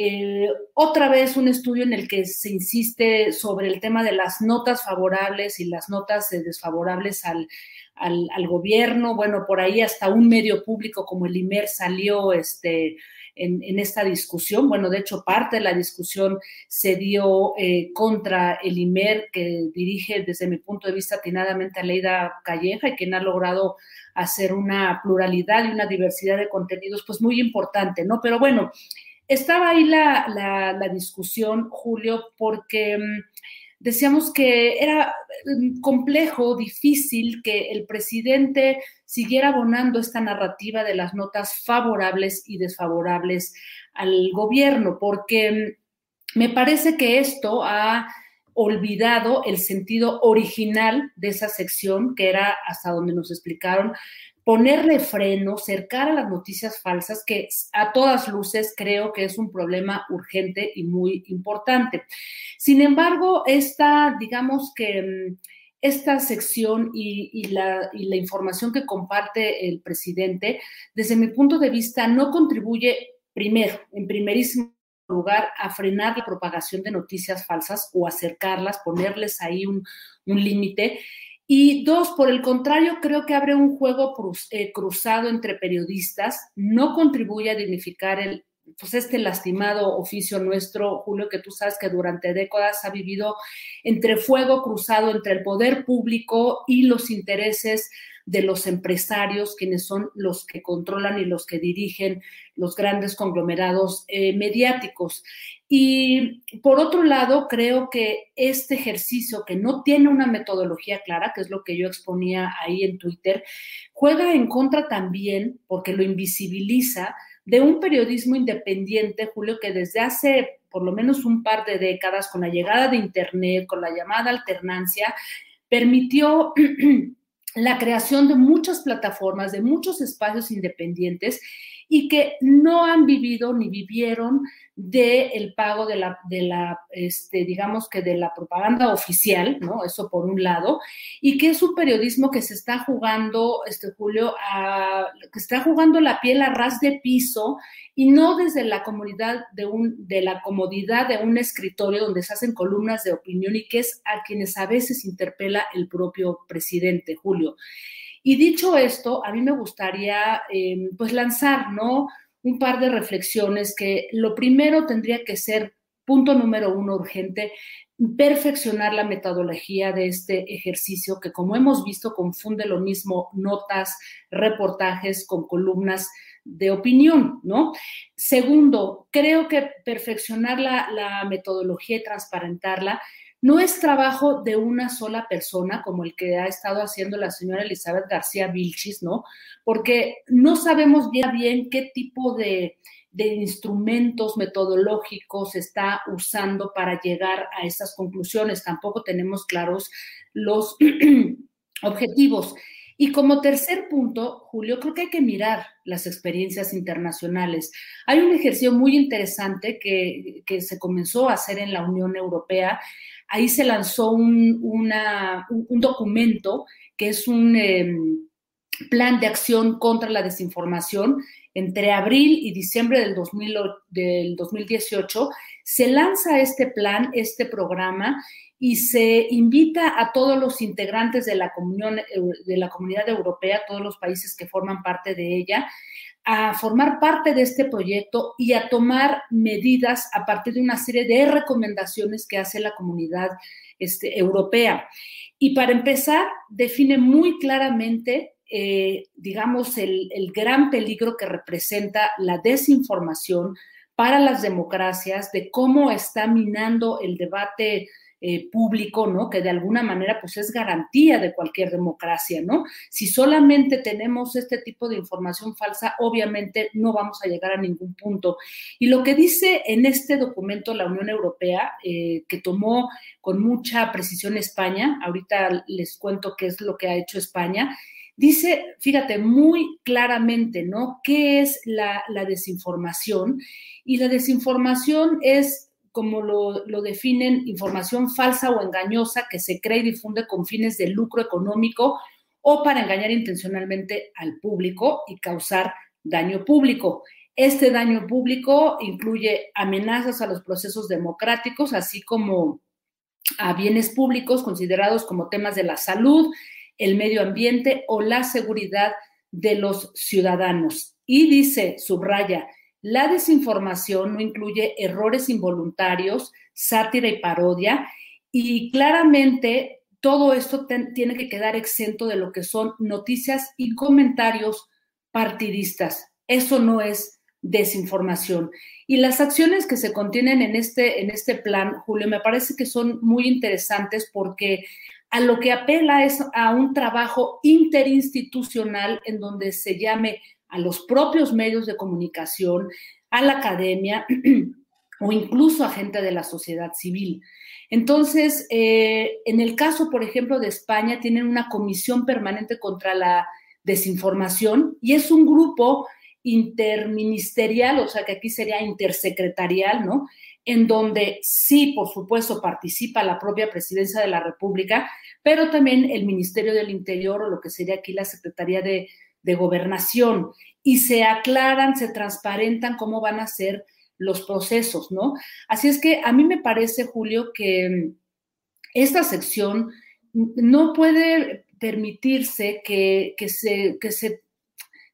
eh, 0.00 0.48
otra 0.74 1.08
vez 1.08 1.36
un 1.36 1.48
estudio 1.48 1.82
en 1.82 1.92
el 1.92 2.08
que 2.08 2.24
se 2.26 2.50
insiste 2.50 3.32
sobre 3.32 3.68
el 3.68 3.80
tema 3.80 4.04
de 4.04 4.12
las 4.12 4.40
notas 4.40 4.84
favorables 4.84 5.60
y 5.60 5.64
las 5.64 5.88
notas 5.88 6.32
eh, 6.32 6.42
desfavorables 6.42 7.24
al, 7.24 7.48
al, 7.96 8.46
gobierno. 8.46 9.16
Bueno, 9.16 9.44
por 9.46 9.60
ahí 9.60 9.80
hasta 9.80 10.08
un 10.08 10.28
medio 10.28 10.62
público 10.62 11.04
como 11.04 11.26
el 11.26 11.36
IMER 11.36 11.68
salió 11.68 12.32
este, 12.32 12.96
en, 13.38 13.78
esta 13.78 14.04
discusión. 14.04 14.68
Bueno, 14.68 14.90
de 14.90 14.98
hecho, 14.98 15.22
parte 15.24 15.56
de 15.56 15.62
la 15.62 15.72
discusión 15.72 16.38
se 16.66 16.96
dio 16.96 17.54
eh, 17.58 17.90
contra 17.94 18.54
el 18.62 18.78
IMER, 18.78 19.28
que 19.32 19.68
dirige 19.72 20.24
desde 20.26 20.46
mi 20.46 20.58
punto 20.58 20.88
de 20.88 20.94
vista 20.94 21.16
atinadamente 21.16 21.80
a 21.80 21.84
Leida 21.84 22.34
Calleja 22.44 22.88
y 22.88 22.96
quien 22.96 23.14
ha 23.14 23.20
logrado 23.20 23.76
hacer 24.14 24.52
una 24.52 25.00
pluralidad 25.02 25.64
y 25.64 25.72
una 25.72 25.86
diversidad 25.86 26.36
de 26.36 26.48
contenidos, 26.48 27.04
pues 27.06 27.22
muy 27.22 27.40
importante, 27.40 28.04
¿no? 28.04 28.20
Pero 28.22 28.38
bueno, 28.38 28.72
estaba 29.28 29.70
ahí 29.70 29.84
la, 29.84 30.88
discusión, 30.92 31.68
Julio, 31.70 32.32
porque 32.36 32.98
mm, 32.98 33.22
decíamos 33.78 34.32
que 34.32 34.78
era 34.82 35.14
mm, 35.44 35.80
complejo, 35.80 36.56
difícil 36.56 37.42
que 37.42 37.70
el 37.70 37.86
presidente 37.86 38.82
siguiera 39.04 39.48
abonando 39.48 39.98
esta 40.00 40.20
narrativa 40.20 40.84
de 40.84 40.94
las 40.94 41.14
notas 41.14 41.62
favorables 41.64 42.42
y 42.46 42.58
desfavorables 42.58 43.54
al 43.94 44.30
gobierno, 44.32 44.98
porque 44.98 45.76
mm, 46.34 46.38
me 46.38 46.48
parece 46.48 46.96
que 46.96 47.18
esto 47.18 47.64
ha 47.64 48.08
olvidado 48.60 49.44
el 49.44 49.58
sentido 49.58 50.20
original 50.20 51.12
de 51.14 51.28
esa 51.28 51.48
sección, 51.48 52.16
que 52.16 52.28
era 52.28 52.56
hasta 52.66 52.90
donde 52.90 53.14
nos 53.14 53.30
explicaron 53.30 53.92
ponerle 54.48 54.98
freno, 54.98 55.58
cercar 55.58 56.08
a 56.08 56.14
las 56.14 56.30
noticias 56.30 56.80
falsas, 56.80 57.22
que 57.26 57.50
a 57.74 57.92
todas 57.92 58.28
luces 58.28 58.72
creo 58.74 59.12
que 59.12 59.24
es 59.26 59.36
un 59.36 59.52
problema 59.52 60.06
urgente 60.08 60.72
y 60.74 60.84
muy 60.84 61.22
importante. 61.26 62.04
Sin 62.56 62.80
embargo, 62.80 63.42
esta, 63.44 64.16
digamos 64.18 64.72
que 64.74 65.02
mm, 65.02 65.36
esta 65.82 66.18
sección 66.18 66.92
y, 66.94 67.48
la, 67.48 67.90
información 67.92 68.72
que 68.72 68.86
comparte 68.86 69.68
el 69.68 69.82
presidente, 69.82 70.62
desde 70.94 71.14
mi 71.14 71.26
punto 71.26 71.58
de 71.58 71.68
vista, 71.68 72.08
no 72.08 72.30
contribuye 72.30 72.96
primero, 73.34 73.78
en 73.92 74.06
primerísimo 74.06 74.74
lugar, 75.08 75.50
a 75.58 75.68
frenar 75.68 76.16
la 76.16 76.24
propagación 76.24 76.82
de 76.82 76.92
noticias 76.92 77.44
falsas 77.44 77.90
o 77.92 78.08
acercarlas, 78.08 78.80
ponerles 78.82 79.42
ahí 79.42 79.66
un 79.66 79.84
límite. 80.24 81.00
Y 81.50 81.82
dos, 81.82 82.10
por 82.10 82.28
el 82.28 82.42
contrario, 82.42 82.98
creo 83.00 83.24
que 83.24 83.34
abre 83.34 83.54
un 83.54 83.78
juego 83.78 84.14
eh, 84.50 84.70
cruzado 84.70 85.30
entre 85.30 85.54
periodistas, 85.54 86.52
no 86.54 86.94
contribuye 86.94 87.50
a 87.50 87.54
dignificar 87.54 88.20
el, 88.20 88.44
pues 88.78 88.92
este 88.92 89.18
lastimado 89.18 89.96
oficio 89.96 90.38
nuestro, 90.40 90.98
Julio, 90.98 91.30
que 91.30 91.38
tú 91.38 91.50
sabes 91.50 91.78
que 91.80 91.88
durante 91.88 92.34
décadas 92.34 92.84
ha 92.84 92.90
vivido 92.90 93.34
entre 93.82 94.18
fuego 94.18 94.62
cruzado 94.62 95.10
entre 95.10 95.32
el 95.32 95.42
poder 95.42 95.86
público 95.86 96.64
y 96.66 96.82
los 96.82 97.10
intereses 97.10 97.88
de 98.28 98.42
los 98.42 98.66
empresarios, 98.66 99.56
quienes 99.56 99.86
son 99.86 100.10
los 100.14 100.44
que 100.44 100.60
controlan 100.60 101.18
y 101.18 101.24
los 101.24 101.46
que 101.46 101.58
dirigen 101.58 102.22
los 102.56 102.76
grandes 102.76 103.16
conglomerados 103.16 104.04
eh, 104.08 104.36
mediáticos. 104.36 105.24
Y 105.66 106.42
por 106.62 106.78
otro 106.78 107.04
lado, 107.04 107.48
creo 107.48 107.88
que 107.90 108.24
este 108.36 108.74
ejercicio, 108.74 109.44
que 109.46 109.56
no 109.56 109.82
tiene 109.82 110.10
una 110.10 110.26
metodología 110.26 111.00
clara, 111.06 111.32
que 111.34 111.40
es 111.40 111.48
lo 111.48 111.64
que 111.64 111.78
yo 111.78 111.86
exponía 111.86 112.52
ahí 112.60 112.84
en 112.84 112.98
Twitter, 112.98 113.44
juega 113.94 114.34
en 114.34 114.46
contra 114.46 114.88
también, 114.88 115.60
porque 115.66 115.94
lo 115.94 116.02
invisibiliza, 116.02 117.14
de 117.46 117.62
un 117.62 117.80
periodismo 117.80 118.36
independiente, 118.36 119.30
Julio, 119.34 119.56
que 119.58 119.72
desde 119.72 120.00
hace 120.00 120.60
por 120.68 120.82
lo 120.82 120.92
menos 120.92 121.24
un 121.24 121.42
par 121.42 121.64
de 121.64 121.78
décadas, 121.78 122.28
con 122.30 122.42
la 122.42 122.48
llegada 122.48 122.88
de 122.88 122.98
Internet, 122.98 123.64
con 123.66 123.80
la 123.80 123.88
llamada 123.88 124.28
alternancia, 124.28 125.14
permitió 125.66 126.52
la 127.64 127.78
creación 127.78 128.28
de 128.28 128.34
muchas 128.34 128.80
plataformas, 128.80 129.52
de 129.52 129.60
muchos 129.60 130.00
espacios 130.00 130.50
independientes 130.50 131.40
y 131.88 132.08
que 132.08 132.36
no 132.40 132.84
han 132.84 133.06
vivido 133.06 133.54
ni 133.54 133.68
vivieron 133.68 134.42
del 134.76 135.30
el 135.32 135.54
pago 135.54 135.86
de 135.86 135.96
la, 135.96 136.18
de 136.28 136.42
la 136.42 136.78
este, 136.90 137.44
digamos 137.44 137.88
que 137.88 138.00
de 138.00 138.16
la 138.16 138.32
propaganda 138.34 138.92
oficial, 138.92 139.58
¿no? 139.60 139.84
Eso 139.84 140.08
por 140.08 140.26
un 140.26 140.40
lado, 140.40 140.80
y 141.20 141.36
que 141.36 141.50
es 141.50 141.62
un 141.62 141.74
periodismo 141.74 142.30
que 142.30 142.42
se 142.42 142.54
está 142.54 142.78
jugando, 142.84 143.62
este 143.66 143.90
Julio, 143.96 144.34
a, 144.38 145.06
que 145.32 145.38
está 145.38 145.62
jugando 145.62 146.00
la 146.00 146.20
piel 146.20 146.42
a 146.42 146.50
ras 146.50 146.78
de 146.78 147.00
piso 147.02 147.56
y 147.94 148.12
no 148.12 148.36
desde 148.36 148.62
la 148.62 148.84
comunidad 148.84 149.46
de 149.52 149.66
un, 149.66 150.06
de 150.06 150.22
la 150.22 150.42
comodidad 150.42 151.08
de 151.08 151.18
un 151.18 151.38
escritorio 151.38 152.04
donde 152.04 152.22
se 152.22 152.34
hacen 152.34 152.54
columnas 152.54 153.02
de 153.02 153.12
opinión 153.12 153.56
y 153.56 153.66
que 153.66 153.80
es 153.80 154.00
a 154.04 154.22
quienes 154.22 154.56
a 154.58 154.66
veces 154.66 155.04
interpela 155.04 155.64
el 155.74 155.88
propio 155.88 156.40
presidente, 156.46 157.16
Julio. 157.16 157.56
Y 158.22 158.36
dicho 158.36 158.76
esto, 158.76 159.24
a 159.24 159.32
mí 159.32 159.40
me 159.40 159.52
gustaría 159.52 160.42
eh, 160.52 160.88
pues 160.96 161.12
lanzar, 161.12 161.72
¿no? 161.72 162.08
un 162.42 162.58
par 162.58 162.80
de 162.80 162.88
reflexiones 162.88 163.74
que 163.76 164.08
lo 164.12 164.34
primero 164.34 164.86
tendría 164.86 165.24
que 165.24 165.36
ser, 165.36 165.74
punto 166.04 166.34
número 166.34 166.72
uno 166.72 166.94
urgente, 166.96 167.52
perfeccionar 168.16 168.94
la 168.94 169.04
metodología 169.04 169.92
de 169.92 170.06
este 170.06 170.54
ejercicio 170.54 171.18
que 171.20 171.32
como 171.32 171.56
hemos 171.56 171.84
visto 171.84 172.14
confunde 172.14 172.64
lo 172.64 172.80
mismo 172.80 173.28
notas, 173.34 173.98
reportajes 174.30 175.26
con 175.26 175.46
columnas 175.46 176.08
de 176.44 176.70
opinión, 176.70 177.40
¿no? 177.42 177.72
Segundo, 178.14 179.08
creo 179.10 179.48
que 179.48 179.70
perfeccionar 179.84 180.60
la, 180.60 180.90
la 180.92 181.24
metodología 181.24 181.98
y 181.98 182.04
transparentarla 182.04 183.02
no 183.40 183.60
es 183.60 183.78
trabajo 183.80 184.42
de 184.42 184.56
una 184.56 184.88
sola 184.88 185.26
persona, 185.28 185.82
como 185.84 186.04
el 186.04 186.16
que 186.16 186.36
ha 186.36 186.46
estado 186.46 186.82
haciendo 186.82 187.16
la 187.16 187.30
señora 187.30 187.62
Elizabeth 187.62 188.08
García 188.08 188.48
Vilchis, 188.48 189.02
¿no? 189.02 189.24
Porque 189.64 190.18
no 190.26 190.56
sabemos 190.56 191.10
bien, 191.10 191.32
bien 191.32 191.70
qué 191.70 191.90
tipo 191.94 192.34
de, 192.34 192.78
de 193.10 193.26
instrumentos 193.28 194.36
metodológicos 194.36 195.54
está 195.54 196.02
usando 196.12 196.72
para 196.74 197.00
llegar 197.00 197.48
a 197.56 197.66
esas 197.66 197.94
conclusiones. 197.96 198.64
Tampoco 198.64 199.02
tenemos 199.02 199.46
claros 199.46 199.90
los 200.32 200.76
objetivos. 201.82 202.54
Y 203.00 203.12
como 203.12 203.40
tercer 203.40 203.88
punto, 203.88 204.40
Julio, 204.50 204.80
creo 204.80 204.92
que 204.92 205.02
hay 205.02 205.10
que 205.10 205.20
mirar 205.20 205.64
las 205.84 206.06
experiencias 206.08 206.74
internacionales. 206.74 207.70
Hay 208.06 208.18
un 208.18 208.32
ejercicio 208.34 208.72
muy 208.72 208.96
interesante 208.96 209.78
que, 209.78 210.42
que 210.44 210.60
se 210.60 210.80
comenzó 210.80 211.28
a 211.28 211.34
hacer 211.34 211.60
en 211.60 211.72
la 211.72 211.88
Unión 211.88 212.16
Europea 212.16 212.80
ahí 213.28 213.48
se 213.48 213.64
lanzó 213.64 214.10
un, 214.10 214.58
un, 214.62 215.80
documento 215.80 216.66
que 216.96 217.10
es 217.10 217.28
un 217.28 217.54
em, 217.56 218.28
plan 218.90 219.20
de 219.20 219.26
acción 219.26 219.78
contra 219.78 220.10
la 220.10 220.22
desinformación. 220.22 221.22
Entre 221.54 221.92
abril 221.92 222.38
y 222.42 222.52
diciembre 222.52 223.00
del, 223.00 223.14
del 223.90 224.36
2018 224.36 225.30
se 225.64 225.88
lanza 225.90 226.40
este 226.40 226.68
plan, 226.68 227.10
este 227.12 227.46
programa, 227.46 228.22
y 228.60 228.76
se 228.76 229.26
invita 229.30 230.00
a 230.00 230.12
todos 230.12 230.38
los 230.38 230.60
integrantes 230.60 231.26
de 231.26 231.36
la, 231.36 231.52
comunión, 231.52 232.00
de 232.44 232.56
la 232.56 232.68
comunidad 232.68 233.08
europea, 233.08 233.62
todos 233.68 233.80
los 233.80 233.98
países 233.98 234.34
que 234.34 234.48
forman 234.48 234.82
parte 234.82 235.14
de 235.14 235.36
ella, 235.36 235.70
a 236.30 236.52
formar 236.52 237.00
parte 237.00 237.32
de 237.32 237.40
este 237.40 237.64
proyecto 237.64 238.34
y 238.36 238.52
a 238.52 238.68
tomar 238.68 239.22
medidas 239.30 240.10
a 240.12 240.26
partir 240.26 240.52
de 240.52 240.60
una 240.60 240.76
serie 240.76 241.06
de 241.06 241.24
recomendaciones 241.24 242.26
que 242.28 242.36
hace 242.36 242.60
la 242.60 242.74
comunidad 242.74 243.30
este, 243.78 244.18
europea. 244.18 244.86
Y 245.38 245.54
para 245.54 245.72
empezar, 245.72 246.26
define 246.50 246.98
muy 246.98 247.38
claramente, 247.38 248.34
eh, 248.50 249.04
digamos, 249.14 249.78
el, 249.78 250.10
el 250.12 250.30
gran 250.30 250.68
peligro 250.68 251.16
que 251.16 251.24
representa 251.24 252.10
la 252.18 252.36
desinformación 252.44 253.56
para 253.94 254.20
las 254.20 254.42
democracias, 254.42 255.32
de 255.32 255.50
cómo 255.50 255.90
está 255.90 256.26
minando 256.26 257.00
el 257.00 257.16
debate 257.16 257.88
eh, 258.20 258.50
público, 258.50 259.06
¿no? 259.06 259.30
Que 259.30 259.40
de 259.40 259.50
alguna 259.50 259.82
manera 259.82 260.18
pues 260.20 260.36
es 260.38 260.50
garantía 260.50 261.20
de 261.20 261.32
cualquier 261.32 261.70
democracia, 261.70 262.42
¿no? 262.42 262.64
Si 262.90 263.06
solamente 263.06 263.78
tenemos 263.78 264.34
este 264.34 264.58
tipo 264.58 264.88
de 264.88 264.96
información 264.96 265.54
falsa, 265.54 265.94
obviamente 266.00 266.70
no 266.74 266.92
vamos 266.92 267.20
a 267.22 267.28
llegar 267.28 267.52
a 267.52 267.60
ningún 267.60 267.94
punto. 267.94 268.36
Y 268.80 268.88
lo 268.88 269.04
que 269.04 269.14
dice 269.14 269.62
en 269.66 269.86
este 269.86 270.16
documento 270.16 270.74
la 270.74 270.86
Unión 270.86 271.08
Europea, 271.08 271.74
eh, 271.84 272.24
que 272.28 272.40
tomó 272.40 272.88
con 273.20 273.40
mucha 273.40 273.92
precisión 273.92 274.36
España, 274.36 274.98
ahorita 275.04 275.64
les 275.68 275.96
cuento 275.96 276.34
qué 276.36 276.46
es 276.46 276.60
lo 276.60 276.76
que 276.76 276.88
ha 276.88 276.96
hecho 276.96 277.18
España, 277.18 277.76
dice, 278.16 278.64
fíjate, 278.80 279.18
muy 279.18 279.78
claramente, 279.84 280.64
¿no? 280.64 281.00
¿Qué 281.04 281.40
es 281.40 281.60
la, 281.64 282.02
la 282.08 282.24
desinformación? 282.24 283.40
Y 283.84 283.98
la 283.98 284.08
desinformación 284.08 285.18
es 285.22 285.67
como 285.92 286.22
lo, 286.22 286.82
definen, 286.82 287.46
información 287.46 288.10
falsa 288.10 288.50
o 288.50 288.62
engañosa 288.62 289.26
que 289.30 289.38
se 289.38 289.60
cree 289.60 289.78
y 289.78 289.90
difunde 289.92 290.26
con 290.26 290.46
fines 290.46 290.78
de 290.78 290.88
lucro 290.88 291.22
económico 291.22 291.98
o 292.40 292.62
para 292.62 292.82
engañar 292.82 293.10
intencionalmente 293.10 294.12
al 294.16 294.38
público 294.40 295.02
y 295.06 295.18
causar 295.18 295.74
daño 296.02 296.44
público. 296.44 297.02
Este 297.36 297.70
daño 297.70 298.06
público 298.06 298.78
incluye 298.80 299.50
amenazas 299.54 300.20
a 300.20 300.26
los 300.26 300.42
procesos 300.42 300.88
democráticos, 300.88 301.72
así 301.72 302.02
como 302.02 302.60
a 303.38 303.52
bienes 303.54 303.90
públicos 303.90 304.42
considerados 304.42 305.04
como 305.04 305.28
temas 305.28 305.54
de 305.54 305.64
la 305.64 305.76
salud, 305.76 306.32
el 306.78 306.96
medio 306.96 307.22
ambiente 307.22 307.84
o 307.88 308.00
la 308.00 308.24
seguridad 308.24 308.92
de 309.30 309.56
los 309.56 309.92
ciudadanos. 309.94 310.96
Y 311.06 311.28
dice, 311.28 311.76
subraya, 311.78 312.48
la 312.82 313.08
desinformación 313.08 314.14
no 314.14 314.20
incluye 314.20 314.74
errores 314.78 315.28
involuntarios, 315.28 316.32
sátira 316.52 317.08
y 317.08 317.20
parodia, 317.20 317.88
y 318.30 318.70
claramente 318.70 319.80
todo 320.00 320.32
esto 320.32 320.66
tiene 320.94 321.16
que 321.16 321.28
quedar 321.28 321.56
exento 321.56 322.06
de 322.06 322.16
lo 322.16 322.30
que 322.32 322.44
son 322.44 322.74
noticias 322.78 323.52
y 323.56 323.74
comentarios 323.74 324.68
partidistas. 325.10 326.12
Eso 326.28 326.60
no 326.60 326.80
es 326.80 327.20
desinformación. 327.42 328.50
Y 328.86 328.98
las 328.98 329.20
acciones 329.20 329.66
que 329.66 329.76
se 329.76 329.92
contienen 329.92 330.42
en 330.42 330.56
este, 330.56 331.02
en 331.02 331.10
este 331.10 331.34
plan, 331.34 331.74
Julio, 331.84 332.08
me 332.08 332.20
parece 332.20 332.54
que 332.56 332.66
son 332.66 332.98
muy 333.02 333.26
interesantes 333.26 334.10
porque 334.12 334.64
a 335.10 335.20
lo 335.20 335.40
que 335.40 335.52
apela 335.52 336.04
es 336.04 336.22
a 336.34 336.54
un 336.54 336.74
trabajo 336.74 337.40
interinstitucional 337.42 339.00
en 339.04 339.20
donde 339.20 339.52
se 339.52 339.78
llame 339.78 340.20
a 340.48 340.58
los 340.58 340.80
propios 340.80 341.32
medios 341.32 341.66
de 341.66 341.76
comunicación, 341.76 342.68
a 343.10 343.22
la 343.22 343.38
academia 343.38 344.06
o 345.00 345.12
incluso 345.12 345.64
a 345.64 345.70
gente 345.70 346.02
de 346.02 346.12
la 346.12 346.24
sociedad 346.24 346.72
civil. 346.74 347.22
Entonces, 347.70 348.46
eh, 348.50 349.18
en 349.24 349.40
el 349.40 349.54
caso, 349.54 349.90
por 349.90 350.02
ejemplo, 350.02 350.40
de 350.40 350.48
España, 350.48 351.00
tienen 351.00 351.26
una 351.26 351.48
comisión 351.48 352.06
permanente 352.06 352.58
contra 352.58 352.94
la 352.94 353.26
desinformación 353.62 354.78
y 354.80 354.94
es 354.94 355.10
un 355.10 355.26
grupo 355.26 355.86
interministerial, 356.22 357.78
o 357.78 357.88
sea 357.88 358.04
que 358.04 358.12
aquí 358.12 358.30
sería 358.30 358.62
intersecretarial, 358.62 359.84
¿no? 359.84 360.08
En 360.44 360.66
donde 360.66 361.18
sí, 361.22 361.72
por 361.74 361.88
supuesto, 361.88 362.40
participa 362.40 363.04
la 363.04 363.18
propia 363.18 363.50
presidencia 363.50 364.00
de 364.00 364.08
la 364.08 364.20
República, 364.20 364.90
pero 365.22 365.50
también 365.50 365.90
el 365.90 366.06
Ministerio 366.06 366.54
del 366.54 366.70
Interior 366.70 367.22
o 367.22 367.28
lo 367.28 367.40
que 367.40 367.50
sería 367.50 367.76
aquí 367.76 367.92
la 367.92 368.04
Secretaría 368.04 368.62
de, 368.62 368.88
de 369.22 369.34
gobernación 369.34 370.30
y 370.62 370.78
se 370.78 371.04
aclaran, 371.04 371.76
se 371.76 371.88
transparentan 371.88 372.76
cómo 372.76 373.00
van 373.00 373.20
a 373.20 373.26
ser 373.26 373.64
los 373.98 374.22
procesos, 374.22 374.90
¿no? 374.90 375.14
Así 375.48 375.68
es 375.68 375.80
que 375.80 376.00
a 376.04 376.12
mí 376.12 376.24
me 376.24 376.38
parece, 376.38 376.84
Julio, 376.84 377.32
que 377.34 377.92
esta 378.74 379.02
sección 379.02 379.70
no 380.12 380.72
puede 380.72 381.46
permitirse 381.58 382.62
que, 382.64 383.14
se, 383.28 383.78
que, 383.80 383.92
se, 383.92 384.22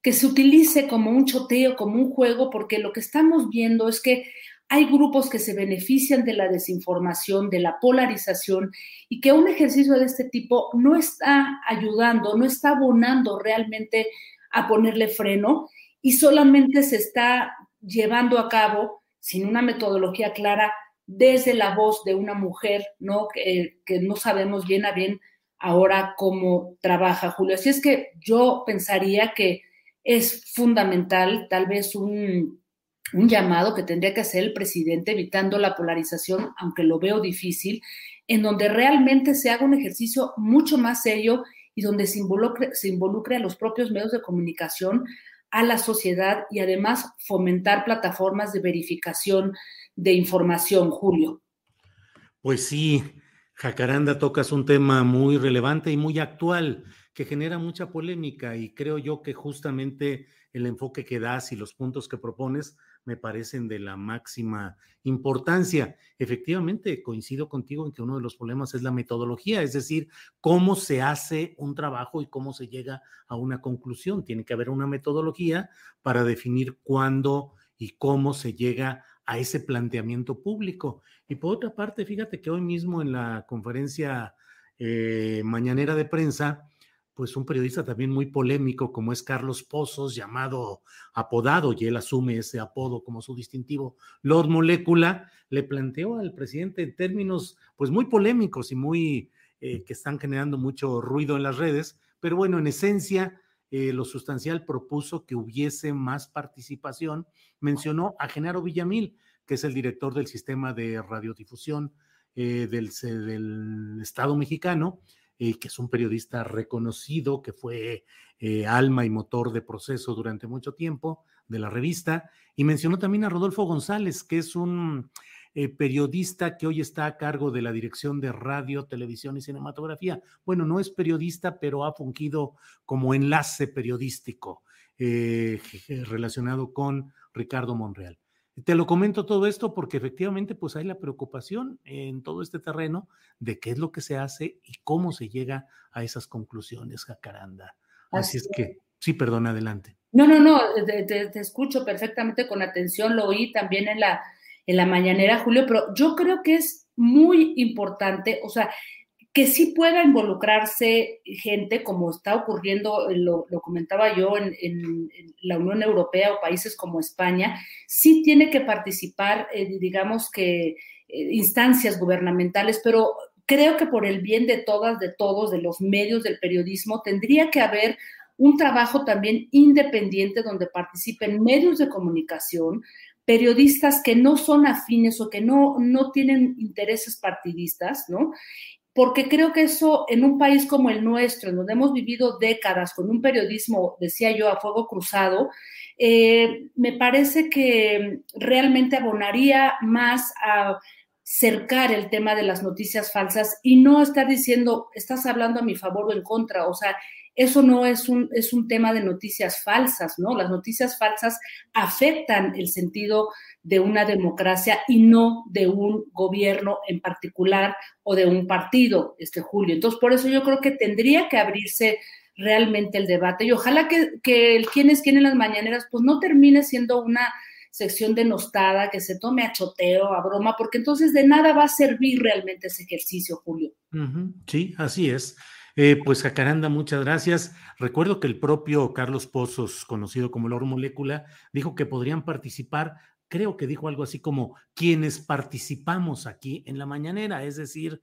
que 0.02 0.12
se 0.12 0.26
utilice 0.26 0.88
como 0.88 1.10
un 1.10 1.26
choteo, 1.26 1.76
como 1.76 1.96
un 1.96 2.10
juego, 2.10 2.50
porque 2.50 2.78
lo 2.78 2.92
que 2.92 3.00
estamos 3.00 3.50
viendo 3.50 3.88
es 3.88 4.00
que 4.00 4.30
hay 4.68 4.86
grupos 4.86 5.28
que 5.28 5.38
se 5.38 5.54
benefician 5.54 6.24
de 6.24 6.32
la 6.32 6.48
desinformación, 6.48 7.50
de 7.50 7.60
la 7.60 7.78
polarización, 7.80 8.72
y 9.08 9.20
que 9.20 9.32
un 9.32 9.46
ejercicio 9.48 9.94
de 9.94 10.06
este 10.06 10.24
tipo 10.24 10.70
no 10.74 10.96
está 10.96 11.60
ayudando, 11.68 12.36
no 12.36 12.44
está 12.44 12.70
abonando 12.70 13.38
realmente 13.38 14.08
a 14.50 14.66
ponerle 14.66 15.08
freno 15.08 15.68
y 16.00 16.12
solamente 16.12 16.82
se 16.82 16.96
está 16.96 17.54
llevando 17.80 18.38
a 18.38 18.48
cabo 18.48 19.02
sin 19.20 19.46
una 19.46 19.62
metodología 19.62 20.32
clara 20.32 20.72
desde 21.06 21.54
la 21.54 21.74
voz 21.74 22.02
de 22.04 22.14
una 22.14 22.34
mujer, 22.34 22.86
¿no? 22.98 23.28
Que, 23.32 23.78
no 24.00 24.16
sabemos 24.16 24.66
bien 24.66 24.86
a 24.86 24.92
bien 24.92 25.20
ahora 25.58 26.14
cómo 26.16 26.76
trabaja 26.80 27.30
Julio. 27.30 27.54
Así 27.54 27.68
es 27.68 27.80
que 27.80 28.12
yo 28.20 28.64
pensaría 28.66 29.32
que 29.34 29.62
es 30.02 30.52
fundamental 30.52 31.46
tal 31.48 31.66
vez 31.66 31.94
un, 31.94 32.62
un 33.12 33.28
llamado 33.28 33.74
que 33.74 33.82
tendría 33.82 34.14
que 34.14 34.22
hacer 34.22 34.42
el 34.42 34.52
presidente 34.52 35.12
evitando 35.12 35.58
la 35.58 35.76
polarización, 35.76 36.50
aunque 36.56 36.84
lo 36.84 36.98
veo 36.98 37.20
difícil, 37.20 37.82
en 38.26 38.42
donde 38.42 38.68
realmente 38.68 39.34
se 39.34 39.50
haga 39.50 39.64
un 39.64 39.74
ejercicio 39.74 40.32
mucho 40.36 40.78
más 40.78 41.02
serio 41.02 41.44
y 41.74 41.82
donde 41.82 42.06
se 42.06 42.20
involucre, 42.20 42.74
se 42.74 42.88
involucre 42.88 43.36
a 43.36 43.40
los 43.40 43.56
propios 43.56 43.90
medios 43.90 44.12
de 44.12 44.22
comunicación, 44.22 45.04
a 45.50 45.62
la 45.62 45.78
sociedad 45.78 46.44
y 46.50 46.60
además 46.60 47.12
fomentar 47.18 47.84
plataformas 47.84 48.52
de 48.52 48.60
verificación 48.60 49.54
de 49.94 50.12
información, 50.12 50.90
Julio. 50.90 51.42
Pues 52.40 52.66
sí, 52.66 53.04
Jacaranda 53.54 54.18
tocas 54.18 54.50
un 54.50 54.64
tema 54.66 55.04
muy 55.04 55.38
relevante 55.38 55.90
y 55.92 55.96
muy 55.96 56.18
actual 56.18 56.84
que 57.12 57.24
genera 57.24 57.58
mucha 57.58 57.90
polémica 57.90 58.56
y 58.56 58.74
creo 58.74 58.98
yo 58.98 59.22
que 59.22 59.32
justamente 59.32 60.26
el 60.52 60.66
enfoque 60.66 61.04
que 61.04 61.20
das 61.20 61.52
y 61.52 61.56
los 61.56 61.74
puntos 61.74 62.08
que 62.08 62.18
propones 62.18 62.76
me 63.04 63.16
parecen 63.16 63.68
de 63.68 63.78
la 63.78 63.96
máxima 63.96 64.76
importancia. 65.02 65.96
Efectivamente, 66.18 67.02
coincido 67.02 67.48
contigo 67.48 67.86
en 67.86 67.92
que 67.92 68.02
uno 68.02 68.16
de 68.16 68.22
los 68.22 68.36
problemas 68.36 68.74
es 68.74 68.82
la 68.82 68.90
metodología, 68.90 69.62
es 69.62 69.72
decir, 69.72 70.08
cómo 70.40 70.76
se 70.76 71.02
hace 71.02 71.54
un 71.58 71.74
trabajo 71.74 72.22
y 72.22 72.26
cómo 72.26 72.52
se 72.52 72.68
llega 72.68 73.02
a 73.28 73.36
una 73.36 73.60
conclusión. 73.60 74.24
Tiene 74.24 74.44
que 74.44 74.54
haber 74.54 74.70
una 74.70 74.86
metodología 74.86 75.70
para 76.02 76.24
definir 76.24 76.78
cuándo 76.82 77.54
y 77.76 77.96
cómo 77.96 78.34
se 78.34 78.54
llega 78.54 79.04
a 79.26 79.38
ese 79.38 79.60
planteamiento 79.60 80.40
público. 80.42 81.02
Y 81.28 81.36
por 81.36 81.56
otra 81.56 81.74
parte, 81.74 82.04
fíjate 82.04 82.40
que 82.40 82.50
hoy 82.50 82.60
mismo 82.60 83.02
en 83.02 83.12
la 83.12 83.44
conferencia 83.48 84.34
eh, 84.78 85.42
mañanera 85.44 85.94
de 85.94 86.04
prensa, 86.04 86.68
pues 87.14 87.36
un 87.36 87.46
periodista 87.46 87.84
también 87.84 88.10
muy 88.10 88.26
polémico 88.26 88.92
como 88.92 89.12
es 89.12 89.22
Carlos 89.22 89.62
Pozos, 89.62 90.14
llamado 90.14 90.82
apodado, 91.14 91.72
y 91.72 91.86
él 91.86 91.96
asume 91.96 92.38
ese 92.38 92.58
apodo 92.58 93.02
como 93.04 93.22
su 93.22 93.34
distintivo, 93.34 93.96
Lord 94.22 94.48
Molécula, 94.48 95.30
le 95.48 95.62
planteó 95.62 96.18
al 96.18 96.34
presidente 96.34 96.82
en 96.82 96.96
términos 96.96 97.56
pues 97.76 97.90
muy 97.90 98.06
polémicos 98.06 98.72
y 98.72 98.74
muy 98.74 99.30
eh, 99.60 99.84
que 99.84 99.92
están 99.92 100.18
generando 100.18 100.58
mucho 100.58 101.00
ruido 101.00 101.36
en 101.36 101.44
las 101.44 101.56
redes, 101.56 101.98
pero 102.20 102.36
bueno, 102.36 102.58
en 102.58 102.66
esencia, 102.66 103.40
eh, 103.70 103.92
lo 103.92 104.04
sustancial 104.04 104.64
propuso 104.64 105.24
que 105.24 105.36
hubiese 105.36 105.92
más 105.92 106.28
participación, 106.28 107.26
mencionó 107.60 108.14
a 108.18 108.28
Genaro 108.28 108.62
Villamil, 108.62 109.16
que 109.46 109.54
es 109.54 109.64
el 109.64 109.74
director 109.74 110.14
del 110.14 110.26
sistema 110.26 110.72
de 110.72 111.00
radiodifusión 111.02 111.92
eh, 112.34 112.66
del, 112.70 112.90
del 113.02 114.00
Estado 114.02 114.36
mexicano, 114.36 115.00
eh, 115.38 115.58
que 115.58 115.68
es 115.68 115.78
un 115.78 115.88
periodista 115.88 116.44
reconocido, 116.44 117.42
que 117.42 117.52
fue 117.52 118.04
eh, 118.38 118.66
alma 118.66 119.04
y 119.04 119.10
motor 119.10 119.52
de 119.52 119.62
proceso 119.62 120.14
durante 120.14 120.46
mucho 120.46 120.74
tiempo 120.74 121.24
de 121.48 121.58
la 121.58 121.70
revista, 121.70 122.30
y 122.54 122.64
mencionó 122.64 122.98
también 122.98 123.24
a 123.24 123.28
Rodolfo 123.28 123.64
González, 123.64 124.22
que 124.22 124.38
es 124.38 124.54
un 124.54 125.10
eh, 125.54 125.68
periodista 125.68 126.56
que 126.56 126.66
hoy 126.66 126.80
está 126.80 127.06
a 127.06 127.16
cargo 127.16 127.50
de 127.50 127.62
la 127.62 127.72
dirección 127.72 128.20
de 128.20 128.32
radio, 128.32 128.86
televisión 128.86 129.36
y 129.36 129.42
cinematografía. 129.42 130.20
Bueno, 130.44 130.66
no 130.66 130.78
es 130.78 130.90
periodista, 130.90 131.58
pero 131.58 131.84
ha 131.84 131.92
fungido 131.92 132.54
como 132.84 133.14
enlace 133.14 133.68
periodístico 133.68 134.62
relacionado 134.96 136.72
con 136.72 137.12
Ricardo 137.32 137.74
Monreal. 137.74 138.16
Te 138.62 138.76
lo 138.76 138.86
comento 138.86 139.26
todo 139.26 139.46
esto 139.46 139.74
porque 139.74 139.96
efectivamente 139.96 140.54
pues 140.54 140.76
hay 140.76 140.84
la 140.84 140.98
preocupación 140.98 141.80
en 141.84 142.22
todo 142.22 142.40
este 142.40 142.60
terreno 142.60 143.08
de 143.40 143.58
qué 143.58 143.70
es 143.70 143.78
lo 143.78 143.90
que 143.90 144.00
se 144.00 144.16
hace 144.16 144.58
y 144.62 144.74
cómo 144.84 145.10
se 145.10 145.28
llega 145.28 145.66
a 145.90 146.04
esas 146.04 146.28
conclusiones, 146.28 147.04
Jacaranda. 147.04 147.74
Así, 148.12 148.36
es 148.36 148.48
que, 148.54 148.78
sí, 149.00 149.12
perdón, 149.12 149.48
adelante. 149.48 149.96
No, 150.12 150.28
no, 150.28 150.38
no, 150.38 150.60
te, 150.86 151.40
escucho 151.40 151.84
perfectamente 151.84 152.46
con 152.46 152.62
atención, 152.62 153.16
lo 153.16 153.24
oí 153.24 153.50
también 153.52 153.88
en 153.88 153.98
la, 153.98 154.22
en 154.66 154.76
la 154.76 154.86
mañanera, 154.86 155.40
Julio, 155.40 155.64
pero 155.66 155.92
yo 155.94 156.14
creo 156.14 156.40
que 156.44 156.54
es 156.54 156.86
muy 156.94 157.54
importante, 157.56 158.40
o 158.44 158.48
sea, 158.48 158.70
que 159.34 159.48
sí 159.48 159.72
pueda 159.74 160.04
involucrarse 160.04 161.20
gente, 161.24 161.82
como 161.82 162.12
está 162.12 162.36
ocurriendo, 162.36 163.10
eh, 163.10 163.16
lo, 163.16 163.46
comentaba 163.62 164.16
yo, 164.16 164.34
en, 164.38 165.10
la 165.42 165.58
Unión 165.58 165.82
Europea 165.82 166.32
o 166.32 166.40
países 166.40 166.76
como 166.76 167.00
España, 167.00 167.60
sí 167.88 168.22
tiene 168.22 168.48
que 168.48 168.60
participar, 168.60 169.48
eh, 169.52 169.76
digamos 169.80 170.30
que, 170.30 170.68
eh, 170.68 170.76
instancias 171.08 171.98
gubernamentales, 171.98 172.80
pero 172.82 173.14
creo 173.44 173.76
que 173.76 173.86
por 173.86 174.06
el 174.06 174.20
bien 174.20 174.46
de 174.46 174.58
todas, 174.58 175.00
de 175.00 175.12
todos, 175.12 175.50
de 175.50 175.60
los 175.60 175.80
medios 175.80 176.22
del 176.22 176.38
periodismo, 176.38 177.02
tendría 177.02 177.50
que 177.50 177.60
haber 177.60 177.98
un 178.36 178.56
trabajo 178.56 179.04
también 179.04 179.48
independiente 179.50 180.44
donde 180.44 180.68
participen 180.68 181.42
medios 181.42 181.78
de 181.78 181.88
comunicación, 181.88 182.84
periodistas 183.24 184.00
que 184.02 184.14
no 184.14 184.36
son 184.36 184.66
afines 184.66 185.20
o 185.20 185.28
que 185.28 185.40
no, 185.40 185.76
no 185.80 186.12
tienen 186.12 186.54
intereses 186.58 187.16
partidistas, 187.16 188.04
¿no? 188.08 188.32
Porque 188.94 189.28
creo 189.28 189.52
que 189.52 189.62
eso 189.62 190.06
en 190.08 190.24
un 190.24 190.38
país 190.38 190.66
como 190.66 190.88
el 190.88 191.04
nuestro, 191.04 191.50
en 191.50 191.56
donde 191.56 191.72
hemos 191.72 191.92
vivido 191.92 192.38
décadas 192.38 192.94
con 192.94 193.10
un 193.10 193.20
periodismo, 193.20 193.96
decía 194.00 194.30
yo, 194.36 194.48
a 194.48 194.60
fuego 194.60 194.86
cruzado, 194.86 195.50
eh, 195.98 196.68
me 196.76 196.92
parece 196.92 197.50
que 197.50 198.20
realmente 198.34 198.96
abonaría 198.96 199.74
más 199.82 200.32
a 200.44 200.78
cercar 201.24 201.90
el 201.90 202.08
tema 202.10 202.34
de 202.34 202.42
las 202.44 202.62
noticias 202.62 203.10
falsas 203.10 203.58
y 203.62 203.76
no 203.76 204.00
estar 204.00 204.28
diciendo, 204.28 204.88
estás 204.94 205.26
hablando 205.26 205.60
a 205.60 205.64
mi 205.64 205.74
favor 205.74 206.06
o 206.06 206.12
en 206.12 206.22
contra, 206.22 206.68
o 206.68 206.74
sea, 206.74 206.96
eso 207.34 207.62
no 207.62 207.84
es 207.84 208.08
un, 208.08 208.28
es 208.32 208.52
un 208.52 208.68
tema 208.68 208.92
de 208.92 209.02
noticias 209.02 209.62
falsas, 209.64 210.18
¿no? 210.18 210.36
Las 210.36 210.50
noticias 210.50 210.96
falsas 210.98 211.40
afectan 211.72 212.54
el 212.54 212.68
sentido 212.68 213.30
de 213.64 213.80
una 213.80 214.04
democracia 214.04 214.80
y 214.86 215.02
no 215.02 215.44
de 215.48 215.66
un 215.66 216.04
gobierno 216.12 216.78
en 216.86 217.00
particular 217.00 217.74
o 218.02 218.14
de 218.14 218.26
un 218.26 218.46
partido, 218.46 219.16
este 219.18 219.40
Julio. 219.40 219.74
Entonces, 219.74 219.98
por 219.98 220.12
eso 220.12 220.28
yo 220.28 220.44
creo 220.44 220.60
que 220.60 220.70
tendría 220.70 221.28
que 221.28 221.38
abrirse 221.38 221.98
realmente 222.36 222.98
el 222.98 223.06
debate 223.06 223.44
y 223.44 223.52
ojalá 223.52 223.88
que, 223.88 224.20
que 224.22 224.56
el 224.56 224.66
quién 224.66 224.90
es 224.90 225.00
quién 225.00 225.16
en 225.16 225.22
las 225.22 225.34
mañaneras, 225.34 225.86
pues 225.90 226.04
no 226.04 226.20
termine 226.20 226.62
siendo 226.62 227.02
una 227.02 227.32
sección 227.70 228.14
denostada, 228.14 228.90
que 228.90 229.00
se 229.00 229.18
tome 229.18 229.42
a 229.42 229.52
choteo, 229.52 230.12
a 230.12 230.22
broma, 230.22 230.54
porque 230.56 230.78
entonces 230.78 231.12
de 231.12 231.26
nada 231.26 231.52
va 231.52 231.64
a 231.64 231.68
servir 231.68 232.22
realmente 232.22 232.68
ese 232.68 232.84
ejercicio, 232.84 233.40
Julio. 233.44 233.72
Sí, 234.46 234.74
así 234.78 235.10
es. 235.10 235.36
Eh, 235.76 236.00
pues 236.04 236.22
Jacaranda, 236.22 236.68
muchas 236.68 237.04
gracias. 237.04 237.56
Recuerdo 237.78 238.20
que 238.20 238.28
el 238.28 238.38
propio 238.38 238.92
Carlos 238.92 239.26
Pozos, 239.26 239.84
conocido 239.84 240.30
como 240.30 240.48
Loro 240.48 240.66
Molécula, 240.66 241.24
dijo 241.52 241.74
que 241.74 241.84
podrían 241.84 242.24
participar, 242.24 242.98
creo 243.34 243.56
que 243.56 243.66
dijo 243.66 243.88
algo 243.88 244.04
así 244.04 244.20
como 244.20 244.54
quienes 244.74 245.18
participamos 245.18 246.28
aquí 246.28 246.62
en 246.68 246.78
la 246.78 246.86
mañanera, 246.86 247.42
es 247.42 247.56
decir, 247.56 248.00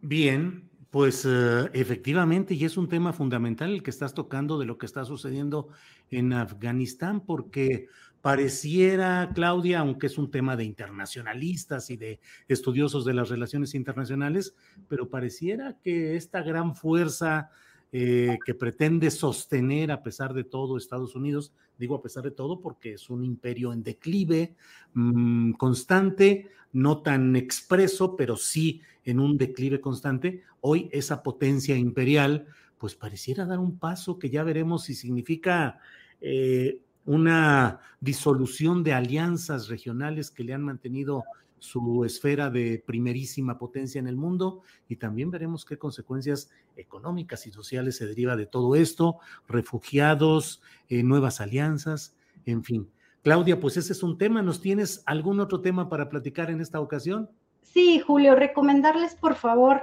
Bien, 0.00 0.70
pues 0.90 1.26
eh, 1.28 1.70
efectivamente, 1.74 2.54
y 2.54 2.64
es 2.64 2.78
un 2.78 2.88
tema 2.88 3.12
fundamental 3.12 3.70
el 3.70 3.82
que 3.82 3.90
estás 3.90 4.14
tocando 4.14 4.58
de 4.58 4.64
lo 4.64 4.78
que 4.78 4.86
está 4.86 5.04
sucediendo 5.04 5.68
en 6.10 6.32
Afganistán, 6.32 7.20
porque 7.20 7.86
pareciera, 8.20 9.30
Claudia, 9.34 9.80
aunque 9.80 10.06
es 10.06 10.18
un 10.18 10.30
tema 10.30 10.56
de 10.56 10.64
internacionalistas 10.64 11.90
y 11.90 11.96
de 11.96 12.20
estudiosos 12.48 13.04
de 13.04 13.14
las 13.14 13.28
relaciones 13.28 13.74
internacionales, 13.74 14.54
pero 14.88 15.08
pareciera 15.08 15.78
que 15.82 16.16
esta 16.16 16.42
gran 16.42 16.76
fuerza 16.76 17.50
eh, 17.92 18.38
que 18.44 18.54
pretende 18.54 19.10
sostener 19.10 19.90
a 19.90 20.02
pesar 20.02 20.34
de 20.34 20.44
todo 20.44 20.76
Estados 20.76 21.16
Unidos, 21.16 21.52
digo 21.78 21.96
a 21.96 22.02
pesar 22.02 22.22
de 22.22 22.30
todo 22.30 22.60
porque 22.60 22.92
es 22.92 23.10
un 23.10 23.24
imperio 23.24 23.72
en 23.72 23.82
declive 23.82 24.54
mm, 24.94 25.52
constante, 25.52 26.50
no 26.72 27.02
tan 27.02 27.34
expreso, 27.34 28.16
pero 28.16 28.36
sí 28.36 28.82
en 29.04 29.18
un 29.18 29.38
declive 29.38 29.80
constante, 29.80 30.42
hoy 30.60 30.88
esa 30.92 31.22
potencia 31.22 31.76
imperial 31.76 32.46
pues 32.78 32.94
pareciera 32.94 33.44
dar 33.44 33.58
un 33.58 33.78
paso 33.78 34.18
que 34.18 34.30
ya 34.30 34.44
veremos 34.44 34.84
si 34.84 34.94
significa... 34.94 35.78
Eh, 36.20 36.80
una 37.10 37.80
disolución 38.00 38.84
de 38.84 38.92
alianzas 38.92 39.66
regionales 39.66 40.30
que 40.30 40.44
le 40.44 40.54
han 40.54 40.62
mantenido 40.62 41.24
su 41.58 42.04
esfera 42.04 42.50
de 42.50 42.84
primerísima 42.86 43.58
potencia 43.58 43.98
en 43.98 44.06
el 44.06 44.16
mundo 44.16 44.62
y 44.88 44.94
también 44.94 45.28
veremos 45.28 45.64
qué 45.64 45.76
consecuencias 45.76 46.50
económicas 46.76 47.48
y 47.48 47.50
sociales 47.50 47.96
se 47.96 48.06
deriva 48.06 48.36
de 48.36 48.46
todo 48.46 48.76
esto, 48.76 49.18
refugiados, 49.48 50.62
eh, 50.88 51.02
nuevas 51.02 51.40
alianzas, 51.40 52.14
en 52.46 52.62
fin. 52.62 52.88
Claudia, 53.24 53.58
pues 53.58 53.76
ese 53.76 53.92
es 53.92 54.04
un 54.04 54.16
tema. 54.16 54.40
¿Nos 54.40 54.60
tienes 54.60 55.02
algún 55.04 55.40
otro 55.40 55.60
tema 55.60 55.88
para 55.88 56.08
platicar 56.08 56.48
en 56.48 56.60
esta 56.60 56.78
ocasión? 56.78 57.28
Sí, 57.62 57.98
Julio, 57.98 58.36
recomendarles 58.36 59.16
por 59.16 59.34
favor 59.34 59.82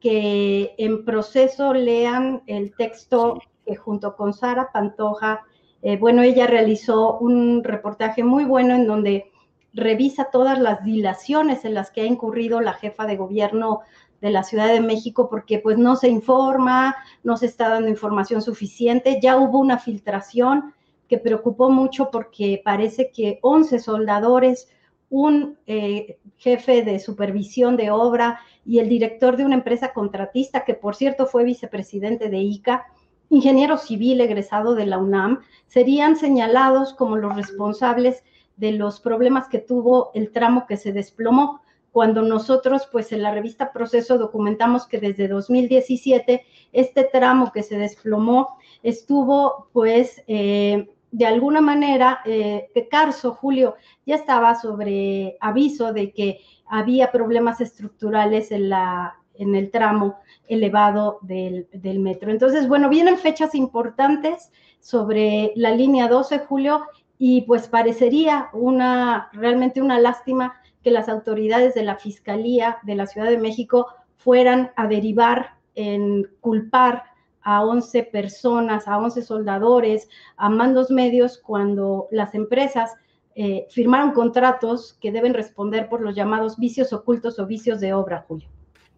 que 0.00 0.74
en 0.78 1.04
proceso 1.04 1.74
lean 1.74 2.42
el 2.46 2.74
texto 2.74 3.42
que 3.66 3.76
junto 3.76 4.16
con 4.16 4.32
Sara 4.32 4.70
Pantoja 4.72 5.44
Eh, 5.82 5.96
bueno, 5.96 6.22
ella 6.22 6.46
realizó 6.46 7.18
un 7.18 7.64
reportaje 7.64 8.22
muy 8.22 8.44
bueno 8.44 8.74
en 8.74 8.86
donde 8.86 9.30
revisa 9.74 10.28
todas 10.30 10.58
las 10.58 10.84
dilaciones 10.84 11.64
en 11.64 11.74
las 11.74 11.90
que 11.90 12.02
ha 12.02 12.06
incurrido 12.06 12.60
la 12.60 12.74
jefa 12.74 13.06
de 13.06 13.16
gobierno 13.16 13.80
de 14.20 14.30
la 14.30 14.44
Ciudad 14.44 14.68
de 14.68 14.80
México 14.80 15.28
porque 15.28 15.58
pues 15.58 15.78
no 15.78 15.96
se 15.96 16.08
informa, 16.08 16.94
no 17.24 17.36
se 17.36 17.46
está 17.46 17.68
dando 17.68 17.88
información 17.88 18.40
suficiente, 18.40 19.18
ya 19.20 19.36
hubo 19.36 19.58
una 19.58 19.78
filtración 19.78 20.72
que 21.08 21.18
preocupó 21.18 21.70
mucho 21.70 22.10
porque 22.10 22.62
parece 22.64 23.10
que 23.10 23.38
11 23.42 23.80
soldadores, 23.80 24.68
un 25.10 25.58
eh, 25.66 26.18
jefe 26.38 26.82
de 26.82 27.00
supervisión 27.00 27.76
de 27.76 27.90
obra 27.90 28.40
y 28.64 28.78
el 28.78 28.88
director 28.88 29.36
de 29.36 29.44
una 29.44 29.56
empresa 29.56 29.92
contratista, 29.92 30.64
que 30.64 30.74
por 30.74 30.94
cierto 30.94 31.26
fue 31.26 31.44
vicepresidente 31.44 32.30
de 32.30 32.38
ICA, 32.38 32.86
ingeniero 33.32 33.78
civil 33.78 34.20
egresado 34.20 34.74
de 34.74 34.84
la 34.84 34.98
UNAM, 34.98 35.40
serían 35.66 36.16
señalados 36.16 36.92
como 36.92 37.16
los 37.16 37.34
responsables 37.34 38.22
de 38.56 38.72
los 38.72 39.00
problemas 39.00 39.48
que 39.48 39.58
tuvo 39.58 40.10
el 40.12 40.30
tramo 40.32 40.66
que 40.66 40.76
se 40.76 40.92
desplomó. 40.92 41.62
Cuando 41.92 42.20
nosotros, 42.20 42.86
pues 42.92 43.10
en 43.10 43.22
la 43.22 43.32
revista 43.32 43.72
Proceso 43.72 44.18
documentamos 44.18 44.86
que 44.86 44.98
desde 44.98 45.28
2017 45.28 46.44
este 46.72 47.04
tramo 47.04 47.52
que 47.52 47.62
se 47.62 47.78
desplomó 47.78 48.58
estuvo, 48.82 49.68
pues, 49.72 50.22
eh, 50.26 50.90
de 51.10 51.26
alguna 51.26 51.62
manera, 51.62 52.20
eh, 52.26 52.68
que 52.74 52.88
Carso, 52.88 53.32
Julio, 53.32 53.76
ya 54.04 54.16
estaba 54.16 54.56
sobre 54.56 55.38
aviso 55.40 55.94
de 55.94 56.12
que 56.12 56.40
había 56.66 57.10
problemas 57.10 57.62
estructurales 57.62 58.52
en, 58.52 58.68
la, 58.68 59.21
en 59.34 59.54
el 59.54 59.70
tramo 59.70 60.16
elevado 60.48 61.18
del, 61.22 61.66
metro. 62.00 62.30
Entonces, 62.30 62.68
bueno, 62.68 62.88
vienen 62.88 63.18
fechas 63.18 63.54
importantes 63.54 64.50
sobre 64.80 65.52
la 65.56 65.70
línea 65.70 66.08
12, 66.08 66.40
Julio, 66.40 66.82
y 67.18 67.42
pues 67.42 67.68
parecería 67.68 68.48
una 68.52 69.30
realmente 69.32 69.80
una 69.80 70.00
lástima 70.00 70.60
que 70.82 70.90
las 70.90 71.08
autoridades 71.08 71.74
de 71.74 71.84
la 71.84 71.96
Fiscalía 71.96 72.78
de 72.82 72.96
la 72.96 73.06
Ciudad 73.06 73.30
de 73.30 73.38
México 73.38 73.86
fueran 74.16 74.72
a 74.76 74.86
derivar 74.88 75.54
en 75.74 76.28
culpar 76.40 77.04
a 77.42 77.64
11 77.64 78.04
personas, 78.04 78.86
a 78.86 78.98
11 78.98 79.22
soldadores, 79.22 80.08
a 80.36 80.48
mandos 80.48 80.90
medios, 80.90 81.38
cuando 81.38 82.08
las 82.10 82.34
empresas 82.34 82.92
eh, 83.34 83.66
firmaron 83.70 84.12
contratos 84.12 84.98
que 85.00 85.10
deben 85.10 85.34
responder 85.34 85.88
por 85.88 86.02
los 86.02 86.14
llamados 86.14 86.58
vicios 86.58 86.92
ocultos 86.92 87.38
o 87.38 87.46
vicios 87.46 87.80
de 87.80 87.94
obra, 87.94 88.24
Julio. 88.28 88.48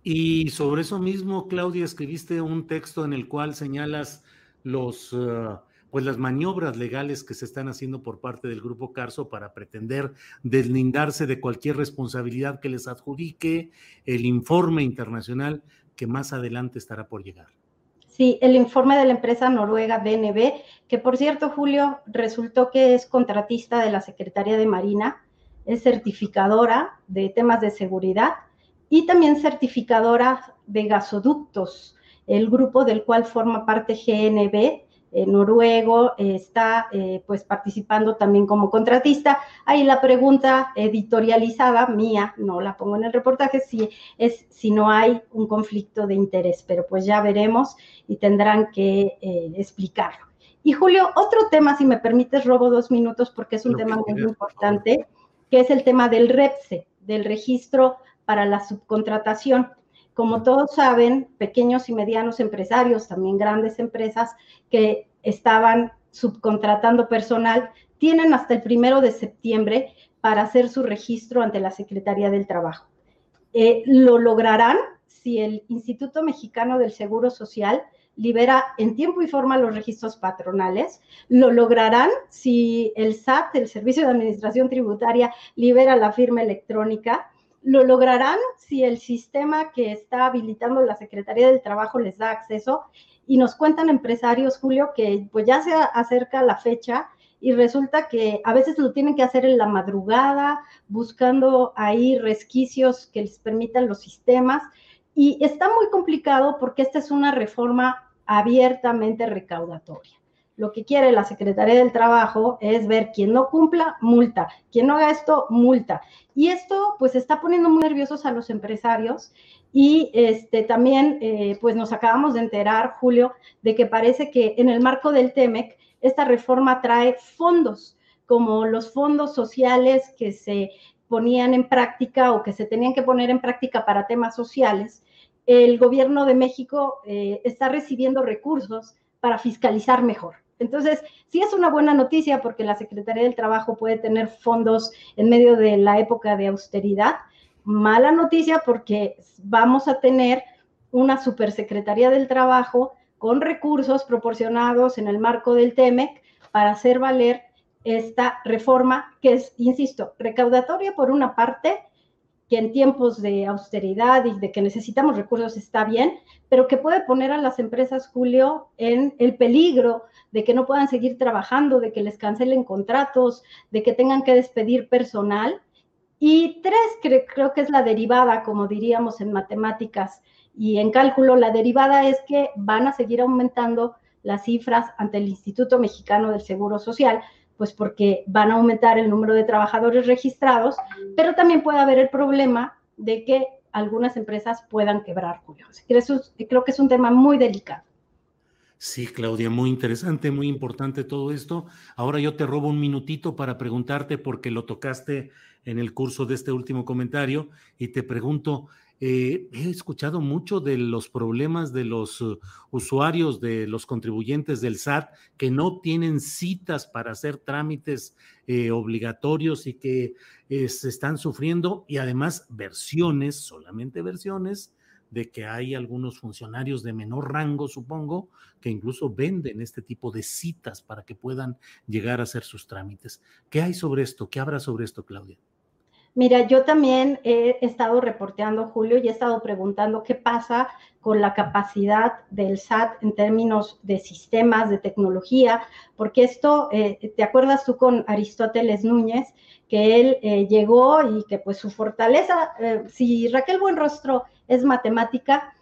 Y 0.04 0.50
sobre 0.50 0.82
eso 0.82 0.98
mismo, 0.98 1.48
Claudia, 1.48 1.84
escribiste 1.84 2.40
un 2.40 2.66
texto 2.66 3.04
en 3.04 3.14
el 3.14 3.26
cual 3.26 3.54
señalas 3.54 4.22
los... 4.62 5.12
Uh, 5.12 5.58
pues 5.94 6.04
las 6.04 6.18
maniobras 6.18 6.76
legales 6.76 7.22
que 7.22 7.34
se 7.34 7.44
están 7.44 7.68
haciendo 7.68 8.02
por 8.02 8.18
parte 8.18 8.48
del 8.48 8.60
grupo 8.60 8.92
Carso 8.92 9.28
para 9.28 9.54
pretender 9.54 10.12
deslindarse 10.42 11.24
de 11.24 11.40
cualquier 11.40 11.76
responsabilidad 11.76 12.58
que 12.58 12.68
les 12.68 12.88
adjudique 12.88 13.70
el 14.04 14.26
informe 14.26 14.82
internacional 14.82 15.62
que 15.94 16.08
más 16.08 16.32
adelante 16.32 16.80
estará 16.80 17.06
por 17.06 17.22
llegar. 17.22 17.46
Sí, 18.08 18.40
el 18.42 18.56
informe 18.56 18.98
de 18.98 19.04
la 19.04 19.12
empresa 19.12 19.48
noruega 19.48 19.98
BNB, 19.98 20.54
que 20.88 20.98
por 20.98 21.16
cierto, 21.16 21.50
Julio, 21.50 22.00
resultó 22.06 22.72
que 22.72 22.96
es 22.96 23.06
contratista 23.06 23.80
de 23.84 23.92
la 23.92 24.00
Secretaría 24.00 24.58
de 24.58 24.66
Marina, 24.66 25.24
es 25.64 25.84
certificadora 25.84 26.98
de 27.06 27.28
temas 27.28 27.60
de 27.60 27.70
seguridad 27.70 28.32
y 28.94 29.06
también 29.06 29.34
certificadora 29.34 30.54
de 30.68 30.84
gasoductos, 30.84 31.96
el 32.28 32.48
grupo 32.48 32.84
del 32.84 33.02
cual 33.02 33.24
forma 33.24 33.66
parte 33.66 33.94
GNB, 33.94 34.54
eh, 35.10 35.26
noruego 35.26 36.12
eh, 36.16 36.36
está 36.36 36.86
eh, 36.92 37.20
pues 37.26 37.42
participando 37.42 38.14
también 38.14 38.46
como 38.46 38.70
contratista. 38.70 39.40
Ahí 39.64 39.82
la 39.82 40.00
pregunta 40.00 40.70
editorializada 40.76 41.88
mía, 41.88 42.34
no 42.36 42.60
la 42.60 42.76
pongo 42.76 42.94
en 42.94 43.02
el 43.02 43.12
reportaje, 43.12 43.58
si 43.58 43.90
es 44.16 44.46
si 44.50 44.70
no 44.70 44.88
hay 44.88 45.20
un 45.32 45.48
conflicto 45.48 46.06
de 46.06 46.14
interés, 46.14 46.64
pero 46.64 46.86
pues 46.88 47.04
ya 47.04 47.20
veremos 47.20 47.76
y 48.06 48.18
tendrán 48.18 48.70
que 48.70 49.18
explicarlo. 49.56 50.26
Y 50.62 50.70
Julio, 50.70 51.10
otro 51.16 51.48
tema, 51.50 51.76
si 51.76 51.84
me 51.84 51.98
permites, 51.98 52.44
robo 52.44 52.70
dos 52.70 52.92
minutos 52.92 53.32
porque 53.34 53.56
es 53.56 53.66
un 53.66 53.76
tema 53.76 53.96
muy 53.96 54.22
importante, 54.22 55.08
que 55.50 55.58
es 55.58 55.70
el 55.70 55.82
tema 55.82 56.08
del 56.08 56.28
REPSE, 56.28 56.86
del 57.00 57.24
registro 57.24 57.96
para 58.24 58.46
la 58.46 58.60
subcontratación. 58.60 59.70
Como 60.14 60.42
todos 60.42 60.74
saben, 60.74 61.28
pequeños 61.38 61.88
y 61.88 61.94
medianos 61.94 62.40
empresarios, 62.40 63.08
también 63.08 63.38
grandes 63.38 63.78
empresas 63.78 64.36
que 64.70 65.08
estaban 65.22 65.92
subcontratando 66.10 67.08
personal, 67.08 67.70
tienen 67.98 68.32
hasta 68.34 68.54
el 68.54 68.62
primero 68.62 69.00
de 69.00 69.10
septiembre 69.10 69.94
para 70.20 70.42
hacer 70.42 70.68
su 70.68 70.82
registro 70.82 71.42
ante 71.42 71.58
la 71.60 71.70
Secretaría 71.70 72.30
del 72.30 72.46
Trabajo. 72.46 72.86
Eh, 73.52 73.82
lo 73.86 74.18
lograrán 74.18 74.76
si 75.06 75.40
el 75.40 75.64
Instituto 75.68 76.22
Mexicano 76.22 76.78
del 76.78 76.92
Seguro 76.92 77.30
Social 77.30 77.82
libera 78.16 78.64
en 78.78 78.94
tiempo 78.94 79.22
y 79.22 79.28
forma 79.28 79.58
los 79.58 79.74
registros 79.74 80.16
patronales. 80.16 81.00
Lo 81.28 81.50
lograrán 81.50 82.10
si 82.28 82.92
el 82.96 83.14
SAT, 83.14 83.56
el 83.56 83.68
Servicio 83.68 84.04
de 84.04 84.12
Administración 84.12 84.68
Tributaria, 84.68 85.32
libera 85.56 85.96
la 85.96 86.12
firma 86.12 86.42
electrónica 86.42 87.30
lo 87.64 87.82
lograrán 87.82 88.38
si 88.58 88.84
el 88.84 88.98
sistema 88.98 89.72
que 89.72 89.90
está 89.90 90.26
habilitando 90.26 90.82
la 90.82 90.96
Secretaría 90.96 91.48
del 91.48 91.62
Trabajo 91.62 91.98
les 91.98 92.18
da 92.18 92.30
acceso 92.30 92.84
y 93.26 93.38
nos 93.38 93.54
cuentan 93.54 93.88
empresarios, 93.88 94.58
Julio, 94.58 94.90
que 94.94 95.26
pues 95.32 95.46
ya 95.46 95.62
se 95.62 95.72
acerca 95.72 96.42
la 96.42 96.56
fecha 96.56 97.08
y 97.40 97.52
resulta 97.52 98.06
que 98.08 98.42
a 98.44 98.52
veces 98.52 98.78
lo 98.78 98.92
tienen 98.92 99.16
que 99.16 99.22
hacer 99.22 99.46
en 99.46 99.56
la 99.56 99.66
madrugada, 99.66 100.60
buscando 100.88 101.72
ahí 101.74 102.18
resquicios 102.18 103.06
que 103.06 103.22
les 103.22 103.38
permitan 103.38 103.88
los 103.88 104.00
sistemas. 104.00 104.62
Y 105.14 105.42
está 105.42 105.68
muy 105.68 105.88
complicado 105.90 106.58
porque 106.60 106.82
esta 106.82 106.98
es 106.98 107.10
una 107.10 107.32
reforma 107.32 108.12
abiertamente 108.26 109.26
recaudatoria. 109.26 110.23
Lo 110.56 110.70
que 110.70 110.84
quiere 110.84 111.10
la 111.10 111.24
Secretaría 111.24 111.74
del 111.74 111.90
Trabajo 111.90 112.58
es 112.60 112.86
ver 112.86 113.10
quién 113.12 113.32
no 113.32 113.48
cumpla, 113.48 113.96
multa, 114.00 114.48
quien 114.70 114.86
no 114.86 114.96
haga 114.96 115.10
esto, 115.10 115.46
multa. 115.50 116.00
Y 116.34 116.48
esto 116.48 116.94
pues 116.98 117.16
está 117.16 117.40
poniendo 117.40 117.68
muy 117.68 117.82
nerviosos 117.82 118.24
a 118.24 118.30
los 118.30 118.50
empresarios 118.50 119.32
y 119.72 120.12
este, 120.14 120.62
también 120.62 121.18
eh, 121.20 121.58
pues 121.60 121.74
nos 121.74 121.92
acabamos 121.92 122.34
de 122.34 122.40
enterar, 122.40 122.94
Julio, 123.00 123.32
de 123.62 123.74
que 123.74 123.86
parece 123.86 124.30
que 124.30 124.54
en 124.56 124.68
el 124.68 124.80
marco 124.80 125.10
del 125.10 125.32
TEMEC 125.32 125.76
esta 126.00 126.24
reforma 126.24 126.80
trae 126.80 127.14
fondos 127.14 127.96
como 128.26 128.64
los 128.66 128.92
fondos 128.92 129.34
sociales 129.34 130.14
que 130.16 130.30
se 130.30 130.70
ponían 131.08 131.54
en 131.54 131.68
práctica 131.68 132.32
o 132.32 132.42
que 132.42 132.52
se 132.52 132.64
tenían 132.64 132.94
que 132.94 133.02
poner 133.02 133.30
en 133.30 133.40
práctica 133.40 133.84
para 133.84 134.06
temas 134.06 134.36
sociales. 134.36 135.02
El 135.46 135.78
gobierno 135.78 136.24
de 136.24 136.34
México 136.34 137.00
eh, 137.04 137.40
está 137.44 137.68
recibiendo 137.68 138.22
recursos 138.22 138.94
para 139.20 139.38
fiscalizar 139.38 140.02
mejor. 140.02 140.43
Entonces, 140.58 141.02
sí 141.28 141.42
es 141.42 141.52
una 141.52 141.70
buena 141.70 141.94
noticia 141.94 142.40
porque 142.40 142.64
la 142.64 142.76
Secretaría 142.76 143.24
del 143.24 143.34
Trabajo 143.34 143.76
puede 143.76 143.98
tener 143.98 144.28
fondos 144.28 144.92
en 145.16 145.28
medio 145.28 145.56
de 145.56 145.76
la 145.76 145.98
época 145.98 146.36
de 146.36 146.48
austeridad. 146.48 147.16
Mala 147.64 148.12
noticia 148.12 148.62
porque 148.64 149.16
vamos 149.38 149.88
a 149.88 150.00
tener 150.00 150.44
una 150.90 151.22
supersecretaría 151.22 152.10
del 152.10 152.28
Trabajo 152.28 152.94
con 153.18 153.40
recursos 153.40 154.04
proporcionados 154.04 154.98
en 154.98 155.08
el 155.08 155.18
marco 155.18 155.54
del 155.54 155.74
TEMEC 155.74 156.22
para 156.52 156.70
hacer 156.70 156.98
valer 156.98 157.42
esta 157.84 158.40
reforma 158.44 159.16
que 159.20 159.34
es, 159.34 159.54
insisto, 159.58 160.14
recaudatoria 160.18 160.94
por 160.94 161.10
una 161.10 161.34
parte, 161.34 161.84
que 162.48 162.58
en 162.58 162.72
tiempos 162.72 163.22
de 163.22 163.46
austeridad 163.46 164.24
y 164.24 164.38
de 164.38 164.52
que 164.52 164.62
necesitamos 164.62 165.16
recursos 165.16 165.56
está 165.56 165.84
bien, 165.84 166.18
pero 166.48 166.68
que 166.68 166.76
puede 166.76 167.00
poner 167.02 167.32
a 167.32 167.38
las 167.38 167.58
empresas, 167.58 168.08
Julio, 168.08 168.68
en 168.76 169.14
el 169.18 169.36
peligro 169.36 170.04
de 170.30 170.44
que 170.44 170.54
no 170.54 170.66
puedan 170.66 170.88
seguir 170.88 171.16
trabajando, 171.18 171.80
de 171.80 171.92
que 171.92 172.02
les 172.02 172.18
cancelen 172.18 172.64
contratos, 172.64 173.42
de 173.70 173.82
que 173.82 173.92
tengan 173.92 174.22
que 174.22 174.34
despedir 174.34 174.88
personal. 174.88 175.62
Y 176.18 176.60
tres, 176.62 177.24
creo 177.34 177.52
que 177.52 177.62
es 177.62 177.70
la 177.70 177.82
derivada, 177.82 178.42
como 178.42 178.66
diríamos 178.68 179.20
en 179.20 179.32
matemáticas 179.32 180.20
y 180.56 180.78
en 180.78 180.90
cálculo, 180.90 181.36
la 181.36 181.50
derivada 181.50 182.06
es 182.08 182.20
que 182.26 182.50
van 182.56 182.86
a 182.86 182.92
seguir 182.92 183.20
aumentando 183.20 183.96
las 184.22 184.44
cifras 184.44 184.86
ante 184.96 185.18
el 185.18 185.28
Instituto 185.28 185.78
Mexicano 185.78 186.30
del 186.30 186.40
Seguro 186.40 186.78
Social, 186.78 187.20
pues 187.56 187.72
porque 187.72 188.24
van 188.26 188.50
a 188.50 188.54
aumentar 188.54 188.98
el 188.98 189.08
número 189.08 189.34
de 189.34 189.44
trabajadores 189.44 190.06
registrados, 190.06 190.76
pero 191.16 191.34
también 191.34 191.62
puede 191.62 191.78
haber 191.78 191.98
el 191.98 192.08
problema 192.08 192.78
de 192.96 193.24
que 193.24 193.46
algunas 193.72 194.16
empresas 194.16 194.64
puedan 194.68 195.02
quebrar, 195.02 195.40
Julio. 195.44 195.66
Creo 196.48 196.64
que 196.64 196.70
es 196.70 196.78
un 196.78 196.88
tema 196.88 197.10
muy 197.10 197.38
delicado. 197.38 197.82
Sí, 198.78 199.06
Claudia, 199.06 199.48
muy 199.50 199.70
interesante, 199.70 200.30
muy 200.30 200.46
importante 200.46 201.04
todo 201.04 201.32
esto. 201.32 201.66
Ahora 201.96 202.18
yo 202.20 202.36
te 202.36 202.44
robo 202.44 202.68
un 202.68 202.78
minutito 202.78 203.34
para 203.34 203.56
preguntarte, 203.56 204.18
porque 204.18 204.50
lo 204.50 204.64
tocaste 204.64 205.30
en 205.64 205.78
el 205.78 205.94
curso 205.94 206.26
de 206.26 206.34
este 206.34 206.52
último 206.52 206.84
comentario, 206.84 207.48
y 207.78 207.88
te 207.88 208.02
pregunto, 208.02 208.66
eh, 209.06 209.50
he 209.52 209.68
escuchado 209.68 210.22
mucho 210.22 210.60
de 210.60 210.78
los 210.78 211.10
problemas 211.10 211.74
de 211.74 211.84
los 211.84 212.22
uh, 212.22 212.40
usuarios, 212.70 213.38
de 213.38 213.66
los 213.66 213.84
contribuyentes 213.84 214.62
del 214.62 214.78
SAT, 214.78 215.10
que 215.36 215.50
no 215.50 215.82
tienen 215.82 216.20
citas 216.20 216.86
para 216.86 217.12
hacer 217.12 217.36
trámites 217.36 218.16
eh, 218.46 218.70
obligatorios 218.70 219.66
y 219.66 219.74
que 219.74 220.14
eh, 220.48 220.70
se 220.70 220.88
están 220.88 221.18
sufriendo, 221.18 221.84
y 221.86 221.98
además 221.98 222.46
versiones, 222.48 223.36
solamente 223.36 224.00
versiones, 224.00 224.72
de 225.10 225.30
que 225.30 225.44
hay 225.44 225.74
algunos 225.74 226.18
funcionarios 226.18 226.82
de 226.82 226.94
menor 226.94 227.30
rango, 227.30 227.68
supongo, 227.68 228.30
que 228.58 228.70
incluso 228.70 229.14
venden 229.14 229.60
este 229.60 229.82
tipo 229.82 230.12
de 230.12 230.22
citas 230.22 230.80
para 230.80 231.04
que 231.04 231.14
puedan 231.14 231.58
llegar 231.86 232.20
a 232.20 232.22
hacer 232.22 232.42
sus 232.42 232.66
trámites. 232.66 233.20
¿Qué 233.50 233.60
hay 233.60 233.74
sobre 233.74 234.02
esto? 234.02 234.30
¿Qué 234.30 234.40
habrá 234.40 234.60
sobre 234.60 234.86
esto, 234.86 235.04
Claudia? 235.04 235.36
Mira, 236.16 236.46
yo 236.46 236.64
también 236.64 237.18
he 237.24 237.58
estado 237.60 238.00
reporteando, 238.00 238.68
Julio, 238.68 238.98
y 238.98 239.08
he 239.08 239.10
estado 239.10 239.42
preguntando 239.42 240.04
qué 240.04 240.14
pasa 240.14 240.68
con 241.00 241.20
la 241.20 241.34
capacidad 241.34 242.20
del 242.30 242.56
SAT 242.56 243.02
en 243.02 243.16
términos 243.16 243.80
de 243.82 243.98
sistemas, 243.98 244.70
de 244.70 244.78
tecnología, 244.78 245.62
porque 245.96 246.22
esto, 246.22 246.68
eh, 246.70 247.12
¿te 247.16 247.22
acuerdas 247.24 247.64
tú 247.64 247.76
con 247.76 248.04
Aristóteles 248.06 248.84
Núñez? 248.84 249.34
que 249.68 249.98
él 249.98 250.18
eh, 250.22 250.46
llegó 250.46 251.02
y 251.02 251.24
que 251.24 251.38
pues 251.38 251.56
su 251.56 251.70
fortaleza, 251.70 252.52
eh, 252.60 252.84
si 252.88 253.28
Raquel 253.28 253.58
Buenrostro 253.58 254.24
es 254.46 254.62
matemática, 254.62 255.52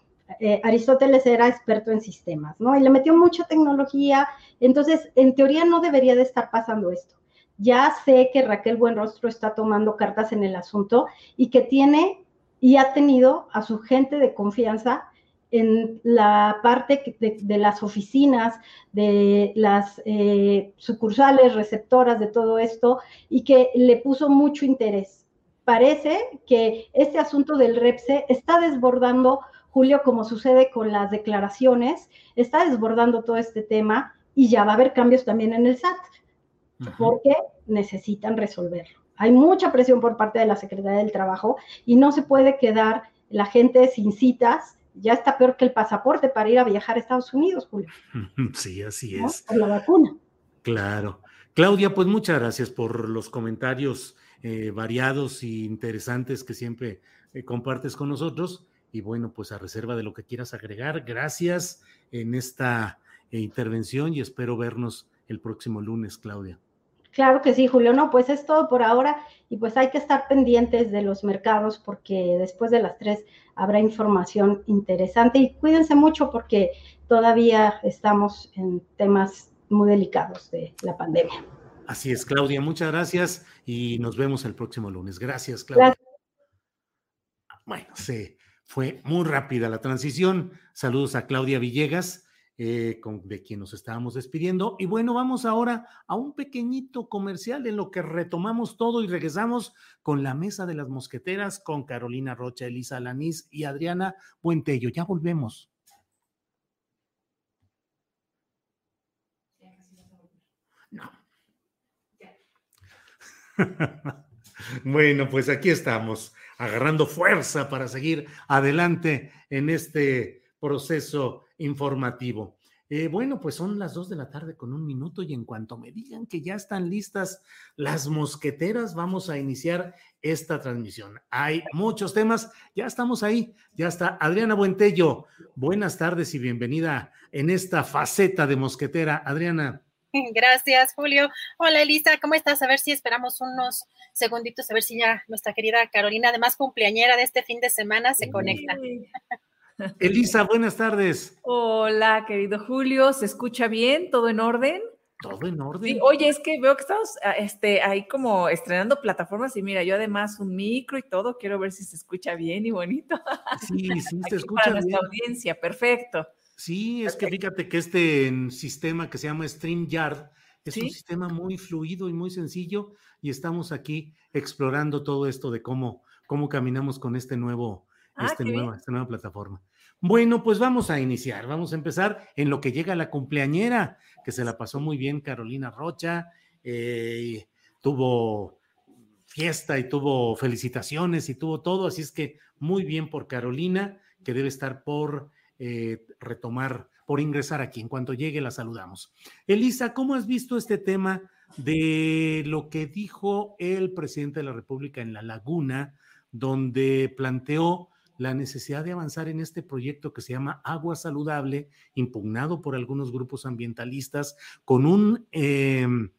Aristóteles 0.65 1.27
era 1.27 1.47
experto 1.47 1.91
en 1.91 2.01
sistemas, 2.01 2.59
¿no? 2.59 2.77
Y 2.77 2.81
le 2.81 2.89
metió 2.89 3.15
mucha 3.15 3.45
tecnología, 3.45 4.29
entonces 4.61 5.11
en 5.15 5.35
teoría 5.35 5.65
no 5.65 5.81
debería 5.81 6.15
de 6.15 6.23
estar 6.23 6.51
pasando 6.51 6.91
esto 6.91 7.22
ya 7.59 7.95
sé 8.05 8.31
que 8.33 8.43
Raquel 8.43 8.77
Buenrostro 8.77 9.29
está 9.29 9.55
tomando 9.55 9.97
cartas 9.97 10.33
en 10.33 10.45
el 10.45 10.57
asunto 10.57 11.07
y 11.37 11.49
que 11.51 11.63
tiene 11.63 12.25
y 12.61 12.77
ha 12.77 12.93
tenido 12.93 13.49
a 13.53 13.63
su 13.63 13.79
gente 13.81 14.19
de 14.19 14.35
confianza 14.35 15.09
en 15.51 16.01
la 16.03 16.61
parte 16.63 17.17
de, 17.21 17.59
las 17.59 17.83
oficinas, 17.83 18.59
de 18.93 19.53
las 19.55 20.01
eh, 20.07 20.73
sucursales 20.77 21.55
receptoras 21.55 22.19
de 22.19 22.27
todo 22.27 22.59
esto 22.59 23.01
y 23.29 23.45
que 23.45 23.71
le 23.75 23.99
puso 23.99 24.31
mucho 24.31 24.65
interés. 24.65 25.27
Parece 25.65 26.41
que 26.47 26.89
este 26.95 27.19
asunto 27.19 27.57
del 27.57 27.77
REPSE 27.77 28.25
está 28.29 28.61
desbordando, 28.61 29.41
Julio, 29.71 30.01
como 30.03 30.25
sucede 30.25 30.71
con 30.71 30.91
las 30.91 31.11
declaraciones, 31.11 32.09
está 32.35 32.65
desbordando 32.65 33.23
todo 33.23 33.37
este 33.37 33.63
tema 33.63 34.15
y 34.35 34.49
ya 34.49 34.65
va 34.65 34.73
a 34.73 34.75
haber 34.75 34.95
cambios 34.95 35.25
también 35.25 35.53
en 35.53 35.67
el 35.67 35.77
SAT 35.77 35.97
porque 36.99 37.35
necesitan 37.67 38.37
resolverlo. 38.37 39.01
Hay 39.17 39.33
mucha 39.33 39.71
presión 39.73 40.01
por 40.01 40.17
parte 40.17 40.39
de 40.39 40.47
la 40.47 40.57
Secretaría 40.57 40.99
del 40.99 41.13
Trabajo 41.13 41.57
y 41.87 41.97
no 41.97 42.13
se 42.13 42.23
puede 42.23 42.59
quedar 42.59 43.05
la 43.31 43.47
gente 43.47 43.89
sin 43.89 44.13
citas. 44.13 44.77
Ya 44.95 45.13
está 45.13 45.39
peor 45.39 45.57
que 45.57 45.65
el 45.65 45.73
pasaporte 45.73 46.29
para 46.29 46.51
ir 46.51 46.59
a 46.59 46.65
viajar 46.65 46.97
a 46.97 47.01
Estados 47.01 47.33
Unidos, 47.33 47.67
Julio. 47.71 47.89
Sí, 48.55 48.83
así 48.83 49.17
es. 49.17 49.43
Por 49.43 49.57
la 49.57 49.67
vacuna. 49.67 50.17
Claro. 50.63 51.21
Claudia, 51.55 51.95
pues 51.95 52.09
muchas 52.09 52.39
gracias 52.39 52.71
por 52.71 53.09
los 53.09 53.29
comentarios 53.29 54.17
eh, 54.43 54.71
variados 54.71 55.43
y 55.43 55.65
interesantes 55.65 56.45
que 56.45 56.55
siempre 56.55 57.01
eh, 57.33 57.45
compartes 57.45 57.95
con 57.95 58.09
nosotros. 58.09 58.67
Y 58.91 59.01
bueno, 59.01 59.33
pues 59.33 59.53
a 59.53 59.59
reserva 59.59 59.97
de 59.97 60.03
lo 60.03 60.13
que 60.13 60.25
quieras 60.25 60.53
agregar, 60.53 61.03
gracias 61.03 61.83
en 62.11 62.35
esta 62.35 62.99
eh, 63.31 63.39
intervención 63.39 64.15
y 64.15 64.21
espero 64.21 64.57
vernos 64.57 65.09
el 65.29 65.41
próximo 65.41 65.81
lunes, 65.81 66.19
Claudia. 66.19 66.59
Claro 67.13 67.43
que 67.43 67.55
sí, 67.55 67.67
Julio. 67.67 67.93
No, 67.93 68.11
pues 68.11 68.29
es 68.29 68.47
todo 68.47 68.69
por 68.69 68.83
ahora 68.83 69.25
y 69.49 69.59
pues 69.59 69.77
hay 69.77 69.91
que 69.91 69.99
estar 69.99 70.27
pendientes 70.29 70.91
de 70.91 71.03
los 71.03 71.25
mercados 71.25 71.79
porque 71.79 72.37
después 72.39 72.71
de 72.71 72.83
las 72.83 72.99
tres 72.99 73.25
habrá 73.55 73.79
información 73.79 74.63
interesante 74.67 75.39
y 75.39 75.55
cuídense 75.55 75.95
mucho 75.95 76.31
porque 76.31 76.73
todavía 77.09 77.75
estamos 77.83 78.51
en 78.57 78.81
temas 78.97 79.51
muy 79.69 79.91
delicados 79.91 80.51
de 80.51 80.75
la 80.83 80.97
pandemia. 80.97 81.45
Así 81.87 82.11
es, 82.11 82.25
Claudia. 82.25 82.61
Muchas 82.63 82.91
gracias 82.91 83.47
y 83.67 83.99
nos 83.99 84.17
vemos 84.17 84.47
el 84.47 84.55
próximo 84.55 84.91
lunes. 84.91 85.19
Gracias, 85.19 85.65
Claudia. 85.65 85.95
Bueno, 87.67 87.89
sí, 87.95 88.39
fue 88.65 89.03
muy 89.05 89.25
rápida 89.25 89.69
la 89.69 89.83
transición. 89.83 90.53
Saludos 90.73 91.15
a 91.15 91.27
Claudia 91.27 91.59
Villegas 91.59 92.25
eh, 92.65 93.01
de 93.25 93.43
quien 93.43 93.59
nos 93.59 93.75
estábamos 93.75 94.15
despidiendo. 94.15 94.77
Y 94.79 94.87
bueno, 94.87 95.15
vamos 95.15 95.45
ahora 95.45 95.89
a 96.07 96.15
un 96.15 96.33
pequeñito 96.33 97.09
comercial 97.09 97.67
en 97.67 97.77
lo 97.77 97.91
que 97.91 98.03
retomamos 98.03 98.77
todo 98.77 99.03
y 99.03 99.09
regresamos 99.09 99.75
con 100.01 100.23
la 100.23 100.35
mesa 100.35 100.65
de 100.65 100.75
las 100.75 100.89
mosqueteras 100.89 101.59
con 101.59 101.83
Carolina 101.83 102.37
Rocha, 102.37 102.67
Elisa 102.67 103.01
Lanís 103.01 103.49
y 103.51 103.65
Adriana 103.65 104.15
Buentello. 104.41 104.91
Ya 104.91 105.03
volvemos. 105.03 105.73
No. 110.93 111.11
bueno, 114.85 115.29
pues 115.29 115.49
aquí 115.49 115.71
estamos, 115.71 116.33
agarrando 116.59 117.09
fuerza 117.09 117.69
para 117.69 117.89
seguir 117.89 118.29
adelante 118.47 119.33
en 119.51 119.69
este 119.69 120.45
proceso 120.61 121.43
informativo. 121.65 122.57
Eh, 122.95 123.09
bueno, 123.09 123.41
pues 123.41 123.55
son 123.55 123.79
las 123.79 123.95
dos 123.95 124.11
de 124.11 124.17
la 124.17 124.29
tarde 124.29 124.55
con 124.55 124.75
un 124.75 124.85
minuto 124.85 125.23
y 125.23 125.33
en 125.33 125.47
cuanto 125.47 125.79
me 125.79 125.93
digan 125.93 126.27
que 126.27 126.43
ya 126.43 126.57
están 126.57 126.91
listas 126.91 127.41
las 127.75 128.07
mosqueteras, 128.07 128.95
vamos 128.95 129.31
a 129.31 129.39
iniciar 129.39 129.95
esta 130.21 130.61
transmisión. 130.61 131.19
Hay 131.31 131.65
muchos 131.73 132.13
temas, 132.13 132.51
ya 132.77 132.85
estamos 132.85 133.23
ahí, 133.23 133.55
ya 133.73 133.89
está 133.89 134.19
Adriana 134.21 134.53
Buentello. 134.55 135.25
Buenas 135.55 135.97
tardes 135.97 136.35
y 136.35 136.39
bienvenida 136.39 137.13
en 137.33 137.49
esta 137.49 137.83
faceta 137.83 138.47
de 138.47 138.57
mosquetera. 138.57 139.23
Adriana. 139.25 139.81
Gracias, 140.35 140.93
Julio. 140.93 141.31
Hola, 141.57 141.81
Elisa, 141.81 142.19
¿cómo 142.21 142.35
estás? 142.35 142.61
A 142.61 142.67
ver 142.67 142.79
si 142.79 142.93
esperamos 142.93 143.41
unos 143.41 143.87
segunditos, 144.13 144.71
a 144.71 144.75
ver 144.75 144.83
si 144.83 144.99
ya 144.99 145.25
nuestra 145.29 145.55
querida 145.55 145.89
Carolina, 145.91 146.29
además 146.29 146.57
cumpleañera 146.57 147.17
de 147.17 147.23
este 147.23 147.43
fin 147.43 147.61
de 147.61 147.71
semana, 147.71 148.13
se 148.13 148.31
conecta. 148.31 148.77
Elisa, 149.99 150.45
buenas 150.45 150.77
tardes. 150.77 151.39
Hola, 151.43 152.25
querido 152.27 152.59
Julio, 152.65 153.13
¿se 153.13 153.27
escucha 153.27 153.69
bien? 153.69 154.11
¿Todo 154.11 154.29
en 154.29 154.41
orden? 154.41 154.83
Todo 155.21 155.47
en 155.47 155.61
orden. 155.61 155.99
oye, 156.03 156.29
es 156.29 156.41
que 156.41 156.61
veo 156.61 156.75
que 156.75 156.83
estamos 156.83 157.11
ah, 157.23 157.33
este, 157.33 157.81
ahí 157.81 158.09
como 158.09 158.49
estrenando 158.49 159.01
plataformas 159.01 159.57
y 159.57 159.63
mira, 159.63 159.85
yo 159.85 159.95
además 159.95 160.41
un 160.41 160.55
micro 160.57 160.99
y 160.99 161.03
todo, 161.03 161.39
quiero 161.39 161.59
ver 161.59 161.71
si 161.71 161.85
se 161.85 161.95
escucha 161.95 162.35
bien 162.35 162.67
y 162.67 162.73
bonito. 162.73 163.21
Sí, 163.69 163.89
sí, 164.01 164.21
se 164.29 164.37
escucha 164.37 164.65
para 164.65 164.81
nuestra 164.81 164.99
audiencia, 164.99 165.59
perfecto. 165.61 166.27
Sí, 166.57 167.05
es 167.05 167.17
que 167.17 167.29
fíjate 167.29 167.69
que 167.69 167.79
este 167.79 168.51
sistema 168.51 169.09
que 169.09 169.19
se 169.19 169.29
llama 169.29 169.47
StreamYard 169.47 170.31
es 170.65 170.77
un 170.77 170.91
sistema 170.91 171.29
muy 171.29 171.57
fluido 171.57 172.09
y 172.09 172.13
muy 172.13 172.31
sencillo 172.31 172.93
y 173.21 173.31
estamos 173.31 173.73
aquí 173.73 174.15
explorando 174.33 175.03
todo 175.03 175.27
esto 175.27 175.51
de 175.51 175.63
cómo, 175.63 176.03
cómo 176.27 176.49
caminamos 176.49 176.99
con 176.99 177.17
este 177.17 177.37
nuevo, 177.37 177.87
Ah, 178.15 178.27
este 178.27 178.45
esta 178.45 178.93
nueva 178.93 179.07
plataforma. 179.07 179.63
Bueno, 180.01 180.43
pues 180.43 180.59
vamos 180.59 180.91
a 180.91 181.01
iniciar. 181.01 181.47
Vamos 181.47 181.73
a 181.73 181.77
empezar 181.77 182.29
en 182.37 182.51
lo 182.51 182.61
que 182.61 182.73
llega 182.73 182.97
la 182.97 183.09
cumpleañera, 183.09 183.99
que 184.25 184.33
se 184.33 184.45
la 184.45 184.59
pasó 184.59 184.81
muy 184.81 184.97
bien 184.97 185.21
Carolina 185.21 185.71
Rocha. 185.71 186.31
Eh, 186.65 187.47
tuvo 187.81 188.59
fiesta 189.27 189.79
y 189.79 189.89
tuvo 189.89 190.35
felicitaciones 190.37 191.29
y 191.29 191.37
tuvo 191.37 191.61
todo. 191.61 191.87
Así 191.87 192.03
es 192.03 192.11
que 192.11 192.39
muy 192.59 192.85
bien 192.85 193.09
por 193.09 193.29
Carolina, 193.29 194.01
que 194.25 194.35
debe 194.35 194.49
estar 194.49 194.83
por 194.83 195.31
eh, 195.59 196.05
retomar, 196.19 196.89
por 197.07 197.21
ingresar 197.21 197.61
aquí. 197.61 197.81
En 197.81 197.89
cuanto 197.89 198.13
llegue, 198.13 198.41
la 198.41 198.51
saludamos. 198.51 199.15
Elisa, 199.47 199.95
¿cómo 199.95 200.17
has 200.17 200.27
visto 200.27 200.57
este 200.57 200.79
tema 200.79 201.23
de 201.57 202.43
lo 202.47 202.69
que 202.69 202.87
dijo 202.87 203.55
el 203.61 203.93
presidente 203.93 204.41
de 204.41 204.47
la 204.47 204.53
República 204.53 205.01
en 205.01 205.13
La 205.13 205.23
Laguna, 205.23 205.95
donde 206.33 207.13
planteó 207.17 207.89
la 208.19 208.35
necesidad 208.35 208.85
de 208.85 208.93
avanzar 208.93 209.29
en 209.29 209.41
este 209.41 209.63
proyecto 209.63 210.13
que 210.13 210.23
se 210.23 210.33
llama 210.33 210.61
Agua 210.65 210.97
Saludable, 210.97 211.69
impugnado 211.95 212.63
por 212.63 212.75
algunos 212.75 213.13
grupos 213.13 213.47
ambientalistas, 213.47 214.37
con 214.65 214.87
un... 214.87 215.27
Em, 215.33 216.11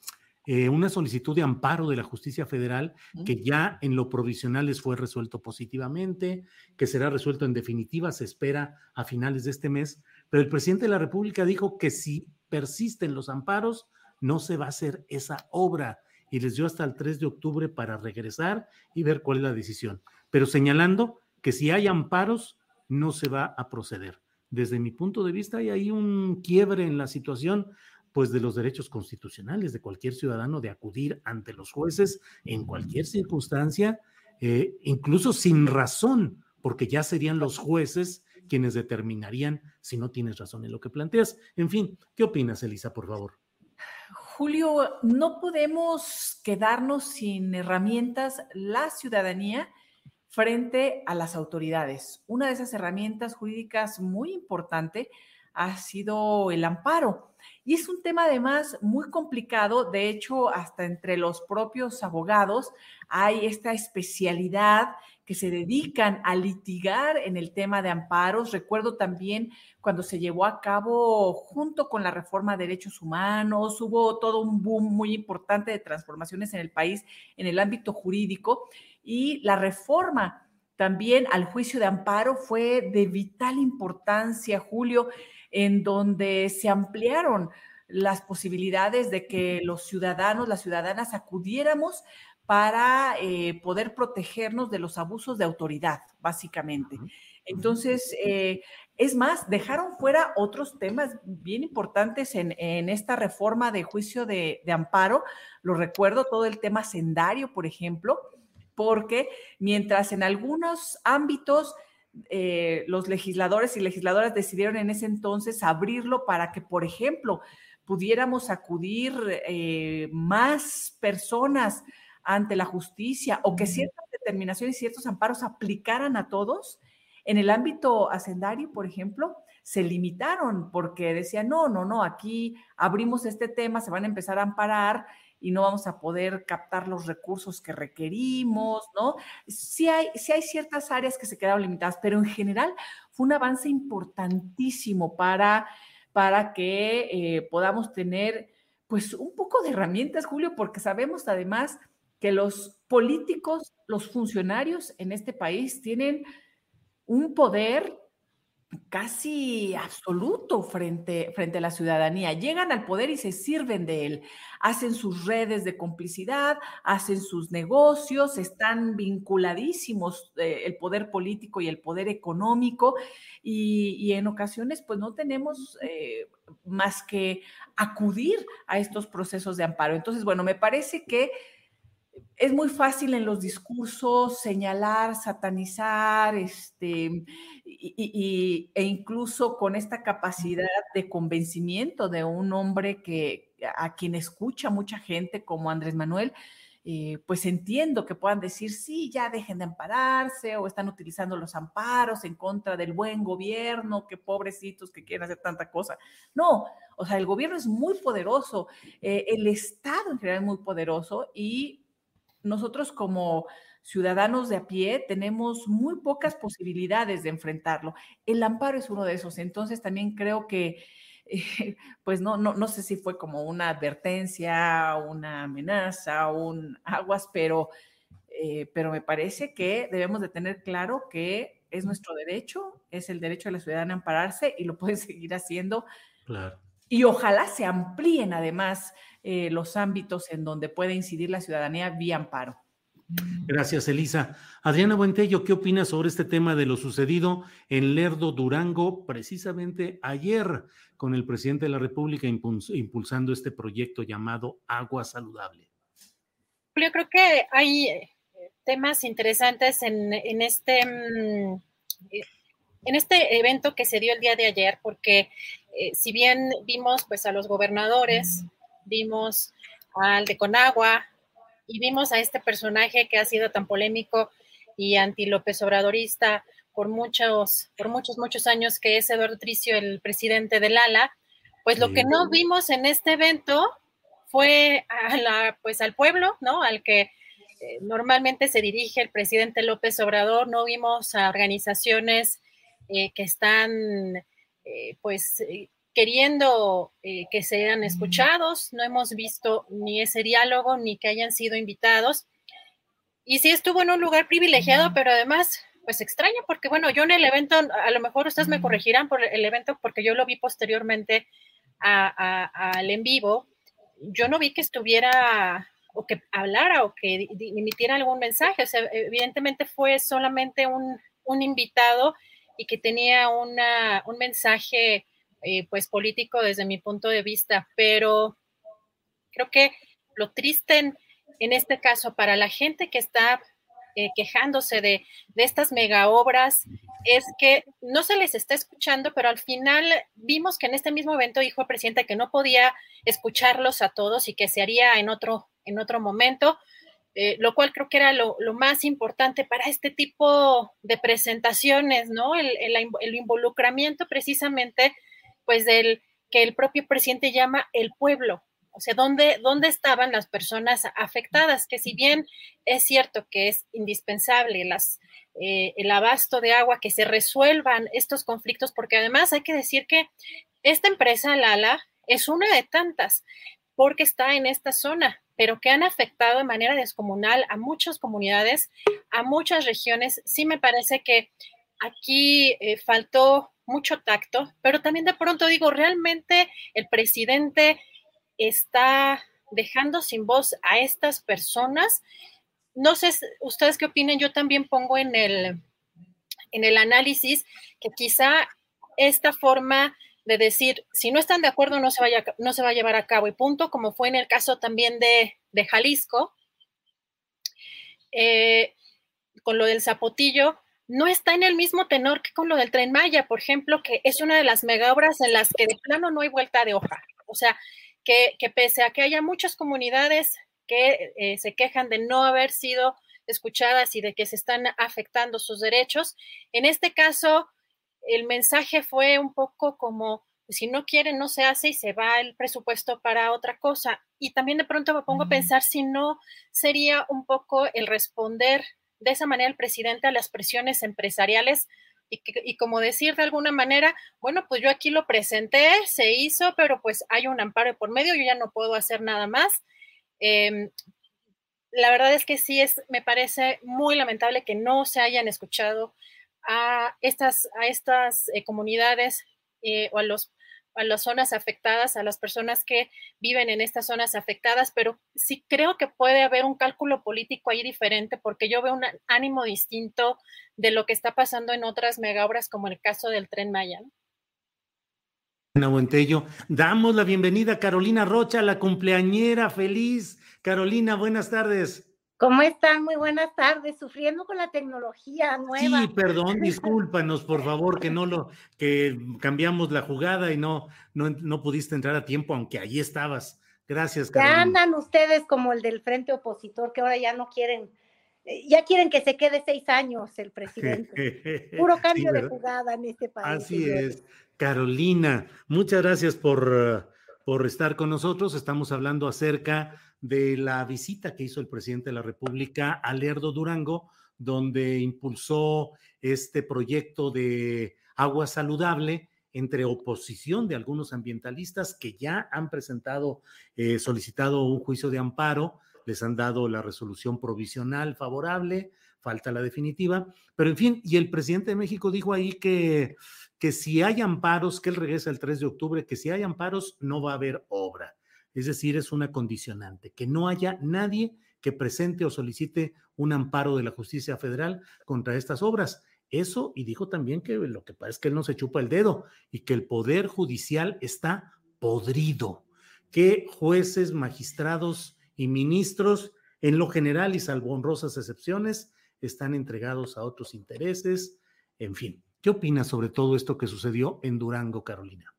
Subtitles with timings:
[0.46, 2.94] eh, una solicitud de amparo de la justicia federal
[3.26, 6.44] que ya en lo provisional les fue resuelto positivamente,
[6.76, 10.84] que será resuelto en definitiva, se espera a finales de este mes, pero el presidente
[10.84, 13.88] de la República dijo que si persisten los amparos,
[14.20, 16.00] no se va a hacer esa obra.
[16.30, 19.54] Y les dio hasta el 3 de octubre para regresar y ver cuál es la
[19.54, 22.58] decisión, pero señalando que si hay amparos,
[22.90, 24.20] no se va a proceder.
[24.50, 27.72] Desde mi punto de vista, hay ahí un quiebre en la situación
[28.12, 33.06] pues de los derechos constitucionales de cualquier ciudadano de acudir ante los jueces en cualquier
[33.06, 34.00] circunstancia,
[34.40, 40.64] eh, incluso sin razón porque ya serían los jueces quienes determinarían si no tienes razón
[40.64, 41.38] en lo que planteas.
[41.56, 43.40] En fin, ¿qué opinas, Elisa, por favor?
[44.14, 49.70] Julio, no podemos quedarnos sin herramientas la ciudadanía
[50.34, 52.24] frente a las autoridades.
[52.26, 55.12] Una de esas herramientas jurídicas muy importante
[55.54, 57.36] ha sido el amparo.
[57.64, 62.72] Y es un tema además muy complicado, de hecho, hasta entre los propios abogados
[63.10, 68.52] hay esta especialidad que se dedican a litigar en el tema de amparos.
[68.52, 74.18] Recuerdo también cuando se llevó a cabo junto con la reforma de derechos humanos, hubo
[74.18, 77.06] todo un boom muy importante de transformaciones en el país
[77.38, 78.70] en el ámbito jurídico
[79.04, 85.10] y la reforma también al juicio de amparo fue de vital importancia, Julio
[85.52, 87.50] en donde se ampliaron
[87.88, 92.04] las posibilidades de que los ciudadanos, las ciudadanas acudiéramos
[92.46, 96.98] para eh, poder protegernos de los abusos de autoridad, básicamente.
[97.46, 98.64] Entonces, eh,
[98.98, 102.52] es más, dejaron fuera otros temas bien importantes en,
[102.90, 105.24] esta reforma de juicio de, de, amparo.
[105.62, 108.20] Lo recuerdo, todo el tema sendario, por ejemplo,
[108.76, 111.76] porque mientras en algunos ámbitos
[112.30, 117.42] eh, los legisladores y legisladoras decidieron en ese entonces abrirlo para que, por ejemplo,
[117.86, 119.14] pudiéramos acudir
[119.48, 121.84] eh, más personas
[122.24, 126.80] ante la justicia o que ciertas determinaciones y ciertos amparos aplicaran a todos.
[127.26, 133.26] En el ámbito hacendario, por ejemplo, se limitaron porque decían, no, no, no, aquí abrimos
[133.26, 135.06] este tema, se van a empezar a amparar
[135.44, 139.16] y no vamos a poder captar los recursos que requerimos, ¿no?
[139.46, 142.74] Sí hay, sí hay ciertas áreas que se quedaron limitadas, pero en general
[143.12, 145.68] fue un avance importantísimo para,
[146.14, 148.48] para que eh, podamos tener
[148.88, 151.78] pues un poco de herramientas, Julio, porque sabemos además
[152.20, 156.24] que los políticos, los funcionarios en este país tienen
[157.06, 158.00] un poder
[158.90, 162.34] casi absoluto frente, frente a la ciudadanía.
[162.34, 164.22] Llegan al poder y se sirven de él.
[164.60, 171.68] Hacen sus redes de complicidad, hacen sus negocios, están vinculadísimos eh, el poder político y
[171.68, 172.96] el poder económico
[173.42, 176.28] y, en ocasiones pues no tenemos eh,
[176.66, 177.42] más que
[177.76, 179.96] acudir a estos procesos de amparo.
[179.96, 181.32] Entonces, bueno, me parece que
[182.38, 187.24] es muy fácil en los discursos señalar, satanizar, este,
[187.66, 194.70] y, e incluso con esta capacidad de convencimiento de un hombre que a quien escucha
[194.70, 196.34] mucha gente como Andrés Manuel,
[196.86, 201.56] eh, pues entiendo que puedan decir, sí, ya dejen de ampararse o están utilizando los
[201.56, 205.98] amparos en contra del buen gobierno, que pobrecitos que quieren hacer tanta cosa.
[206.36, 206.66] No,
[206.98, 208.68] o sea, el gobierno es muy poderoso,
[209.02, 211.83] eh, el Estado en general es muy poderoso y
[212.44, 213.48] nosotros como
[213.84, 217.94] ciudadanos de a pie tenemos muy pocas posibilidades de enfrentarlo.
[218.26, 219.38] El amparo es uno de esos.
[219.38, 220.84] Entonces también creo que,
[222.04, 227.70] pues no, no, no sé si fue como una advertencia, una amenaza, un aguas, pero,
[228.30, 233.20] eh, pero me parece que debemos de tener claro que es nuestro derecho, es el
[233.20, 235.86] derecho de la ciudadana a ampararse y lo puede seguir haciendo.
[236.26, 236.60] Claro.
[236.88, 238.94] Y ojalá se amplíen además
[239.24, 242.58] eh, los ámbitos en donde puede incidir la ciudadanía vía amparo.
[243.46, 244.38] Gracias, Elisa.
[244.64, 250.66] Adriana Buentello, ¿qué opinas sobre este tema de lo sucedido en Lerdo, Durango, precisamente ayer
[250.98, 255.70] con el presidente de la República impulsando este proyecto llamado Agua Saludable?
[256.76, 258.10] Yo creo que hay eh,
[258.64, 261.62] temas interesantes en, este mm,
[262.86, 265.30] en este evento que se dio el día de ayer, porque
[265.78, 268.44] eh, si bien vimos pues a los gobernadores,
[268.86, 269.54] vimos
[269.96, 271.06] al de Conagua
[271.68, 274.30] y vimos a este personaje que ha sido tan polémico
[274.78, 280.02] y anti López Obradorista por muchos, por muchos, muchos años, que es Eduardo Tricio, el
[280.02, 281.16] presidente del ALA,
[281.64, 283.64] pues lo que no vimos en este evento
[284.28, 286.64] fue a la, pues al pueblo, ¿no?
[286.64, 292.42] Al que eh, normalmente se dirige el presidente López Obrador, no vimos a organizaciones
[292.90, 294.18] eh, que están,
[294.66, 295.42] eh, pues,
[295.94, 298.74] queriendo eh, que sean escuchados.
[298.74, 302.28] No hemos visto ni ese diálogo ni que hayan sido invitados.
[303.26, 307.12] Y sí estuvo en un lugar privilegiado, pero además, pues extraño, porque bueno, yo en
[307.12, 310.36] el evento, a lo mejor ustedes me corregirán por el evento, porque yo lo vi
[310.36, 311.28] posteriormente
[311.80, 313.48] al en vivo.
[314.02, 318.64] Yo no vi que estuviera o que hablara o que emitiera algún mensaje.
[318.64, 322.16] O sea, evidentemente fue solamente un, un invitado
[322.58, 325.06] y que tenía una, un mensaje
[325.44, 328.38] eh, pues político desde mi punto de vista, pero
[329.32, 329.72] creo que
[330.16, 330.94] lo triste
[331.40, 333.42] en, este caso para la gente que está
[333.96, 336.64] eh, quejándose de, de estas mega obras
[337.04, 341.14] es que no se les está escuchando, pero al final vimos que en este mismo
[341.14, 342.74] evento dijo el presidente que no podía
[343.06, 346.58] escucharlos a todos y que se haría en otro, en otro momento.
[347.16, 352.34] Eh, lo cual creo que era lo, más importante para este tipo de presentaciones, ¿no?
[352.34, 354.96] El, el, involucramiento precisamente,
[355.46, 358.44] pues, del que el propio presidente llama el pueblo,
[358.76, 361.68] o sea, ¿dónde, ¿dónde estaban las personas afectadas?
[361.68, 362.26] Que si bien
[362.66, 365.00] es cierto que es indispensable las,
[365.40, 369.86] eh, el abasto de agua, que se resuelvan estos conflictos, porque además hay que decir
[369.86, 370.10] que
[370.64, 373.24] esta empresa, Lala, es una de tantas,
[373.76, 378.72] porque está en esta zona, pero que han afectado de manera descomunal a muchas comunidades,
[379.12, 380.20] a muchas regiones.
[380.26, 381.32] Sí me parece que
[381.80, 387.82] aquí eh, faltó mucho tacto, pero también de pronto digo, realmente el presidente
[388.38, 392.02] está dejando sin voz a estas personas.
[392.76, 395.62] No sé ustedes qué opinen, yo también pongo en el,
[396.52, 397.46] en el análisis
[397.80, 398.48] que quizá
[398.98, 399.96] esta forma
[400.26, 402.96] de decir, si no están de acuerdo, no se, vaya, no se va a llevar
[402.96, 405.36] a cabo y punto, como fue en el caso también de,
[405.70, 406.34] Jalisco,
[408.12, 408.74] eh,
[409.44, 410.63] con lo del zapotillo,
[410.94, 414.02] no está en el mismo tenor que con lo del tren Maya, por ejemplo, que
[414.04, 416.76] es una de las mega obras en las que de plano no hay vuelta de
[416.76, 417.02] hoja.
[417.26, 417.60] O sea,
[418.04, 420.38] que, pese a que haya muchas comunidades
[420.68, 422.96] que eh, se quejan de no haber sido
[423.26, 426.16] escuchadas y de que se están afectando sus derechos,
[426.52, 427.48] en este caso
[428.04, 432.20] el mensaje fue un poco como, si no quieren, no se hace y se va
[432.20, 434.04] el presupuesto para otra cosa.
[434.20, 436.20] Y también de pronto me pongo a pensar si no
[436.52, 438.64] sería un poco el responder
[439.04, 441.68] de esa manera el presidente a las presiones empresariales
[442.10, 446.80] y, como decir de alguna manera, bueno, pues yo aquí lo presenté, se hizo, pero
[446.82, 449.64] pues hay un amparo por medio, yo ya no puedo hacer nada más.
[450.20, 450.70] Em,
[451.72, 455.96] la verdad es que sí es, me parece muy lamentable que no se hayan escuchado
[456.48, 459.24] a estas, a estas eh, comunidades
[459.64, 460.32] eh, o a los
[460.76, 462.90] a las zonas afectadas, a las personas que
[463.20, 467.64] viven en estas zonas afectadas, pero sí creo que puede haber un cálculo político ahí
[467.64, 470.18] diferente porque yo veo un ánimo distinto
[470.58, 473.80] de lo que está pasando en otras megaobras como el caso del tren Maya.
[475.56, 480.20] Buentello, damos la bienvenida a Carolina Rocha, la cumpleañera feliz.
[480.42, 481.93] Carolina, buenas tardes.
[482.24, 482.86] ¿Cómo están?
[482.86, 483.78] Muy buenas tardes.
[483.78, 485.82] Sufriendo con la tecnología nueva.
[485.82, 491.10] Sí, perdón, discúlpanos, por favor, que no lo, que cambiamos la jugada y no, no,
[491.10, 493.42] no pudiste entrar a tiempo, aunque allí estabas.
[493.68, 494.38] Gracias, Carolina.
[494.38, 497.70] Ya andan ustedes como el del frente opositor, que ahora ya no quieren,
[498.24, 501.50] eh, ya quieren que se quede seis años el presidente.
[501.58, 503.44] Puro cambio de jugada en este país.
[503.44, 504.06] Así es.
[504.38, 506.90] Carolina, muchas gracias por,
[507.26, 508.34] por estar con nosotros.
[508.34, 513.32] Estamos hablando acerca de la visita que hizo el presidente de la República a Lerdo
[513.32, 515.72] Durango, donde impulsó
[516.02, 523.22] este proyecto de agua saludable entre oposición de algunos ambientalistas que ya han presentado,
[523.56, 529.42] eh, solicitado un juicio de amparo, les han dado la resolución provisional favorable, falta la
[529.42, 532.98] definitiva, pero en fin, y el presidente de México dijo ahí que,
[533.40, 536.76] que si hay amparos, que él regresa el 3 de octubre, que si hay amparos
[536.82, 537.96] no va a haber obra.
[538.34, 543.58] Es decir, es una condicionante, que no haya nadie que presente o solicite un amparo
[543.58, 545.84] de la justicia federal contra estas obras.
[546.10, 548.70] Eso, y dijo también que lo que pasa es que él no se chupa el
[548.70, 552.46] dedo y que el poder judicial está podrido,
[552.92, 560.04] que jueces, magistrados y ministros, en lo general y salvo honrosas excepciones, están entregados a
[560.04, 561.20] otros intereses.
[561.60, 565.14] En fin, ¿qué opinas sobre todo esto que sucedió en Durango, Carolina?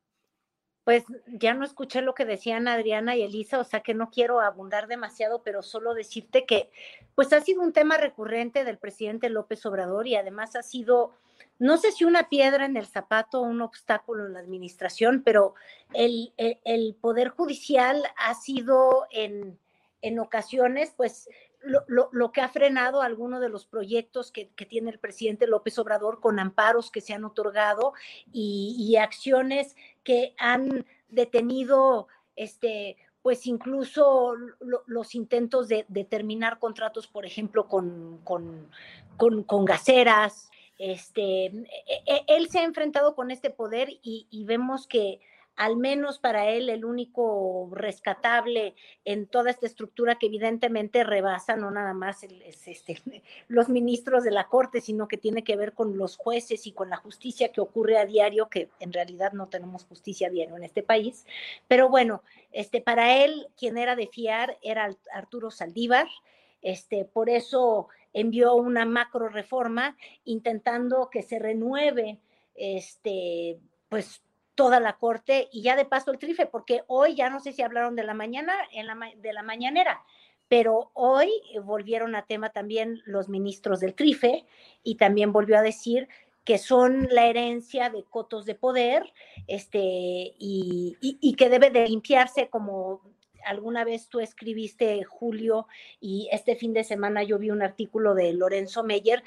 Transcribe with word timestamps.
Pues 0.85 1.03
ya 1.27 1.55
no 1.55 1.65
escuché 1.65 2.01
lo 2.03 2.13
que 2.13 2.25
decían 2.25 2.67
Adriana 2.67 3.15
y 3.15 3.23
Elisa, 3.23 3.59
o 3.59 3.63
sea 3.63 3.81
que 3.81 3.95
no 3.95 4.11
quiero 4.11 4.39
abundar 4.39 4.87
demasiado, 4.87 5.41
pero 5.43 5.63
solo 5.63 5.95
decirte 5.95 6.45
que 6.45 6.69
pues 7.15 7.33
ha 7.33 7.41
sido 7.41 7.63
un 7.63 7.73
tema 7.73 7.97
recurrente 7.97 8.63
del 8.63 8.77
presidente 8.77 9.29
López 9.29 9.65
Obrador 9.65 10.05
y 10.05 10.15
además 10.15 10.55
ha 10.55 10.61
sido, 10.61 11.11
no 11.57 11.77
sé 11.77 11.91
si 11.91 12.05
una 12.05 12.29
piedra 12.29 12.65
en 12.65 12.77
el 12.77 12.85
zapato 12.85 13.41
o 13.41 13.45
un 13.45 13.63
obstáculo 13.63 14.27
en 14.27 14.33
la 14.33 14.39
administración, 14.39 15.23
pero 15.25 15.55
el, 15.91 16.31
el, 16.37 16.95
Poder 17.01 17.29
Judicial 17.29 18.03
ha 18.15 18.35
sido 18.35 19.07
en, 19.09 19.57
en 20.03 20.19
ocasiones 20.19 20.93
pues 20.95 21.27
lo, 21.65 22.09
lo, 22.11 22.31
que 22.31 22.41
ha 22.41 22.49
frenado 22.49 23.01
algunos 23.01 23.41
de 23.41 23.49
los 23.49 23.65
proyectos 23.65 24.31
que, 24.31 24.45
tiene 24.45 24.91
el 24.91 24.99
presidente 24.99 25.47
López 25.47 25.77
Obrador 25.79 26.19
con 26.19 26.39
amparos 26.39 26.91
que 26.91 27.01
se 27.01 27.13
han 27.13 27.25
otorgado 27.25 27.93
y, 28.31 28.95
acciones 28.95 29.75
que 30.03 30.33
han 30.37 30.85
detenido 31.09 32.07
este 32.35 32.97
pues 33.21 33.47
incluso 33.47 34.35
los 34.85 35.15
intentos 35.15 35.67
de, 35.67 35.83
terminar 36.07 36.59
contratos, 36.59 37.07
por 37.07 37.25
ejemplo, 37.25 37.67
con, 37.67 38.19
con, 38.23 38.69
con, 39.17 39.65
gaseras. 39.65 40.51
Este, 40.77 41.45
e, 41.45 42.03
e, 42.05 42.23
él 42.27 42.49
se 42.49 42.59
ha 42.59 42.63
enfrentado 42.63 43.15
con 43.15 43.31
este 43.31 43.49
poder 43.49 43.89
y 44.03 44.45
vemos 44.45 44.85
que 44.85 45.21
al 45.55 45.77
menos 45.77 46.19
para 46.19 46.49
él 46.49 46.69
el 46.69 46.83
único 46.83 47.69
rescatable 47.71 48.75
en 49.05 49.25
toda 49.25 49.51
esta 49.51 49.65
estructura 49.65 50.15
que 50.15 50.27
evidentemente 50.27 51.03
rebasa 51.03 51.55
no 51.55 51.71
nada 51.71 51.93
más 51.93 52.23
este, 52.23 53.01
los 53.47 53.69
ministros 53.69 54.23
de 54.23 54.31
la 54.31 54.47
Corte, 54.47 54.81
sino 54.81 55.07
que 55.07 55.17
tiene 55.17 55.43
que 55.43 55.55
ver 55.55 55.73
con 55.73 55.97
los 55.97 56.17
jueces 56.17 56.67
y 56.67 56.73
con 56.73 56.89
la 56.89 56.97
justicia 56.97 57.51
que 57.51 57.61
ocurre 57.61 57.97
a 57.97 58.05
diario, 58.05 58.49
que 58.49 58.69
en 58.79 58.91
realidad 58.91 59.31
no 59.31 59.47
tenemos 59.47 59.85
justicia 59.85 60.27
a 60.27 60.31
diario 60.31 60.57
en 60.57 60.63
este 60.63 60.83
país. 60.83 61.25
Pero 61.67 61.89
bueno, 61.89 62.21
este, 62.51 62.81
para 62.81 63.23
él 63.23 63.47
quien 63.57 63.77
era 63.77 63.95
de 63.95 64.07
fiar 64.07 64.57
era 64.61 64.89
Arturo 65.13 65.51
Saldívar, 65.51 66.07
Este, 66.61 67.05
por 67.05 67.29
eso 67.29 67.89
envió 68.11 68.55
una 68.55 68.85
macro 68.85 69.29
reforma 69.29 69.95
intentando 70.23 71.09
que 71.11 71.21
se 71.21 71.37
renueve 71.37 72.17
este, 72.55 73.59
pues 73.89 74.21
toda 74.55 74.79
la 74.79 74.93
corte 74.93 75.49
y 75.51 75.61
ya 75.61 75.75
de 75.75 75.85
paso 75.85 76.11
el 76.11 76.17
trife, 76.17 76.45
porque 76.45 76.83
hoy 76.87 77.15
ya 77.15 77.29
no 77.29 77.39
sé 77.39 77.51
si 77.51 77.61
hablaron 77.61 77.95
de 77.95 78.03
la 78.03 78.13
mañana, 78.13 78.53
en 78.71 78.87
la, 78.87 78.97
de 79.17 79.33
la 79.33 79.43
mañanera, 79.43 80.01
pero 80.47 80.91
hoy 80.93 81.29
volvieron 81.63 82.15
a 82.15 82.25
tema 82.25 82.49
también 82.49 83.01
los 83.05 83.29
ministros 83.29 83.79
del 83.79 83.95
trife 83.95 84.45
y 84.83 84.95
también 84.95 85.31
volvió 85.31 85.57
a 85.57 85.61
decir 85.61 86.07
que 86.43 86.57
son 86.59 87.07
la 87.09 87.25
herencia 87.25 87.89
de 87.89 88.03
cotos 88.03 88.45
de 88.45 88.53
poder, 88.53 89.11
este, 89.47 89.79
y, 89.79 90.97
y 91.01 91.33
que 91.35 91.49
debe 91.49 91.71
de 91.71 91.87
limpiarse 91.87 92.49
como 92.49 93.01
alguna 93.45 93.83
vez 93.83 94.09
tú 94.09 94.19
escribiste, 94.19 95.03
Julio, 95.03 95.67
y 96.01 96.27
este 96.31 96.55
fin 96.55 96.73
de 96.73 96.83
semana 96.83 97.23
yo 97.23 97.39
vi 97.39 97.51
un 97.51 97.61
artículo 97.61 98.13
de 98.13 98.33
Lorenzo 98.33 98.83
Meyer. 98.83 99.23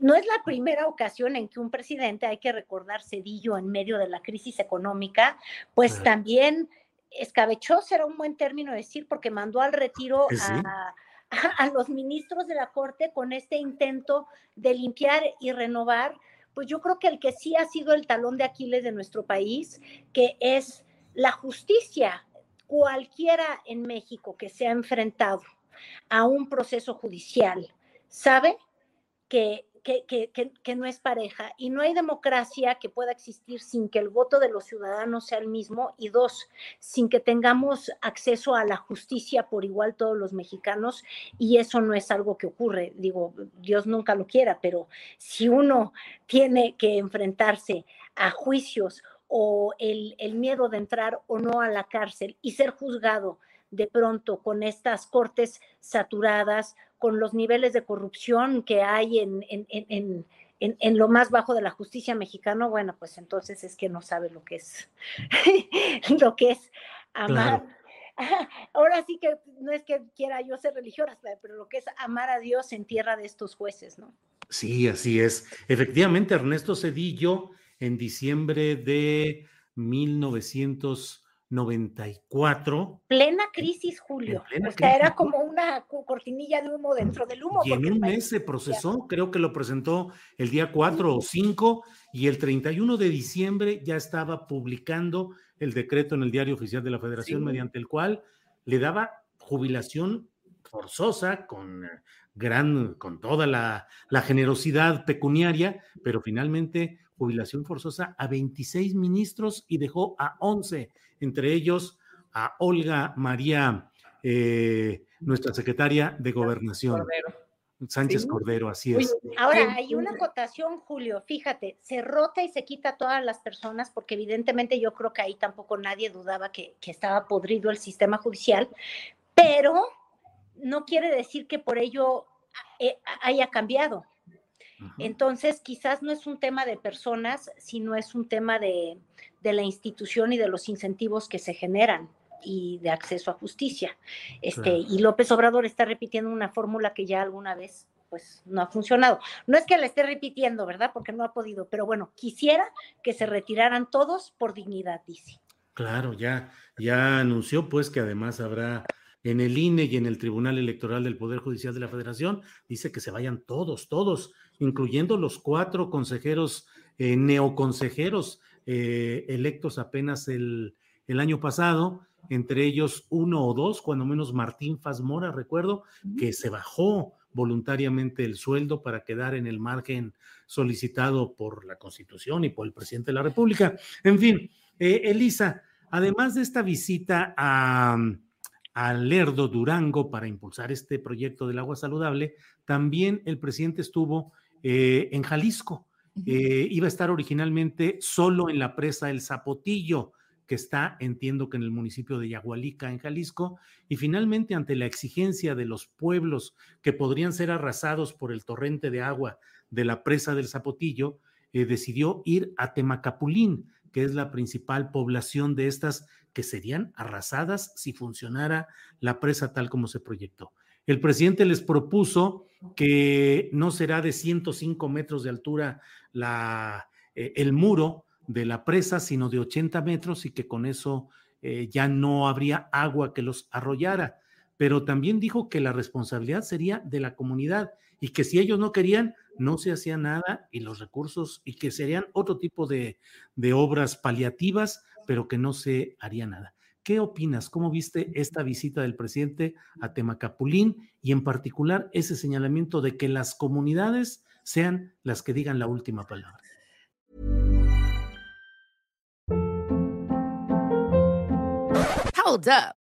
No 0.00 0.14
es 0.14 0.26
la 0.26 0.42
primera 0.44 0.86
ocasión 0.86 1.36
en 1.36 1.48
que 1.48 1.60
un 1.60 1.70
presidente, 1.70 2.26
hay 2.26 2.38
que 2.38 2.52
recordar 2.52 3.02
Cedillo 3.02 3.58
en 3.58 3.68
medio 3.68 3.98
de 3.98 4.08
la 4.08 4.20
crisis 4.20 4.58
económica, 4.58 5.38
pues 5.74 6.02
también 6.02 6.68
escabechó, 7.10 7.80
será 7.80 8.06
un 8.06 8.16
buen 8.16 8.36
término 8.36 8.72
decir, 8.72 9.06
porque 9.08 9.30
mandó 9.30 9.60
al 9.60 9.72
retiro 9.72 10.26
a, 10.40 10.94
a 11.58 11.66
los 11.70 11.88
ministros 11.88 12.46
de 12.46 12.54
la 12.54 12.70
Corte 12.70 13.12
con 13.12 13.32
este 13.32 13.56
intento 13.56 14.26
de 14.56 14.74
limpiar 14.74 15.22
y 15.40 15.52
renovar 15.52 16.14
pues 16.54 16.68
yo 16.68 16.80
creo 16.80 16.98
que 16.98 17.08
el 17.08 17.18
que 17.18 17.32
sí 17.32 17.56
ha 17.56 17.66
sido 17.66 17.92
el 17.94 18.06
talón 18.06 18.36
de 18.36 18.44
Aquiles 18.44 18.84
de 18.84 18.92
nuestro 18.92 19.24
país, 19.24 19.80
que 20.12 20.36
es 20.38 20.84
la 21.12 21.32
justicia, 21.32 22.24
cualquiera 22.66 23.62
en 23.66 23.82
México 23.82 24.36
que 24.36 24.48
se 24.48 24.66
ha 24.66 24.70
enfrentado 24.70 25.42
a 26.08 26.24
un 26.24 26.48
proceso 26.48 26.94
judicial 26.94 27.72
sabe 28.08 28.56
que, 29.28 29.66
que, 29.84 30.74
no 30.76 30.86
es 30.86 30.98
pareja 30.98 31.52
y 31.58 31.68
no 31.70 31.82
hay 31.82 31.92
democracia 31.92 32.76
que 32.76 32.88
pueda 32.88 33.12
existir 33.12 33.60
sin 33.60 33.88
que 33.88 33.98
el 33.98 34.08
voto 34.08 34.40
de 34.40 34.48
los 34.48 34.64
ciudadanos 34.64 35.26
sea 35.26 35.38
el 35.38 35.46
mismo 35.46 35.94
y 35.98 36.08
dos, 36.08 36.48
sin 36.78 37.08
que 37.08 37.20
tengamos 37.20 37.92
acceso 38.00 38.54
a 38.54 38.64
la 38.64 38.76
justicia 38.76 39.48
por 39.48 39.64
igual 39.64 39.94
todos 39.94 40.16
los 40.16 40.32
mexicanos 40.32 41.04
y 41.38 41.58
eso 41.58 41.80
no 41.80 41.94
es 41.94 42.10
algo 42.10 42.38
que 42.38 42.46
ocurre, 42.46 42.94
digo, 42.96 43.34
Dios 43.60 43.86
nunca 43.86 44.14
lo 44.14 44.26
quiera, 44.26 44.58
pero 44.60 44.88
si 45.18 45.48
uno 45.48 45.92
tiene 46.26 46.74
que 46.76 46.96
enfrentarse 46.96 47.84
a 48.16 48.30
juicios 48.30 49.02
o 49.28 49.74
el, 49.78 50.16
miedo 50.34 50.68
de 50.68 50.78
entrar 50.78 51.20
o 51.26 51.38
no 51.38 51.60
a 51.60 51.68
la 51.68 51.84
cárcel 51.84 52.36
y 52.40 52.52
ser 52.52 52.70
juzgado 52.70 53.38
de 53.70 53.86
pronto 53.86 54.38
con 54.38 54.62
estas 54.62 55.06
cortes 55.06 55.60
saturadas, 55.80 56.76
con 57.04 57.20
los 57.20 57.34
niveles 57.34 57.74
de 57.74 57.84
corrupción 57.84 58.62
que 58.62 58.80
hay 58.80 59.18
en, 59.18 59.44
en, 59.50 60.24
en, 60.58 60.96
lo 60.96 61.06
más 61.06 61.28
bajo 61.28 61.52
de 61.52 61.60
la 61.60 61.68
justicia 61.68 62.14
mexicana, 62.14 62.66
bueno, 62.66 62.96
pues 62.98 63.18
entonces 63.18 63.62
es 63.62 63.76
que 63.76 63.90
no 63.90 64.00
sabe 64.00 64.30
lo 64.30 64.42
que 64.42 64.54
es, 64.54 64.88
lo 66.18 66.34
que 66.34 66.52
es 66.52 66.72
amar. 67.12 67.66
Ahora 68.72 69.04
sí 69.06 69.18
que 69.20 69.36
no 69.60 69.70
es 69.70 69.84
que 69.84 70.00
quiera 70.16 70.40
yo 70.40 70.56
ser 70.56 70.72
religiosa, 70.72 71.18
pero 71.42 71.56
lo 71.56 71.68
que 71.68 71.76
es 71.76 71.84
amar 71.98 72.30
a 72.30 72.38
Dios 72.38 72.72
en 72.72 72.86
tierra 72.86 73.18
de 73.18 73.26
estos 73.26 73.54
jueces, 73.54 73.98
¿no? 73.98 74.14
Sí, 74.48 74.88
así 74.88 75.20
es. 75.20 75.46
Efectivamente, 75.68 76.32
Ernesto 76.32 76.74
Cedillo 76.74 77.50
en 77.80 77.98
diciembre 77.98 78.76
de 78.76 79.46
1994. 81.50 83.02
Plena 83.06 83.44
crisis, 83.52 84.00
Julio. 84.00 84.42
o 84.42 84.72
sea, 84.72 84.96
era 84.96 85.14
como 85.14 85.38
una 85.38 85.84
cortinilla 85.86 86.62
de 86.62 86.70
humo 86.70 86.94
dentro 86.94 87.26
del 87.26 87.44
humo. 87.44 87.60
Y 87.64 87.72
en 87.72 87.92
un 87.92 88.00
mes 88.00 88.28
se 88.28 88.40
procesó, 88.40 89.06
creo 89.06 89.30
que 89.30 89.38
lo 89.38 89.52
presentó 89.52 90.12
el 90.38 90.50
día 90.50 90.72
4 90.72 91.16
o 91.16 91.20
5 91.20 91.84
y 92.12 92.28
el 92.28 92.38
31 92.38 92.96
de 92.96 93.08
diciembre 93.08 93.80
ya 93.84 93.96
estaba 93.96 94.46
publicando 94.46 95.30
el 95.58 95.72
decreto 95.72 96.14
en 96.14 96.22
el 96.22 96.30
diario 96.30 96.54
oficial 96.54 96.82
de 96.82 96.90
la 96.90 96.98
Federación 96.98 97.44
mediante 97.44 97.78
el 97.78 97.86
cual 97.86 98.22
le 98.64 98.78
daba 98.78 99.10
jubilación 99.38 100.28
forzosa 100.62 101.46
con 101.46 101.84
gran, 102.34 102.94
con 102.94 103.20
toda 103.20 103.46
la, 103.46 103.86
la 104.08 104.22
generosidad 104.22 105.04
pecuniaria, 105.04 105.82
pero 106.02 106.20
finalmente 106.20 106.98
jubilación 107.16 107.64
forzosa 107.64 108.14
a 108.18 108.26
26 108.26 108.94
ministros 108.94 109.64
y 109.68 109.78
dejó 109.78 110.16
a 110.18 110.36
11, 110.40 110.90
entre 111.20 111.52
ellos 111.52 111.98
a 112.32 112.56
Olga 112.58 113.14
María, 113.16 113.90
eh, 114.22 115.04
nuestra 115.20 115.54
secretaria 115.54 116.16
de 116.18 116.32
Gobernación. 116.32 117.02
Sánchez 117.88 118.26
Cordero, 118.26 118.68
así 118.68 118.94
es. 118.94 119.14
Ahora, 119.36 119.74
hay 119.74 119.94
una 119.94 120.12
acotación, 120.12 120.78
Julio, 120.80 121.22
fíjate, 121.26 121.76
se 121.82 122.00
rota 122.02 122.42
y 122.42 122.48
se 122.48 122.64
quita 122.64 122.90
a 122.90 122.96
todas 122.96 123.22
las 123.22 123.40
personas, 123.40 123.90
porque 123.90 124.14
evidentemente 124.14 124.80
yo 124.80 124.94
creo 124.94 125.12
que 125.12 125.22
ahí 125.22 125.34
tampoco 125.34 125.76
nadie 125.76 126.08
dudaba 126.08 126.50
que, 126.50 126.76
que 126.80 126.90
estaba 126.90 127.26
podrido 127.26 127.70
el 127.70 127.76
sistema 127.76 128.16
judicial, 128.18 128.68
pero 129.34 129.84
no 130.56 130.84
quiere 130.84 131.14
decir 131.14 131.46
que 131.46 131.58
por 131.58 131.78
ello 131.78 132.26
eh, 132.78 132.98
haya 133.22 133.48
cambiado. 133.48 134.04
Entonces, 134.98 135.60
quizás 135.60 136.02
no 136.02 136.12
es 136.12 136.26
un 136.26 136.38
tema 136.38 136.64
de 136.64 136.76
personas, 136.76 137.50
sino 137.58 137.94
es 137.94 138.14
un 138.14 138.28
tema 138.28 138.58
de, 138.58 138.98
la 139.42 139.62
institución 139.62 140.32
y 140.32 140.38
de 140.38 140.48
los 140.48 140.68
incentivos 140.68 141.28
que 141.28 141.38
se 141.38 141.54
generan 141.54 142.08
y 142.42 142.78
de 142.82 142.90
acceso 142.90 143.30
a 143.30 143.34
justicia. 143.34 143.96
Este, 144.42 144.70
Y 144.76 144.98
López 144.98 145.30
Obrador 145.32 145.66
está 145.66 145.84
repitiendo 145.84 146.30
una 146.30 146.48
fórmula 146.48 146.94
que 146.94 147.06
ya 147.06 147.22
alguna 147.22 147.54
vez 147.54 147.86
pues 148.08 148.42
no 148.44 148.62
ha 148.62 148.68
funcionado. 148.68 149.18
No 149.48 149.58
es 149.58 149.64
que 149.66 149.76
la 149.76 149.86
esté 149.86 150.04
repitiendo, 150.04 150.66
¿verdad? 150.66 150.92
Porque 150.94 151.12
no 151.12 151.24
ha 151.24 151.32
podido, 151.32 151.68
pero 151.68 151.84
bueno, 151.84 152.12
quisiera 152.14 152.64
que 153.02 153.12
se 153.12 153.26
retiraran 153.26 153.90
todos 153.90 154.32
por 154.38 154.54
dignidad, 154.54 155.02
dice. 155.04 155.40
Claro, 155.72 156.12
ya, 156.12 156.52
ya 156.78 157.18
anunció 157.18 157.68
pues 157.68 157.90
que 157.90 157.98
además 157.98 158.40
habrá 158.40 158.84
en 159.24 159.40
el 159.40 159.58
INE 159.58 159.84
y 159.84 159.96
en 159.96 160.06
el 160.06 160.18
Tribunal 160.18 160.58
Electoral 160.58 161.02
del 161.02 161.16
Poder 161.16 161.40
Judicial 161.40 161.74
de 161.74 161.80
la 161.80 161.88
Federación, 161.88 162.42
dice 162.68 162.92
que 162.92 163.00
se 163.00 163.10
vayan 163.10 163.42
todos, 163.44 163.88
todos, 163.88 164.32
incluyendo 164.58 165.16
los 165.16 165.38
cuatro 165.38 165.90
consejeros, 165.90 166.66
eh, 166.98 167.16
neoconsejeros 167.16 168.40
eh, 168.66 169.26
electos 169.28 169.78
apenas 169.78 170.28
el, 170.28 170.74
el, 171.06 171.20
año 171.20 171.40
pasado, 171.40 172.00
entre 172.30 172.64
ellos 172.64 173.06
uno 173.10 173.44
o 173.46 173.54
dos, 173.54 173.82
cuando 173.82 174.06
menos 174.06 174.32
Martín 174.32 174.78
Fazmora, 174.78 175.32
recuerdo, 175.32 175.84
que 176.18 176.32
se 176.32 176.48
bajó 176.48 177.14
voluntariamente 177.32 178.24
el 178.24 178.36
sueldo 178.36 178.82
para 178.82 179.04
quedar 179.04 179.34
en 179.34 179.46
el 179.46 179.58
margen 179.58 180.14
solicitado 180.46 181.34
por 181.34 181.64
la 181.64 181.76
Constitución 181.76 182.44
y 182.44 182.48
por 182.48 182.66
el 182.66 182.72
presidente 182.72 183.10
de 183.10 183.14
la 183.14 183.22
República. 183.22 183.76
En 184.02 184.18
fin, 184.18 184.50
eh, 184.78 185.02
Elisa, 185.04 185.62
además 185.90 186.34
de 186.34 186.42
esta 186.42 186.62
visita 186.62 187.34
a 187.36 187.98
al 188.74 189.08
Lerdo 189.08 189.46
Durango 189.46 190.10
para 190.10 190.26
impulsar 190.26 190.72
este 190.72 190.98
proyecto 190.98 191.46
del 191.46 191.60
agua 191.60 191.76
saludable, 191.76 192.34
también 192.64 193.22
el 193.24 193.38
presidente 193.38 193.80
estuvo 193.82 194.32
eh, 194.64 195.10
en 195.12 195.22
Jalisco. 195.22 195.86
Eh, 196.24 196.66
iba 196.70 196.86
a 196.86 196.88
estar 196.88 197.10
originalmente 197.10 197.98
solo 198.00 198.48
en 198.48 198.58
la 198.58 198.74
presa 198.74 199.10
El 199.10 199.20
Zapotillo, 199.20 200.12
que 200.46 200.54
está, 200.54 200.96
entiendo 201.00 201.50
que 201.50 201.58
en 201.58 201.64
el 201.64 201.70
municipio 201.70 202.18
de 202.18 202.30
Yagualica, 202.30 202.90
en 202.90 202.98
Jalisco, 202.98 203.58
y 203.88 203.96
finalmente 203.96 204.54
ante 204.54 204.74
la 204.74 204.86
exigencia 204.86 205.54
de 205.54 205.66
los 205.66 205.86
pueblos 205.86 206.54
que 206.80 206.94
podrían 206.94 207.34
ser 207.34 207.50
arrasados 207.50 208.14
por 208.14 208.32
el 208.32 208.46
torrente 208.46 208.90
de 208.90 209.02
agua 209.02 209.38
de 209.68 209.84
la 209.84 210.02
presa 210.02 210.34
del 210.34 210.48
Zapotillo, 210.48 211.18
eh, 211.52 211.66
decidió 211.66 212.22
ir 212.24 212.54
a 212.56 212.72
Temacapulín, 212.72 213.70
que 213.92 214.02
es 214.02 214.14
la 214.14 214.30
principal 214.30 214.90
población 214.92 215.54
de 215.54 215.66
estas 215.66 216.06
que 216.32 216.42
serían 216.42 216.94
arrasadas 216.96 217.72
si 217.76 217.92
funcionara 217.92 218.68
la 218.98 219.20
presa 219.20 219.52
tal 219.52 219.68
como 219.68 219.88
se 219.88 220.00
proyectó. 220.00 220.52
El 220.86 221.00
presidente 221.00 221.44
les 221.44 221.60
propuso 221.60 222.46
que 222.76 223.50
no 223.52 223.70
será 223.70 224.00
de 224.00 224.12
105 224.12 224.88
metros 224.88 225.22
de 225.22 225.30
altura 225.30 225.80
la, 226.12 226.88
eh, 227.14 227.32
el 227.36 227.52
muro 227.52 228.04
de 228.26 228.44
la 228.44 228.64
presa, 228.64 229.00
sino 229.00 229.28
de 229.28 229.38
80 229.38 229.82
metros 229.82 230.24
y 230.24 230.30
que 230.30 230.46
con 230.46 230.66
eso 230.66 231.08
eh, 231.42 231.68
ya 231.70 231.88
no 231.88 232.28
habría 232.28 232.68
agua 232.72 233.12
que 233.12 233.22
los 233.22 233.48
arrollara. 233.50 234.18
Pero 234.56 234.84
también 234.84 235.20
dijo 235.20 235.48
que 235.48 235.60
la 235.60 235.72
responsabilidad 235.72 236.42
sería 236.42 236.78
de 236.78 237.00
la 237.00 237.14
comunidad 237.16 237.72
y 238.00 238.10
que 238.10 238.24
si 238.24 238.38
ellos 238.38 238.58
no 238.58 238.72
querían, 238.72 239.14
no 239.38 239.58
se 239.58 239.72
hacía 239.72 239.96
nada 239.96 240.48
y 240.50 240.60
los 240.60 240.78
recursos 240.78 241.42
y 241.44 241.54
que 241.54 241.70
serían 241.70 242.06
otro 242.12 242.38
tipo 242.38 242.66
de, 242.66 242.98
obras 243.52 243.96
paliativas, 243.96 244.84
pero 245.06 245.28
que 245.28 245.38
no 245.38 245.52
se 245.52 245.96
haría 246.00 246.26
nada. 246.26 246.54
¿Qué 246.84 247.00
opinas? 247.00 247.48
¿Cómo 247.48 247.70
viste 247.70 248.12
esta 248.14 248.42
visita 248.42 248.82
del 248.82 248.94
presidente 248.94 249.54
a 249.80 249.94
Temacapulín 249.94 250.90
y 251.00 251.12
en 251.12 251.24
particular 251.24 251.88
ese 251.94 252.14
señalamiento 252.14 252.82
de 252.82 252.98
que 252.98 253.08
las 253.08 253.34
comunidades 253.34 254.22
sean 254.42 254.92
las 255.02 255.22
que 255.22 255.32
digan 255.32 255.58
la 255.58 255.66
última 255.66 256.06
palabra? 256.06 256.38
Hold 262.22 262.48
up. 262.48 262.83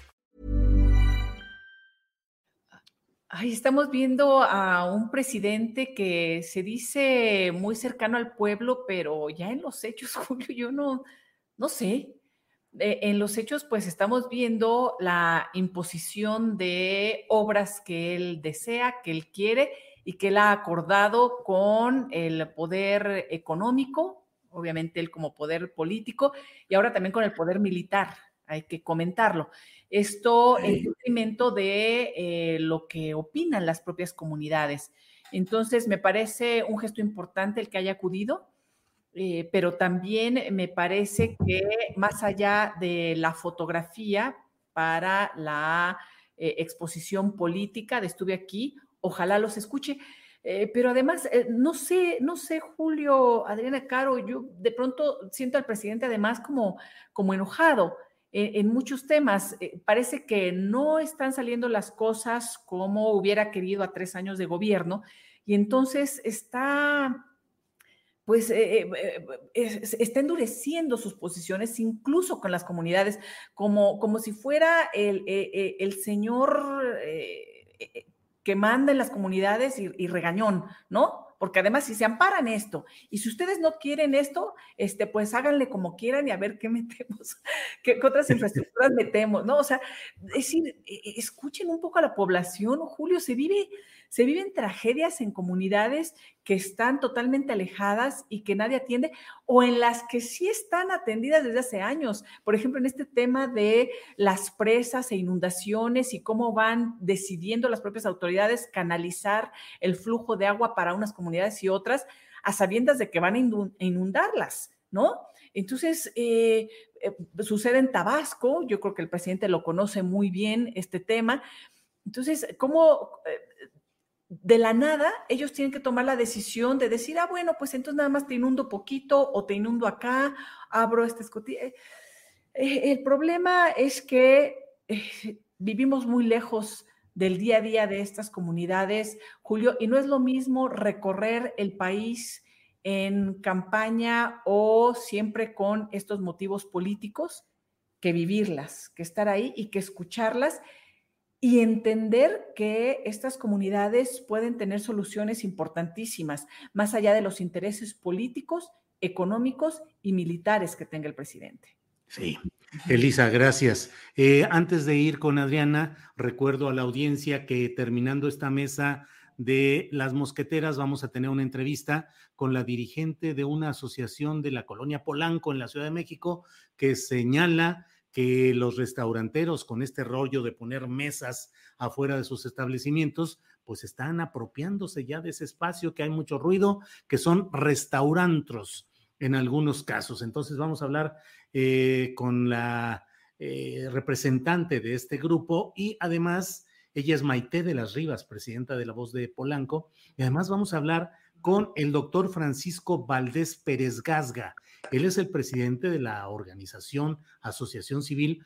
Ahí 3.33 3.53
estamos 3.53 3.89
viendo 3.89 4.43
a 4.43 4.91
un 4.93 5.09
presidente 5.09 5.93
que 5.93 6.43
se 6.43 6.63
dice 6.63 7.53
muy 7.53 7.75
cercano 7.75 8.17
al 8.17 8.35
pueblo, 8.35 8.83
pero 8.85 9.29
ya 9.29 9.51
en 9.51 9.61
los 9.61 9.85
hechos, 9.85 10.15
Julio, 10.27 10.47
yo 10.49 10.71
no, 10.73 11.05
no 11.55 11.69
sé. 11.69 12.13
Eh, 12.77 12.99
en 13.03 13.19
los 13.19 13.37
hechos, 13.37 13.63
pues 13.63 13.87
estamos 13.87 14.27
viendo 14.27 14.97
la 14.99 15.49
imposición 15.53 16.57
de 16.57 17.25
obras 17.29 17.79
que 17.79 18.17
él 18.17 18.41
desea, 18.41 18.95
que 19.01 19.11
él 19.11 19.27
quiere 19.31 19.71
y 20.03 20.17
que 20.17 20.27
él 20.27 20.37
ha 20.37 20.51
acordado 20.51 21.41
con 21.45 22.09
el 22.11 22.49
poder 22.49 23.27
económico, 23.29 24.27
obviamente 24.49 24.99
él 24.99 25.09
como 25.09 25.33
poder 25.33 25.73
político, 25.73 26.33
y 26.67 26.75
ahora 26.75 26.91
también 26.91 27.13
con 27.13 27.23
el 27.23 27.31
poder 27.31 27.61
militar, 27.61 28.13
hay 28.45 28.63
que 28.63 28.83
comentarlo. 28.83 29.49
Esto 29.91 30.57
en 30.57 30.85
detrimento 30.85 31.51
de 31.51 32.13
eh, 32.15 32.59
lo 32.61 32.87
que 32.87 33.13
opinan 33.13 33.65
las 33.65 33.81
propias 33.81 34.13
comunidades. 34.13 34.93
Entonces, 35.33 35.89
me 35.89 35.97
parece 35.97 36.63
un 36.63 36.79
gesto 36.79 37.01
importante 37.01 37.59
el 37.59 37.69
que 37.69 37.77
haya 37.77 37.91
acudido, 37.91 38.47
eh, 39.13 39.49
pero 39.51 39.73
también 39.73 40.55
me 40.55 40.69
parece 40.69 41.35
que 41.45 41.61
más 41.97 42.23
allá 42.23 42.73
de 42.79 43.15
la 43.17 43.33
fotografía 43.33 44.37
para 44.71 45.33
la 45.35 45.99
eh, 46.37 46.55
exposición 46.59 47.35
política 47.35 47.99
de 47.99 48.07
Estuve 48.07 48.33
aquí, 48.33 48.77
ojalá 49.01 49.39
los 49.39 49.57
escuche. 49.57 49.97
pero 50.73 50.89
además, 50.91 51.29
no 51.49 51.73
sé, 51.73 52.17
no 52.21 52.37
sé, 52.37 52.61
Julio, 52.61 53.45
Adriana 53.45 53.85
Caro, 53.87 54.17
yo 54.25 54.45
de 54.57 54.71
pronto 54.71 55.29
siento 55.31 55.57
al 55.57 55.65
presidente 55.65 56.05
además 56.05 56.39
como, 56.39 56.79
como 57.13 57.33
enojado 57.33 57.97
en, 58.31 58.67
muchos 58.67 59.07
temas. 59.07 59.55
Eh, 59.59 59.81
parece 59.85 60.25
que 60.25 60.51
no 60.51 60.99
están 60.99 61.33
saliendo 61.33 61.67
las 61.69 61.91
cosas 61.91 62.57
como 62.65 63.11
hubiera 63.11 63.51
querido 63.51 63.83
a 63.83 63.93
tres 63.93 64.15
años 64.15 64.37
de 64.37 64.45
gobierno 64.45 65.03
y 65.45 65.53
entonces 65.53 66.21
está 66.23 67.25
pues 68.23 68.49
eh, 68.49 68.89
eh, 69.53 69.81
está 69.99 70.19
endureciendo 70.19 70.95
sus 70.95 71.15
posiciones, 71.15 71.79
incluso 71.79 72.39
con 72.39 72.51
las 72.51 72.63
comunidades, 72.63 73.19
como, 73.53 73.99
como 73.99 74.19
si 74.19 74.31
fuera 74.31 74.89
el, 74.93 75.23
el 75.27 75.93
señor 75.93 76.97
que 78.43 78.55
manda 78.55 78.91
en 78.91 78.97
las 78.97 79.09
comunidades 79.09 79.77
y, 79.79 80.07
regañón, 80.07 80.65
¿no? 80.89 81.27
Porque 81.41 81.59
además 81.59 81.85
si 81.85 81.95
se 81.95 82.05
amparan 82.05 82.47
esto 82.47 82.85
y 83.09 83.17
si 83.17 83.27
ustedes 83.27 83.59
no 83.59 83.71
quieren 83.79 84.13
esto, 84.13 84.53
este, 84.77 85.07
pues 85.07 85.33
háganle 85.33 85.69
como 85.69 85.95
quieran 85.95 86.27
y 86.27 86.31
a 86.31 86.37
ver 86.37 86.59
qué 86.59 86.69
metemos, 86.69 87.35
qué, 87.81 87.99
otras 88.03 88.29
infraestructuras 88.29 88.91
metemos, 88.91 89.43
¿no? 89.43 89.57
O 89.57 89.63
sea, 89.63 89.81
es 90.27 90.33
decir, 90.33 90.67
e, 90.85 90.93
e, 90.93 91.13
escuchen 91.17 91.71
un 91.71 91.81
poco 91.81 91.97
a 91.97 92.03
la 92.03 92.13
población, 92.13 92.77
Julio, 92.81 93.19
se 93.19 93.33
vive 93.33 93.69
se 94.11 94.25
viven 94.25 94.53
tragedias 94.53 95.21
en 95.21 95.31
comunidades 95.31 96.15
que 96.43 96.53
están 96.53 96.99
totalmente 96.99 97.53
alejadas 97.53 98.25
y 98.27 98.41
que 98.43 98.55
nadie 98.55 98.75
atiende, 98.75 99.13
o 99.45 99.63
en 99.63 99.79
las 99.79 100.03
que 100.09 100.19
sí 100.19 100.49
están 100.49 100.91
atendidas 100.91 101.45
desde 101.45 101.59
hace 101.59 101.81
años. 101.81 102.25
Por 102.43 102.53
ejemplo, 102.53 102.77
en 102.77 102.85
este 102.85 103.05
tema 103.05 103.47
de 103.47 103.89
las 104.17 104.51
presas 104.51 105.13
e 105.13 105.15
inundaciones 105.15 106.13
y 106.13 106.21
cómo 106.21 106.51
van 106.51 106.97
decidiendo 106.99 107.69
las 107.69 107.79
propias 107.79 108.05
autoridades 108.05 108.69
canalizar 108.73 109.53
el 109.79 109.95
flujo 109.95 110.35
de 110.35 110.47
agua 110.47 110.75
para 110.75 110.93
unas 110.93 111.13
comunidades 111.13 111.63
y 111.63 111.69
otras, 111.69 112.05
a 112.43 112.51
sabiendas 112.51 112.97
de 112.97 113.09
que 113.09 113.21
van 113.21 113.35
a 113.35 113.39
inundarlas, 113.79 114.71
¿no? 114.89 115.21
Entonces, 115.53 116.11
eh, 116.15 116.69
eh, 117.01 117.15
sucede 117.39 117.77
en 117.77 117.93
Tabasco, 117.93 118.67
yo 118.67 118.81
creo 118.81 118.93
que 118.93 119.03
el 119.03 119.09
presidente 119.09 119.47
lo 119.47 119.63
conoce 119.63 120.03
muy 120.03 120.31
bien 120.31 120.73
este 120.75 120.99
tema. 120.99 121.43
Entonces, 122.05 122.45
¿cómo 122.57 123.09
eh, 123.25 123.69
de 124.31 124.57
la 124.57 124.73
nada, 124.73 125.11
ellos 125.27 125.51
tienen 125.51 125.73
que 125.73 125.81
tomar 125.81 126.05
la 126.05 126.15
decisión 126.15 126.77
de 126.77 126.87
decir, 126.87 127.19
ah, 127.19 127.27
bueno, 127.29 127.55
pues 127.59 127.73
entonces 127.73 127.97
nada 127.97 128.07
más 128.07 128.27
te 128.27 128.35
inundo 128.35 128.69
poquito 128.69 129.29
o 129.33 129.45
te 129.45 129.55
inundo 129.55 129.87
acá, 129.87 130.33
abro 130.69 131.03
esta 131.03 131.21
escotilla. 131.21 131.63
Eh, 131.63 131.73
eh, 132.53 132.91
el 132.91 133.03
problema 133.03 133.71
es 133.71 134.01
que 134.01 134.55
eh, 134.87 135.41
vivimos 135.57 136.05
muy 136.05 136.25
lejos 136.25 136.85
del 137.13 137.37
día 137.37 137.57
a 137.57 137.61
día 137.61 137.87
de 137.87 137.99
estas 137.99 138.29
comunidades, 138.29 139.17
Julio, 139.41 139.75
y 139.81 139.87
no 139.87 139.97
es 139.97 140.05
lo 140.05 140.19
mismo 140.21 140.69
recorrer 140.69 141.53
el 141.57 141.75
país 141.75 142.45
en 142.83 143.33
campaña 143.41 144.41
o 144.45 144.95
siempre 144.95 145.53
con 145.53 145.89
estos 145.91 146.21
motivos 146.21 146.65
políticos 146.65 147.43
que 147.99 148.13
vivirlas, 148.13 148.89
que 148.95 149.03
estar 149.03 149.27
ahí 149.27 149.53
y 149.57 149.71
que 149.71 149.79
escucharlas 149.79 150.61
y 151.43 151.59
entender 151.59 152.53
que 152.55 153.01
estas 153.05 153.35
comunidades 153.35 154.23
pueden 154.27 154.57
tener 154.57 154.79
soluciones 154.79 155.43
importantísimas, 155.43 156.45
más 156.71 156.93
allá 156.93 157.15
de 157.15 157.21
los 157.21 157.41
intereses 157.41 157.95
políticos, 157.95 158.69
económicos 159.01 159.81
y 160.03 160.13
militares 160.13 160.75
que 160.75 160.85
tenga 160.85 161.07
el 161.07 161.15
presidente. 161.15 161.75
Sí, 162.07 162.37
Elisa, 162.87 163.29
gracias. 163.29 163.91
Eh, 164.15 164.47
antes 164.51 164.85
de 164.85 164.95
ir 164.97 165.17
con 165.17 165.39
Adriana, 165.39 165.97
recuerdo 166.15 166.69
a 166.69 166.73
la 166.73 166.83
audiencia 166.83 167.47
que 167.47 167.67
terminando 167.69 168.27
esta 168.27 168.51
mesa 168.51 169.07
de 169.37 169.89
las 169.91 170.13
mosqueteras 170.13 170.77
vamos 170.77 171.03
a 171.03 171.07
tener 171.07 171.31
una 171.31 171.41
entrevista 171.41 172.09
con 172.35 172.53
la 172.53 172.63
dirigente 172.63 173.33
de 173.33 173.43
una 173.43 173.69
asociación 173.69 174.43
de 174.43 174.51
la 174.51 174.67
colonia 174.67 175.03
Polanco 175.03 175.51
en 175.51 175.57
la 175.57 175.67
Ciudad 175.67 175.87
de 175.87 175.91
México 175.91 176.45
que 176.75 176.95
señala 176.95 177.87
que 178.11 178.53
los 178.53 178.77
restauranteros 178.77 179.65
con 179.65 179.81
este 179.81 180.03
rollo 180.03 180.43
de 180.43 180.51
poner 180.51 180.87
mesas 180.87 181.51
afuera 181.77 182.17
de 182.17 182.23
sus 182.23 182.45
establecimientos, 182.45 183.41
pues 183.63 183.83
están 183.83 184.19
apropiándose 184.19 185.05
ya 185.05 185.21
de 185.21 185.29
ese 185.29 185.45
espacio, 185.45 185.93
que 185.93 186.03
hay 186.03 186.09
mucho 186.09 186.37
ruido, 186.37 186.81
que 187.07 187.17
son 187.17 187.51
restaurantros 187.53 188.89
en 189.19 189.35
algunos 189.35 189.83
casos. 189.83 190.21
Entonces 190.21 190.57
vamos 190.57 190.81
a 190.81 190.85
hablar 190.85 191.15
eh, 191.53 192.13
con 192.15 192.49
la 192.49 193.05
eh, 193.39 193.87
representante 193.91 194.79
de 194.79 194.93
este 194.93 195.17
grupo 195.17 195.73
y 195.75 195.97
además 195.99 196.65
ella 196.93 197.15
es 197.15 197.23
Maite 197.23 197.63
de 197.63 197.73
las 197.73 197.93
Rivas, 197.93 198.25
presidenta 198.25 198.75
de 198.75 198.85
la 198.85 198.93
Voz 198.93 199.13
de 199.13 199.29
Polanco, 199.29 199.89
y 200.17 200.23
además 200.23 200.49
vamos 200.49 200.73
a 200.73 200.77
hablar 200.77 201.11
con 201.41 201.71
el 201.75 201.91
doctor 201.91 202.29
Francisco 202.29 203.05
Valdés 203.05 203.55
Pérez 203.55 204.01
Gasga. 204.01 204.55
Él 204.91 205.05
es 205.05 205.17
el 205.17 205.29
presidente 205.29 205.89
de 205.89 205.99
la 205.99 206.27
organización 206.27 207.19
Asociación 207.41 208.03
Civil 208.03 208.43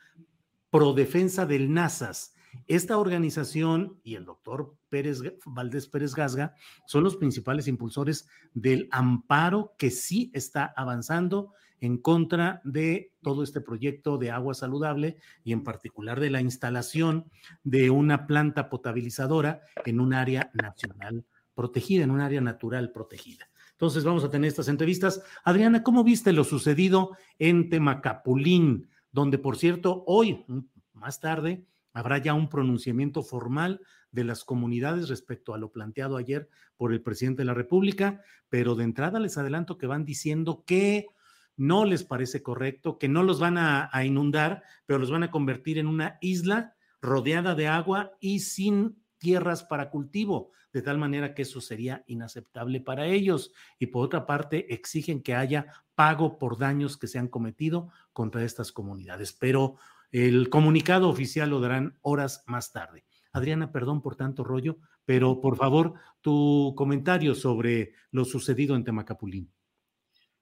Pro 0.70 0.92
Defensa 0.92 1.46
del 1.46 1.72
NASAS. 1.72 2.34
Esta 2.66 2.98
organización 2.98 4.00
y 4.02 4.14
el 4.14 4.24
doctor 4.24 4.76
Pérez, 4.88 5.20
Valdés 5.44 5.86
Pérez 5.86 6.14
Gasga 6.14 6.54
son 6.86 7.04
los 7.04 7.16
principales 7.16 7.68
impulsores 7.68 8.28
del 8.54 8.88
amparo 8.90 9.74
que 9.78 9.90
sí 9.90 10.30
está 10.34 10.72
avanzando 10.76 11.52
en 11.80 11.98
contra 11.98 12.62
de 12.64 13.12
todo 13.22 13.42
este 13.42 13.60
proyecto 13.60 14.16
de 14.16 14.30
agua 14.30 14.54
saludable 14.54 15.18
y 15.44 15.52
en 15.52 15.62
particular 15.62 16.20
de 16.20 16.30
la 16.30 16.40
instalación 16.40 17.30
de 17.64 17.90
una 17.90 18.26
planta 18.26 18.70
potabilizadora 18.70 19.60
en 19.84 20.00
un 20.00 20.14
área 20.14 20.50
nacional 20.54 21.26
protegida, 21.56 22.04
en 22.04 22.12
un 22.12 22.20
área 22.20 22.40
natural 22.40 22.92
protegida. 22.92 23.48
Entonces 23.72 24.04
vamos 24.04 24.22
a 24.22 24.30
tener 24.30 24.46
estas 24.46 24.68
entrevistas. 24.68 25.22
Adriana, 25.42 25.82
¿cómo 25.82 26.04
viste 26.04 26.32
lo 26.32 26.44
sucedido 26.44 27.16
en 27.38 27.68
Temacapulín? 27.68 28.88
Donde, 29.10 29.38
por 29.38 29.56
cierto, 29.56 30.04
hoy, 30.06 30.44
más 30.92 31.18
tarde, 31.20 31.66
habrá 31.92 32.18
ya 32.18 32.34
un 32.34 32.48
pronunciamiento 32.48 33.22
formal 33.22 33.80
de 34.12 34.24
las 34.24 34.44
comunidades 34.44 35.08
respecto 35.08 35.54
a 35.54 35.58
lo 35.58 35.72
planteado 35.72 36.16
ayer 36.16 36.48
por 36.76 36.92
el 36.92 37.02
presidente 37.02 37.42
de 37.42 37.46
la 37.46 37.54
República, 37.54 38.22
pero 38.48 38.74
de 38.74 38.84
entrada 38.84 39.18
les 39.18 39.38
adelanto 39.38 39.78
que 39.78 39.86
van 39.86 40.04
diciendo 40.04 40.62
que 40.66 41.06
no 41.56 41.86
les 41.86 42.04
parece 42.04 42.42
correcto, 42.42 42.98
que 42.98 43.08
no 43.08 43.22
los 43.22 43.40
van 43.40 43.56
a, 43.56 43.88
a 43.92 44.04
inundar, 44.04 44.62
pero 44.84 44.98
los 44.98 45.10
van 45.10 45.22
a 45.22 45.30
convertir 45.30 45.78
en 45.78 45.86
una 45.86 46.18
isla 46.20 46.74
rodeada 47.00 47.54
de 47.54 47.68
agua 47.68 48.12
y 48.20 48.40
sin 48.40 49.02
tierras 49.18 49.64
para 49.64 49.90
cultivo, 49.90 50.52
de 50.76 50.82
tal 50.82 50.98
manera 50.98 51.34
que 51.34 51.40
eso 51.40 51.62
sería 51.62 52.04
inaceptable 52.06 52.82
para 52.82 53.06
ellos. 53.06 53.50
Y 53.78 53.86
por 53.86 54.04
otra 54.04 54.26
parte, 54.26 54.74
exigen 54.74 55.22
que 55.22 55.34
haya 55.34 55.68
pago 55.94 56.36
por 56.36 56.58
daños 56.58 56.98
que 56.98 57.06
se 57.06 57.18
han 57.18 57.28
cometido 57.28 57.88
contra 58.12 58.44
estas 58.44 58.72
comunidades. 58.72 59.32
Pero 59.32 59.76
el 60.12 60.50
comunicado 60.50 61.08
oficial 61.08 61.48
lo 61.48 61.60
darán 61.60 61.96
horas 62.02 62.44
más 62.46 62.72
tarde. 62.72 63.06
Adriana, 63.32 63.72
perdón 63.72 64.02
por 64.02 64.16
tanto 64.16 64.44
rollo, 64.44 64.76
pero 65.06 65.40
por 65.40 65.56
favor, 65.56 65.94
tu 66.20 66.74
comentario 66.76 67.34
sobre 67.34 67.94
lo 68.10 68.26
sucedido 68.26 68.76
en 68.76 68.84
Temacapulín. 68.84 69.50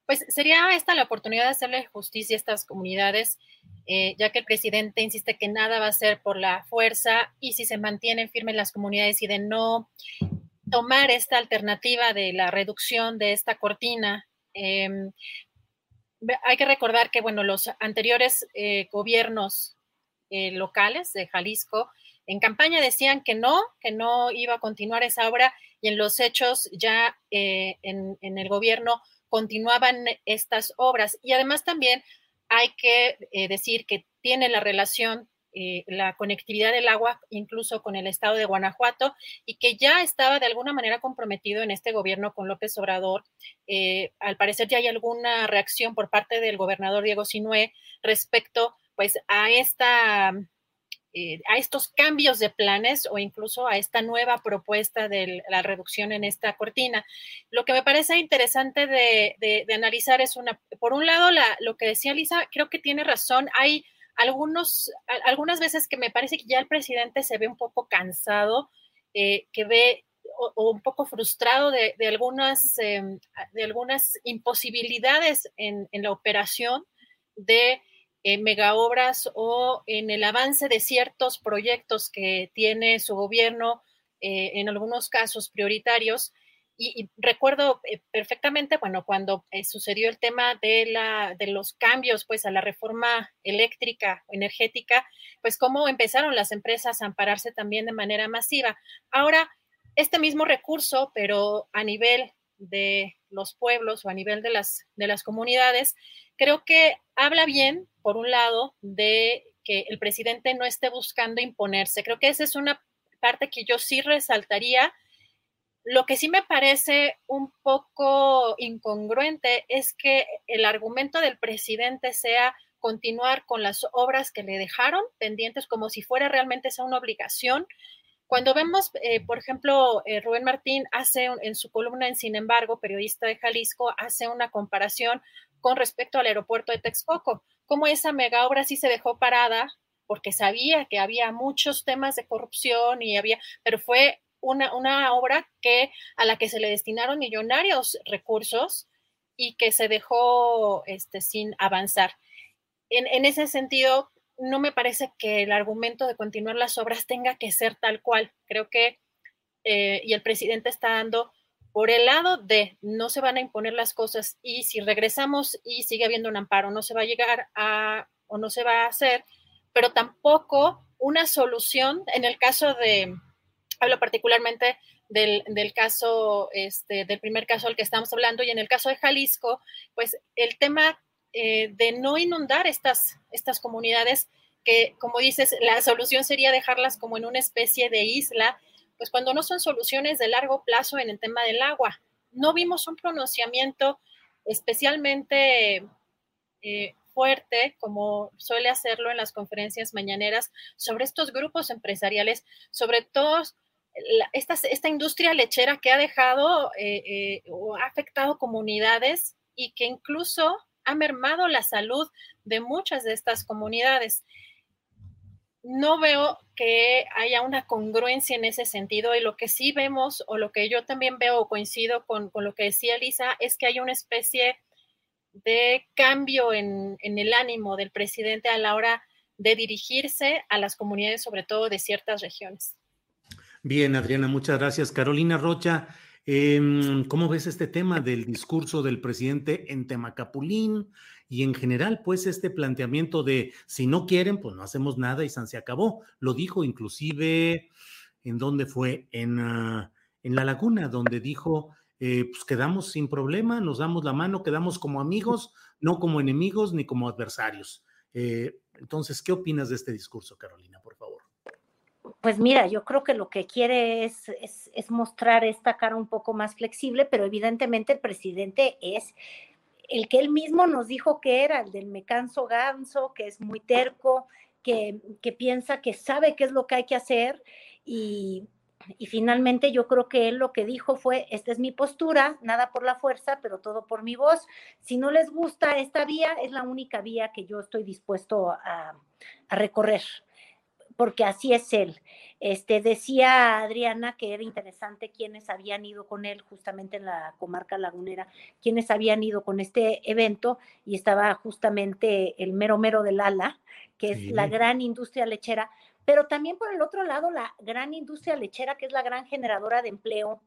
Pues 0.05 0.23
sería 0.29 0.75
esta 0.75 0.93
la 0.93 1.03
oportunidad 1.03 1.45
de 1.45 1.49
hacerle 1.49 1.87
justicia 1.87 2.35
a 2.35 2.37
estas 2.37 2.65
comunidades, 2.65 3.39
eh, 3.87 4.15
ya 4.19 4.31
que 4.31 4.39
el 4.39 4.45
presidente 4.45 5.01
insiste 5.01 5.37
que 5.37 5.47
nada 5.47 5.79
va 5.79 5.87
a 5.87 5.93
ser 5.93 6.21
por 6.21 6.37
la 6.37 6.63
fuerza 6.65 7.33
y 7.39 7.53
si 7.53 7.65
se 7.65 7.79
mantienen 7.79 8.29
firmes 8.29 8.55
las 8.55 8.71
comunidades 8.71 9.21
y 9.23 9.27
de 9.27 9.39
no 9.39 9.89
tomar 10.69 11.09
esta 11.09 11.37
alternativa 11.37 12.13
de 12.13 12.33
la 12.33 12.51
reducción 12.51 13.17
de 13.17 13.33
esta 13.33 13.55
cortina. 13.55 14.27
Em, 14.53 15.11
hay 16.43 16.57
que 16.57 16.65
recordar 16.65 17.09
que, 17.09 17.21
bueno, 17.21 17.43
los 17.43 17.69
anteriores 17.79 18.47
eh, 18.53 18.87
gobiernos 18.91 19.75
eh, 20.29 20.51
locales 20.51 21.13
de 21.13 21.27
Jalisco 21.27 21.89
en 22.27 22.39
campaña 22.39 22.81
decían 22.81 23.23
que 23.23 23.35
no, 23.35 23.59
que 23.79 23.91
no 23.91 24.31
iba 24.31 24.55
a 24.55 24.59
continuar 24.59 25.03
esa 25.03 25.27
obra 25.29 25.53
y 25.81 25.87
en 25.87 25.97
los 25.97 26.19
hechos 26.19 26.69
ya 26.71 27.15
en, 27.29 28.17
en 28.21 28.37
el 28.39 28.49
gobierno 28.49 29.01
continuaban 29.29 30.05
estas 30.25 30.73
obras. 30.77 31.17
Y 31.21 31.33
además 31.33 31.63
también 31.63 32.03
hay 32.49 32.69
que 32.77 33.17
eh, 33.31 33.47
decir 33.47 33.85
que 33.85 34.05
tiene 34.21 34.49
la 34.49 34.59
relación, 34.59 35.29
eh, 35.53 35.83
la 35.87 36.15
conectividad 36.15 36.71
del 36.71 36.87
agua 36.87 37.19
incluso 37.29 37.81
con 37.81 37.95
el 37.95 38.07
estado 38.07 38.35
de 38.35 38.45
Guanajuato 38.45 39.13
y 39.45 39.55
que 39.55 39.77
ya 39.77 40.01
estaba 40.01 40.39
de 40.39 40.45
alguna 40.45 40.73
manera 40.73 40.99
comprometido 40.99 41.63
en 41.63 41.71
este 41.71 41.91
gobierno 41.91 42.33
con 42.33 42.47
López 42.47 42.77
Obrador. 42.77 43.23
Eh, 43.67 44.11
al 44.19 44.37
parecer 44.37 44.67
ya 44.67 44.77
hay 44.77 44.87
alguna 44.87 45.47
reacción 45.47 45.95
por 45.95 46.09
parte 46.09 46.39
del 46.39 46.57
gobernador 46.57 47.03
Diego 47.03 47.25
Sinué 47.25 47.73
respecto 48.03 48.75
pues 48.95 49.17
a 49.27 49.49
esta 49.49 50.33
eh, 51.17 51.39
a 51.47 51.57
estos 51.57 51.87
cambios 51.87 52.39
de 52.39 52.49
planes 52.49 53.07
o 53.09 53.17
incluso 53.17 53.67
a 53.67 53.77
esta 53.77 54.01
nueva 54.01 54.43
propuesta 54.43 55.07
de 55.07 55.41
la 55.49 55.61
reducción 55.61 56.11
en 56.11 56.25
esta 56.25 56.57
cortina. 56.57 57.05
Lo 57.51 57.63
que 57.63 57.71
me 57.71 57.83
parece 57.83 58.17
interesante 58.17 58.85
de, 58.85 59.65
analizar 59.73 60.19
es 60.19 60.35
una, 60.35 60.59
por 60.77 60.91
un 60.91 61.05
lado, 61.05 61.29
lo 61.61 61.77
que 61.77 61.87
decía 61.87 62.13
Lisa, 62.13 62.49
creo 62.51 62.69
que 62.69 62.79
tiene 62.79 63.05
razón, 63.05 63.47
hay 63.57 63.85
algunos, 64.17 64.91
algunas 65.23 65.61
veces 65.61 65.87
que 65.87 65.95
me 65.95 66.11
parece 66.11 66.37
que 66.37 66.47
ya 66.47 66.59
el 66.59 66.67
presidente 66.67 67.23
se 67.23 67.37
ve 67.37 67.47
un 67.47 67.55
poco 67.55 67.87
cansado, 67.87 68.69
eh, 69.13 69.47
que 69.53 69.63
ve 69.63 70.03
o, 70.37 70.71
un 70.71 70.81
poco 70.81 71.05
frustrado 71.05 71.71
de, 71.71 71.95
algunas, 72.09 72.77
em, 72.77 73.21
de 73.53 73.63
algunas 73.63 74.19
imposibilidades 74.25 75.49
en 75.55 75.87
la 75.93 76.11
operación 76.11 76.83
de 77.37 77.81
en 78.25 78.41
megaobras 78.41 79.29
o 79.35 79.83
en 79.85 80.09
el 80.09 80.23
avance 80.23 80.67
de 80.67 80.79
ciertos 80.79 81.37
proyectos 81.37 82.09
que 82.09 82.51
tiene 82.55 82.99
su 82.99 83.15
gobierno, 83.15 83.83
eh, 84.19 84.59
en 84.59 84.67
algunos 84.67 85.09
casos 85.09 85.51
prioritarios. 85.51 86.33
Y, 86.75 87.11
recuerdo 87.17 87.81
eh, 87.83 88.01
perfectamente, 88.11 88.77
bueno, 88.77 89.05
cuando 89.05 89.45
eh, 89.51 89.63
sucedió 89.63 90.09
el 90.09 90.17
tema 90.17 90.55
de, 90.59 90.87
la, 90.87 91.35
de 91.37 91.47
los 91.47 91.73
cambios, 91.73 92.25
pues 92.25 92.47
a 92.47 92.51
la 92.51 92.61
reforma 92.61 93.31
eléctrica, 93.43 94.25
energética, 94.27 95.07
pues 95.43 95.59
cómo 95.59 95.87
empezaron 95.87 96.35
las 96.35 96.51
empresas 96.51 97.03
a 97.03 97.05
ampararse 97.05 97.51
también 97.51 97.85
de 97.85 97.91
manera 97.91 98.27
masiva. 98.27 98.75
Ahora, 99.11 99.51
este 99.95 100.17
mismo 100.17 100.45
recurso, 100.45 101.11
pero 101.13 101.69
a 101.73 101.83
nivel 101.83 102.31
de 102.57 103.17
los 103.29 103.53
pueblos 103.53 104.03
o 104.03 104.09
a 104.09 104.15
nivel 104.15 104.41
de 104.41 104.49
las, 104.49 104.87
de 104.95 105.05
las 105.05 105.21
comunidades, 105.21 105.95
creo 106.37 106.63
que 106.65 106.97
habla 107.15 107.45
bien, 107.45 107.87
por 108.01 108.17
un 108.17 108.29
lado, 108.29 108.75
de 108.81 109.43
que 109.63 109.85
el 109.89 109.99
presidente 109.99 110.53
no 110.53 110.65
esté 110.65 110.89
buscando 110.89 111.41
imponerse. 111.41 112.03
Creo 112.03 112.19
que 112.19 112.29
esa 112.29 112.43
es 112.43 112.55
una 112.55 112.81
parte 113.19 113.49
que 113.49 113.65
yo 113.65 113.79
sí 113.79 114.01
resaltaría. 114.01 114.93
Lo 115.83 116.05
que 116.05 116.17
sí 116.17 116.29
me 116.29 116.43
parece 116.43 117.17
un 117.27 117.51
poco 117.63 118.55
incongruente 118.57 119.65
es 119.67 119.93
que 119.93 120.27
el 120.47 120.65
argumento 120.65 121.19
del 121.19 121.37
presidente 121.37 122.13
sea 122.13 122.55
continuar 122.79 123.45
con 123.45 123.63
las 123.63 123.85
obras 123.93 124.31
que 124.31 124.43
le 124.43 124.59
dejaron 124.59 125.03
pendientes 125.17 125.65
como 125.65 125.89
si 125.89 126.03
fuera 126.03 126.29
realmente 126.29 126.67
esa 126.67 126.83
una 126.83 126.99
obligación 126.99 127.67
cuando 128.27 128.55
vemos, 128.55 128.91
eh, 129.03 129.23
por 129.23 129.37
ejemplo, 129.37 130.01
eh, 130.05 130.19
Rubén 130.19 130.43
Martín 130.43 130.85
hace 130.91 131.25
en 131.25 131.55
su 131.55 131.69
columna 131.69 132.07
en 132.07 132.15
Sin 132.15 132.35
embargo, 132.35 132.79
periodista 132.79 133.27
de 133.27 133.37
Jalisco, 133.37 133.93
hace 133.97 134.27
una 134.27 134.49
comparación 134.49 135.21
con 135.65 135.77
respecto 135.77 136.19
al 136.19 136.27
aeropuerto 136.27 136.71
de 136.71 136.77
Texcoco, 136.77 137.43
cómo 137.65 137.87
esa 137.87 138.11
mega 138.11 138.45
obra 138.45 138.65
sí 138.65 138.77
se 138.77 138.87
dejó 138.87 139.17
parada 139.17 139.73
porque 140.05 140.31
sabía 140.31 140.85
que 140.85 140.99
había 140.99 141.31
muchos 141.31 141.83
temas 141.83 142.15
de 142.15 142.27
corrupción 142.27 143.01
y 143.01 143.17
había, 143.17 143.39
pero 143.63 143.79
fue 143.79 144.21
una, 144.41 144.75
una 144.75 145.11
obra 145.15 145.49
que 145.61 145.91
a 146.17 146.25
la 146.25 146.37
que 146.37 146.49
se 146.49 146.59
le 146.59 146.69
destinaron 146.69 147.17
millonarios 147.17 147.97
recursos 148.05 148.87
y 149.35 149.55
que 149.55 149.71
se 149.71 149.87
dejó 149.87 150.83
este, 150.85 151.19
sin 151.19 151.55
avanzar. 151.57 152.11
En, 152.91 153.07
en 153.07 153.25
ese 153.25 153.47
sentido, 153.47 154.11
no 154.37 154.59
me 154.59 154.71
parece 154.71 155.13
que 155.17 155.41
el 155.41 155.51
argumento 155.51 156.05
de 156.05 156.15
continuar 156.15 156.57
las 156.57 156.77
obras 156.77 157.07
tenga 157.07 157.37
que 157.37 157.51
ser 157.51 157.73
tal 157.73 158.03
cual. 158.03 158.31
Creo 158.45 158.69
que, 158.69 158.99
eh, 159.63 159.99
y 160.03 160.13
el 160.13 160.21
presidente 160.21 160.69
está 160.69 160.89
dando 160.89 161.31
por 161.75 161.91
el 161.91 162.05
lado 162.05 162.37
de 162.37 162.77
no 162.81 163.09
se 163.09 163.19
van 163.19 163.35
a 163.35 163.41
imponer 163.41 163.73
las 163.73 163.93
cosas 163.93 164.37
y 164.41 164.63
si 164.63 164.79
regresamos 164.79 165.59
y 165.65 165.83
sigue 165.83 166.05
habiendo 166.05 166.29
un 166.29 166.37
amparo, 166.37 166.71
no 166.71 166.81
se 166.81 166.93
va 166.93 167.01
a 167.01 167.05
llegar 167.05 167.49
a 167.53 168.07
o 168.27 168.37
no 168.37 168.49
se 168.49 168.63
va 168.63 168.83
a 168.83 168.87
hacer, 168.87 169.25
pero 169.73 169.91
tampoco 169.91 170.87
una 170.99 171.27
solución 171.27 172.01
en 172.13 172.23
el 172.23 172.37
caso 172.37 172.75
de, 172.75 173.13
hablo 173.81 173.99
particularmente 173.99 174.77
del, 175.09 175.43
caso, 175.75 176.47
este, 176.53 177.03
del 177.03 177.19
primer 177.19 177.45
caso 177.45 177.67
al 177.67 177.75
que 177.75 177.83
estamos 177.83 178.13
hablando 178.13 178.41
y 178.41 178.51
en 178.51 178.59
el 178.59 178.69
caso 178.69 178.87
de 178.87 178.95
Jalisco, 178.95 179.59
pues 179.95 180.15
el 180.37 180.57
tema 180.57 180.97
eh, 181.33 181.71
de 181.73 181.91
no 181.91 182.17
inundar 182.17 182.67
estas, 182.67 183.17
estas 183.31 183.59
comunidades 183.59 184.29
que, 184.63 184.95
como 184.97 185.19
dices, 185.19 185.53
la 185.59 185.81
solución 185.81 186.23
sería 186.23 186.53
dejarlas 186.53 186.97
como 186.97 187.17
en 187.17 187.25
una 187.25 187.39
especie 187.39 187.89
de 187.89 188.05
isla, 188.05 188.57
pues 188.97 189.09
cuando 189.09 189.33
no 189.33 189.43
son 189.43 189.59
soluciones 189.59 190.17
de 190.19 190.27
largo 190.27 190.63
plazo 190.63 190.97
en 190.97 191.09
el 191.09 191.19
tema 191.19 191.43
del 191.43 191.61
agua. 191.61 192.01
No 192.31 192.53
vimos 192.53 192.87
un 192.87 192.95
pronunciamiento 192.95 193.99
especialmente 194.45 195.87
eh, 196.61 196.95
fuerte, 197.13 197.75
como 197.79 198.31
suele 198.37 198.69
hacerlo 198.69 199.09
en 199.09 199.17
las 199.17 199.31
conferencias 199.31 199.93
mañaneras, 199.93 200.51
sobre 200.75 201.05
estos 201.05 201.31
grupos 201.31 201.69
empresariales, 201.69 202.45
sobre 202.71 203.01
todo 203.01 203.41
esta, 204.33 204.89
industria 204.89 205.33
lechera 205.33 205.77
que 205.77 205.91
ha 205.91 205.97
dejado 205.97 206.71
eh, 206.77 207.41
o 207.49 207.77
ha 207.77 207.85
afectado 207.85 208.37
comunidades 208.37 209.35
y 209.55 209.71
que 209.71 209.85
incluso 209.85 210.57
ha 210.85 210.95
mermado 210.95 211.47
la 211.47 211.63
salud 211.63 212.09
de 212.43 212.59
muchas 212.59 213.03
de 213.03 213.13
estas 213.13 213.43
comunidades. 213.43 214.23
No 215.67 215.99
veo 215.99 216.37
que 216.55 217.05
haya 217.15 217.41
una 217.41 217.65
congruencia 217.65 218.35
en 218.35 218.45
ese 218.45 218.65
sentido 218.65 219.15
y 219.15 219.21
lo 219.21 219.35
que 219.35 219.47
sí 219.47 219.71
vemos 219.71 220.23
o 220.27 220.37
lo 220.37 220.51
que 220.51 220.69
yo 220.69 220.85
también 220.85 221.17
veo 221.17 221.39
o 221.39 221.47
coincido 221.47 222.05
con, 222.05 222.31
lo 222.33 222.53
que 222.53 222.65
decía 222.65 222.97
Lisa 222.97 223.35
es 223.39 223.57
que 223.57 223.65
hay 223.65 223.79
una 223.79 223.91
especie 223.91 224.57
de 225.33 225.85
cambio 225.95 226.53
en, 226.53 226.97
en 226.99 227.17
el 227.17 227.33
ánimo 227.33 227.77
del 227.77 227.91
presidente 227.91 228.49
a 228.49 228.57
la 228.57 228.75
hora 228.75 229.03
de 229.37 229.55
dirigirse 229.55 230.43
a 230.49 230.59
las 230.59 230.75
comunidades, 230.75 231.23
sobre 231.23 231.43
todo 231.43 231.67
de 231.67 231.79
ciertas 231.79 232.21
regiones. 232.21 232.75
Bien, 233.63 233.95
Adriana, 233.95 234.27
muchas 234.27 234.59
gracias. 234.59 234.91
Carolina 234.91 235.37
Rocha, 235.37 235.89
Em, 236.27 237.05
¿Cómo 237.05 237.29
ves 237.29 237.45
este 237.45 237.67
tema 237.67 237.99
del 237.99 238.25
discurso 238.25 238.81
del 238.81 238.99
presidente 238.99 239.71
en 239.71 239.85
Temacapulín 239.85 240.91
y 241.27 241.43
en 241.43 241.53
general, 241.53 242.01
pues 242.03 242.27
este 242.27 242.49
planteamiento 242.49 243.23
de 243.23 243.53
si 243.65 243.87
no 243.87 244.05
quieren, 244.05 244.39
pues 244.39 244.55
no 244.55 244.63
hacemos 244.63 244.97
nada 244.97 245.23
y 245.23 245.29
se 245.29 245.57
acabó? 245.57 246.03
Lo 246.19 246.33
dijo 246.33 246.63
inclusive 246.63 247.69
en 248.23 248.37
dónde 248.37 248.65
fue, 248.65 249.07
en, 249.11 249.39
ah, 249.39 249.91
en 250.23 250.35
La 250.35 250.43
Laguna, 250.43 250.87
donde 250.87 251.19
dijo, 251.19 251.75
eh, 251.99 252.25
pues 252.31 252.45
quedamos 252.45 252.91
sin 252.91 253.07
problema, 253.07 253.61
nos 253.61 253.79
damos 253.79 254.03
la 254.03 254.13
mano, 254.13 254.43
quedamos 254.43 254.79
como 254.79 255.01
amigos, 255.01 255.53
no 255.79 255.99
como 255.99 256.19
enemigos 256.19 256.73
ni 256.73 256.85
como 256.85 257.07
adversarios. 257.07 257.83
Eh, 258.13 258.59
entonces, 258.73 259.21
¿qué 259.21 259.31
opinas 259.31 259.69
de 259.69 259.75
este 259.75 259.91
discurso, 259.91 260.37
Carolina, 260.37 260.79
por 260.83 260.95
favor? 260.95 261.25
pues 262.21 262.39
mira, 262.39 262.65
yo 262.65 262.83
creo 262.83 263.03
que 263.03 263.13
lo 263.13 263.29
que 263.29 263.45
quiere 263.45 264.03
es, 264.03 264.29
es, 264.73 264.89
mostrar 264.89 265.43
esta 265.43 265.77
cara 265.77 265.95
un 265.95 266.07
poco 266.07 266.33
más 266.33 266.55
flexible, 266.55 267.05
pero 267.05 267.25
evidentemente 267.25 267.93
el 267.93 267.99
presidente 267.99 268.77
es 268.81 269.13
el 269.89 270.07
que 270.07 270.19
él 270.19 270.29
mismo 270.29 270.67
nos 270.67 270.87
dijo 270.87 271.21
que 271.21 271.43
era, 271.43 271.61
el 271.61 271.71
del 271.71 271.87
me 271.87 272.03
canso 272.03 272.47
ganso, 272.47 273.13
que 273.13 273.27
es 273.27 273.41
muy 273.41 273.59
terco, 273.59 274.27
que, 274.63 274.99
que 275.21 275.31
piensa 275.31 275.81
que 275.81 275.93
sabe 275.93 276.35
qué 276.35 276.43
es 276.43 276.51
lo 276.51 276.67
que 276.67 276.75
hay 276.75 276.85
que 276.85 276.95
hacer 276.95 277.43
y, 277.83 278.47
y 278.97 279.07
finalmente 279.07 279.71
yo 279.71 279.87
creo 279.87 280.09
que 280.09 280.27
él 280.27 280.35
lo 280.35 280.53
que 280.53 280.65
dijo 280.65 280.95
fue, 280.95 281.27
esta 281.29 281.51
es 281.51 281.59
mi 281.59 281.71
postura, 281.71 282.37
nada 282.41 282.71
por 282.71 282.83
la 282.83 282.95
fuerza, 282.95 283.39
pero 283.41 283.59
todo 283.59 283.85
por 283.85 284.03
mi 284.03 284.15
voz. 284.15 284.47
Si 284.81 284.97
no 284.97 285.11
les 285.11 285.29
gusta 285.29 285.77
esta 285.77 286.05
vía, 286.05 286.33
es 286.41 286.51
la 286.51 286.63
única 286.63 287.01
vía 287.01 287.31
que 287.33 287.45
yo 287.45 287.59
estoy 287.59 287.83
dispuesto 287.83 288.51
a, 288.51 288.95
a 289.49 289.55
recorrer 289.55 290.01
porque 290.95 291.23
así 291.23 291.53
es 291.53 291.73
él. 291.73 291.99
Este, 292.39 292.81
decía 292.81 293.59
Adriana 293.59 294.17
que 294.17 294.33
era 294.33 294.43
interesante 294.43 295.09
quienes 295.09 295.49
habían 295.49 295.85
ido 295.85 296.05
con 296.05 296.25
él 296.25 296.41
justamente 296.41 296.97
en 296.97 297.05
la 297.05 297.33
comarca 297.37 297.77
lagunera, 297.77 298.27
quienes 298.61 298.91
habían 298.91 299.23
ido 299.23 299.43
con 299.43 299.59
este 299.59 300.09
evento 300.09 300.59
y 300.85 300.95
estaba 300.95 301.33
justamente 301.35 302.35
el 302.41 302.53
mero 302.53 302.77
mero 302.77 303.03
del 303.03 303.21
ala, 303.21 303.59
que 303.97 304.11
es 304.11 304.31
la 304.31 304.47
gran 304.47 304.81
industria 304.81 305.25
lechera, 305.25 305.71
pero 306.03 306.27
también 306.27 306.57
por 306.57 306.73
el 306.73 306.81
otro 306.81 307.03
lado 307.03 307.31
la 307.31 307.55
gran 307.59 307.93
industria 307.93 308.35
lechera, 308.35 308.75
que 308.75 308.85
es 308.85 308.91
la 308.91 309.01
gran 309.01 309.25
generadora 309.25 309.81
de 309.81 309.89
empleo 309.89 310.41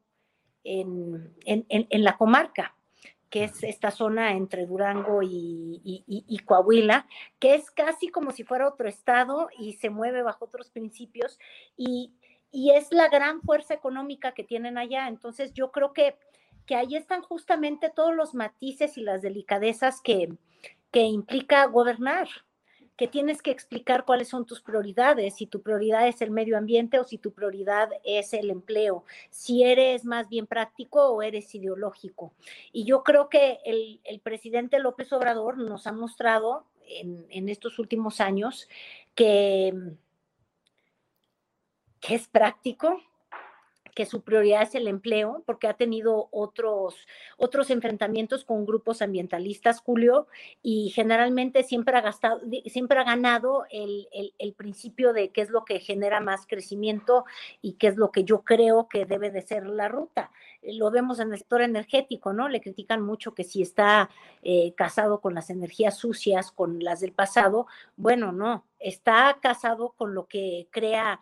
en, 0.63 1.33
en 1.45 2.03
la 2.03 2.17
comarca 2.17 2.75
que 3.29 3.43
es 3.43 3.63
esta 3.63 3.91
zona 3.91 4.31
entre 4.31 4.65
Durango 4.65 5.21
y, 5.21 6.41
Coahuila, 6.45 7.07
que 7.39 7.55
es 7.55 7.69
casi 7.71 8.09
como 8.09 8.31
si 8.31 8.43
fuera 8.43 8.67
otro 8.67 8.89
estado 8.89 9.49
y 9.57 9.73
se 9.73 9.89
mueve 9.89 10.23
bajo 10.23 10.45
otros 10.45 10.69
principios 10.69 11.39
y, 11.77 12.13
es 12.51 12.91
la 12.91 13.09
gran 13.09 13.41
fuerza 13.43 13.75
económica 13.75 14.31
que 14.31 14.43
tienen 14.43 14.79
allá. 14.79 15.07
Entonces 15.07 15.53
yo 15.53 15.71
creo 15.71 15.93
que, 15.93 16.17
que 16.65 16.75
ahí 16.75 16.95
están 16.95 17.21
justamente 17.21 17.91
todos 17.91 18.15
los 18.15 18.33
matices 18.33 18.97
y 18.97 19.01
las 19.01 19.21
delicadezas 19.21 20.01
que, 20.01 20.29
que 20.91 21.03
implica 21.03 21.63
gobernar 21.65 22.27
que 22.99 23.07
tienes 23.07 23.41
que 23.41 23.51
explicar 23.51 24.03
cuáles 24.03 24.27
son 24.27 24.45
tus 24.45 24.59
prioridades, 24.59 25.35
si 25.35 25.45
tu 25.45 25.61
prioridad 25.61 26.05
es 26.09 26.21
el 26.21 26.31
medio 26.31 26.57
ambiente 26.57 26.99
o 26.99 27.05
si 27.05 27.17
tu 27.17 27.31
prioridad 27.31 27.89
es 28.03 28.33
el 28.33 28.49
empleo, 28.49 29.05
si 29.29 29.63
eres 29.63 30.03
más 30.03 30.27
bien 30.27 30.47
práctico 30.47 31.07
o 31.07 31.21
eres 31.21 31.55
ideológico. 31.55 32.33
Y 32.73 32.83
yo 32.83 33.01
creo 33.03 33.29
que 33.29 33.59
el, 33.63 34.19
presidente 34.21 34.79
López 34.79 35.13
Obrador 35.13 35.57
nos 35.57 35.87
ha 35.87 35.93
mostrado 35.93 36.65
en, 36.89 37.47
estos 37.47 37.79
últimos 37.79 38.19
años 38.19 38.67
que 39.15 39.73
es 42.01 42.27
práctico, 42.27 43.01
que 43.99 44.05
su 44.05 44.21
prioridad 44.21 44.61
es 44.61 44.75
el 44.75 44.87
empleo, 44.87 45.43
porque 45.45 45.67
ha 45.67 45.73
tenido 45.73 46.29
otros, 46.31 46.95
otros 47.35 47.69
enfrentamientos 47.69 48.45
con 48.45 48.65
grupos 48.65 49.01
ambientalistas, 49.01 49.81
Julio, 49.81 50.27
y 50.63 50.91
generalmente 50.91 51.63
siempre 51.63 51.97
ha, 51.97 51.99
gastado, 51.99 52.39
siempre 52.67 52.97
ha 52.97 53.03
ganado 53.03 53.65
el, 53.69 54.07
el, 54.39 54.53
principio 54.53 55.11
de 55.11 55.31
qué 55.31 55.41
es 55.41 55.49
lo 55.49 55.65
que 55.65 55.81
genera 55.81 56.21
más 56.21 56.47
crecimiento 56.47 57.25
y 57.61 57.73
qué 57.73 57.87
es 57.87 57.97
lo 57.97 58.09
que 58.13 58.23
yo 58.23 58.43
creo 58.45 58.87
que 58.87 59.05
debe 59.05 59.31
de 59.31 59.41
ser 59.41 59.67
la 59.67 59.89
ruta. 59.89 60.31
Lo 60.63 60.91
vemos 60.91 61.19
en 61.19 61.33
el 61.33 61.37
sector 61.37 61.61
energético, 61.61 62.31
¿no? 62.31 62.47
Le 62.47 62.61
critican 62.61 63.01
mucho 63.01 63.33
que 63.33 63.43
si 63.43 63.61
está 63.61 64.09
eh, 64.43 64.73
casado 64.77 65.19
con 65.19 65.33
las 65.33 65.49
energías 65.49 65.97
sucias, 65.97 66.53
con 66.53 66.81
las 66.81 67.01
del 67.01 67.11
pasado, 67.11 67.67
bueno, 67.97 68.31
no, 68.31 68.63
está 68.79 69.39
casado 69.41 69.89
con 69.97 70.15
lo 70.15 70.27
que 70.27 70.69
crea 70.71 71.19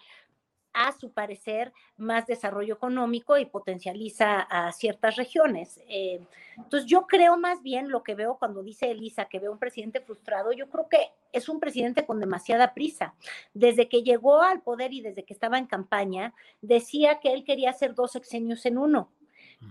a 0.78 0.92
su 0.92 1.12
parecer, 1.12 1.74
más 1.98 2.28
desarrollo 2.28 2.76
económico 2.76 3.36
y 3.38 3.46
potencializa 3.46 4.42
a 4.42 4.72
ciertas 4.72 5.16
regiones. 5.16 5.80
Eh, 5.90 6.22
entonces, 6.56 6.88
yo 6.88 7.08
creo 7.08 7.36
más 7.36 7.64
bien 7.64 7.90
lo 7.90 8.04
que 8.04 8.14
veo 8.14 8.38
cuando 8.38 8.62
dice 8.62 8.92
Elisa 8.92 9.26
que 9.26 9.40
veo 9.40 9.52
un 9.52 9.58
presidente 9.58 10.02
frustrado, 10.02 10.52
yo 10.52 10.70
creo 10.70 10.88
que 10.88 11.10
es 11.34 11.50
un 11.50 11.60
presidente 11.60 12.06
con 12.06 12.20
demasiada 12.20 12.76
prisa. 12.76 13.16
Desde 13.56 13.90
que 13.90 14.04
llegó 14.04 14.42
al 14.44 14.62
poder 14.62 14.94
y 14.94 15.02
desde 15.02 15.24
que 15.24 15.34
estaba 15.34 15.58
en 15.58 15.66
campaña, 15.66 16.36
decía 16.62 17.20
que 17.20 17.34
él 17.34 17.44
quería 17.44 17.72
hacer 17.72 17.96
dos 17.96 18.12
sexenios 18.12 18.66
en 18.68 18.78
uno 18.78 19.10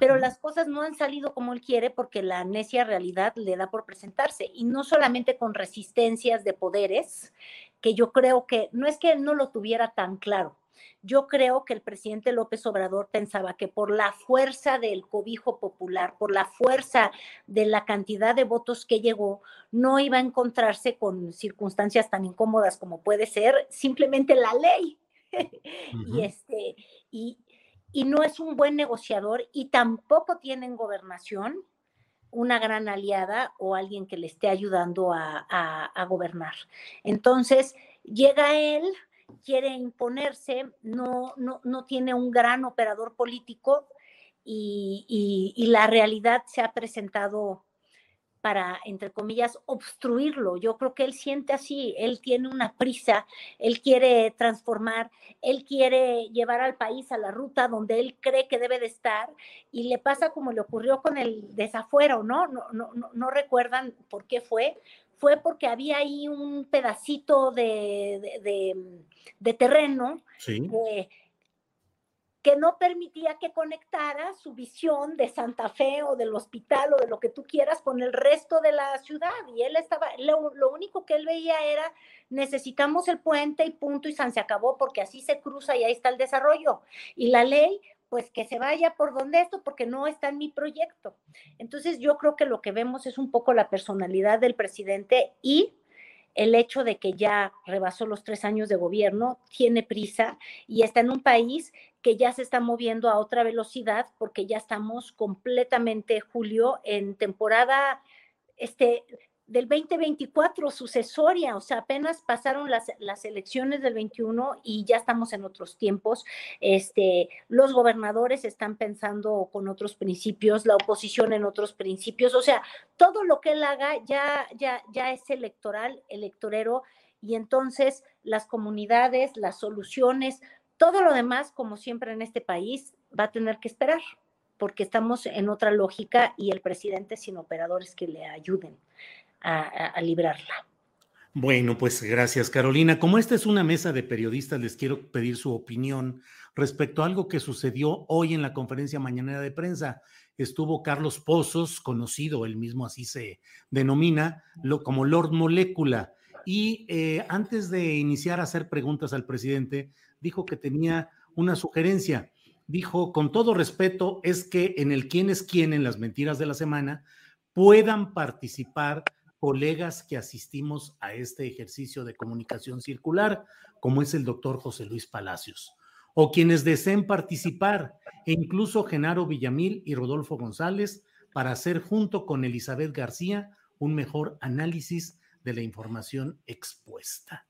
pero 0.00 0.16
las 0.16 0.38
cosas 0.38 0.66
no 0.66 0.82
han 0.82 0.94
salido 0.94 1.32
como 1.32 1.52
él 1.52 1.60
quiere 1.60 1.90
porque 1.90 2.22
la 2.22 2.42
necia 2.44 2.84
realidad 2.84 3.32
le 3.36 3.56
da 3.56 3.70
por 3.70 3.84
presentarse 3.84 4.50
y 4.52 4.64
no 4.64 4.82
solamente 4.82 5.36
con 5.36 5.54
resistencias 5.54 6.42
de 6.42 6.54
poderes, 6.54 7.32
que 7.80 7.94
yo 7.94 8.10
creo 8.10 8.46
que 8.46 8.68
no 8.72 8.88
es 8.88 8.98
que 8.98 9.12
él 9.12 9.22
no 9.22 9.34
lo 9.34 9.50
tuviera 9.50 9.92
tan 9.94 10.16
claro, 10.16 10.56
yo 11.02 11.26
creo 11.26 11.64
que 11.64 11.74
el 11.74 11.80
presidente 11.80 12.32
López 12.32 12.66
Obrador 12.66 13.08
pensaba 13.10 13.56
que 13.56 13.68
por 13.68 13.90
la 13.90 14.12
fuerza 14.12 14.78
del 14.78 15.06
cobijo 15.06 15.58
popular, 15.58 16.16
por 16.18 16.32
la 16.32 16.46
fuerza 16.46 17.10
de 17.46 17.66
la 17.66 17.84
cantidad 17.84 18.34
de 18.34 18.44
votos 18.44 18.86
que 18.86 19.00
llegó, 19.00 19.42
no 19.70 19.98
iba 19.98 20.18
a 20.18 20.20
encontrarse 20.20 20.96
con 20.96 21.32
circunstancias 21.32 22.10
tan 22.10 22.24
incómodas 22.24 22.76
como 22.76 23.02
puede 23.02 23.26
ser 23.26 23.66
simplemente 23.70 24.34
la 24.34 24.52
ley. 24.54 24.98
y 26.08 26.22
este, 26.22 26.76
y, 27.10 27.38
no 28.04 28.22
es 28.22 28.40
un 28.40 28.56
buen 28.56 28.76
negociador 28.76 29.48
y 29.52 29.66
tampoco 29.66 30.36
tiene 30.38 30.66
en 30.66 30.76
gobernación 30.76 31.62
una 32.30 32.58
gran 32.58 32.90
aliada 32.90 33.54
o 33.58 33.74
alguien 33.74 34.06
que 34.06 34.18
le 34.18 34.26
esté 34.26 34.50
ayudando 34.50 35.14
a, 35.14 35.46
a 35.48 36.04
gobernar. 36.04 36.54
Entonces, 37.04 37.74
llega 38.02 38.58
él, 38.58 38.84
quiere 39.44 39.68
imponerse, 39.68 40.66
no, 40.82 41.34
no, 41.36 41.60
no 41.64 41.84
tiene 41.84 42.14
un 42.14 42.30
gran 42.30 42.64
operador 42.64 43.14
político 43.14 43.86
y, 44.44 45.66
la 45.68 45.86
realidad 45.86 46.42
se 46.46 46.60
ha 46.60 46.72
presentado 46.72 47.64
para, 48.40 48.78
entre 48.84 49.10
comillas, 49.10 49.58
obstruirlo. 49.66 50.56
Yo 50.56 50.78
creo 50.78 50.94
que 50.94 51.02
él 51.02 51.14
siente 51.14 51.52
así, 51.52 51.96
él 51.98 52.20
tiene 52.20 52.48
una 52.48 52.74
prisa, 52.74 53.26
él 53.58 53.80
quiere 53.80 54.30
transformar, 54.30 55.10
él 55.42 55.64
quiere 55.64 56.28
llevar 56.28 56.60
al 56.60 56.76
país 56.76 57.10
a 57.10 57.18
la 57.18 57.32
ruta 57.32 57.66
donde 57.66 57.98
él 57.98 58.16
cree 58.20 58.46
que 58.46 58.60
debe 58.60 58.78
de 58.78 58.86
estar 58.86 59.30
y 59.72 59.88
le 59.88 59.98
pasa 59.98 60.30
como 60.30 60.52
le 60.52 60.60
ocurrió 60.60 61.02
con 61.02 61.18
el 61.18 61.56
desafuero, 61.56 62.22
¿no? 62.22 62.46
No, 62.46 62.70
no, 62.72 62.92
no, 62.94 63.10
no 63.14 63.30
recuerdan 63.30 63.94
por 64.08 64.26
qué 64.26 64.40
fue, 64.40 64.80
fue 65.18 65.36
porque 65.38 65.66
había 65.66 65.98
ahí 65.98 66.28
un 66.28 66.64
pedacito 66.64 67.50
de, 67.50 68.40
de, 69.40 69.54
terreno 69.54 70.22
que 72.46 72.54
no 72.54 72.78
permitía 72.78 73.38
que 73.40 73.52
conectara 73.52 74.32
su 74.34 74.54
visión 74.54 75.16
de 75.16 75.28
Santa 75.28 75.68
Fe 75.68 76.04
o 76.04 76.14
del 76.14 76.32
hospital 76.32 76.94
o 76.94 76.96
de 76.96 77.08
lo 77.08 77.18
que 77.18 77.28
tú 77.28 77.42
quieras 77.42 77.82
con 77.82 78.00
el 78.00 78.12
resto 78.12 78.60
de 78.60 78.70
la 78.70 78.96
ciudad. 78.98 79.32
Y 79.52 79.62
él 79.62 79.74
estaba, 79.74 80.06
lo, 80.18 80.54
lo 80.54 80.70
único 80.70 81.04
que 81.04 81.14
él 81.14 81.26
veía 81.26 81.64
era, 81.64 81.92
necesitamos 82.30 83.08
el 83.08 83.18
puente 83.18 83.64
y 83.64 83.70
punto 83.70 84.08
y 84.08 84.12
se 84.12 84.38
acabó 84.38 84.76
porque 84.76 85.02
así 85.02 85.22
se 85.22 85.40
cruza 85.40 85.76
y 85.76 85.82
ahí 85.82 85.90
está 85.90 86.08
el 86.08 86.18
desarrollo. 86.18 86.82
Y 87.16 87.30
la 87.30 87.42
ley 87.42 87.80
pues 88.08 88.30
que 88.30 88.44
se 88.44 88.58
vaya 88.58 88.94
por 88.94 89.14
donde 89.14 89.40
esto, 89.40 89.62
porque 89.62 89.86
no 89.86 90.06
está 90.06 90.28
en 90.28 90.38
mi 90.38 90.48
proyecto. 90.48 91.16
Entonces 91.58 91.98
yo 91.98 92.16
creo 92.18 92.36
que 92.36 92.44
lo 92.44 92.62
que 92.62 92.72
vemos 92.72 93.06
es 93.06 93.18
un 93.18 93.30
poco 93.30 93.52
la 93.52 93.68
personalidad 93.68 94.38
del 94.38 94.54
presidente 94.54 95.32
y 95.42 95.74
el 96.36 96.54
hecho 96.54 96.84
de 96.84 96.98
que 96.98 97.14
ya 97.14 97.52
rebasó 97.64 98.06
los 98.06 98.22
tres 98.22 98.44
años 98.44 98.68
de 98.68 98.76
gobierno, 98.76 99.40
tiene 99.56 99.82
prisa 99.82 100.38
y 100.66 100.82
está 100.82 101.00
en 101.00 101.10
un 101.10 101.22
país 101.22 101.72
que 102.02 102.16
ya 102.16 102.30
se 102.32 102.42
está 102.42 102.60
moviendo 102.60 103.08
a 103.08 103.18
otra 103.18 103.42
velocidad 103.42 104.06
porque 104.18 104.46
ya 104.46 104.58
estamos 104.58 105.12
completamente, 105.12 106.20
Julio, 106.20 106.78
en 106.84 107.16
temporada, 107.16 108.02
este, 108.58 109.02
del 109.46 109.68
2024 109.68 110.70
sucesoria, 110.70 111.56
o 111.56 111.60
sea, 111.60 111.78
apenas 111.78 112.22
pasaron 112.26 112.68
las, 112.68 112.90
las, 112.98 113.24
elecciones 113.24 113.80
del 113.80 113.94
21 113.94 114.60
y 114.64 114.84
ya 114.84 114.96
estamos 114.96 115.32
en 115.32 115.44
otros 115.44 115.76
tiempos. 115.76 116.24
Este, 116.60 117.28
los 117.48 117.72
gobernadores 117.72 118.44
están 118.44 118.76
pensando 118.76 119.48
con 119.52 119.68
otros 119.68 119.94
principios, 119.94 120.66
la 120.66 120.74
oposición 120.74 121.32
en 121.32 121.44
otros 121.44 121.72
principios, 121.72 122.34
o 122.34 122.42
sea, 122.42 122.62
todo 122.96 123.22
lo 123.22 123.40
que 123.40 123.52
él 123.52 123.62
haga 123.62 124.04
ya, 124.04 124.46
ya, 124.56 124.82
ya 124.92 125.12
es 125.12 125.28
electoral, 125.30 126.02
electorero, 126.08 126.82
y 127.22 127.36
entonces 127.36 128.02
las 128.24 128.46
comunidades, 128.46 129.36
las 129.36 129.60
soluciones, 129.60 130.40
todo 130.76 131.02
lo 131.02 131.14
demás, 131.14 131.52
como 131.52 131.76
siempre 131.76 132.12
en 132.12 132.20
este 132.20 132.40
país, 132.40 132.94
va 133.18 133.24
a 133.24 133.32
tener 133.32 133.58
que 133.58 133.68
esperar 133.68 134.00
porque 134.58 134.82
estamos 134.82 135.26
en 135.26 135.48
otra 135.48 135.70
lógica 135.70 136.34
y 136.36 136.50
el 136.50 136.60
presidente 136.60 137.16
sin 137.16 137.36
operadores 137.36 137.94
que 137.94 138.08
le 138.08 138.24
ayuden 138.24 138.78
a, 139.46 140.00
librarla. 140.00 140.66
Bueno, 141.32 141.78
pues 141.78 142.02
gracias 142.02 142.50
Carolina. 142.50 142.98
Como 142.98 143.18
esta 143.18 143.34
es 143.34 143.46
una 143.46 143.62
mesa 143.62 143.92
de 143.92 144.02
periodistas, 144.02 144.60
les 144.60 144.76
quiero 144.76 145.10
pedir 145.10 145.36
su 145.36 145.52
opinión 145.52 146.22
respecto 146.54 147.02
a 147.02 147.06
algo 147.06 147.28
que 147.28 147.40
sucedió 147.40 148.06
hoy 148.08 148.34
en 148.34 148.42
la 148.42 148.52
conferencia 148.52 148.98
mañanera 148.98 149.40
de 149.40 149.50
prensa. 149.50 150.00
Estuvo 150.38 150.82
Carlos 150.82 151.20
Pozos, 151.20 151.80
conocido, 151.80 152.44
él 152.44 152.56
mismo 152.56 152.86
así 152.86 153.04
se 153.04 153.40
denomina, 153.70 154.42
lo, 154.62 154.82
como 154.82 155.04
Lord 155.04 155.32
Molécula. 155.32 156.12
Y 156.44 156.86
eh, 156.88 157.24
antes 157.28 157.70
de 157.70 157.96
iniciar 157.96 158.40
a 158.40 158.44
hacer 158.44 158.68
preguntas 158.68 159.12
al 159.12 159.26
presidente, 159.26 159.90
dijo 160.20 160.46
que 160.46 160.56
tenía 160.56 161.10
una 161.34 161.56
sugerencia. 161.56 162.30
Dijo, 162.66 163.12
con 163.12 163.30
todo 163.30 163.54
respeto, 163.54 164.20
es 164.24 164.44
que 164.44 164.74
en 164.78 164.90
el 164.90 165.08
quién 165.08 165.30
es 165.30 165.42
quién 165.42 165.72
en 165.72 165.84
las 165.84 165.98
mentiras 165.98 166.38
de 166.38 166.46
la 166.46 166.54
semana 166.54 167.04
puedan 167.52 168.12
participar 168.12 169.04
colegas 169.38 170.02
que 170.02 170.16
asistimos 170.16 170.96
a 171.00 171.14
este 171.14 171.46
ejercicio 171.46 172.04
de 172.04 172.14
comunicación 172.14 172.80
circular, 172.80 173.44
como 173.80 174.02
es 174.02 174.14
el 174.14 174.24
doctor 174.24 174.58
José 174.58 174.86
Luis 174.86 175.06
Palacios, 175.06 175.74
o 176.14 176.30
quienes 176.32 176.64
deseen 176.64 177.06
participar, 177.06 177.94
e 178.26 178.32
incluso 178.32 178.84
Genaro 178.84 179.26
Villamil 179.26 179.82
y 179.84 179.94
Rodolfo 179.94 180.36
González, 180.36 181.04
para 181.32 181.52
hacer 181.52 181.80
junto 181.80 182.24
con 182.24 182.44
Elizabeth 182.44 182.96
García 182.96 183.50
un 183.78 183.94
mejor 183.94 184.38
análisis 184.40 185.18
de 185.44 185.52
la 185.52 185.62
información 185.62 186.40
expuesta. 186.46 187.46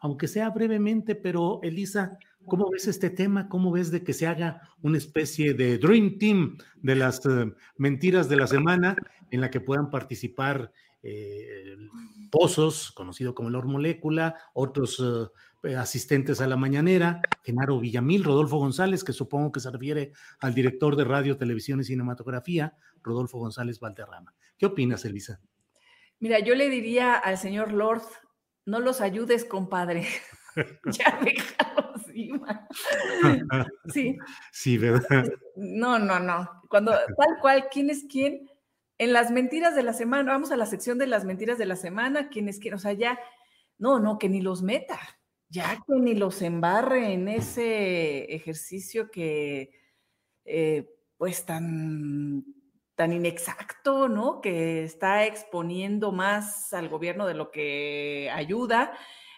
Aunque 0.00 0.28
sea 0.28 0.50
brevemente, 0.50 1.14
pero 1.14 1.60
Elisa, 1.62 2.18
¿cómo 2.46 2.70
ves 2.70 2.86
este 2.86 3.10
tema? 3.10 3.48
¿Cómo 3.48 3.72
ves 3.72 3.90
de 3.90 4.04
que 4.04 4.12
se 4.12 4.26
haga 4.26 4.62
una 4.82 4.98
especie 4.98 5.54
de 5.54 5.78
Dream 5.78 6.18
Team 6.18 6.58
de 6.76 6.94
las 6.94 7.24
eh, 7.26 7.52
mentiras 7.76 8.28
de 8.28 8.36
la 8.36 8.46
semana 8.46 8.96
en 9.30 9.40
la 9.40 9.50
que 9.50 9.60
puedan 9.60 9.90
participar 9.90 10.72
eh, 11.02 11.76
Pozos, 12.30 12.92
conocido 12.92 13.34
como 13.34 13.50
Lord 13.50 13.66
Molécula, 13.66 14.36
otros 14.52 15.02
eh, 15.64 15.76
asistentes 15.76 16.40
a 16.40 16.46
la 16.46 16.56
mañanera, 16.56 17.20
Genaro 17.42 17.80
Villamil, 17.80 18.24
Rodolfo 18.24 18.58
González, 18.58 19.04
que 19.04 19.12
supongo 19.12 19.52
que 19.52 19.60
se 19.60 19.70
refiere 19.70 20.12
al 20.40 20.54
director 20.54 20.96
de 20.96 21.04
radio, 21.04 21.36
televisión 21.36 21.80
y 21.80 21.84
cinematografía, 21.84 22.76
Rodolfo 23.02 23.38
González 23.38 23.80
Valderrama. 23.80 24.34
¿Qué 24.58 24.66
opinas, 24.66 25.04
Elisa? 25.04 25.40
Mira, 26.20 26.40
yo 26.40 26.54
le 26.54 26.68
diría 26.68 27.14
al 27.14 27.38
señor 27.38 27.72
Lord, 27.72 28.02
no 28.66 28.80
los 28.80 29.00
ayudes, 29.00 29.44
compadre. 29.44 30.06
ya 30.86 31.20
déjalos, 31.22 32.02
sí. 33.92 34.18
Sí, 34.52 34.78
¿verdad? 34.78 35.24
No, 35.56 35.98
no, 35.98 36.18
no. 36.18 36.62
Cuando 36.68 36.92
tal 36.92 37.38
cual, 37.40 37.66
¿quién 37.70 37.90
es 37.90 38.06
quién? 38.10 38.48
En 38.98 39.12
las 39.12 39.30
mentiras 39.30 39.74
de 39.74 39.84
la 39.84 39.92
semana, 39.92 40.32
vamos 40.32 40.50
a 40.50 40.56
la 40.56 40.66
sección 40.66 40.98
de 40.98 41.06
las 41.06 41.24
mentiras 41.24 41.56
de 41.56 41.66
la 41.66 41.76
semana, 41.76 42.28
quienes 42.28 42.58
quieren, 42.58 42.76
o 42.76 42.80
sea, 42.80 42.92
ya, 42.92 43.18
no, 43.78 44.00
no, 44.00 44.18
que 44.18 44.28
ni 44.28 44.40
los 44.40 44.62
meta, 44.62 44.98
ya 45.48 45.76
que 45.86 45.94
ni 45.94 46.14
los 46.14 46.42
embarre 46.42 47.12
en 47.12 47.28
ese 47.28 48.24
ejercicio 48.34 49.10
que, 49.10 49.70
eh, 50.44 50.90
pues, 51.16 51.46
tan, 51.46 52.44
tan 52.96 53.12
inexacto, 53.12 54.08
¿no? 54.08 54.40
Que 54.40 54.82
está 54.82 55.24
exponiendo 55.26 56.10
más 56.10 56.72
al 56.72 56.88
gobierno 56.88 57.26
de 57.26 57.34
lo 57.34 57.52
que 57.52 58.28
ayuda 58.34 58.92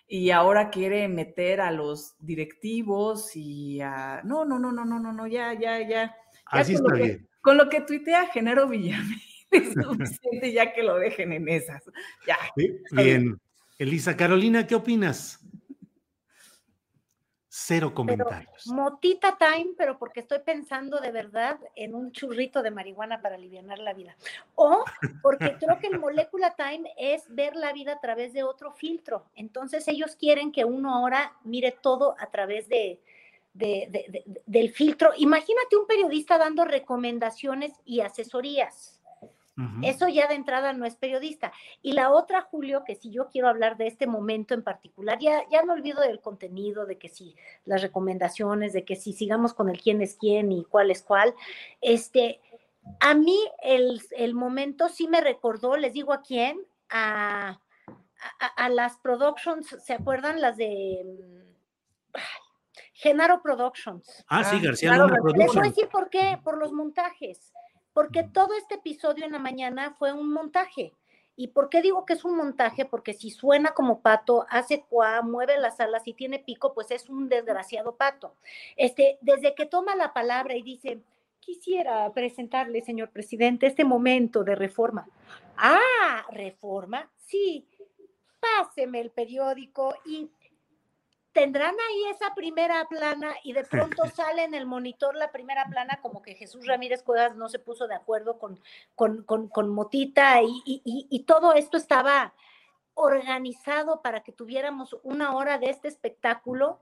y 0.07 0.31
ahora 0.31 0.71
quiere 0.71 1.07
meter 1.09 1.61
a 1.61 1.71
los 1.71 2.17
directivos 2.19 3.37
y 3.37 3.81
a... 3.83 4.23
No, 4.25 4.45
no, 4.45 4.59
no, 4.59 4.73
no, 4.73 4.85
no, 4.85 4.99
no, 4.99 5.13
no, 5.13 5.27
ya, 5.27 5.53
ya, 5.53 5.87
ya. 5.87 6.17
Así 6.47 6.75
está 6.75 6.95
bien. 6.95 7.29
Con 7.43 7.57
lo 7.57 7.69
que 7.69 7.83
tuitea 7.83 8.27
Genaro 8.27 8.67
Villamil 8.67 9.30
es 9.75 9.75
suficiente 9.75 10.53
ya 10.53 10.73
que 10.73 10.83
lo 10.83 10.97
dejen 10.97 11.33
en 11.33 11.49
esas. 11.49 11.83
Ya. 12.27 12.39
bien. 12.93 13.41
Elisa 13.79 14.17
Carolina, 14.17 14.67
¿qué 14.67 14.75
opinas? 14.75 15.41
Cero 17.53 17.93
comentarios. 17.93 18.69
motita 18.69 19.37
time, 19.37 19.73
pero 19.77 19.99
porque 19.99 20.21
estoy 20.21 20.39
pensando 20.39 21.01
de 21.01 21.11
verdad 21.11 21.59
en 21.75 21.97
un 21.97 22.13
churrito 22.13 22.63
de 22.63 22.71
marihuana 22.71 23.21
para 23.21 23.35
aliviar 23.35 23.65
la 23.79 23.93
vida. 23.93 24.17
O 24.55 24.85
porque 25.21 25.57
creo 25.59 25.81
que 25.81 25.89
el 25.89 25.99
molécula 26.01 26.55
time 26.55 26.93
es 26.97 27.25
ver 27.35 27.57
la 27.57 27.73
vida 27.73 27.95
a 27.95 28.01
través 28.01 28.33
de 28.33 28.45
otro 28.45 28.71
filtro. 28.73 29.25
Entonces 29.35 29.89
ellos 29.89 30.15
quieren 30.15 30.53
que 30.53 30.65
uno 30.65 30.95
ahora 30.95 31.33
mire 31.43 31.73
todo 31.73 32.15
a 32.21 32.31
través 32.31 32.69
de, 32.69 33.01
del 33.53 34.71
filtro. 34.71 35.11
Imagínate 35.17 35.77
un 35.77 35.89
periodista 35.89 36.39
dando 36.39 36.65
recomendaciones 36.65 37.73
y 37.85 38.01
asesorías. 38.01 39.00
Eso 39.83 40.09
ya 40.09 40.27
de 40.27 40.35
entrada 40.35 40.73
no 40.73 40.87
es 40.87 40.97
periodista. 40.97 41.53
Y 41.83 41.93
la 41.93 42.11
otra, 42.11 42.43
Julio, 42.43 42.83
que 42.85 42.95
si 42.95 43.11
yo 43.11 43.29
quiero 43.29 43.49
hablar 43.49 43.77
de 43.77 43.89
este 43.89 44.07
momento 44.07 44.55
en 44.55 44.63
particular, 44.63 45.19
ya, 45.19 45.43
ya 45.51 45.63
me 45.65 45.73
olvido 45.73 46.01
del 46.01 46.21
contenido, 46.21 46.87
de 46.87 46.97
que 46.97 47.09
si 47.09 47.37
las 47.67 47.83
recomendaciones, 47.83 48.73
de 48.73 48.85
que 48.85 48.97
si 48.97 49.13
sigamos 49.13 49.53
con 49.53 49.69
el 49.69 49.81
quién 49.81 50.01
es 50.01 50.17
quién 50.17 50.51
y 50.51 50.65
cuál 50.65 50.91
es 50.91 51.03
cuál. 51.03 51.35
Este, 51.81 52.41
a 53.01 53.15
mí 53.15 53.39
el, 53.63 54.01
el 54.13 54.35
momento 54.35 54.89
sí 54.89 55.09
me 55.09 55.21
recordó, 55.21 55.77
les 55.77 55.93
digo 55.93 56.13
a 56.13 56.23
quién, 56.23 56.59
a, 56.89 57.61
a, 58.57 58.69
las 58.71 58.97
productions, 58.99 59.77
¿se 59.85 59.93
acuerdan 59.93 60.41
las 60.41 60.57
de... 60.57 61.05
Genaro 62.93 63.41
Productions. 63.41 64.25
Ah, 64.29 64.45
sí, 64.45 64.61
García 64.61 64.93
Productions. 64.95 65.39
Les 65.39 65.47
voy 65.55 65.59
a 65.59 65.71
decir 65.71 65.89
por 65.89 66.11
qué, 66.11 66.39
por 66.43 66.59
los 66.59 66.73
montajes 66.73 67.50
porque 68.01 68.23
todo 68.23 68.55
este 68.55 68.77
episodio 68.77 69.27
en 69.27 69.33
la 69.33 69.39
mañana 69.39 69.95
fue 69.99 70.15
un 70.15 70.33
montaje. 70.33 70.95
¿Y 71.37 71.49
por 71.49 71.69
qué 71.69 71.83
digo 71.83 72.07
que 72.07 72.15
es 72.15 72.25
un 72.25 72.35
montaje? 72.35 72.87
Porque 72.87 73.13
si 73.13 73.31
suena 73.31 73.73
como 73.75 74.01
pato, 74.01 74.47
hace 74.49 74.87
cuá, 74.89 75.21
mueve 75.21 75.59
las 75.59 75.81
alas 75.81 76.09
y 76.09 76.15
tiene 76.15 76.39
pico, 76.39 76.73
pues 76.73 76.91
es 76.93 77.11
un 77.11 77.29
desgraciado 77.29 77.97
pato. 77.97 78.37
Este, 78.75 79.19
desde 79.21 79.55
que 79.55 79.67
toma 79.67 79.97
la 79.97 80.15
palabra 80.15 80.57
y 80.57 80.63
dice, 80.63 81.03
quisiera 81.41 82.11
presentarle, 82.15 82.81
señor 82.81 83.11
presidente, 83.11 83.67
este 83.67 83.85
momento 83.85 84.45
de 84.45 84.55
reforma. 84.55 85.07
Ah, 85.59 86.25
reforma, 86.31 87.11
sí, 87.27 87.69
páseme 88.41 89.01
el 89.01 89.11
periódico 89.11 89.95
y 90.07 90.31
tendrán 91.33 91.75
ahí 91.75 92.11
esa 92.11 92.35
primera 92.35 92.87
plana 92.89 93.35
y 93.45 93.53
de 93.53 93.65
pronto 93.65 94.03
sale 94.15 94.45
en 94.45 94.55
el 94.55 94.67
monitor 94.67 95.15
la 95.17 95.31
primera 95.31 95.65
plana 95.67 96.01
como 96.03 96.23
que 96.23 96.35
Jesús 96.35 96.67
Ramírez 96.67 97.03
Cuevas 97.03 97.37
no 97.37 97.49
se 97.49 97.59
puso 97.59 97.87
de 97.87 97.95
acuerdo 97.95 98.39
con, 98.39 98.61
con, 98.95 99.69
Motita 99.69 100.43
y, 100.43 100.63
y, 100.65 101.21
todo 101.25 101.55
esto 101.55 101.77
estaba 101.77 102.35
organizado 102.95 104.03
para 104.03 104.23
que 104.23 104.33
tuviéramos 104.33 104.97
una 105.03 105.37
hora 105.37 105.59
de 105.59 105.71
este 105.71 105.89
espectáculo. 105.89 106.81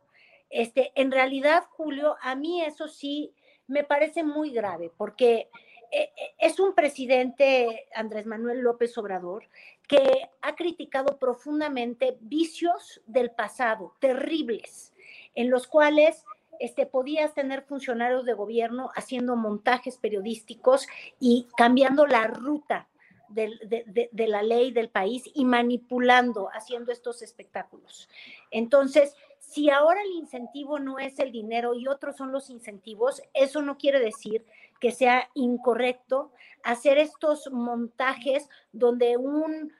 Este, 0.50 0.92
en 0.94 1.12
realidad, 1.12 1.64
Julio, 1.70 2.16
a 2.22 2.34
mí 2.34 2.62
eso 2.62 2.88
sí 2.88 3.34
me 3.66 3.84
parece 3.84 4.24
muy 4.24 4.50
grave 4.50 4.90
porque 4.96 5.50
eh, 5.90 6.12
eh, 6.16 6.34
es 6.38 6.58
un 6.58 6.74
presidente, 6.74 7.86
Andrés 7.94 8.26
Manuel 8.26 8.60
López 8.60 8.96
Obrador, 8.98 9.44
que 9.88 10.28
ha 10.42 10.54
criticado 10.54 11.18
profundamente 11.18 12.18
vicios 12.20 13.00
del 13.06 13.30
pasado, 13.30 13.94
terribles, 13.98 14.92
en 15.34 15.50
los 15.50 15.66
cuales 15.66 16.24
este, 16.60 16.86
podías 16.86 17.34
tener 17.34 17.62
funcionarios 17.62 18.26
de 18.26 18.34
gobierno 18.34 18.90
haciendo 18.94 19.34
montajes 19.34 19.96
periodísticos 19.96 20.86
y 21.18 21.48
cambiando 21.56 22.06
la 22.06 22.26
ruta 22.26 22.88
de, 23.28 24.08
de, 24.10 24.26
la 24.26 24.42
ley 24.42 24.72
del 24.72 24.88
país 24.88 25.24
y 25.34 25.44
manipulando, 25.44 26.48
haciendo 26.52 26.92
estos 26.92 27.22
espectáculos. 27.22 28.08
Entonces, 28.50 29.14
si 29.38 29.70
ahora 29.70 30.02
el 30.02 30.12
incentivo 30.12 30.78
no 30.78 30.98
es 30.98 31.18
el 31.18 31.32
dinero 31.32 31.74
y 31.74 31.86
otros 31.88 32.16
son 32.16 32.32
los 32.32 32.50
incentivos, 32.50 33.22
eso 33.34 33.62
no 33.62 33.78
quiere 33.78 34.00
decir 34.00 34.44
que 34.80 34.92
sea 34.92 35.28
incorrecto 35.34 36.32
hacer 36.62 36.98
estos 36.98 37.50
montajes 37.50 38.48
donde 38.72 39.16
un, 39.16 39.72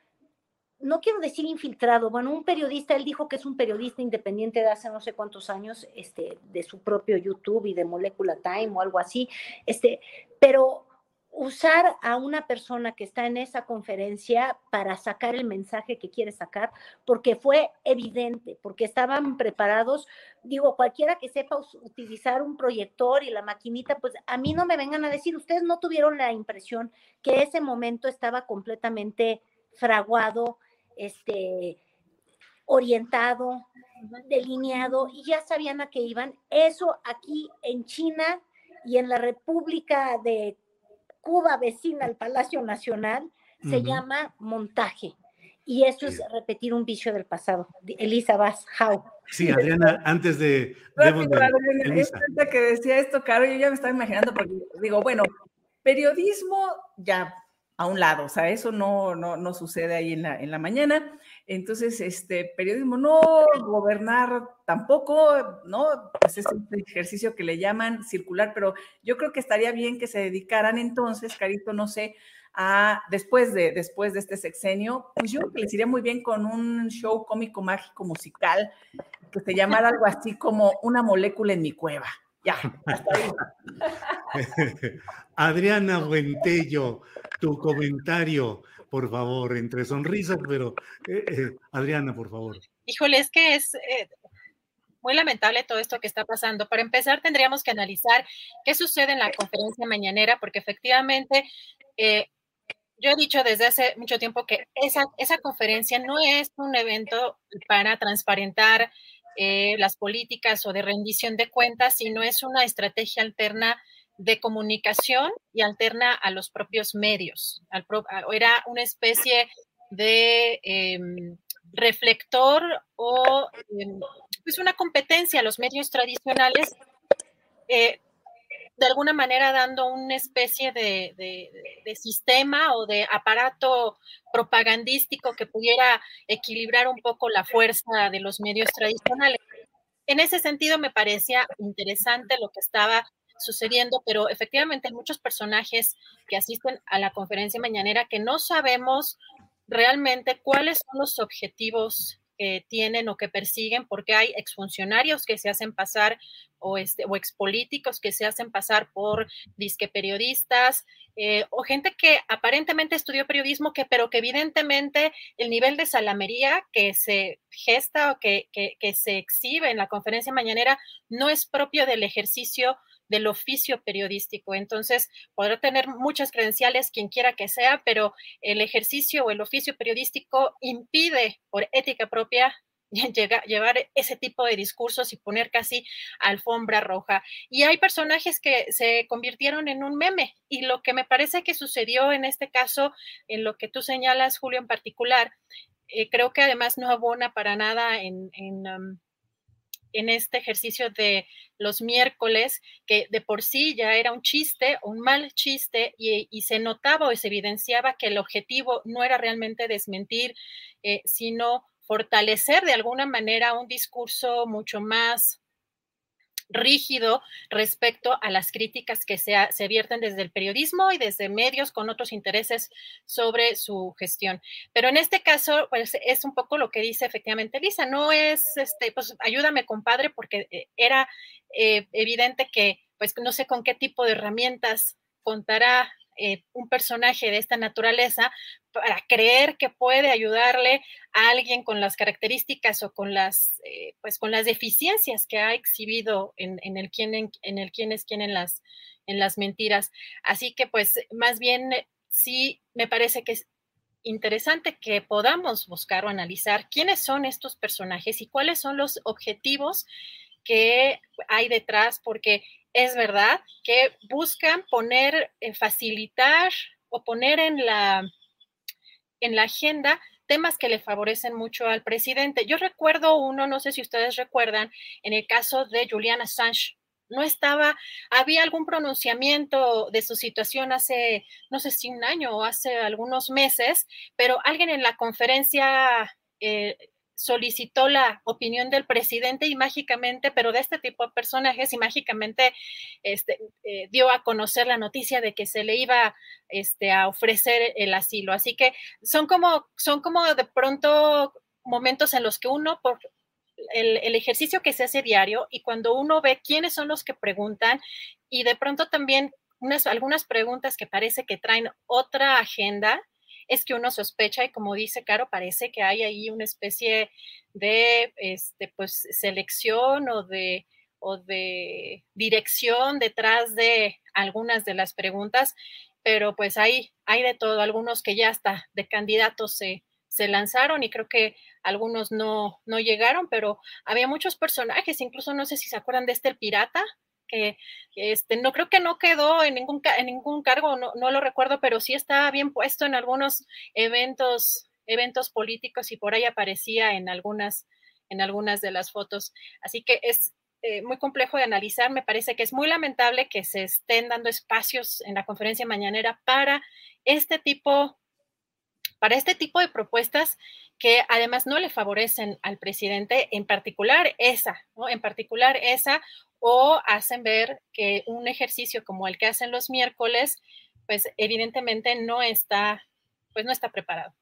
no 0.81 1.01
quiero 1.01 1.19
decir 1.19 1.45
infiltrado, 1.45 2.11
bueno, 2.11 2.33
un 2.33 2.45
periodista, 2.45 2.95
él 2.95 3.05
dijo 3.05 3.29
que 3.29 3.37
es 3.37 3.45
un 3.45 3.57
periodista 3.57 4.01
independiente 4.01 4.61
de 4.61 4.69
hace 4.69 4.89
no 4.91 5.01
sé 5.01 5.13
cuántos 5.13 5.51
años, 5.51 5.89
este, 5.95 6.39
de 6.53 6.63
su 6.63 6.81
propio 6.81 7.17
YouTube 7.17 7.67
y 7.67 7.75
de 7.75 7.85
Molecular 7.85 8.39
Time 8.39 8.71
o 8.75 8.81
algo 8.81 8.99
así, 8.99 9.29
este, 9.67 10.01
pero 10.39 10.85
usar 11.31 11.97
a 12.03 12.17
una 12.17 12.47
persona 12.47 12.93
que 12.93 13.05
está 13.05 13.27
en 13.27 13.37
esa 13.37 13.65
conferencia 13.65 14.59
para 14.71 14.97
sacar 14.97 15.35
el 15.35 15.45
mensaje 15.45 15.99
que 15.99 16.11
quiere 16.11 16.33
sacar, 16.33 16.73
porque 17.05 17.37
fue 17.37 17.71
evidente, 17.85 18.59
porque 18.61 18.85
estaban 18.85 19.37
preparados, 19.37 20.09
digo, 20.43 20.75
cualquiera 20.75 21.19
que 21.19 21.29
sepa 21.29 21.59
utilizar 21.83 22.43
un 22.43 22.57
proyector 22.57 23.23
y 23.23 23.31
la 23.31 23.43
maquinita, 23.43 23.99
pues 23.99 24.15
a 24.27 24.37
mí 24.37 24.53
no 24.53 24.67
me 24.67 24.77
vengan 24.77 25.05
a 25.05 25.11
decir, 25.11 25.37
ustedes 25.37 25.63
no 25.63 25.79
tuvieron 25.79 26.19
la 26.19 26.33
impresión 26.33 26.93
que 27.23 27.43
ese 27.43 27.61
momento 27.61 28.09
estaba 28.09 28.47
completamente 28.47 29.41
fraguado, 29.75 30.59
este, 30.99 31.79
orientado, 32.67 33.67
delineado, 34.29 35.09
y 35.13 35.25
ya 35.25 35.41
sabían 35.47 35.81
a 35.81 35.89
qué 35.89 36.01
iban. 36.01 36.35
Eso 36.51 36.97
aquí 37.05 37.49
en 37.63 37.85
China 37.85 38.41
y 38.85 38.99
en 38.99 39.09
la 39.09 39.17
República 39.17 40.19
de 40.23 40.57
Cuba 41.21 41.57
vecina 41.57 42.05
al 42.05 42.17
Palacio 42.17 42.63
Nacional, 42.63 43.31
se 43.63 43.83
llama 43.83 44.35
montaje. 44.39 45.15
Y 45.65 45.85
eso 45.85 46.07
es 46.07 46.23
repetir 46.33 46.73
un 46.73 46.85
vicio 46.85 47.13
del 47.13 47.27
pasado. 47.27 47.69
Elisa 47.87 48.37
Vaz, 48.37 48.65
how. 48.79 49.05
Sí, 49.31 49.51
Adriana, 49.51 50.01
antes 50.05 50.39
de... 50.39 50.77
de 50.97 52.49
que 52.51 52.61
decía 52.61 52.99
esto, 52.99 53.23
Caro, 53.23 53.45
yo 53.45 53.55
ya 53.55 53.69
me 53.69 53.75
estaba 53.75 53.93
imaginando, 53.93 54.33
porque 54.33 54.53
digo, 54.81 55.03
bueno, 55.03 55.25
periodismo 55.83 56.69
ya 56.97 57.35
a 57.79 57.87
un 57.87 58.01
lado, 58.01 58.25
o 58.25 58.29
sea, 58.29 58.51
eso 58.51 58.73
no, 58.73 59.15
no, 59.15 59.37
no 59.37 59.55
sucede 59.55 59.95
ahí 59.95 60.13
en 60.13 60.23
la, 60.23 60.37
en 60.41 60.51
la 60.51 60.59
mañana. 60.59 61.17
Entonces, 61.47 62.01
este 62.01 62.53
periodismo 62.57 62.97
no, 62.97 63.21
gobernar 63.61 64.49
tampoco, 64.67 65.61
¿no? 65.65 65.87
Pues 66.21 66.39
es 66.39 66.47
un 66.47 66.67
ejercicio 66.73 67.37
que 67.37 67.45
le 67.45 67.57
llaman 67.57 68.03
circular, 68.03 68.51
pero 68.53 68.75
yo 69.05 69.17
creo 69.17 69.33
que 69.33 69.39
estaría 69.39 69.71
bien 69.71 70.01
que 70.01 70.09
se 70.09 70.19
dedicaran 70.19 70.77
entonces, 70.77 71.37
Carito, 71.37 71.73
no 71.73 71.87
sé, 71.87 72.17
a 72.53 73.05
después 73.13 73.55
de, 73.55 73.71
después 73.71 74.13
de 74.13 74.19
este 74.19 74.37
sexenio, 74.37 75.13
pues 75.15 75.31
yo 75.31 75.39
creo 75.39 75.53
que 75.53 75.61
les 75.61 75.73
iría 75.73 75.87
muy 75.87 76.03
bien 76.03 76.21
con 76.21 76.47
un 76.47 76.89
show 76.89 77.25
cómico, 77.27 77.63
mágico, 77.63 78.03
musical, 78.05 78.73
que 79.31 79.39
se 79.39 79.55
llamara 79.55 79.91
algo 79.91 80.05
así 80.05 80.37
como 80.37 80.73
Una 80.83 81.05
molécula 81.05 81.53
en 81.53 81.63
mi 81.63 81.71
cueva. 81.71 82.09
Ya, 82.45 82.57
hasta 82.87 83.17
ahí. 83.17 83.31
Adriana 85.37 85.99
Buentello, 85.99 87.03
tu 87.41 87.59
comentario 87.59 88.63
por 88.91 89.11
favor, 89.11 89.57
entre 89.57 89.85
sonrisas, 89.85 90.39
pero 90.47 90.75
eh, 91.07 91.25
eh, 91.27 91.57
Adriana, 91.73 92.15
por 92.15 92.31
favor. 92.31 92.59
Híjole, 92.87 93.19
es 93.19 93.31
que 93.31 93.55
es 93.55 93.75
eh, 93.75 94.09
muy 95.03 95.15
lamentable 95.15 95.65
todo 95.65 95.79
esto 95.79 96.01
que 96.01 96.07
está 96.07 96.25
pasando. 96.25 96.69
Para 96.69 96.83
empezar, 96.83 97.21
tendríamos 97.21 97.63
que 97.63 97.71
analizar 97.71 98.27
qué 98.65 98.75
sucede 98.75 99.13
en 99.13 99.19
la 99.19 99.31
conferencia 99.33 99.87
mañanera, 99.87 100.39
porque 100.41 100.59
efectivamente 100.59 101.45
yo 103.01 103.11
he 103.11 103.17
dicho 103.17 103.43
desde 103.45 103.67
hace 103.67 103.95
mucho 103.97 104.19
tiempo 104.19 104.45
que 104.47 104.67
esa, 104.75 105.05
esa 105.19 105.39
conferencia 105.39 105.99
no 105.99 106.19
es 106.19 106.53
un 106.57 106.75
evento 106.75 107.39
para 107.69 107.97
transparentar 107.99 108.93
las 109.79 109.97
políticas 109.97 110.67
o 110.67 110.73
de 110.73 110.83
rendición 110.83 111.37
de 111.37 111.49
cuentas, 111.49 111.97
sino 111.97 112.23
es 112.23 112.43
una 112.43 112.65
estrategia 112.65 113.23
alterna 113.23 113.81
de 114.19 114.41
comunicación 114.41 115.31
y 115.53 115.63
alterna 115.63 116.13
a 116.13 116.31
los 116.31 116.51
propios 116.51 116.95
medios. 116.95 117.63
era 118.33 118.65
una 118.67 118.83
especie 118.83 119.49
de 119.91 120.61
em, 120.63 121.39
reflector 121.73 122.63
o 122.97 123.49
em, 123.71 124.01
pues 124.43 124.59
una 124.59 124.75
competencia 124.75 125.41
a 125.41 125.43
los 125.43 125.59
medios 125.59 125.91
tradicionales, 125.91 126.75
eh, 127.69 128.01
de 128.79 128.87
alguna 128.87 129.13
manera 129.13 129.53
dando 129.53 129.87
una 129.87 130.15
especie 130.15 130.73
de, 130.73 131.15
de, 131.17 131.97
sistema 131.97 132.75
o 132.77 132.87
de 132.87 133.07
aparato 133.11 133.99
propagandístico 134.33 135.33
que 135.33 135.47
pudiera 135.47 136.01
equilibrar 136.29 136.87
un 136.87 137.01
poco 137.03 137.29
la 137.29 137.45
fuerza 137.45 138.11
de 138.13 138.21
los 138.21 138.41
medios 138.41 138.71
tradicionales. 138.73 139.39
En 140.07 140.21
ese 140.21 140.39
sentido, 140.39 140.79
me 140.79 140.91
parecía 140.91 141.47
interesante 141.59 142.37
lo 142.41 142.51
que 142.51 142.61
estaba 142.61 143.07
sucediendo, 143.39 144.03
pero 144.07 144.29
efectivamente 144.29 144.89
hay 144.89 144.95
muchos 144.95 145.19
personajes 145.19 145.97
que 146.27 146.37
asisten 146.37 146.81
a 146.87 146.99
la 146.99 147.13
conferencia 147.13 147.61
mañanera 147.61 148.07
que 148.09 148.19
no 148.19 148.39
sabemos 148.39 149.19
realmente 149.67 150.41
cuáles 150.43 150.79
son 150.79 151.01
los 151.01 151.19
objetivos 151.19 152.21
que 152.39 152.65
tienen 152.69 153.09
o 153.09 153.17
que 153.17 153.29
persiguen, 153.29 153.87
porque 153.87 154.15
hay 154.15 154.33
exfuncionarios 154.37 155.27
que 155.27 155.37
se 155.37 155.51
hacen 155.51 155.73
pasar 155.75 156.19
o, 156.61 156.79
este, 156.79 157.05
o 157.07 157.17
expolíticos 157.17 158.01
que 158.01 158.13
se 158.13 158.25
hacen 158.25 158.51
pasar 158.51 158.91
por 158.93 159.29
disque 159.57 159.89
periodistas 159.89 160.85
eh, 161.17 161.47
o 161.51 161.65
gente 161.65 161.95
que 161.99 162.21
aparentemente 162.29 162.95
estudió 162.95 163.27
periodismo, 163.27 163.73
que, 163.73 163.85
pero 163.85 164.09
que 164.09 164.19
evidentemente 164.19 165.13
el 165.37 165.51
nivel 165.51 165.77
de 165.77 165.87
salamería 165.87 166.65
que 166.73 166.95
se 166.95 167.41
gesta 167.51 168.13
o 168.13 168.21
que, 168.21 168.49
que, 168.53 168.77
que 168.79 168.95
se 168.95 169.19
exhibe 169.19 169.71
en 169.71 169.79
la 169.79 169.89
conferencia 169.89 170.33
mañanera 170.33 170.79
no 171.09 171.29
es 171.29 171.45
propio 171.45 171.87
del 171.87 172.05
ejercicio 172.05 172.77
del 173.09 173.27
oficio 173.27 173.83
periodístico. 173.83 174.55
Entonces, 174.55 175.09
podrá 175.35 175.61
tener 175.61 175.89
muchas 175.89 176.31
credenciales 176.31 176.91
quien 176.91 177.09
quiera 177.09 177.35
que 177.35 177.49
sea, 177.49 177.83
pero 177.85 178.15
el 178.41 178.61
ejercicio 178.61 179.25
o 179.25 179.31
el 179.31 179.41
oficio 179.41 179.77
periodístico 179.77 180.55
impide 180.61 181.41
por 181.51 181.69
ética 181.73 182.09
propia 182.09 182.55
llevar 183.47 183.91
ese 183.95 184.17
tipo 184.17 184.45
de 184.45 184.57
discursos 184.57 185.13
y 185.13 185.17
poner 185.17 185.51
casi 185.51 185.87
alfombra 186.21 186.81
roja. 186.81 187.23
Y 187.51 187.63
hay 187.65 187.77
personajes 187.77 188.41
que 188.41 188.67
se 188.71 189.07
convirtieron 189.09 189.69
en 189.69 189.85
un 189.85 189.97
meme 189.97 190.35
y 190.49 190.63
lo 190.63 190.83
que 190.83 190.93
me 190.93 191.05
parece 191.05 191.43
que 191.43 191.55
sucedió 191.55 192.13
en 192.13 192.25
este 192.25 192.51
caso, 192.51 192.93
en 193.27 193.45
lo 193.45 193.57
que 193.57 193.69
tú 193.69 193.83
señalas, 193.83 194.39
Julio, 194.39 194.59
en 194.59 194.67
particular, 194.67 195.33
eh, 195.89 196.09
creo 196.11 196.33
que 196.33 196.43
además 196.43 196.79
no 196.79 196.91
abona 196.91 197.33
para 197.33 197.57
nada 197.57 198.01
en, 198.03 198.31
en 198.33 199.01
en 199.93 200.09
este 200.09 200.39
ejercicio 200.39 200.91
de 200.91 201.27
los 201.59 201.81
miércoles, 201.81 202.61
que 202.87 203.07
de 203.11 203.21
por 203.21 203.43
sí 203.43 203.75
ya 203.77 203.95
era 203.95 204.13
un 204.13 204.23
chiste, 204.23 204.79
un 204.83 205.01
mal 205.01 205.33
chiste, 205.35 205.95
y, 205.99 206.27
se 206.43 206.59
notaba 206.59 207.09
o 207.09 207.17
se 207.17 207.29
evidenciaba 207.29 207.97
que 207.99 208.07
el 208.07 208.19
objetivo 208.19 208.83
no 208.85 209.03
era 209.03 209.19
realmente 209.19 209.69
desmentir, 209.69 210.35
eh, 210.83 211.03
sino 211.05 211.65
fortalecer 211.81 212.65
de 212.65 212.75
alguna 212.75 213.07
manera 213.07 213.59
un 213.59 213.67
discurso 213.67 214.47
mucho 214.47 214.81
más 214.81 215.41
rígido 216.49 217.23
respecto 217.51 218.19
a 218.23 218.31
las 218.31 218.53
críticas 218.53 219.05
que 219.05 219.19
se, 219.19 219.69
vierten 219.69 220.01
desde 220.01 220.23
el 220.23 220.31
periodismo 220.31 220.91
y 220.93 220.99
desde 220.99 221.29
medios 221.29 221.73
con 221.73 221.91
otros 221.91 222.13
intereses 222.13 222.71
sobre 223.05 223.57
su 223.57 223.95
gestión. 223.99 224.41
Pero 224.73 224.89
en 224.89 224.97
este 224.97 225.23
caso, 225.23 225.69
pues 225.71 225.97
es 226.05 226.25
un 226.25 226.35
poco 226.35 226.59
lo 226.59 226.71
que 226.71 226.81
dice 226.81 227.07
efectivamente 227.07 227.61
Lisa, 227.61 227.87
no 227.87 228.13
es, 228.13 228.57
este, 228.57 228.93
pues 228.93 229.17
ayúdame 229.21 229.67
compadre, 229.67 230.11
porque 230.11 230.49
eh, 230.51 230.69
era 230.77 231.09
eh, 231.57 231.87
evidente 231.93 232.49
que, 232.51 232.81
pues 232.99 233.15
no 233.23 233.33
sé 233.33 233.47
con 233.47 233.63
qué 233.63 233.75
tipo 233.75 234.05
de 234.05 234.13
herramientas 234.13 234.97
contará 235.23 235.93
eh, 236.19 236.45
un 236.53 236.69
personaje 236.69 237.31
de 237.31 237.39
esta 237.39 237.57
naturaleza 237.57 238.33
para 238.73 239.05
creer 239.09 239.57
que 239.57 239.71
puede 239.71 240.11
ayudarle 240.11 240.83
a 241.13 241.31
alguien 241.31 241.63
con 241.63 241.81
las 241.81 241.97
características 241.97 242.83
o 242.83 242.93
con 242.93 243.15
las, 243.15 243.61
eh, 243.65 243.95
pues 244.01 244.19
con 244.19 244.31
las 244.31 244.45
deficiencias 244.45 245.27
que 245.27 245.39
ha 245.39 245.55
exhibido 245.55 246.35
en, 246.37 246.59
el 246.77 246.91
quién 246.91 247.15
en, 247.15 247.59
el 247.59 247.71
quién 247.73 247.93
es 247.93 248.05
quién 248.05 248.21
en 248.21 248.35
las, 248.35 248.63
en 249.07 249.19
las 249.19 249.39
mentiras. 249.39 249.93
Así 250.25 250.55
que 250.55 250.67
pues 250.67 250.99
más 251.13 251.39
bien 251.39 251.71
sí 252.09 252.61
me 252.75 252.89
parece 252.89 253.23
que 253.23 253.33
es 253.33 253.47
interesante 254.03 254.79
que 254.81 255.03
podamos 255.03 255.67
buscar 255.67 256.05
o 256.05 256.09
analizar 256.09 256.69
quiénes 256.71 257.05
son 257.05 257.25
estos 257.25 257.57
personajes 257.57 258.21
y 258.21 258.29
cuáles 258.29 258.61
son 258.61 258.77
los 258.77 259.01
objetivos 259.05 259.87
que 260.45 261.01
hay 261.29 261.49
detrás, 261.49 262.01
porque 262.03 262.43
es 262.79 262.95
verdad 262.95 263.41
que 263.65 263.97
buscan 264.09 264.65
poner, 264.71 265.33
eh, 265.41 265.53
facilitar 265.53 266.53
o 266.91 267.03
poner 267.03 267.41
en 267.41 267.67
la, 267.67 268.09
en 269.21 269.35
la 269.35 269.43
agenda 269.43 270.01
temas 270.27 270.59
que 270.59 270.69
le 270.69 270.79
favorecen 270.79 271.35
mucho 271.35 271.67
al 271.67 271.83
presidente. 271.83 272.47
Yo 272.47 272.57
recuerdo 272.57 273.17
uno, 273.17 273.49
no 273.49 273.59
sé 273.59 273.73
si 273.73 273.81
ustedes 273.81 274.15
recuerdan, 274.15 274.71
en 275.03 275.13
el 275.13 275.27
caso 275.27 275.65
de 275.65 275.89
Julian 275.91 276.21
Assange. 276.21 276.77
No 277.11 277.23
estaba, 277.23 277.77
había 278.11 278.43
algún 278.43 278.65
pronunciamiento 278.65 279.91
de 279.91 280.03
su 280.03 280.15
situación 280.15 280.73
hace, 280.73 281.27
no 281.51 281.59
sé 281.59 281.71
si 281.71 281.89
un 281.89 282.05
año 282.05 282.37
o 282.37 282.45
hace 282.45 282.77
algunos 282.77 283.31
meses, 283.31 283.89
pero 284.15 284.39
alguien 284.45 284.69
en 284.69 284.83
la 284.83 284.97
conferencia 284.97 286.15
eh, 286.39 286.77
solicitó 287.19 287.89
la 287.89 288.23
opinión 288.23 288.71
del 288.71 288.87
presidente 288.87 289.49
y 289.49 289.57
mágicamente, 289.57 290.31
pero 290.31 290.53
de 290.53 290.61
este 290.61 290.79
tipo 290.79 291.05
de 291.05 291.13
personajes, 291.13 291.73
y 291.73 291.77
mágicamente 291.77 292.55
este, 293.03 293.41
eh, 293.65 293.89
dio 293.91 294.09
a 294.09 294.23
conocer 294.23 294.69
la 294.69 294.79
noticia 294.79 295.21
de 295.21 295.35
que 295.35 295.45
se 295.45 295.65
le 295.65 295.77
iba 295.77 296.15
este, 296.49 296.93
a 296.93 297.09
ofrecer 297.09 297.73
el 297.75 297.93
asilo. 297.93 298.33
Así 298.33 298.55
que 298.55 298.73
son 299.03 299.27
como, 299.27 299.67
son 299.77 300.01
como 300.01 300.33
de 300.33 300.45
pronto 300.45 301.33
momentos 301.65 302.15
en 302.15 302.23
los 302.23 302.39
que 302.39 302.47
uno, 302.47 302.79
por 302.85 303.01
el, 303.75 303.97
el 303.97 304.15
ejercicio 304.15 304.63
que 304.63 304.73
se 304.73 304.85
hace 304.85 305.03
diario 305.03 305.49
y 305.51 305.63
cuando 305.63 305.99
uno 305.99 306.23
ve 306.23 306.41
quiénes 306.41 306.73
son 306.73 306.87
los 306.87 307.03
que 307.03 307.15
preguntan 307.15 307.81
y 308.31 308.45
de 308.45 308.55
pronto 308.55 308.89
también 308.89 309.33
unas, 309.59 309.89
algunas 309.89 310.25
preguntas 310.25 310.77
que 310.77 310.87
parece 310.87 311.27
que 311.27 311.37
traen 311.37 311.69
otra 311.87 312.39
agenda, 312.39 313.03
es 313.49 313.65
que 313.65 313.75
uno 313.75 313.91
sospecha 313.91 314.45
y 314.45 314.51
como 314.51 314.75
dice 314.75 315.05
Caro, 315.05 315.29
parece 315.31 315.73
que 315.73 315.83
hay 315.83 316.03
ahí 316.03 316.31
una 316.31 316.45
especie 316.45 317.11
de 317.55 318.13
este, 318.17 318.73
pues, 318.77 319.09
selección 319.11 320.09
o 320.09 320.23
de, 320.23 320.67
o 320.99 321.17
de 321.17 322.05
dirección 322.15 322.99
detrás 322.99 323.55
de 323.55 323.99
algunas 324.15 324.65
de 324.65 324.75
las 324.75 324.95
preguntas, 324.95 325.55
pero 326.03 326.37
pues 326.37 326.57
hay, 326.57 326.93
hay 327.07 327.23
de 327.23 327.35
todo, 327.35 327.61
algunos 327.61 328.03
que 328.03 328.17
ya 328.17 328.29
hasta 328.31 328.69
de 328.75 328.87
candidatos 328.87 329.57
se, 329.57 329.85
se 330.09 330.29
lanzaron 330.29 330.83
y 330.83 330.91
creo 330.91 331.09
que 331.09 331.37
algunos 331.63 332.13
no, 332.13 332.61
no 332.67 332.81
llegaron, 332.81 333.29
pero 333.29 333.61
había 333.85 334.09
muchos 334.09 334.37
personajes, 334.37 335.01
incluso 335.01 335.35
no 335.35 335.47
sé 335.47 335.57
si 335.57 335.69
se 335.69 335.77
acuerdan 335.77 336.07
de 336.07 336.13
este 336.13 336.29
el 336.29 336.39
pirata, 336.39 336.85
que 337.29 337.57
este, 337.95 338.37
no 338.37 338.53
creo 338.53 338.69
que 338.69 338.81
no 338.81 338.99
quedó 338.99 339.45
en 339.45 339.55
ningún, 339.55 339.81
en 339.99 340.07
ningún 340.07 340.43
cargo, 340.43 340.77
no, 340.77 340.93
no 340.95 341.11
lo 341.11 341.21
recuerdo, 341.21 341.61
pero 341.61 341.81
sí 341.81 341.95
estaba 341.95 342.31
bien 342.31 342.53
puesto 342.53 342.87
en 342.87 342.95
algunos 342.95 343.47
eventos, 343.75 344.69
eventos 344.87 345.31
políticos 345.31 345.93
y 345.93 345.97
por 345.97 346.15
ahí 346.15 346.25
aparecía 346.25 346.95
en 346.95 347.09
algunas, 347.09 347.67
en 348.09 348.21
algunas 348.21 348.61
de 348.61 348.71
las 348.71 348.91
fotos. 348.91 349.33
Así 349.63 349.83
que 349.83 350.01
es 350.03 350.33
eh, 350.63 350.83
muy 350.83 350.99
complejo 350.99 351.37
de 351.37 351.45
analizar. 351.45 351.91
Me 351.91 352.03
parece 352.03 352.35
que 352.35 352.43
es 352.43 352.53
muy 352.53 352.67
lamentable 352.67 353.29
que 353.29 353.45
se 353.45 353.63
estén 353.63 354.09
dando 354.09 354.29
espacios 354.29 355.01
en 355.03 355.15
la 355.15 355.25
conferencia 355.25 355.67
mañanera 355.67 356.21
para 356.25 356.63
este 357.05 357.39
tipo 357.39 357.97
para 358.99 359.17
este 359.17 359.35
tipo 359.35 359.61
de 359.61 359.69
propuestas 359.69 360.39
que 360.79 361.03
además 361.09 361.47
no 361.47 361.59
le 361.59 361.71
favorecen 361.71 362.39
al 362.43 362.59
presidente, 362.59 363.29
en 363.33 363.47
particular 363.47 364.15
esa. 364.19 364.61
En 364.89 365.01
particular 365.01 365.57
esa, 365.61 366.01
o 366.39 366.81
hacen 366.87 367.23
ver 367.23 367.61
que 367.73 368.05
un 368.07 368.29
ejercicio 368.29 368.85
como 368.85 369.09
el 369.09 369.19
que 369.19 369.27
hacen 369.27 369.51
los 369.51 369.71
miércoles, 369.71 370.37
pues 370.87 371.09
evidentemente 371.17 372.01
no 372.01 372.23
está, 372.23 372.83
pues 373.33 373.45
no 373.45 373.53
está 373.53 373.71
preparado. 373.71 374.15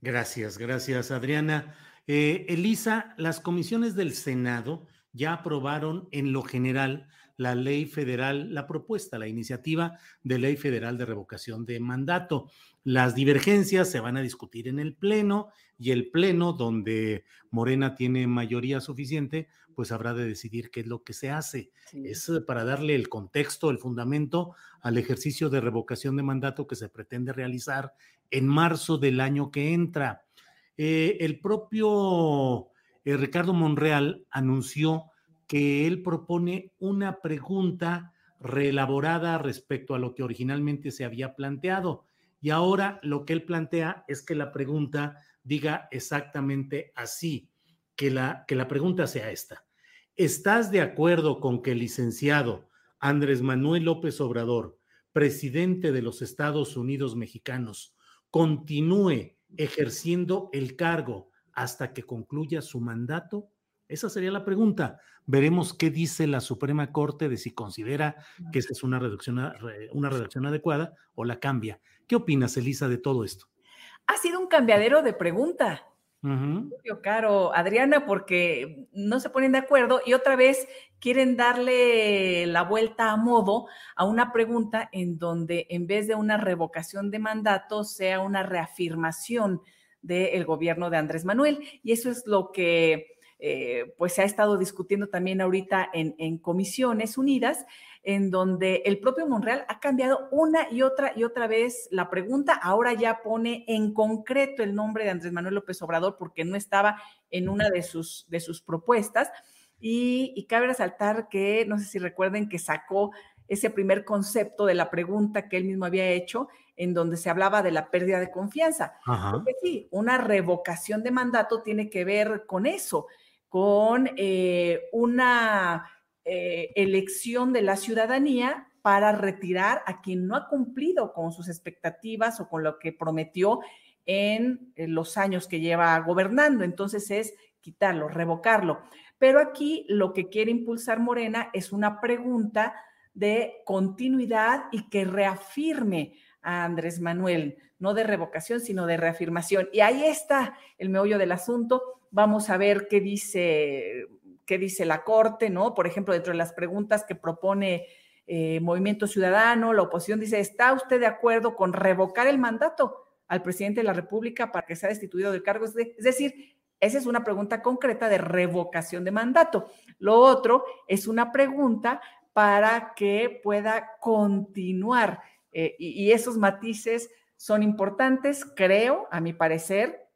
Gracias, 0.00 0.58
gracias, 0.58 1.10
Adriana. 1.10 1.76
Eh, 2.06 2.46
Elisa, 2.48 3.14
las 3.18 3.40
comisiones 3.40 3.94
del 3.94 4.14
Senado 4.14 4.86
ya 5.12 5.32
aprobaron 5.34 6.08
en 6.12 6.32
lo 6.32 6.42
general 6.42 7.08
la 7.38 7.54
ley 7.54 7.86
federal, 7.86 8.52
la 8.52 8.66
propuesta, 8.66 9.18
la 9.18 9.28
iniciativa 9.28 9.98
de 10.22 10.38
ley 10.38 10.56
federal 10.56 10.98
de 10.98 11.06
revocación 11.06 11.64
de 11.64 11.80
mandato. 11.80 12.50
Las 12.84 13.14
divergencias 13.14 13.90
se 13.90 14.00
van 14.00 14.16
a 14.16 14.22
discutir 14.22 14.68
en 14.68 14.78
el 14.78 14.94
Pleno 14.94 15.48
y 15.78 15.92
el 15.92 16.10
Pleno, 16.10 16.52
donde 16.52 17.24
Morena 17.50 17.94
tiene 17.94 18.26
mayoría 18.26 18.80
suficiente, 18.80 19.48
pues 19.74 19.92
habrá 19.92 20.14
de 20.14 20.26
decidir 20.26 20.70
qué 20.70 20.80
es 20.80 20.88
lo 20.88 21.04
que 21.04 21.12
se 21.12 21.30
hace. 21.30 21.70
Es 21.92 22.30
para 22.46 22.64
darle 22.64 22.96
el 22.96 23.08
contexto, 23.08 23.70
el 23.70 23.78
fundamento 23.78 24.56
al 24.80 24.98
ejercicio 24.98 25.48
de 25.48 25.60
revocación 25.60 26.16
de 26.16 26.24
mandato 26.24 26.66
que 26.66 26.76
se 26.76 26.88
pretende 26.88 27.32
realizar 27.32 27.94
en 28.32 28.48
marzo 28.48 28.98
del 28.98 29.20
año 29.20 29.52
que 29.52 29.72
entra. 29.72 30.24
Eh, 30.76 31.18
el 31.20 31.38
propio 31.38 32.68
eh, 33.04 33.16
Ricardo 33.16 33.54
Monreal 33.54 34.26
anunció 34.30 35.04
que 35.48 35.86
él 35.86 36.02
propone 36.02 36.74
una 36.78 37.20
pregunta 37.20 38.12
reelaborada 38.38 39.38
respecto 39.38 39.94
a 39.94 39.98
lo 39.98 40.14
que 40.14 40.22
originalmente 40.22 40.92
se 40.92 41.04
había 41.04 41.34
planteado. 41.34 42.04
Y 42.40 42.50
ahora 42.50 43.00
lo 43.02 43.24
que 43.24 43.32
él 43.32 43.44
plantea 43.44 44.04
es 44.06 44.22
que 44.22 44.36
la 44.36 44.52
pregunta 44.52 45.18
diga 45.42 45.88
exactamente 45.90 46.92
así, 46.94 47.50
que 47.96 48.10
la, 48.10 48.44
que 48.46 48.54
la 48.54 48.68
pregunta 48.68 49.06
sea 49.06 49.30
esta. 49.32 49.64
¿Estás 50.14 50.70
de 50.70 50.82
acuerdo 50.82 51.40
con 51.40 51.62
que 51.62 51.72
el 51.72 51.78
licenciado 51.78 52.68
Andrés 53.00 53.42
Manuel 53.42 53.84
López 53.84 54.20
Obrador, 54.20 54.78
presidente 55.12 55.92
de 55.92 56.02
los 56.02 56.22
Estados 56.22 56.76
Unidos 56.76 57.16
mexicanos, 57.16 57.96
continúe 58.30 59.36
ejerciendo 59.56 60.50
el 60.52 60.76
cargo 60.76 61.30
hasta 61.52 61.92
que 61.94 62.02
concluya 62.02 62.60
su 62.60 62.80
mandato? 62.80 63.50
Esa 63.88 64.10
sería 64.10 64.30
la 64.30 64.44
pregunta. 64.44 65.00
Veremos 65.26 65.74
qué 65.74 65.90
dice 65.90 66.26
la 66.26 66.40
Suprema 66.40 66.92
Corte 66.92 67.28
de 67.28 67.36
si 67.36 67.52
considera 67.52 68.16
que 68.52 68.58
esa 68.58 68.72
es 68.72 68.82
una 68.82 68.98
redacción, 68.98 69.38
una 69.92 70.10
redacción 70.10 70.46
adecuada 70.46 70.94
o 71.14 71.24
la 71.24 71.40
cambia. 71.40 71.80
¿Qué 72.06 72.16
opinas, 72.16 72.56
Elisa, 72.56 72.88
de 72.88 72.98
todo 72.98 73.24
esto? 73.24 73.46
Ha 74.06 74.16
sido 74.16 74.40
un 74.40 74.46
cambiadero 74.46 75.02
de 75.02 75.12
pregunta. 75.12 75.84
Yo 76.20 77.00
Caro, 77.00 77.54
Adriana, 77.54 78.04
porque 78.04 78.88
no 78.92 79.20
se 79.20 79.30
ponen 79.30 79.52
de 79.52 79.58
acuerdo 79.58 80.00
y 80.04 80.14
otra 80.14 80.34
vez 80.34 80.66
quieren 80.98 81.36
darle 81.36 82.46
la 82.46 82.62
vuelta 82.62 83.12
a 83.12 83.16
modo 83.16 83.66
a 83.94 84.04
una 84.04 84.32
pregunta 84.32 84.88
en 84.90 85.18
donde 85.18 85.68
en 85.70 85.86
vez 85.86 86.08
de 86.08 86.16
una 86.16 86.36
revocación 86.36 87.12
de 87.12 87.20
mandato 87.20 87.84
sea 87.84 88.18
una 88.20 88.42
reafirmación 88.42 89.62
del 90.02 90.44
gobierno 90.44 90.90
de 90.90 90.96
Andrés 90.96 91.24
Manuel. 91.24 91.60
Y 91.84 91.92
eso 91.92 92.10
es 92.10 92.26
lo 92.26 92.50
que 92.50 93.17
eh, 93.40 93.94
pues 93.96 94.14
se 94.14 94.22
ha 94.22 94.24
estado 94.24 94.58
discutiendo 94.58 95.08
también 95.08 95.40
ahorita 95.40 95.88
en, 95.92 96.38
comisiones 96.38 97.16
unidas, 97.16 97.66
en 98.02 98.30
donde 98.30 98.82
el 98.84 98.98
propio 98.98 99.28
Monreal 99.28 99.64
ha 99.68 99.78
cambiado 99.78 100.28
una 100.32 100.70
y 100.70 100.82
otra 100.82 101.12
y 101.14 101.22
otra 101.22 101.46
vez 101.46 101.88
la 101.92 102.10
pregunta. 102.10 102.54
Ahora 102.54 102.94
ya 102.94 103.22
pone 103.22 103.64
en 103.68 103.92
concreto 103.94 104.62
el 104.62 104.74
nombre 104.74 105.04
de 105.04 105.10
Andrés 105.10 105.32
Manuel 105.32 105.54
López 105.54 105.80
Obrador 105.82 106.16
porque 106.18 106.44
no 106.44 106.56
estaba 106.56 107.00
en 107.30 107.48
una 107.48 107.70
de 107.70 107.82
sus, 107.82 108.26
de 108.28 108.40
sus 108.40 108.60
propuestas. 108.60 109.30
Y, 109.80 110.32
y 110.34 110.46
cabe 110.46 110.66
resaltar 110.66 111.28
que, 111.28 111.64
no 111.66 111.78
sé 111.78 111.84
si 111.84 111.98
recuerden 112.00 112.48
que 112.48 112.58
sacó 112.58 113.12
ese 113.46 113.70
primer 113.70 114.04
concepto 114.04 114.66
de 114.66 114.74
la 114.74 114.90
pregunta 114.90 115.48
que 115.48 115.56
él 115.56 115.64
mismo 115.64 115.84
había 115.84 116.08
hecho, 116.08 116.48
en 116.76 116.94
donde 116.94 117.16
se 117.16 117.30
hablaba 117.30 117.62
de 117.62 117.70
la 117.70 117.90
pérdida 117.90 118.18
de 118.18 118.30
confianza. 118.30 118.94
Porque 119.32 119.54
sí, 119.62 119.88
una 119.90 120.18
revocación 120.18 121.02
de 121.02 121.10
mandato 121.12 121.62
tiene 121.62 121.88
que 121.88 122.04
ver 122.04 122.44
con 122.46 122.66
eso 122.66 123.06
con 123.48 124.10
eh, 124.16 124.82
una 124.92 125.88
eh, 126.24 126.72
elección 126.76 127.52
de 127.52 127.62
la 127.62 127.76
ciudadanía 127.76 128.68
para 128.82 129.12
retirar 129.12 129.82
a 129.86 130.00
quien 130.00 130.26
no 130.26 130.36
ha 130.36 130.48
cumplido 130.48 131.12
con 131.12 131.32
sus 131.32 131.48
expectativas 131.48 132.40
o 132.40 132.48
con 132.48 132.62
lo 132.62 132.78
que 132.78 132.92
prometió 132.92 133.60
en, 134.06 134.72
los 134.76 135.16
años 135.16 135.46
que 135.48 135.60
lleva 135.60 135.98
gobernando. 136.00 136.64
Entonces 136.64 137.10
es 137.10 137.34
quitarlo, 137.60 138.08
revocarlo. 138.08 138.80
Pero 139.18 139.40
aquí 139.40 139.84
lo 139.88 140.12
que 140.12 140.28
quiere 140.28 140.50
impulsar 140.50 141.00
Morena 141.00 141.50
es 141.52 141.72
una 141.72 142.00
pregunta 142.00 142.74
de 143.12 143.62
continuidad 143.64 144.64
y 144.70 144.88
que 144.88 145.04
reafirme 145.04 146.14
Andrés 146.48 147.00
Manuel, 147.00 147.58
no 147.78 147.94
de 147.94 148.04
revocación, 148.04 148.60
sino 148.60 148.86
de 148.86 148.96
reafirmación. 148.96 149.68
Y 149.72 149.80
ahí 149.80 150.04
está 150.04 150.56
el 150.78 150.88
meollo 150.88 151.18
del 151.18 151.32
asunto 151.32 151.98
Vamos 152.10 152.48
a 152.48 152.56
ver 152.56 152.88
qué 152.88 153.00
dice, 153.00 154.06
qué 154.46 154.58
dice 154.58 154.86
la 154.86 155.04
Corte, 155.04 155.50
¿no? 155.50 155.74
Por 155.74 155.86
ejemplo, 155.86 156.14
dentro 156.14 156.32
de 156.32 156.38
las 156.38 156.52
preguntas 156.52 157.04
que 157.04 157.14
propone 157.14 157.86
eh, 158.26 158.60
Movimiento 158.60 159.06
Ciudadano, 159.06 159.72
la 159.72 159.82
oposición 159.82 160.20
dice, 160.20 160.40
¿está 160.40 160.72
usted 160.72 161.00
de 161.00 161.06
acuerdo 161.06 161.54
con 161.54 161.72
revocar 161.72 162.26
el 162.26 162.38
mandato 162.38 163.08
al 163.26 163.42
presidente 163.42 163.80
de 163.80 163.84
la 163.84 163.92
República 163.92 164.50
para 164.50 164.66
que 164.66 164.76
sea 164.76 164.88
destituido 164.88 165.32
del 165.32 165.42
cargo? 165.42 165.66
Es 165.66 165.74
decir, 165.74 166.56
esa 166.80 166.96
es 166.96 167.06
una 167.06 167.24
pregunta 167.24 167.60
concreta 167.60 168.08
de 168.08 168.18
revocación 168.18 169.04
de 169.04 169.10
mandato. 169.10 169.70
Lo 169.98 170.16
otro 170.16 170.64
es 170.86 171.08
una 171.08 171.30
pregunta 171.30 172.00
para 172.32 172.94
que 172.94 173.40
pueda 173.42 173.96
continuar. 174.00 175.20
Eh, 175.52 175.76
y 175.78 176.10
esos 176.12 176.36
matices 176.36 177.10
son 177.36 177.62
importantes, 177.62 178.44
creo, 178.44 179.08
a 179.10 179.20
mi 179.20 179.32
parecer, 179.32 180.08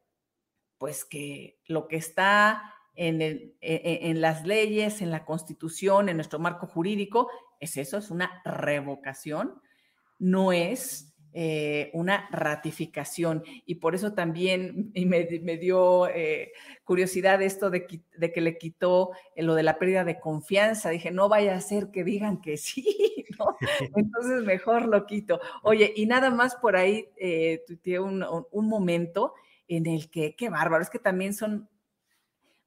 pues 0.78 1.04
que 1.04 1.60
lo 1.66 1.86
que 1.86 1.96
está 1.96 2.74
en, 2.94 3.22
e, 3.22 3.54
e, 3.60 4.10
en, 4.10 4.20
las 4.20 4.44
leyes, 4.46 5.00
en 5.00 5.10
la 5.10 5.24
constitución, 5.24 6.08
en 6.08 6.16
nuestro 6.16 6.38
marco 6.38 6.66
jurídico, 6.66 7.30
es 7.60 7.76
eso, 7.76 7.98
es 7.98 8.10
una 8.10 8.42
revocación, 8.44 9.60
no 10.18 10.52
es 10.52 11.14
eh, 11.34 11.90
una 11.94 12.28
ratificación. 12.30 13.42
Y 13.64 13.76
por 13.76 13.94
eso 13.94 14.12
también 14.12 14.92
me, 14.94 15.56
dio 15.56 16.08
eh, 16.08 16.52
curiosidad 16.84 17.40
esto 17.40 17.70
de, 17.70 17.86
que 17.86 18.40
le 18.40 18.58
quitó 18.58 19.12
lo 19.36 19.54
de 19.54 19.62
la 19.62 19.78
pérdida 19.78 20.04
de 20.04 20.20
confianza. 20.20 20.90
Dije, 20.90 21.10
no 21.10 21.28
vaya 21.28 21.54
a 21.54 21.60
ser 21.60 21.90
que 21.90 22.04
digan 22.04 22.40
que 22.42 22.56
sí, 22.58 23.21
¿no? 23.44 23.56
Entonces 23.96 24.42
mejor 24.44 24.86
lo 24.86 25.06
quito. 25.06 25.40
Oye, 25.62 25.92
y 25.94 26.06
nada 26.06 26.30
más 26.30 26.56
por 26.56 26.76
ahí, 26.76 27.08
eh, 27.16 27.64
un, 28.00 28.24
un 28.50 28.68
momento 28.68 29.34
en 29.68 29.86
el 29.86 30.10
que, 30.10 30.34
qué 30.36 30.50
bárbaro, 30.50 30.82
es 30.82 30.90
que 30.90 30.98
también 30.98 31.34
son, 31.34 31.68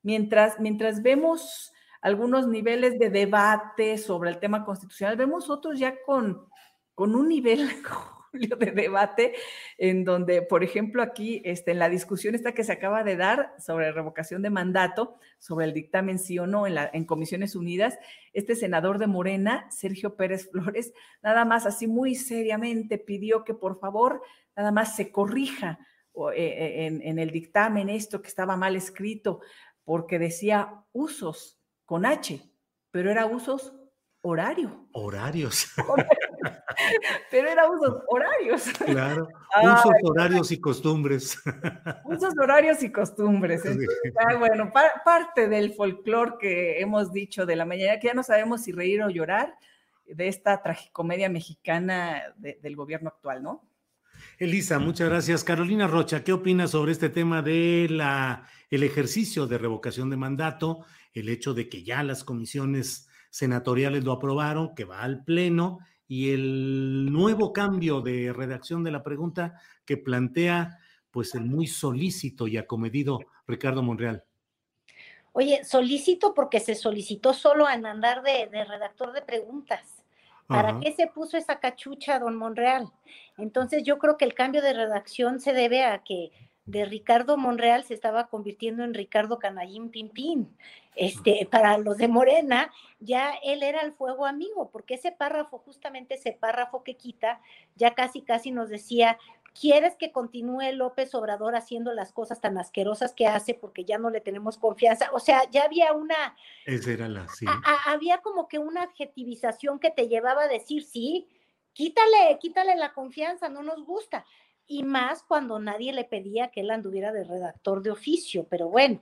mientras, 0.01 0.59
mientras 0.59 1.01
vemos 1.01 1.73
algunos 2.01 2.47
niveles 2.47 2.99
de 2.99 3.09
debate 3.09 3.97
sobre 3.97 4.29
el 4.29 4.39
tema 4.39 4.63
constitucional, 4.63 5.17
vemos 5.17 5.49
otros 5.49 5.79
ya 5.79 5.95
con, 6.03 6.47
con 6.93 7.15
un 7.15 7.27
nivel 7.27 7.67
de 8.39 8.71
debate 8.71 9.33
en 9.77 10.03
donde, 10.03 10.41
por 10.41 10.63
ejemplo, 10.63 11.01
aquí 11.01 11.41
este, 11.45 11.71
en 11.71 11.79
la 11.79 11.89
discusión 11.89 12.35
esta 12.35 12.53
que 12.53 12.63
se 12.63 12.71
acaba 12.71 13.03
de 13.03 13.15
dar 13.15 13.53
sobre 13.59 13.91
revocación 13.91 14.41
de 14.41 14.49
mandato, 14.49 15.17
sobre 15.39 15.65
el 15.65 15.73
dictamen 15.73 16.19
sí 16.19 16.37
o 16.39 16.47
no 16.47 16.67
en, 16.67 16.75
la, 16.75 16.89
en 16.93 17.05
Comisiones 17.05 17.55
Unidas, 17.55 17.97
este 18.33 18.55
senador 18.55 18.99
de 18.99 19.07
Morena, 19.07 19.65
Sergio 19.71 20.15
Pérez 20.15 20.49
Flores, 20.51 20.93
nada 21.23 21.45
más 21.45 21.65
así 21.65 21.87
muy 21.87 22.15
seriamente 22.15 22.97
pidió 22.97 23.43
que 23.43 23.53
por 23.53 23.79
favor 23.79 24.21
nada 24.55 24.71
más 24.71 24.95
se 24.95 25.11
corrija 25.11 25.79
eh, 26.33 26.33
eh, 26.37 26.85
en, 27.03 27.19
el 27.19 27.31
dictamen 27.31 27.89
esto 27.89 28.21
que 28.21 28.29
estaba 28.29 28.55
mal 28.55 28.75
escrito, 28.77 29.41
porque 29.83 30.17
decía 30.17 30.85
usos 30.93 31.59
con 31.83 32.05
H, 32.05 32.41
pero 32.89 33.11
era 33.11 33.25
usos 33.25 33.73
horario. 34.25 34.87
Horarios. 34.91 35.67
pero 37.31 37.47
era 37.47 37.69
usos 37.69 38.01
horarios. 38.07 38.63
Claro, 38.85 39.27
usos 39.63 39.93
horarios 40.03 40.51
y 40.51 40.59
costumbres. 40.59 41.39
Usos 42.05 42.33
horarios 42.41 42.81
y 42.81 42.91
costumbres. 42.91 43.61
Ah, 44.17 44.35
bueno, 44.35 44.71
parte 45.03 45.47
del 45.47 45.73
folclore 45.73 46.33
que 46.39 46.79
hemos 46.81 47.13
dicho 47.13 47.45
de 47.45 47.55
la 47.55 47.65
mañana, 47.65 47.99
que 47.99 48.07
ya 48.07 48.13
no 48.13 48.23
sabemos 48.23 48.63
si 48.63 48.71
reír 48.71 49.03
o 49.03 49.09
llorar 49.09 49.55
de 50.07 50.27
esta 50.27 50.61
tragicomedia 50.61 51.29
mexicana 51.29 52.33
del 52.37 52.75
gobierno 52.75 53.09
actual, 53.09 53.43
¿no? 53.43 53.63
Elisa, 54.39 54.79
muchas 54.79 55.07
gracias. 55.09 55.43
Carolina 55.43 55.87
Rocha, 55.87 56.23
¿qué 56.23 56.33
opinas 56.33 56.71
sobre 56.71 56.91
este 56.91 57.09
tema 57.09 57.41
de 57.41 57.87
la, 57.89 58.47
el 58.71 58.83
ejercicio 58.83 59.45
de 59.45 59.59
revocación 59.59 60.09
de 60.09 60.17
mandato, 60.17 60.83
el 61.13 61.29
hecho 61.29 61.53
de 61.53 61.69
que 61.69 61.83
ya 61.83 62.01
las 62.01 62.23
comisiones 62.23 63.07
senatoriales 63.35 64.05
lo 64.05 64.13
aprobaron, 64.13 64.73
que 64.75 64.85
va 64.85 65.01
al 65.01 65.25
Pleno, 65.25 65.79
y 66.07 66.31
el 66.31 67.11
nuevo 67.11 67.51
cambio 67.51 67.99
de 67.99 68.31
redacción 68.31 68.81
de 68.81 68.91
la 68.91 69.03
pregunta 69.03 69.59
que 69.83 69.97
plantea 69.97 70.79
pues 71.11 71.35
el 71.35 71.43
muy 71.43 71.67
solícito 71.67 72.47
y 72.47 72.55
acomedido 72.55 73.19
Ricardo 73.45 73.83
Monreal. 73.83 74.23
Oye, 75.33 75.65
solicito 75.65 76.33
porque 76.33 76.61
se 76.61 76.75
solicitó 76.75 77.33
solo 77.33 77.69
en 77.69 77.85
andar 77.85 78.23
de, 78.23 78.47
redactor 78.63 79.11
de 79.11 79.21
preguntas. 79.21 80.01
¿Para 80.47 80.79
qué 80.79 80.93
se 80.93 81.07
puso 81.07 81.35
esa 81.35 81.59
cachucha, 81.59 82.19
don 82.19 82.37
Monreal? 82.37 82.87
Entonces 83.37 83.83
yo 83.83 83.97
creo 83.97 84.15
que 84.15 84.23
el 84.23 84.33
cambio 84.33 84.61
de 84.61 84.71
redacción 84.71 85.41
se 85.41 85.51
debe 85.51 85.83
a 85.83 86.03
que 86.03 86.31
de 86.65 86.85
Ricardo 86.85 87.35
Monreal 87.35 87.83
se 87.83 87.95
estaba 87.95 88.27
convirtiendo 88.27 88.83
en 88.83 88.93
Ricardo 88.93 89.39
Canallín 89.39 89.89
Pimpín. 89.89 90.55
Este, 90.95 91.47
para 91.49 91.77
los 91.77 91.97
de 91.97 92.07
Morena, 92.07 92.71
ya 92.99 93.33
él 93.43 93.63
era 93.63 93.81
el 93.81 93.93
fuego 93.93 94.25
amigo, 94.25 94.69
porque 94.71 94.95
ese 94.95 95.11
párrafo, 95.11 95.59
justamente 95.59 96.15
ese 96.15 96.31
párrafo 96.31 96.83
que 96.83 96.95
quita, 96.95 97.41
ya 97.75 97.93
casi 97.93 98.21
casi 98.21 98.51
nos 98.51 98.69
decía, 98.69 99.17
¿Quieres 99.59 99.95
que 99.95 100.11
continúe 100.11 100.73
López 100.73 101.15
Obrador 101.15 101.55
haciendo 101.55 101.93
las 101.93 102.11
cosas 102.11 102.41
tan 102.41 102.57
asquerosas 102.57 103.13
que 103.13 103.25
hace 103.25 103.53
porque 103.53 103.85
ya 103.85 103.97
no 103.97 104.09
le 104.09 104.19
tenemos 104.19 104.57
confianza? 104.57 105.09
O 105.13 105.19
sea, 105.19 105.49
ya 105.49 105.63
había 105.63 105.93
una... 105.93 106.35
Esa 106.65 106.91
era 106.91 107.07
la... 107.07 107.25
Sí. 107.29 107.45
había 107.85 108.17
como 108.17 108.49
que 108.49 108.59
una 108.59 108.83
adjetivización 108.83 109.79
que 109.79 109.91
te 109.91 110.09
llevaba 110.09 110.43
a 110.43 110.47
decir, 110.49 110.83
sí, 110.83 111.29
quítale, 111.71 112.37
quítale 112.41 112.75
la 112.75 112.93
confianza, 112.93 113.47
no 113.47 113.63
nos 113.63 113.85
gusta. 113.85 114.25
Y 114.67 114.83
más 114.83 115.23
cuando 115.23 115.57
nadie 115.57 115.93
le 115.93 116.03
pedía 116.03 116.49
que 116.49 116.59
él 116.59 116.69
anduviera 116.69 117.13
de 117.13 117.23
redactor 117.23 117.81
de 117.81 117.91
oficio, 117.91 118.45
pero 118.49 118.67
bueno. 118.67 118.99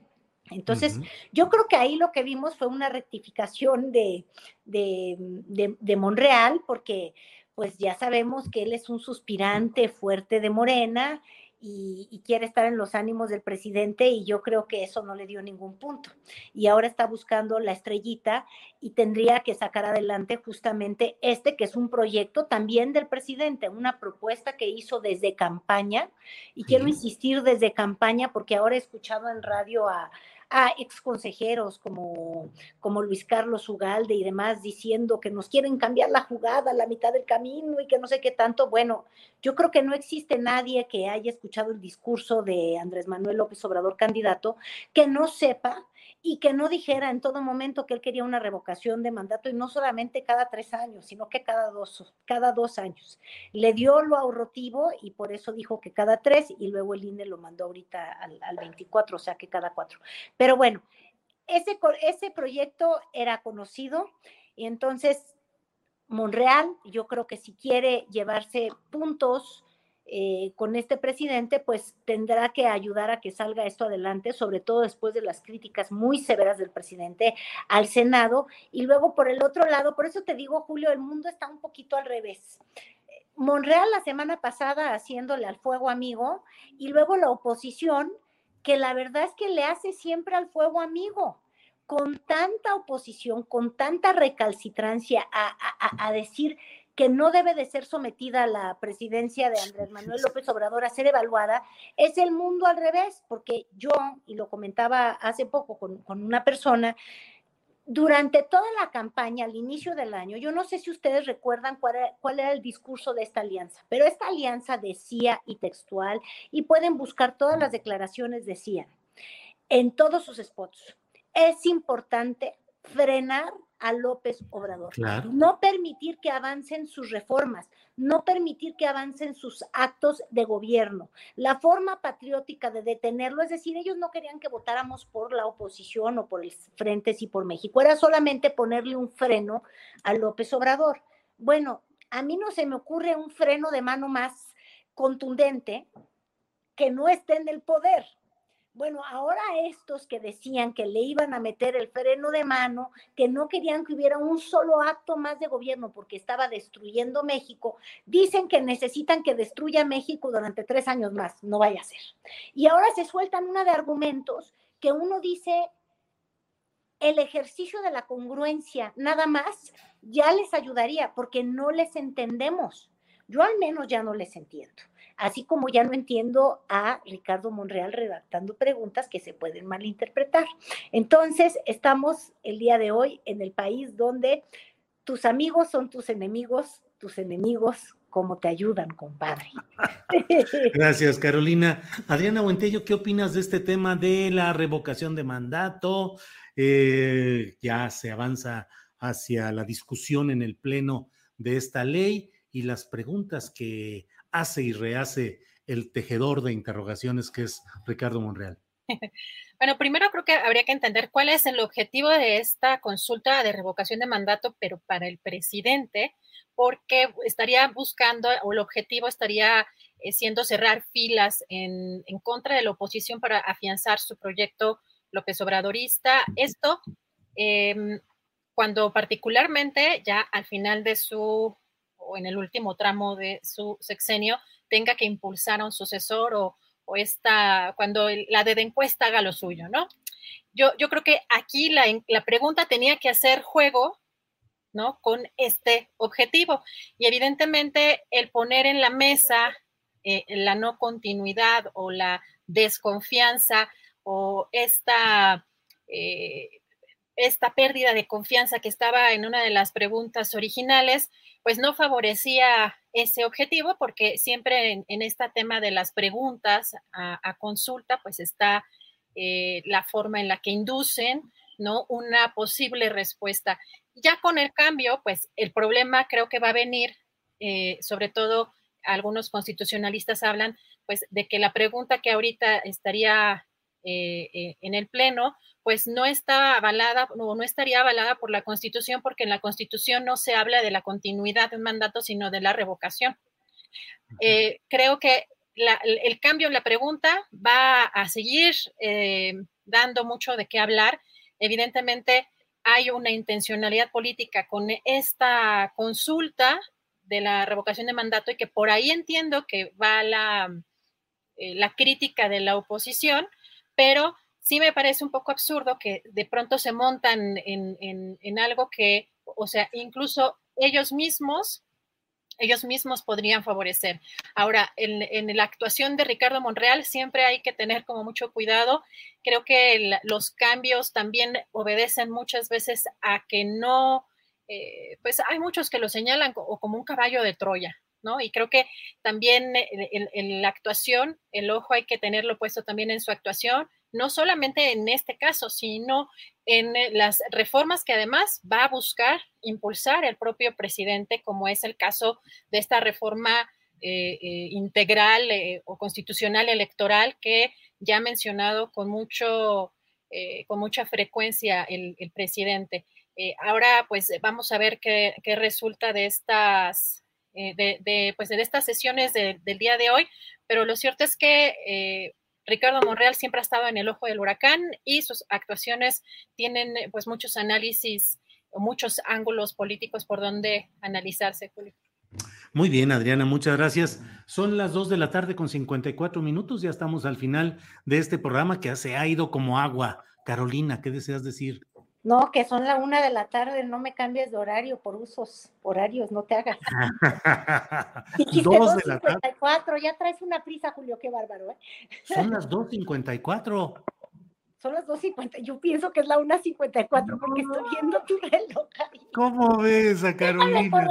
Entonces, 0.50 1.00
yo 1.32 1.48
creo 1.48 1.66
que 1.68 1.76
ahí 1.76 1.96
lo 1.96 2.12
que 2.12 2.22
vimos 2.22 2.56
fue 2.56 2.66
una 2.66 2.88
rectificación 2.88 3.92
de, 3.92 4.26
de, 4.64 5.16
de, 5.18 5.76
de 5.80 5.96
Monreal, 5.96 6.60
porque 6.66 7.14
pues 7.54 7.78
ya 7.78 7.94
sabemos 7.94 8.50
que 8.50 8.62
él 8.62 8.72
es 8.72 8.88
un 8.88 8.98
suspirante 8.98 9.88
fuerte 9.88 10.40
de 10.40 10.50
Morena 10.50 11.22
y, 11.66 12.20
quiere 12.24 12.44
estar 12.44 12.66
en 12.66 12.76
los 12.76 12.94
ánimos 12.94 13.30
del 13.30 13.40
presidente 13.40 14.08
y 14.08 14.24
yo 14.24 14.42
creo 14.42 14.66
que 14.66 14.82
eso 14.82 15.02
no 15.02 15.14
le 15.14 15.26
dio 15.26 15.40
ningún 15.40 15.78
punto. 15.78 16.10
Y 16.52 16.66
ahora 16.66 16.86
está 16.86 17.06
buscando 17.06 17.58
la 17.58 17.72
estrellita 17.72 18.46
y 18.80 18.90
tendría 18.90 19.40
que 19.40 19.54
sacar 19.54 19.86
adelante 19.86 20.36
justamente 20.36 21.16
este, 21.22 21.56
que 21.56 21.64
es 21.64 21.74
un 21.74 21.88
proyecto 21.88 22.46
también 22.46 22.92
del 22.92 23.06
presidente, 23.06 23.70
una 23.70 23.98
propuesta 23.98 24.58
que 24.58 24.68
hizo 24.68 25.00
desde 25.00 25.36
campaña. 25.36 26.10
Y 26.54 26.64
quiero 26.64 26.86
insistir 26.86 27.42
desde 27.42 27.72
campaña 27.72 28.32
porque 28.32 28.56
ahora 28.56 28.74
he 28.74 28.78
escuchado 28.78 29.30
en 29.30 29.42
radio 29.42 29.88
a, 29.88 30.10
a 30.56 30.72
ex 30.78 31.00
consejeros 31.00 31.80
como, 31.80 32.48
como 32.78 33.02
Luis 33.02 33.24
Carlos 33.24 33.68
Ugalde 33.68 34.14
y 34.14 34.22
demás 34.22 34.62
diciendo 34.62 35.18
que 35.18 35.32
nos 35.32 35.48
quieren 35.48 35.78
cambiar 35.78 36.10
la 36.10 36.20
jugada 36.20 36.70
a 36.70 36.74
la 36.74 36.86
mitad 36.86 37.12
del 37.12 37.24
camino 37.24 37.80
y 37.80 37.88
que 37.88 37.98
no 37.98 38.06
sé 38.06 38.20
qué 38.20 38.30
tanto. 38.30 38.70
Bueno, 38.70 39.04
yo 39.42 39.56
creo 39.56 39.72
que 39.72 39.82
no 39.82 39.94
existe 39.94 40.38
nadie 40.38 40.86
que 40.86 41.08
haya 41.08 41.28
escuchado 41.28 41.72
el 41.72 41.80
discurso 41.80 42.42
de 42.42 42.78
Andrés 42.78 43.08
Manuel 43.08 43.38
López 43.38 43.64
Obrador 43.64 43.96
candidato 43.96 44.56
que 44.92 45.08
no 45.08 45.26
sepa 45.26 45.88
y 46.26 46.38
que 46.38 46.54
no 46.54 46.70
dijera 46.70 47.10
en 47.10 47.20
todo 47.20 47.42
momento 47.42 47.84
que 47.84 47.92
él 47.92 48.00
quería 48.00 48.24
una 48.24 48.38
revocación 48.38 49.02
de 49.02 49.10
mandato 49.10 49.50
y 49.50 49.52
no 49.52 49.68
solamente 49.68 50.24
cada 50.24 50.48
tres 50.48 50.72
años, 50.72 51.04
sino 51.04 51.28
que 51.28 51.42
cada 51.42 51.70
dos, 51.70 52.14
cada 52.24 52.52
dos 52.52 52.78
años. 52.78 53.20
Le 53.52 53.74
dio 53.74 54.00
lo 54.00 54.16
ahorrotivo 54.16 54.90
y 55.02 55.10
por 55.10 55.34
eso 55.34 55.52
dijo 55.52 55.82
que 55.82 55.92
cada 55.92 56.22
tres 56.22 56.50
y 56.58 56.68
luego 56.68 56.94
el 56.94 57.04
INE 57.04 57.26
lo 57.26 57.36
mandó 57.36 57.66
ahorita 57.66 58.10
al, 58.12 58.42
al 58.42 58.56
24, 58.56 59.16
o 59.16 59.18
sea 59.18 59.34
que 59.34 59.48
cada 59.48 59.74
cuatro. 59.74 60.00
Pero 60.38 60.56
bueno, 60.56 60.82
ese, 61.46 61.78
ese 62.00 62.30
proyecto 62.30 62.98
era 63.12 63.42
conocido 63.42 64.08
y 64.56 64.64
entonces 64.64 65.36
Monreal, 66.08 66.74
yo 66.84 67.06
creo 67.06 67.26
que 67.26 67.36
si 67.36 67.54
quiere 67.54 68.06
llevarse 68.10 68.70
puntos, 68.90 69.63
eh, 70.06 70.52
con 70.54 70.76
este 70.76 70.98
presidente, 70.98 71.60
pues 71.60 71.94
tendrá 72.04 72.50
que 72.50 72.66
ayudar 72.66 73.10
a 73.10 73.20
que 73.20 73.30
salga 73.30 73.64
esto 73.64 73.86
adelante, 73.86 74.34
sobre 74.34 74.60
todo 74.60 74.82
después 74.82 75.14
de 75.14 75.22
las 75.22 75.40
críticas 75.40 75.90
muy 75.90 76.18
severas 76.18 76.58
del 76.58 76.70
presidente 76.70 77.34
al 77.68 77.86
Senado. 77.86 78.46
Y 78.70 78.82
luego 78.82 79.14
por 79.14 79.30
el 79.30 79.42
otro 79.42 79.64
lado, 79.64 79.96
por 79.96 80.04
eso 80.04 80.22
te 80.22 80.34
digo, 80.34 80.60
Julio, 80.60 80.92
el 80.92 80.98
mundo 80.98 81.30
está 81.30 81.48
un 81.48 81.58
poquito 81.58 81.96
al 81.96 82.04
revés. 82.04 82.58
Monreal 83.34 83.90
la 83.90 84.02
semana 84.02 84.40
pasada 84.42 84.92
haciéndole 84.92 85.46
al 85.46 85.56
fuego 85.56 85.88
amigo 85.88 86.44
y 86.78 86.88
luego 86.88 87.16
la 87.16 87.30
oposición, 87.30 88.12
que 88.62 88.76
la 88.76 88.92
verdad 88.92 89.24
es 89.24 89.32
que 89.32 89.48
le 89.48 89.64
hace 89.64 89.94
siempre 89.94 90.36
al 90.36 90.48
fuego 90.48 90.80
amigo 90.80 91.40
con 91.86 92.18
tanta 92.18 92.74
oposición, 92.74 93.42
con 93.42 93.76
tanta 93.76 94.12
recalcitrancia 94.12 95.26
a 95.30 96.12
decir 96.12 96.56
que 96.94 97.08
no 97.08 97.30
debe 97.30 97.54
de 97.54 97.66
ser 97.66 97.84
sometida 97.84 98.44
a 98.44 98.46
la 98.46 98.78
presidencia 98.78 99.50
de 99.50 99.58
Andrés 99.58 99.90
Manuel 99.90 100.20
López 100.22 100.48
Obrador 100.48 100.84
a 100.84 100.90
ser 100.90 101.06
evaluada, 101.06 101.64
es 101.96 102.18
el 102.18 102.30
mundo 102.30 102.66
al 102.66 102.76
revés, 102.76 103.22
porque 103.28 103.66
yo, 103.76 103.90
y 104.26 104.34
lo 104.34 104.48
comentaba 104.48 105.10
hace 105.10 105.46
poco 105.46 105.78
con, 105.78 106.02
una 106.06 106.44
persona, 106.44 106.96
durante 107.86 108.42
toda 108.42 108.66
la 108.80 108.90
campaña, 108.90 109.44
al 109.44 109.56
inicio 109.56 109.94
del 109.94 110.14
año, 110.14 110.36
yo 110.36 110.52
no 110.52 110.64
sé 110.64 110.78
si 110.78 110.90
ustedes 110.90 111.26
recuerdan 111.26 111.76
cuál 111.76 111.96
era, 111.96 112.16
cuál 112.20 112.40
era, 112.40 112.52
el 112.52 112.62
discurso 112.62 113.12
de 113.12 113.22
esta 113.22 113.40
alianza, 113.40 113.84
pero 113.88 114.06
esta 114.06 114.28
alianza 114.28 114.78
decía 114.78 115.42
y 115.44 115.56
textual, 115.56 116.20
y 116.50 116.62
pueden 116.62 116.96
buscar 116.96 117.36
todas 117.36 117.58
las 117.58 117.72
declaraciones, 117.72 118.46
decían 118.46 118.86
en 119.68 119.90
todos 119.92 120.24
sus 120.24 120.38
spots, 120.38 120.96
es 121.32 121.66
importante 121.66 122.56
frenar 122.82 123.52
a 123.84 123.92
López 123.92 124.42
Obrador. 124.48 124.94
No 125.30 125.60
permitir 125.60 126.16
que 126.16 126.30
avancen 126.30 126.86
sus 126.86 127.10
reformas, 127.10 127.68
no 127.96 128.24
permitir 128.24 128.76
que 128.76 128.86
avancen 128.86 129.34
sus 129.34 129.62
actos 129.74 130.22
de 130.30 130.46
gobierno. 130.46 131.10
La 131.36 131.60
forma 131.60 132.00
patriótica 132.00 132.70
de 132.70 132.80
detenerlo, 132.80 133.42
es 133.42 133.50
decir, 133.50 133.76
ellos 133.76 133.98
no 133.98 134.10
querían 134.10 134.40
que 134.40 134.48
votáramos 134.48 135.04
por 135.04 135.34
la 135.34 135.44
oposición 135.44 136.16
o 136.16 136.28
por 136.28 136.42
el 136.42 136.50
Frente 136.76 137.12
Sí 137.12 137.26
por 137.26 137.44
México, 137.44 137.82
era 137.82 137.94
solamente 137.94 138.48
ponerle 138.48 138.96
un 138.96 139.10
freno 139.10 139.64
a 140.02 140.14
López 140.14 140.54
Obrador. 140.54 141.02
Bueno, 141.36 141.82
a 142.08 142.22
mí 142.22 142.38
no 142.38 142.52
se 142.52 142.64
me 142.64 142.76
ocurre 142.76 143.16
un 143.16 143.28
freno 143.28 143.70
de 143.70 143.82
mano 143.82 144.08
más 144.08 144.54
contundente 144.94 145.86
que 146.74 146.90
no 146.90 147.08
esté 147.08 147.36
en 147.36 147.48
el 147.48 147.60
poder. 147.60 148.06
Bueno, 148.74 149.04
ahora 149.04 149.40
estos 149.68 150.08
que 150.08 150.18
decían 150.18 150.74
que 150.74 150.84
le 150.84 150.98
iban 150.98 151.32
a 151.32 151.38
meter 151.38 151.76
el 151.76 151.86
freno 151.86 152.32
de 152.32 152.42
mano, 152.42 152.90
que 153.14 153.28
no 153.28 153.46
querían 153.46 153.84
que 153.84 153.94
hubiera 153.94 154.18
un 154.18 154.40
solo 154.40 154.82
acto 154.82 155.16
más 155.16 155.38
de 155.38 155.46
gobierno 155.46 155.92
porque 155.92 156.16
estaba 156.16 156.48
destruyendo 156.48 157.22
México, 157.22 157.76
dicen 158.04 158.48
que 158.48 158.60
necesitan 158.60 159.22
que 159.22 159.36
destruya 159.36 159.84
México 159.84 160.32
durante 160.32 160.64
tres 160.64 160.88
años 160.88 161.12
más, 161.12 161.40
no 161.44 161.60
vaya 161.60 161.82
a 161.82 161.84
ser. 161.84 162.00
Y 162.52 162.66
ahora 162.66 162.86
se 162.96 163.04
sueltan 163.04 163.48
una 163.48 163.62
de 163.62 163.70
argumentos 163.70 164.52
que 164.80 164.90
uno 164.90 165.20
dice, 165.20 165.70
el 166.98 167.20
ejercicio 167.20 167.80
de 167.80 167.92
la 167.92 168.06
congruencia 168.06 168.92
nada 168.96 169.28
más 169.28 169.72
ya 170.02 170.32
les 170.32 170.52
ayudaría 170.52 171.14
porque 171.14 171.44
no 171.44 171.70
les 171.70 171.94
entendemos. 171.94 172.90
Yo 173.28 173.40
al 173.42 173.56
menos 173.58 173.86
ya 173.86 174.02
no 174.02 174.14
les 174.14 174.34
entiendo 174.34 174.82
así 175.16 175.44
como 175.44 175.68
ya 175.68 175.84
no 175.84 175.92
entiendo 175.92 176.64
a 176.68 177.00
Ricardo 177.04 177.50
Monreal 177.50 177.92
redactando 177.92 178.54
preguntas 178.54 179.08
que 179.08 179.20
se 179.20 179.34
pueden 179.34 179.66
malinterpretar. 179.66 180.46
Entonces, 180.92 181.58
estamos 181.66 182.32
el 182.42 182.58
día 182.58 182.78
de 182.78 182.90
hoy 182.90 183.20
en 183.24 183.42
el 183.42 183.52
país 183.52 183.96
donde 183.96 184.44
tus 185.04 185.24
amigos 185.24 185.70
son 185.70 185.90
tus 185.90 186.08
enemigos, 186.08 186.82
tus 186.98 187.18
enemigos 187.18 187.94
como 188.14 188.38
te 188.38 188.46
ayudan, 188.46 188.90
compadre. 188.90 189.50
Gracias, 190.74 191.18
Carolina. 191.18 191.82
Adriana 192.06 192.42
Buentello, 192.42 192.84
¿qué 192.84 192.94
opinas 192.94 193.34
de 193.34 193.40
este 193.40 193.58
tema 193.58 193.96
de 193.96 194.30
la 194.30 194.52
revocación 194.52 195.16
de 195.16 195.24
mandato? 195.24 196.16
Eh, 196.54 197.56
ya 197.60 197.90
se 197.90 198.12
avanza 198.12 198.68
hacia 199.00 199.50
la 199.50 199.64
discusión 199.64 200.30
en 200.30 200.42
el 200.42 200.56
Pleno 200.56 201.10
de 201.36 201.56
esta 201.56 201.84
ley 201.84 202.30
y 202.52 202.62
las 202.62 202.84
preguntas 202.84 203.50
que 203.50 204.06
hace 204.34 204.62
y 204.62 204.72
rehace 204.72 205.38
el 205.66 205.92
tejedor 205.92 206.42
de 206.42 206.52
interrogaciones 206.52 207.30
que 207.30 207.44
es 207.44 207.62
Ricardo 207.86 208.20
Monreal? 208.20 208.58
Bueno, 209.56 209.78
primero 209.78 210.10
creo 210.10 210.24
que 210.24 210.32
habría 210.32 210.64
que 210.64 210.72
entender 210.72 211.10
cuál 211.10 211.28
es 211.28 211.46
el 211.46 211.60
objetivo 211.60 212.08
de 212.08 212.38
esta 212.38 212.80
consulta 212.80 213.42
de 213.44 213.52
revocación 213.52 214.00
de 214.00 214.06
mandato, 214.06 214.56
pero 214.58 214.82
para 214.84 215.06
el 215.06 215.18
presidente, 215.18 216.12
porque 216.56 217.14
estaría 217.24 217.68
buscando, 217.68 218.28
o 218.42 218.52
el 218.52 218.58
objetivo 218.58 219.06
estaría 219.06 219.64
eh, 220.00 220.12
siendo 220.12 220.42
cerrar 220.42 220.84
filas 220.92 221.44
en, 221.48 222.02
contra 222.24 222.56
de 222.56 222.62
la 222.62 222.72
oposición 222.72 223.20
para 223.20 223.38
afianzar 223.38 224.00
su 224.00 224.18
proyecto 224.18 224.80
López 225.12 225.40
Obradorista. 225.40 226.24
Esto, 226.34 226.80
em, 227.36 228.00
cuando 228.54 228.92
particularmente 228.92 230.02
ya 230.04 230.20
al 230.20 230.44
final 230.46 230.82
de 230.82 230.96
su 230.96 231.56
o 232.06 232.16
en 232.16 232.26
el 232.26 232.36
último 232.36 232.76
tramo 232.76 233.16
de 233.16 233.40
su 233.42 233.76
sexenio 233.80 234.38
tenga 234.68 234.94
que 234.94 235.04
impulsar 235.04 235.60
a 235.60 235.64
un 235.64 235.72
sucesor 235.72 236.34
o, 236.34 236.56
o 236.84 236.96
esta, 236.96 237.74
cuando 237.76 238.08
la 238.28 238.44
de 238.44 238.60
encuesta 238.60 239.06
haga 239.06 239.22
lo 239.22 239.32
suyo, 239.32 239.68
¿no? 239.68 239.88
Yo, 240.52 240.72
yo 240.78 240.88
creo 240.88 241.02
que 241.02 241.20
aquí 241.28 241.70
la, 241.70 241.84
la 242.08 242.24
pregunta 242.24 242.66
tenía 242.66 242.96
que 242.96 243.08
hacer 243.08 243.42
juego, 243.42 243.98
¿no? 244.72 244.98
Con 245.00 245.28
este 245.36 245.90
objetivo. 245.96 246.62
Y 246.98 247.06
evidentemente 247.06 248.02
el 248.10 248.30
poner 248.30 248.66
en 248.66 248.80
la 248.80 248.90
mesa 248.90 249.54
eh, 250.02 250.24
la 250.28 250.54
no 250.54 250.78
continuidad 250.78 251.70
o 251.72 251.90
la 251.90 252.22
desconfianza 252.46 253.70
o 254.02 254.48
esta, 254.52 255.46
eh, 255.88 256.60
esta 257.16 257.54
pérdida 257.54 257.94
de 257.94 258.06
confianza 258.06 258.58
que 258.58 258.68
estaba 258.68 259.12
en 259.12 259.24
una 259.24 259.42
de 259.42 259.50
las 259.50 259.72
preguntas 259.72 260.34
originales, 260.34 261.10
pues 261.44 261.58
no 261.58 261.74
favorecía 261.74 262.74
ese 262.94 263.26
objetivo 263.26 263.76
porque 263.78 264.16
siempre 264.16 264.84
en, 264.88 265.02
este 265.02 265.28
tema 265.34 265.60
de 265.60 265.70
las 265.70 265.92
preguntas 265.92 266.74
a, 266.90 267.36
consulta, 267.38 268.00
pues 268.02 268.18
está 268.18 268.64
eh, 269.14 269.60
la 269.66 269.84
forma 269.84 270.20
en 270.20 270.28
la 270.28 270.38
que 270.38 270.50
inducen, 270.50 271.22
¿no? 271.58 271.84
Una 271.90 272.32
posible 272.34 272.88
respuesta. 272.88 273.60
Ya 273.94 274.18
con 274.22 274.38
el 274.38 274.54
cambio, 274.54 275.02
pues 275.04 275.28
el 275.36 275.52
problema 275.52 276.06
creo 276.08 276.30
que 276.30 276.38
va 276.38 276.48
a 276.48 276.54
venir, 276.54 276.96
eh, 277.40 277.76
sobre 277.82 278.08
todo 278.08 278.52
algunos 278.82 279.28
constitucionalistas 279.28 280.22
hablan, 280.22 280.56
pues 280.86 281.04
de 281.10 281.28
que 281.28 281.38
la 281.38 281.52
pregunta 281.52 282.00
que 282.00 282.10
ahorita 282.10 282.56
estaría 282.58 283.46
eh, 283.84 284.30
eh, 284.32 284.56
en 284.60 284.74
el 284.74 284.88
Pleno, 284.88 285.36
pues 285.62 285.86
no 285.86 286.04
está 286.04 286.56
avalada 286.56 287.08
o 287.16 287.34
no, 287.34 287.42
estaría 287.42 287.80
avalada 287.80 288.16
por 288.16 288.30
la 288.30 288.42
Constitución, 288.42 289.02
porque 289.02 289.24
en 289.24 289.30
la 289.30 289.40
Constitución 289.40 290.04
no 290.04 290.16
se 290.16 290.34
habla 290.34 290.62
de 290.62 290.70
la 290.70 290.82
continuidad 290.82 291.50
de 291.50 291.56
un 291.56 291.62
mandato, 291.62 292.02
sino 292.02 292.30
de 292.30 292.40
la 292.40 292.52
revocación. 292.52 293.16
creo 294.68 294.98
que 294.98 295.26
el 295.56 296.20
cambio 296.20 296.48
en 296.48 296.52
la 296.52 296.64
pregunta 296.64 297.26
va 297.34 297.84
a 297.84 298.08
seguir 298.08 298.54
dando 299.64 300.04
mucho 300.04 300.36
de 300.36 300.46
qué 300.46 300.58
hablar. 300.58 301.00
Evidentemente, 301.38 302.28
hay 302.64 302.90
una 302.90 303.10
intencionalidad 303.10 303.90
política 303.90 304.46
con 304.48 304.68
esta 304.84 305.72
consulta 305.76 306.60
de 307.02 307.20
la 307.20 307.44
revocación 307.44 307.86
de 307.86 307.92
mandato 307.92 308.30
y 308.30 308.36
que 308.36 308.46
por 308.46 308.70
ahí 308.70 308.90
entiendo 308.90 309.46
que 309.46 309.72
va 309.80 310.02
la, 310.02 310.48
eh, 311.36 311.54
la 311.54 311.74
crítica 311.74 312.28
de 312.28 312.40
la 312.40 312.56
oposición, 312.56 313.26
pero 313.74 314.14
sí 314.40 314.60
me 314.60 314.72
parece 314.72 315.04
un 315.04 315.10
poco 315.10 315.32
absurdo 315.32 315.78
que 315.78 316.02
de 316.04 316.26
pronto 316.26 316.58
se 316.58 316.72
montan 316.72 317.38
en, 317.38 317.76
en 318.20 318.38
algo 318.38 318.68
que, 318.70 319.08
o 319.24 319.46
sea, 319.46 319.68
incluso 319.72 320.38
ellos 320.56 320.92
mismos 320.92 321.64
ellos 322.38 322.64
mismos 322.64 323.02
podrían 323.02 323.44
favorecer. 323.44 324.00
Ahora, 324.34 324.72
en, 324.76 325.36
la 325.36 325.44
actuación 325.44 325.96
de 325.96 326.04
Ricardo 326.04 326.40
Monreal 326.40 326.84
siempre 326.84 327.24
hay 327.24 327.42
que 327.42 327.52
tener 327.52 327.84
como 327.84 328.04
mucho 328.04 328.32
cuidado. 328.32 328.82
Creo 329.22 329.44
que 329.44 329.98
los 330.02 330.30
cambios 330.30 330.92
también 330.92 331.38
obedecen 331.52 332.10
muchas 332.10 332.48
veces 332.48 332.84
a 333.00 333.24
que 333.28 333.44
no, 333.44 334.06
eh, 334.48 334.98
pues 335.02 335.20
hay 335.28 335.38
muchos 335.38 335.70
que 335.70 335.78
lo 335.78 335.88
señalan 335.88 336.32
como 336.32 336.78
un 336.78 336.84
caballo 336.84 337.22
de 337.22 337.34
Troya, 337.34 337.76
Y 338.20 338.30
creo 338.30 338.50
que 338.50 338.66
también 339.02 339.54
en, 339.56 340.42
la 340.42 340.48
actuación, 340.48 341.18
el 341.32 341.50
ojo 341.50 341.74
hay 341.74 341.84
que 341.84 341.98
tenerlo 341.98 342.38
puesto 342.38 342.62
también 342.62 342.90
en 342.90 343.00
su 343.00 343.10
actuación, 343.10 343.68
no 343.92 344.10
solamente 344.10 344.72
en 344.72 344.88
este 344.88 345.16
caso, 345.16 345.50
sino 345.50 346.08
en 346.46 346.74
las 346.96 347.22
reformas 347.30 347.84
que 347.84 347.92
además 347.92 348.40
va 348.50 348.64
a 348.64 348.68
buscar 348.68 349.20
impulsar 349.40 350.04
el 350.04 350.16
propio 350.16 350.54
presidente, 350.56 351.22
como 351.22 351.48
es 351.48 351.64
el 351.64 351.76
caso 351.76 352.20
de 352.50 352.58
esta 352.58 352.80
reforma 352.80 353.48
eh, 353.86 354.18
eh, 354.22 354.48
integral 354.52 355.30
eh, 355.30 355.60
o 355.66 355.76
constitucional 355.76 356.48
electoral 356.48 357.18
que 357.20 357.52
ya 357.80 357.98
ha 357.98 358.00
mencionado 358.00 358.72
con, 358.72 358.88
mucho, 358.88 359.74
con 360.46 360.58
mucha 360.58 360.86
frecuencia 360.86 361.64
el, 361.64 362.10
presidente. 362.14 362.86
ahora, 363.42 363.84
pues 363.86 364.10
vamos 364.22 364.52
a 364.52 364.58
ver 364.58 364.80
qué, 364.80 365.14
resulta 365.36 365.92
de 365.92 366.06
estas, 366.06 367.03
de, 367.34 368.14
pues, 368.16 368.28
de 368.28 368.40
estas 368.40 368.64
sesiones 368.64 369.12
del 369.12 369.58
día 369.58 369.76
de 369.76 369.90
hoy, 369.90 370.06
pero 370.46 370.64
lo 370.64 370.76
cierto 370.76 371.04
es 371.04 371.16
que 371.16 372.14
Ricardo 372.46 372.80
Monreal 372.82 373.14
siempre 373.14 373.40
ha 373.40 373.42
estado 373.42 373.66
en 373.68 373.76
el 373.76 373.88
ojo 373.88 374.06
del 374.06 374.20
huracán 374.20 374.60
y 374.84 375.02
sus 375.02 375.24
actuaciones 375.28 376.02
tienen 376.36 376.74
pues 376.92 377.06
muchos 377.06 377.36
análisis 377.36 378.18
muchos 378.58 379.00
ángulos 379.06 379.54
políticos 379.54 380.04
por 380.04 380.20
donde 380.20 380.70
analizarse, 380.80 381.50
Julio. 381.54 381.74
Muy 382.52 382.68
bien, 382.68 382.92
Adriana, 382.92 383.24
muchas 383.24 383.56
gracias. 383.56 384.02
Son 384.26 384.56
las 384.56 384.72
2 384.72 384.88
de 384.88 384.96
la 384.96 385.10
tarde 385.10 385.34
con 385.34 385.48
54 385.48 386.22
minutos, 386.22 386.62
ya 386.62 386.70
estamos 386.70 387.04
al 387.04 387.16
final 387.16 387.58
de 387.84 387.98
este 387.98 388.18
programa 388.18 388.60
que 388.60 388.74
se 388.76 388.96
ha 388.96 389.06
ido 389.06 389.30
como 389.30 389.58
agua. 389.58 390.04
Carolina, 390.24 390.80
¿qué 390.80 390.90
deseas 390.90 391.24
decir? 391.24 391.66
No, 392.04 392.30
que 392.30 392.44
son 392.44 392.64
la 392.64 392.76
una 392.76 393.02
de 393.02 393.08
la 393.08 393.28
tarde, 393.28 393.64
no 393.64 393.78
me 393.78 393.94
cambies 393.94 394.30
de 394.30 394.36
horario 394.36 394.78
por 394.78 394.94
usos 394.94 395.50
horarios, 395.62 396.12
no 396.12 396.22
te 396.22 396.34
hagas. 396.34 396.58
dos 398.44 398.76
de 398.76 398.82
la 398.84 399.00
tarde. 399.00 399.80
Ya 399.82 399.96
traes 399.96 400.20
una 400.20 400.44
prisa, 400.44 400.70
Julio, 400.72 400.98
qué 401.00 401.08
bárbaro, 401.08 401.50
¿eh? 401.50 401.56
Son 402.04 402.30
las 402.30 402.50
2.54. 402.50 403.82
Son 404.58 404.72
las 404.74 404.86
2.50, 404.86 405.42
yo 405.42 405.58
pienso 405.58 405.92
que 405.92 406.00
es 406.00 406.06
la 406.06 406.18
1.54 406.18 407.18
porque 407.18 407.40
estoy 407.40 407.62
viendo 407.70 408.02
tu 408.02 408.18
reloj. 408.18 408.68
¿Cómo 409.14 409.58
ves 409.58 410.04
a 410.04 410.14
Carolina? 410.14 410.86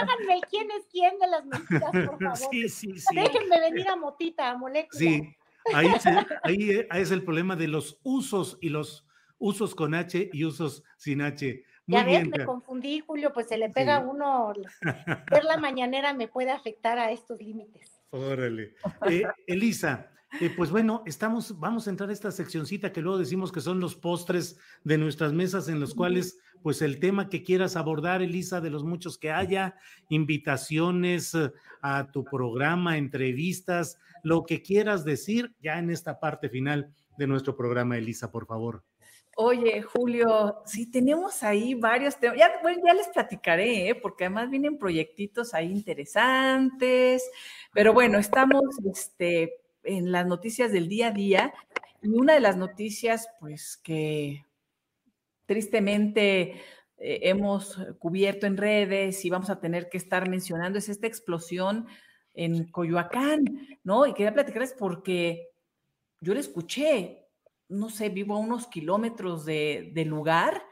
háganme 0.00 0.40
quién 0.48 0.70
es 0.70 0.86
quién 0.90 1.18
de 1.18 1.26
las 1.26 1.44
mentiras, 1.44 1.90
por 1.90 2.18
favor. 2.22 2.36
Sí, 2.36 2.68
sí, 2.70 2.98
sí. 2.98 3.14
Déjenme 3.14 3.60
venir 3.60 3.88
a 3.88 3.96
Motita, 3.96 4.50
a 4.50 4.56
Molécula. 4.56 4.98
Sí, 4.98 5.34
ahí, 5.74 6.86
ahí 6.90 7.02
es 7.02 7.10
el 7.10 7.24
problema 7.24 7.56
de 7.56 7.68
los 7.68 7.98
usos 8.02 8.58
y 8.60 8.70
los 8.70 9.06
usos 9.42 9.74
con 9.74 9.92
H 9.92 10.30
y 10.32 10.44
usos 10.44 10.84
sin 10.96 11.20
H. 11.20 11.64
Muy 11.86 11.98
ya 11.98 12.04
ves, 12.04 12.28
me 12.28 12.44
confundí, 12.44 13.00
Julio, 13.00 13.32
pues 13.32 13.48
se 13.48 13.58
le 13.58 13.68
pega 13.68 13.96
a 13.96 13.98
uno. 13.98 14.52
Ver 15.30 15.44
la 15.44 15.56
mañanera 15.56 16.14
me 16.14 16.28
puede 16.28 16.52
afectar 16.52 16.98
a 16.98 17.10
estos 17.10 17.40
límites. 17.40 18.00
Órale. 18.10 18.74
Eh, 19.10 19.24
Elisa, 19.48 20.12
eh, 20.40 20.50
pues 20.56 20.70
bueno, 20.70 21.02
estamos, 21.06 21.58
vamos 21.58 21.86
a 21.86 21.90
entrar 21.90 22.08
a 22.08 22.12
esta 22.12 22.30
seccioncita 22.30 22.92
que 22.92 23.02
luego 23.02 23.18
decimos 23.18 23.50
que 23.50 23.60
son 23.60 23.80
los 23.80 23.96
postres 23.96 24.58
de 24.84 24.96
nuestras 24.96 25.32
mesas 25.32 25.68
en 25.68 25.80
los 25.80 25.92
cuales, 25.92 26.38
pues 26.62 26.82
el 26.82 27.00
tema 27.00 27.28
que 27.28 27.42
quieras 27.42 27.74
abordar, 27.74 28.22
Elisa, 28.22 28.60
de 28.60 28.70
los 28.70 28.84
muchos 28.84 29.18
que 29.18 29.32
haya, 29.32 29.74
invitaciones 30.08 31.34
eh, 31.34 31.50
a 31.82 32.12
tu 32.12 32.22
programa, 32.22 32.96
entrevistas, 32.96 33.98
lo 34.22 34.44
que 34.44 34.62
quieras 34.62 35.04
decir, 35.04 35.52
ya 35.60 35.80
en 35.80 35.90
esta 35.90 36.20
parte 36.20 36.48
final 36.48 36.94
de 37.18 37.26
nuestro 37.26 37.56
programa, 37.56 37.98
Elisa, 37.98 38.30
por 38.30 38.46
favor. 38.46 38.84
Oye, 39.36 39.80
Julio, 39.82 40.62
sí, 40.66 40.90
tenemos 40.90 41.42
ahí 41.42 41.74
varios 41.74 42.18
temas. 42.18 42.38
Ya, 42.38 42.50
bueno, 42.62 42.82
ya 42.84 42.92
les 42.94 43.08
platicaré, 43.08 43.88
¿eh? 43.88 43.94
porque 43.94 44.24
además 44.24 44.50
vienen 44.50 44.78
proyectitos 44.78 45.54
ahí 45.54 45.70
interesantes. 45.70 47.30
Pero 47.72 47.94
bueno, 47.94 48.18
estamos 48.18 48.62
este, 48.84 49.54
en 49.84 50.12
las 50.12 50.26
noticias 50.26 50.70
del 50.70 50.88
día 50.88 51.08
a 51.08 51.12
día. 51.12 51.54
Y 52.02 52.08
una 52.08 52.34
de 52.34 52.40
las 52.40 52.56
noticias, 52.56 53.28
pues 53.40 53.78
que 53.78 54.44
tristemente 55.46 56.60
eh, 56.98 57.20
hemos 57.22 57.78
cubierto 57.98 58.46
en 58.46 58.56
redes 58.56 59.24
y 59.24 59.30
vamos 59.30 59.50
a 59.50 59.60
tener 59.60 59.88
que 59.88 59.98
estar 59.98 60.28
mencionando 60.28 60.78
es 60.78 60.88
esta 60.88 61.06
explosión 61.06 61.86
en 62.34 62.70
Coyoacán, 62.70 63.44
¿no? 63.82 64.06
Y 64.06 64.14
quería 64.14 64.32
platicarles 64.34 64.74
porque 64.78 65.48
yo 66.20 66.34
le 66.34 66.40
escuché, 66.40 67.21
no 67.72 67.90
sé, 67.90 68.08
vivo 68.08 68.34
a 68.34 68.38
unos 68.38 68.66
kilómetros 68.66 69.44
de, 69.44 69.90
del 69.94 70.08
lugar 70.08 70.62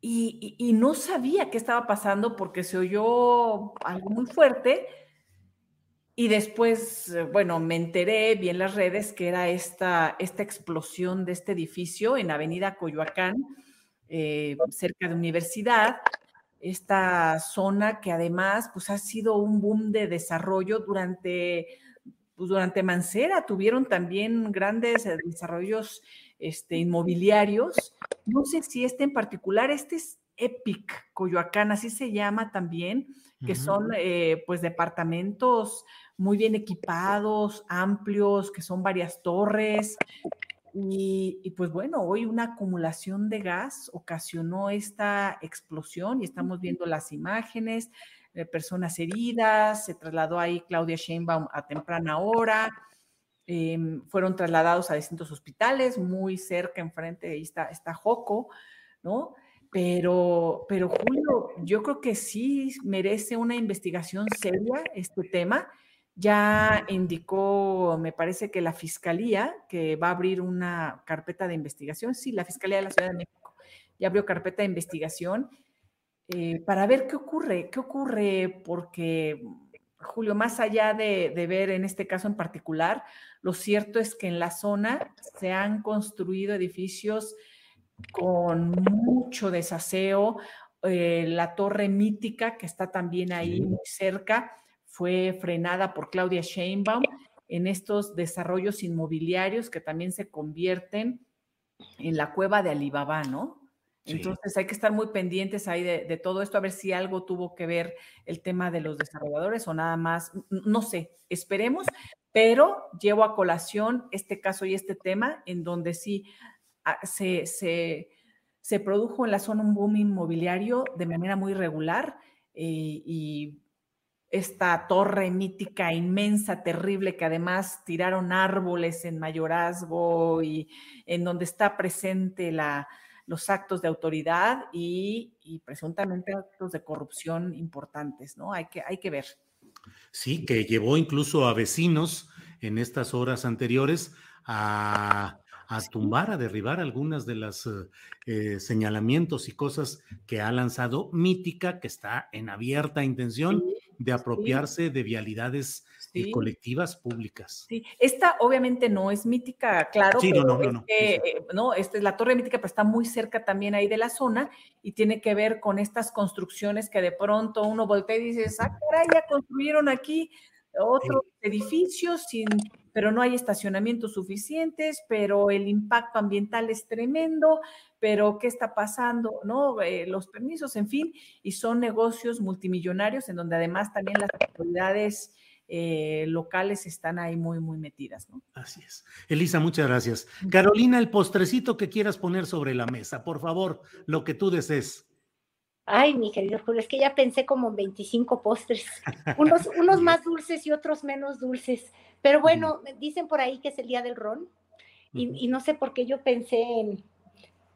y, 0.00 0.72
no 0.74 0.94
sabía 0.94 1.50
qué 1.50 1.58
estaba 1.58 1.86
pasando 1.86 2.34
porque 2.36 2.64
se 2.64 2.78
oyó 2.78 3.74
algo 3.84 4.10
muy 4.10 4.26
fuerte. 4.26 4.86
Y 6.14 6.28
después, 6.28 7.08
eh, 7.10 7.22
bueno, 7.24 7.60
me 7.60 7.76
enteré, 7.76 8.34
vi 8.34 8.48
en 8.48 8.58
las 8.58 8.74
redes 8.74 9.12
que 9.12 9.28
era 9.28 9.48
esta, 9.48 10.16
esta 10.18 10.42
explosión 10.42 11.24
de 11.24 11.32
este 11.32 11.52
edificio 11.52 12.16
en 12.16 12.30
Avenida 12.30 12.76
Coyoacán, 12.76 13.36
eh, 14.08 14.56
cerca 14.70 15.08
de 15.08 15.14
universidad, 15.14 15.96
esta 16.60 17.38
zona 17.40 18.00
que 18.00 18.12
además 18.12 18.70
pues, 18.72 18.90
ha 18.90 18.98
sido 18.98 19.36
un 19.36 19.60
boom 19.60 19.92
de 19.92 20.08
desarrollo 20.08 20.80
durante 20.80 21.66
pues 22.40 22.48
durante 22.48 22.82
Mancera 22.82 23.44
tuvieron 23.44 23.84
también 23.84 24.50
grandes 24.50 25.04
eh, 25.04 25.18
desarrollos 25.26 26.00
este, 26.38 26.78
inmobiliarios. 26.78 27.94
No 28.24 28.46
sé 28.46 28.62
si 28.62 28.82
este 28.82 29.04
en 29.04 29.12
particular, 29.12 29.70
este 29.70 29.96
es 29.96 30.18
Epic 30.38 30.90
Coyoacán, 31.12 31.70
así 31.70 31.90
se 31.90 32.12
llama 32.12 32.50
también, 32.50 33.08
que 33.44 33.54
son 33.54 33.90
eh, 33.94 34.42
pues 34.46 34.62
departamentos 34.62 35.84
muy 36.16 36.38
bien 36.38 36.54
equipados, 36.54 37.62
amplios, 37.68 38.50
que 38.50 38.62
son 38.62 38.82
varias 38.82 39.20
torres. 39.20 39.98
Y, 40.72 41.40
y, 41.42 41.50
pues 41.50 41.70
bueno, 41.70 42.00
hoy 42.00 42.24
una 42.24 42.54
acumulación 42.54 43.28
de 43.28 43.40
gas 43.40 43.90
ocasionó 43.92 44.70
esta 44.70 45.38
explosión 45.42 46.22
y 46.22 46.24
estamos 46.24 46.58
viendo 46.58 46.86
las 46.86 47.12
imágenes 47.12 47.90
personas 48.50 48.98
heridas, 48.98 49.84
se 49.84 49.94
trasladó 49.94 50.38
ahí 50.38 50.60
Claudia 50.62 50.96
Sheinbaum 50.96 51.48
a 51.52 51.66
temprana 51.66 52.18
hora, 52.18 52.70
em, 53.46 54.02
fueron 54.08 54.36
trasladados 54.36 54.90
a 54.90 54.94
distintos 54.94 55.32
hospitales, 55.32 55.98
muy 55.98 56.38
cerca, 56.38 56.80
enfrente, 56.80 57.30
ahí 57.30 57.42
está, 57.42 57.64
está 57.64 57.94
Joco, 57.94 58.48
¿no? 59.02 59.34
Pero, 59.70 60.66
pero 60.68 60.88
Julio, 60.88 61.50
yo 61.64 61.82
creo 61.82 62.00
que 62.00 62.14
sí 62.14 62.74
merece 62.84 63.36
una 63.36 63.54
investigación 63.54 64.26
seria 64.40 64.82
este 64.94 65.22
tema. 65.24 65.68
ya 66.16 66.84
indicó, 66.88 67.96
me 67.98 68.12
parece 68.12 68.50
que 68.50 68.60
la 68.60 68.72
Fiscalía, 68.74 69.54
que 69.68 69.96
va 69.96 70.08
a 70.08 70.10
abrir 70.10 70.40
una 70.42 71.02
carpeta 71.06 71.48
de 71.48 71.54
investigación, 71.54 72.14
sí, 72.14 72.32
la 72.32 72.44
Fiscalía 72.44 72.76
de 72.78 72.82
la 72.82 72.90
Ciudad 72.90 73.08
de 73.10 73.16
México 73.16 73.54
ya 73.98 74.08
abrió 74.08 74.24
carpeta 74.26 74.62
de 74.62 74.66
investigación 74.66 75.50
eh, 76.34 76.62
para 76.64 76.86
ver 76.86 77.06
qué 77.06 77.16
ocurre, 77.16 77.70
qué 77.70 77.80
ocurre, 77.80 78.62
porque, 78.64 79.42
Julio, 79.98 80.34
más 80.34 80.60
allá 80.60 80.94
de, 80.94 81.32
de 81.34 81.46
ver 81.46 81.70
en 81.70 81.84
este 81.84 82.06
caso 82.06 82.28
en 82.28 82.36
particular, 82.36 83.04
lo 83.42 83.52
cierto 83.52 83.98
es 83.98 84.14
que 84.14 84.28
en 84.28 84.38
la 84.38 84.50
zona 84.50 85.14
se 85.38 85.52
han 85.52 85.82
construido 85.82 86.54
edificios 86.54 87.34
con 88.12 88.70
mucho 88.70 89.50
desaseo. 89.50 90.38
Eh, 90.82 91.26
la 91.28 91.54
torre 91.54 91.88
mítica, 91.88 92.56
que 92.56 92.66
está 92.66 92.90
también 92.90 93.32
ahí 93.32 93.60
muy 93.60 93.78
cerca, 93.84 94.52
fue 94.86 95.38
frenada 95.40 95.94
por 95.94 96.10
Claudia 96.10 96.40
Sheinbaum 96.40 97.02
en 97.48 97.66
estos 97.66 98.14
desarrollos 98.14 98.82
inmobiliarios 98.82 99.70
que 99.70 99.80
también 99.80 100.12
se 100.12 100.30
convierten 100.30 101.26
en 101.98 102.16
la 102.16 102.32
cueva 102.32 102.62
de 102.62 102.70
Alibaba, 102.70 103.22
¿no? 103.24 103.59
Entonces 104.04 104.56
hay 104.56 104.66
que 104.66 104.74
estar 104.74 104.92
muy 104.92 105.08
pendientes 105.08 105.68
ahí 105.68 105.82
de, 105.82 106.16
todo 106.16 106.42
esto, 106.42 106.56
a 106.56 106.62
ver 106.62 106.72
si 106.72 106.92
algo 106.92 107.24
tuvo 107.24 107.54
que 107.54 107.66
ver 107.66 107.94
el 108.24 108.40
tema 108.40 108.70
de 108.70 108.80
los 108.80 108.96
desarrolladores 108.96 109.68
o 109.68 109.74
nada 109.74 109.96
más, 109.96 110.32
no 110.48 110.82
sé, 110.82 111.10
esperemos, 111.28 111.86
pero 112.32 112.88
llevo 113.00 113.24
a 113.24 113.34
colación 113.34 114.06
este 114.10 114.40
caso 114.40 114.64
y 114.64 114.74
este 114.74 114.94
tema 114.94 115.42
en 115.46 115.64
donde 115.64 115.94
sí 115.94 116.24
ah, 116.84 116.98
se, 117.02 117.46
se, 117.46 118.08
se 118.60 118.80
produjo 118.80 119.24
en 119.24 119.32
la 119.32 119.38
zona 119.38 119.62
un 119.62 119.74
boom 119.74 119.96
inmobiliario 119.96 120.84
de 120.96 121.06
manera 121.06 121.36
muy 121.36 121.54
regular 121.54 122.16
eh, 122.54 123.02
y 123.04 123.60
esta 124.30 124.86
torre 124.86 125.30
mítica, 125.30 125.92
inmensa, 125.92 126.62
terrible, 126.62 127.16
que 127.16 127.24
además 127.24 127.84
tiraron 127.84 128.32
árboles 128.32 129.04
en 129.04 129.18
mayorazgo 129.18 130.40
y 130.42 130.68
en 131.04 131.24
donde 131.24 131.44
está 131.44 131.76
presente 131.76 132.52
la, 132.52 132.86
los 133.30 133.48
actos 133.48 133.80
de 133.80 133.86
autoridad 133.86 134.64
y, 134.72 135.34
y, 135.44 135.60
presuntamente 135.60 136.34
actos 136.34 136.72
de 136.72 136.82
corrupción 136.82 137.54
importantes, 137.54 138.36
¿no? 138.36 138.52
Hay 138.52 138.66
que, 138.66 138.82
hay 138.84 138.98
que 138.98 139.08
ver. 139.08 139.24
Sí, 140.10 140.44
que 140.44 140.64
llevó 140.64 140.96
incluso 140.96 141.46
a 141.46 141.54
vecinos 141.54 142.28
en 142.60 142.76
estas 142.76 143.14
horas 143.14 143.44
anteriores 143.44 144.12
a, 144.44 145.38
a 145.68 145.80
tumbar, 145.82 146.32
a 146.32 146.38
derribar 146.38 146.80
algunas 146.80 147.24
de 147.24 147.36
las 147.36 147.68
eh, 148.26 148.58
señalamientos 148.58 149.48
y 149.48 149.52
cosas 149.52 150.02
que 150.26 150.40
ha 150.40 150.50
lanzado 150.50 151.08
Mítica, 151.12 151.78
que 151.78 151.86
está 151.86 152.28
en 152.32 152.48
abierta 152.48 153.04
intención 153.04 153.62
de 154.00 154.12
apropiarse 154.12 154.84
sí. 154.86 154.88
de 154.88 155.02
vialidades 155.02 155.84
eh, 156.14 156.24
sí. 156.24 156.30
colectivas 156.30 156.96
públicas. 156.96 157.66
Sí, 157.68 157.84
esta 157.98 158.36
obviamente 158.40 158.88
no 158.88 159.10
es 159.10 159.26
mítica, 159.26 159.90
claro, 159.90 160.18
sí, 160.20 160.30
pero 160.30 160.44
no, 160.44 160.58
no, 160.58 160.72
no, 160.72 160.84
este, 160.86 161.16
eh, 161.16 161.46
no, 161.52 161.74
esta 161.74 161.98
es 161.98 162.02
la 162.02 162.16
torre 162.16 162.34
mítica, 162.34 162.56
pero 162.56 162.66
está 162.66 162.82
muy 162.82 163.04
cerca 163.04 163.44
también 163.44 163.74
ahí 163.74 163.88
de 163.88 163.98
la 163.98 164.08
zona 164.08 164.50
y 164.82 164.92
tiene 164.92 165.20
que 165.20 165.34
ver 165.34 165.60
con 165.60 165.78
estas 165.78 166.12
construcciones 166.12 166.88
que 166.88 167.02
de 167.02 167.12
pronto 167.12 167.62
uno 167.62 167.86
voltea 167.86 168.16
y 168.16 168.32
dice, 168.32 168.46
ah, 168.58 168.78
caray, 168.90 169.06
ya 169.12 169.26
construyeron 169.28 169.90
aquí 169.90 170.30
otros 170.78 171.24
edificios 171.42 172.24
sin 172.26 172.46
pero 172.92 173.12
no 173.12 173.22
hay 173.22 173.34
estacionamientos 173.34 174.14
suficientes, 174.14 175.02
pero 175.08 175.50
el 175.50 175.68
impacto 175.68 176.18
ambiental 176.18 176.70
es 176.70 176.86
tremendo, 176.86 177.60
pero 177.98 178.38
¿qué 178.38 178.46
está 178.46 178.74
pasando? 178.74 179.40
¿No? 179.44 179.80
Eh, 179.80 180.06
los 180.06 180.26
permisos, 180.26 180.76
en 180.76 180.88
fin, 180.88 181.12
y 181.42 181.52
son 181.52 181.80
negocios 181.80 182.40
multimillonarios 182.40 183.28
en 183.28 183.36
donde 183.36 183.56
además 183.56 183.92
también 183.92 184.18
las 184.20 184.30
autoridades 184.40 185.34
eh, 185.72 186.24
locales 186.26 186.84
están 186.86 187.20
ahí 187.20 187.36
muy, 187.36 187.60
muy 187.60 187.78
metidas, 187.78 188.28
¿no? 188.28 188.42
Así 188.54 188.82
es. 188.82 189.04
Elisa, 189.28 189.60
muchas 189.60 189.86
gracias. 189.86 190.26
Carolina, 190.50 190.98
el 190.98 191.10
postrecito 191.10 191.76
que 191.76 191.88
quieras 191.88 192.18
poner 192.18 192.46
sobre 192.46 192.74
la 192.74 192.86
mesa, 192.86 193.22
por 193.22 193.40
favor, 193.40 193.82
lo 194.06 194.24
que 194.24 194.34
tú 194.34 194.50
desees. 194.50 195.06
Ay, 195.92 196.14
mi 196.14 196.30
querido 196.30 196.58
Julio, 196.64 196.80
es 196.80 196.88
que 196.88 196.98
ya 196.98 197.14
pensé 197.14 197.44
como 197.44 197.68
en 197.68 197.76
25 197.76 198.42
postres, 198.42 198.86
unos, 199.36 199.66
unos 199.78 200.00
más 200.00 200.22
dulces 200.22 200.66
y 200.66 200.72
otros 200.72 201.04
menos 201.04 201.40
dulces. 201.40 201.92
Pero 202.22 202.40
bueno, 202.40 202.80
dicen 202.98 203.28
por 203.28 203.40
ahí 203.40 203.58
que 203.58 203.68
es 203.68 203.78
el 203.78 203.88
día 203.88 204.02
del 204.02 204.16
ron 204.16 204.48
y, 205.12 205.44
y 205.44 205.48
no 205.48 205.60
sé 205.60 205.74
por 205.74 205.92
qué 205.92 206.06
yo 206.06 206.22
pensé 206.22 206.62
en, 206.62 207.04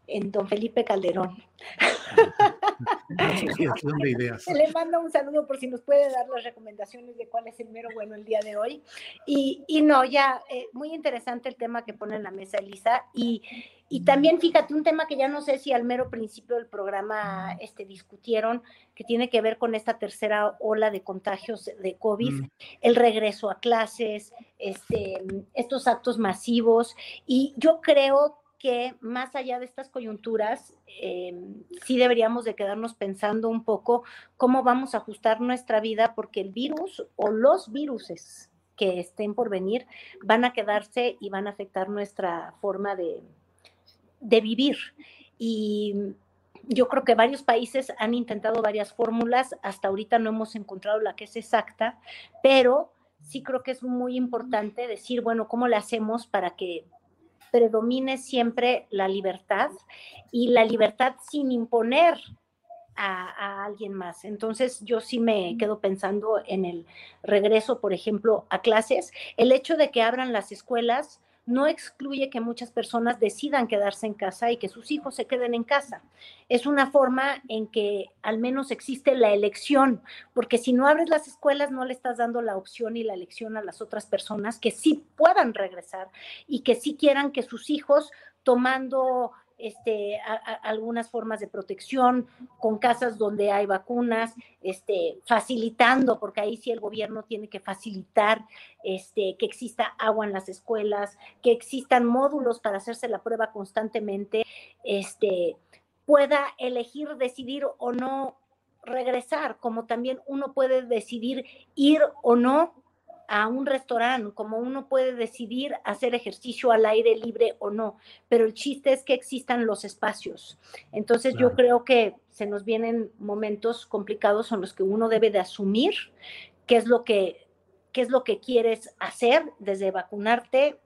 en 0.06 0.30
don 0.30 0.48
Felipe 0.48 0.84
Calderón. 0.84 1.42
de 3.08 4.10
ideas. 4.10 4.46
Le 4.46 4.70
mando 4.72 5.00
un 5.00 5.10
saludo 5.10 5.46
por 5.46 5.58
si 5.58 5.66
nos 5.66 5.82
puede 5.82 6.10
dar 6.10 6.28
las 6.28 6.44
recomendaciones 6.44 7.16
de 7.16 7.28
cuál 7.28 7.46
es 7.46 7.58
el 7.60 7.68
mero 7.70 7.88
bueno 7.94 8.14
el 8.14 8.24
día 8.24 8.40
de 8.40 8.56
hoy. 8.56 8.82
Y, 9.26 9.64
y 9.66 9.82
no, 9.82 10.04
ya, 10.04 10.42
eh, 10.50 10.66
muy 10.72 10.92
interesante 10.92 11.48
el 11.48 11.56
tema 11.56 11.84
que 11.84 11.94
pone 11.94 12.16
en 12.16 12.22
la 12.22 12.30
mesa 12.30 12.58
Elisa. 12.58 13.04
Y, 13.14 13.42
y 13.88 14.04
también, 14.04 14.40
fíjate, 14.40 14.74
un 14.74 14.82
tema 14.82 15.06
que 15.06 15.16
ya 15.16 15.28
no 15.28 15.40
sé 15.40 15.58
si 15.58 15.72
al 15.72 15.84
mero 15.84 16.10
principio 16.10 16.56
del 16.56 16.66
programa 16.66 17.56
este, 17.60 17.84
discutieron, 17.84 18.62
que 18.94 19.04
tiene 19.04 19.28
que 19.28 19.40
ver 19.40 19.58
con 19.58 19.74
esta 19.74 19.98
tercera 19.98 20.56
ola 20.60 20.90
de 20.90 21.02
contagios 21.02 21.70
de 21.78 21.96
COVID, 21.96 22.32
mm. 22.32 22.50
el 22.80 22.96
regreso 22.96 23.50
a 23.50 23.60
clases, 23.60 24.32
este, 24.58 25.22
estos 25.54 25.86
actos 25.86 26.18
masivos. 26.18 26.96
Y 27.26 27.54
yo 27.56 27.80
creo 27.80 28.38
que 28.64 28.94
más 29.02 29.36
allá 29.36 29.58
de 29.58 29.66
estas 29.66 29.90
coyunturas, 29.90 30.72
eh, 30.86 31.38
sí 31.84 31.98
deberíamos 31.98 32.46
de 32.46 32.54
quedarnos 32.54 32.94
pensando 32.94 33.50
un 33.50 33.62
poco 33.62 34.04
cómo 34.38 34.62
vamos 34.62 34.94
a 34.94 34.98
ajustar 34.98 35.42
nuestra 35.42 35.80
vida, 35.80 36.14
porque 36.14 36.40
el 36.40 36.48
virus 36.48 37.06
o 37.16 37.28
los 37.28 37.70
viruses 37.72 38.50
que 38.74 39.00
estén 39.00 39.34
por 39.34 39.50
venir 39.50 39.86
van 40.22 40.46
a 40.46 40.54
quedarse 40.54 41.18
y 41.20 41.28
van 41.28 41.46
a 41.46 41.50
afectar 41.50 41.90
nuestra 41.90 42.54
forma 42.62 42.96
de, 42.96 43.20
de 44.20 44.40
vivir. 44.40 44.78
Y 45.36 46.14
yo 46.66 46.88
creo 46.88 47.04
que 47.04 47.14
varios 47.14 47.42
países 47.42 47.92
han 47.98 48.14
intentado 48.14 48.62
varias 48.62 48.94
fórmulas, 48.94 49.56
hasta 49.62 49.88
ahorita 49.88 50.18
no 50.18 50.30
hemos 50.30 50.54
encontrado 50.54 51.00
la 51.00 51.16
que 51.16 51.24
es 51.24 51.36
exacta, 51.36 52.00
pero 52.42 52.94
sí 53.20 53.42
creo 53.42 53.62
que 53.62 53.72
es 53.72 53.82
muy 53.82 54.16
importante 54.16 54.86
decir, 54.86 55.20
bueno, 55.20 55.48
¿cómo 55.48 55.68
le 55.68 55.76
hacemos 55.76 56.26
para 56.26 56.56
que 56.56 56.86
predomine 57.54 58.18
siempre 58.18 58.88
la 58.90 59.06
libertad 59.06 59.70
y 60.32 60.48
la 60.48 60.64
libertad 60.64 61.14
sin 61.30 61.52
imponer 61.52 62.18
a, 62.96 63.28
a, 63.28 63.64
alguien 63.64 63.94
más. 63.94 64.24
Entonces 64.24 64.80
yo 64.80 65.00
sí 65.00 65.20
me 65.20 65.56
quedo 65.56 65.78
pensando 65.78 66.42
en 66.48 66.64
el 66.64 66.84
regreso, 67.22 67.80
por 67.80 67.92
ejemplo, 67.92 68.44
a 68.50 68.60
clases. 68.60 69.12
El 69.36 69.52
hecho 69.52 69.76
de 69.76 69.92
que 69.92 70.02
abran 70.02 70.32
las 70.32 70.50
escuelas 70.50 71.20
no 71.46 71.66
excluye 71.66 72.30
que 72.30 72.40
muchas 72.40 72.70
personas 72.70 73.20
decidan 73.20 73.68
quedarse 73.68 74.06
en 74.06 74.14
casa 74.14 74.50
y 74.50 74.56
que 74.56 74.68
sus 74.68 74.90
hijos 74.90 75.14
se 75.14 75.26
queden 75.26 75.54
en 75.54 75.64
casa. 75.64 76.02
Es 76.48 76.66
una 76.66 76.90
forma 76.90 77.42
en 77.48 77.66
que 77.66 78.06
al 78.22 78.38
menos 78.38 78.70
existe 78.70 79.14
la 79.14 79.32
elección, 79.32 80.02
porque 80.32 80.58
si 80.58 80.72
no 80.72 80.86
abres 80.86 81.08
las 81.08 81.28
escuelas 81.28 81.70
no 81.70 81.84
le 81.84 81.92
estás 81.92 82.16
dando 82.16 82.40
la 82.40 82.56
opción 82.56 82.96
y 82.96 83.04
la 83.04 83.14
elección 83.14 83.56
a 83.56 83.62
las 83.62 83.82
otras 83.82 84.06
personas 84.06 84.58
que 84.58 84.70
sí 84.70 85.04
puedan 85.16 85.52
regresar 85.54 86.08
y 86.46 86.60
que 86.60 86.74
sí 86.74 86.96
quieran 86.98 87.30
que 87.30 87.42
sus 87.42 87.68
hijos 87.68 88.10
tomando 88.42 89.32
este, 89.64 90.20
algunas 90.62 91.08
formas 91.08 91.40
de 91.40 91.48
protección, 91.48 92.26
con 92.58 92.78
casas 92.78 93.16
donde 93.16 93.50
hay 93.50 93.64
vacunas, 93.64 94.34
este, 94.60 95.18
facilitando, 95.24 96.20
porque 96.20 96.42
ahí 96.42 96.58
sí 96.58 96.70
el 96.70 96.80
gobierno 96.80 97.22
tiene 97.22 97.48
que 97.48 97.60
facilitar 97.60 98.44
este, 98.82 99.36
que 99.38 99.46
exista 99.46 99.94
agua 99.98 100.26
en 100.26 100.34
las 100.34 100.50
escuelas, 100.50 101.16
que 101.42 101.52
existan 101.52 102.04
módulos 102.04 102.60
para 102.60 102.76
hacerse 102.76 103.08
la 103.08 103.22
prueba 103.22 103.52
constantemente, 103.52 104.44
este, 104.84 105.56
pueda 106.04 106.44
elegir, 106.58 107.16
decidir 107.16 107.64
o 107.78 107.92
no 107.92 108.36
regresar, 108.82 109.56
como 109.56 109.86
también 109.86 110.20
uno 110.26 110.52
puede 110.52 110.82
decidir 110.82 111.46
ir 111.74 112.02
o 112.22 112.36
no 112.36 112.83
a 113.28 113.48
un 113.48 113.66
restaurante, 113.66 114.34
como 114.34 114.58
uno 114.58 114.88
puede 114.88 115.14
decidir 115.14 115.74
hacer 115.84 116.14
ejercicio 116.14 116.72
al 116.72 116.86
aire 116.86 117.16
libre 117.16 117.56
o 117.58 117.70
no, 117.70 117.96
pero 118.28 118.44
el 118.44 118.54
chiste 118.54 118.92
es 118.92 119.02
que 119.02 119.14
existan 119.14 119.66
los 119.66 119.84
espacios. 119.84 120.58
Entonces 120.92 121.34
claro. 121.34 121.50
yo 121.50 121.56
creo 121.56 121.84
que 121.84 122.14
se 122.30 122.46
nos 122.46 122.64
vienen 122.64 123.10
momentos 123.18 123.86
complicados 123.86 124.52
en 124.52 124.60
los 124.60 124.72
que 124.72 124.82
uno 124.82 125.08
debe 125.08 125.30
de 125.30 125.38
asumir 125.38 125.94
qué 126.66 126.76
es 126.76 126.86
lo 126.86 127.04
que 127.04 127.44
qué 127.92 128.00
es 128.00 128.10
lo 128.10 128.24
que 128.24 128.40
quieres 128.40 128.92
hacer 128.98 129.44
desde 129.60 129.92
vacunarte. 129.92 130.80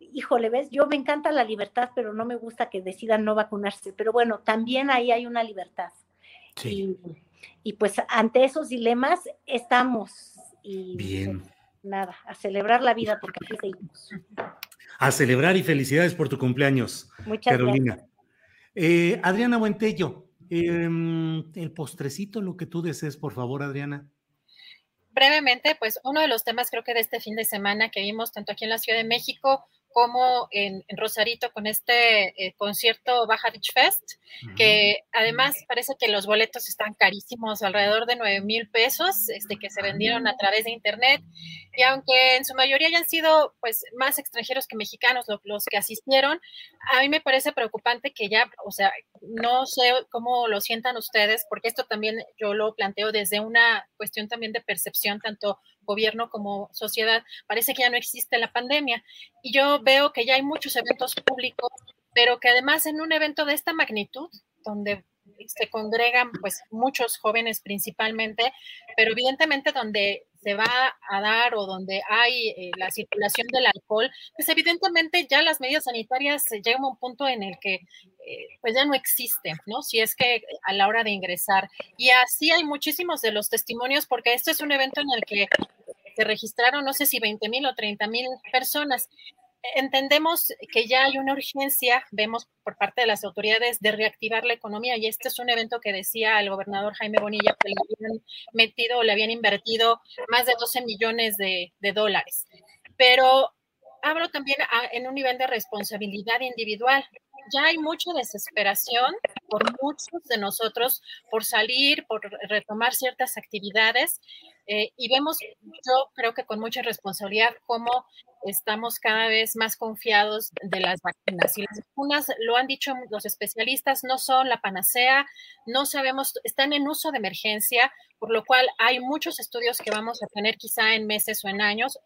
Híjole, 0.00 0.50
ves, 0.50 0.70
yo 0.70 0.88
me 0.88 0.96
encanta 0.96 1.30
la 1.30 1.44
libertad, 1.44 1.90
pero 1.94 2.12
no 2.12 2.24
me 2.24 2.34
gusta 2.34 2.68
que 2.68 2.82
decidan 2.82 3.24
no 3.24 3.36
vacunarse. 3.36 3.92
Pero 3.92 4.10
bueno, 4.10 4.40
también 4.40 4.90
ahí 4.90 5.12
hay 5.12 5.24
una 5.24 5.44
libertad. 5.44 5.92
Sí. 6.56 6.98
Y, 7.04 7.70
y 7.70 7.72
pues 7.74 7.94
ante 8.08 8.42
esos 8.42 8.70
dilemas 8.70 9.20
estamos. 9.46 10.34
Y, 10.64 10.96
Bien 10.96 11.44
nada, 11.88 12.16
a 12.26 12.34
celebrar 12.34 12.82
la 12.82 12.94
vida 12.94 13.18
porque 13.20 13.38
aquí 13.44 13.56
seguimos. 13.60 14.10
A 14.98 15.10
celebrar 15.10 15.56
y 15.56 15.62
felicidades 15.62 16.14
por 16.14 16.28
tu 16.28 16.38
cumpleaños, 16.38 17.10
Muchas 17.24 17.52
Carolina. 17.52 17.94
Gracias. 17.94 18.10
Eh, 18.74 19.20
Adriana 19.24 19.56
Buentello, 19.58 20.28
eh, 20.50 20.88
el 21.54 21.72
postrecito, 21.74 22.40
lo 22.40 22.56
que 22.56 22.66
tú 22.66 22.82
desees, 22.82 23.16
por 23.16 23.32
favor, 23.32 23.62
Adriana. 23.62 24.08
brevemente, 25.10 25.76
pues 25.78 25.98
uno 26.04 26.20
de 26.20 26.28
los 26.28 26.44
temas 26.44 26.70
creo 26.70 26.84
que 26.84 26.94
de 26.94 27.00
este 27.00 27.18
fin 27.18 27.34
de 27.34 27.44
semana 27.44 27.90
que 27.90 28.00
vimos 28.00 28.30
tanto 28.30 28.52
aquí 28.52 28.64
en 28.64 28.70
la 28.70 28.78
Ciudad 28.78 28.98
de 28.98 29.04
México 29.04 29.64
como 29.92 30.48
en, 30.50 30.84
Rosarito 30.96 31.52
con 31.52 31.66
este 31.66 32.46
eh, 32.46 32.54
concierto 32.56 33.26
Baja 33.26 33.50
Beach 33.50 33.72
Fest, 33.72 34.02
que 34.56 34.98
además 35.12 35.56
parece 35.66 35.94
que 35.98 36.08
los 36.08 36.26
boletos 36.26 36.68
están 36.68 36.94
carísimos, 36.94 37.62
alrededor 37.62 38.06
de 38.06 38.16
9 38.16 38.40
mil 38.42 38.68
pesos, 38.70 39.28
este, 39.28 39.56
que 39.56 39.70
se 39.70 39.82
vendieron 39.82 40.26
a 40.28 40.36
través 40.36 40.64
de 40.64 40.70
internet. 40.70 41.22
Y 41.76 41.82
aunque 41.82 42.36
en 42.36 42.44
su 42.44 42.54
mayoría 42.54 42.88
hayan 42.88 43.04
sido 43.04 43.54
pues 43.60 43.84
más 43.96 44.18
extranjeros 44.18 44.66
que 44.66 44.76
mexicanos 44.76 45.26
los, 45.44 45.64
que 45.64 45.76
asistieron, 45.76 46.40
a 46.92 47.00
mí 47.00 47.08
me 47.08 47.20
parece 47.20 47.52
preocupante 47.52 48.12
que 48.12 48.28
ya, 48.28 48.50
o 48.64 48.70
sea, 48.70 48.92
no 49.22 49.66
sé 49.66 49.92
cómo 50.10 50.48
lo 50.48 50.60
sientan 50.60 50.96
ustedes, 50.96 51.46
porque 51.48 51.68
esto 51.68 51.84
también 51.84 52.16
yo 52.38 52.54
lo 52.54 52.74
planteo 52.74 53.12
desde 53.12 53.40
una 53.40 53.88
cuestión 53.96 54.28
también 54.28 54.52
de 54.52 54.60
percepción, 54.60 55.20
tanto 55.20 55.58
gobierno 55.88 56.30
como 56.30 56.68
sociedad, 56.72 57.24
parece 57.48 57.74
que 57.74 57.82
ya 57.82 57.90
no 57.90 57.96
existe 57.96 58.38
la 58.38 58.52
pandemia. 58.52 59.02
Y 59.42 59.52
yo 59.52 59.80
veo 59.82 60.12
que 60.12 60.24
ya 60.24 60.34
hay 60.34 60.42
muchos 60.42 60.76
eventos 60.76 61.14
públicos, 61.26 61.72
pero 62.14 62.38
que 62.38 62.48
además 62.48 62.86
en 62.86 63.00
un 63.00 63.12
evento 63.12 63.44
de 63.44 63.54
esta 63.54 63.72
magnitud, 63.72 64.28
donde 64.64 65.04
se 65.46 65.70
congregan 65.70 66.30
pues 66.40 66.62
muchos 66.70 67.18
jóvenes 67.18 67.60
principalmente, 67.60 68.52
pero 68.96 69.12
evidentemente 69.12 69.72
donde 69.72 70.27
se 70.42 70.54
va 70.54 70.96
a 71.10 71.20
dar 71.20 71.54
o 71.54 71.66
donde 71.66 72.00
hay 72.08 72.48
eh, 72.50 72.70
la 72.76 72.90
circulación 72.90 73.46
del 73.48 73.66
alcohol, 73.66 74.10
pues 74.36 74.48
evidentemente 74.48 75.26
ya 75.28 75.42
las 75.42 75.60
medidas 75.60 75.84
sanitarias 75.84 76.44
llegan 76.64 76.84
a 76.84 76.88
un 76.88 76.96
punto 76.96 77.26
en 77.26 77.42
el 77.42 77.58
que 77.60 77.74
eh, 77.74 78.46
pues 78.60 78.74
ya 78.74 78.84
no 78.84 78.94
existen, 78.94 79.56
¿no? 79.66 79.82
Si 79.82 80.00
es 80.00 80.14
que 80.14 80.42
a 80.62 80.72
la 80.72 80.86
hora 80.86 81.02
de 81.02 81.10
ingresar. 81.10 81.68
Y 81.96 82.10
así 82.10 82.50
hay 82.50 82.64
muchísimos 82.64 83.20
de 83.20 83.32
los 83.32 83.48
testimonios, 83.48 84.06
porque 84.06 84.34
esto 84.34 84.50
es 84.50 84.60
un 84.60 84.70
evento 84.72 85.00
en 85.00 85.08
el 85.14 85.24
que 85.24 85.48
se 86.16 86.24
registraron, 86.24 86.84
no 86.84 86.92
sé 86.92 87.06
si 87.06 87.20
20 87.20 87.48
mil 87.48 87.64
o 87.66 87.74
30 87.74 88.06
mil 88.08 88.26
personas 88.52 89.08
entendemos 89.74 90.52
que 90.72 90.86
ya 90.86 91.04
hay 91.04 91.18
una 91.18 91.32
urgencia, 91.32 92.04
vemos 92.10 92.48
por 92.62 92.76
parte 92.76 93.00
de 93.02 93.06
las 93.06 93.24
autoridades, 93.24 93.80
de 93.80 93.92
reactivar 93.92 94.44
la 94.44 94.54
economía 94.54 94.96
y 94.96 95.06
este 95.06 95.28
es 95.28 95.38
un 95.38 95.50
evento 95.50 95.80
que 95.80 95.92
decía 95.92 96.40
el 96.40 96.50
gobernador 96.50 96.94
Jaime 96.94 97.18
Bonilla 97.20 97.56
que 97.58 97.68
le 97.68 97.74
habían 97.78 98.22
metido, 98.52 99.02
le 99.02 99.12
habían 99.12 99.30
invertido 99.30 100.00
más 100.28 100.46
de 100.46 100.54
12 100.58 100.84
millones 100.84 101.36
de, 101.36 101.72
dólares. 101.94 102.46
Pero 102.96 103.54
hablo 104.02 104.28
también 104.30 104.58
en 104.92 105.06
un 105.06 105.14
nivel 105.14 105.38
de 105.38 105.46
responsabilidad 105.46 106.40
individual. 106.40 107.04
Ya 107.52 107.64
hay 107.64 107.78
mucha 107.78 108.12
desesperación 108.12 109.14
por 109.48 109.62
muchos 109.82 110.22
de 110.24 110.36
nosotros 110.38 111.00
por 111.30 111.44
salir, 111.44 112.04
por 112.06 112.20
retomar 112.48 112.94
ciertas 112.94 113.38
actividades 113.38 114.20
eh, 114.68 114.92
y 114.98 115.08
vemos, 115.08 115.38
yo 115.40 116.10
creo 116.14 116.34
que 116.34 116.44
con 116.44 116.60
mucha 116.60 116.82
responsabilidad, 116.82 117.56
cómo 117.64 117.90
estamos 118.44 119.00
cada 119.00 119.26
vez 119.26 119.56
más 119.56 119.76
confiados 119.78 120.50
de 120.62 120.80
las 120.80 121.00
vacunas. 121.00 121.56
Y 121.56 121.62
las 121.62 121.80
vacunas, 121.80 122.26
lo 122.40 122.56
han 122.56 122.66
dicho 122.66 122.92
los 123.10 123.24
especialistas, 123.24 124.04
no 124.04 124.18
son 124.18 124.48
la 124.50 124.60
panacea, 124.60 125.26
no 125.66 125.86
sabemos, 125.86 126.34
están 126.44 126.74
en 126.74 126.86
uso 126.86 127.10
de 127.10 127.18
emergencia, 127.18 127.90
por 128.18 128.30
lo 128.30 128.44
cual 128.44 128.68
hay 128.78 129.00
muchos 129.00 129.40
estudios 129.40 129.78
que 129.78 129.90
vamos 129.90 130.22
a 130.22 130.26
tener 130.26 130.56
quizá 130.58 130.94
en 130.94 131.06
meses 131.06 131.42
o 131.44 131.48
en 131.48 131.62
años. 131.62 131.98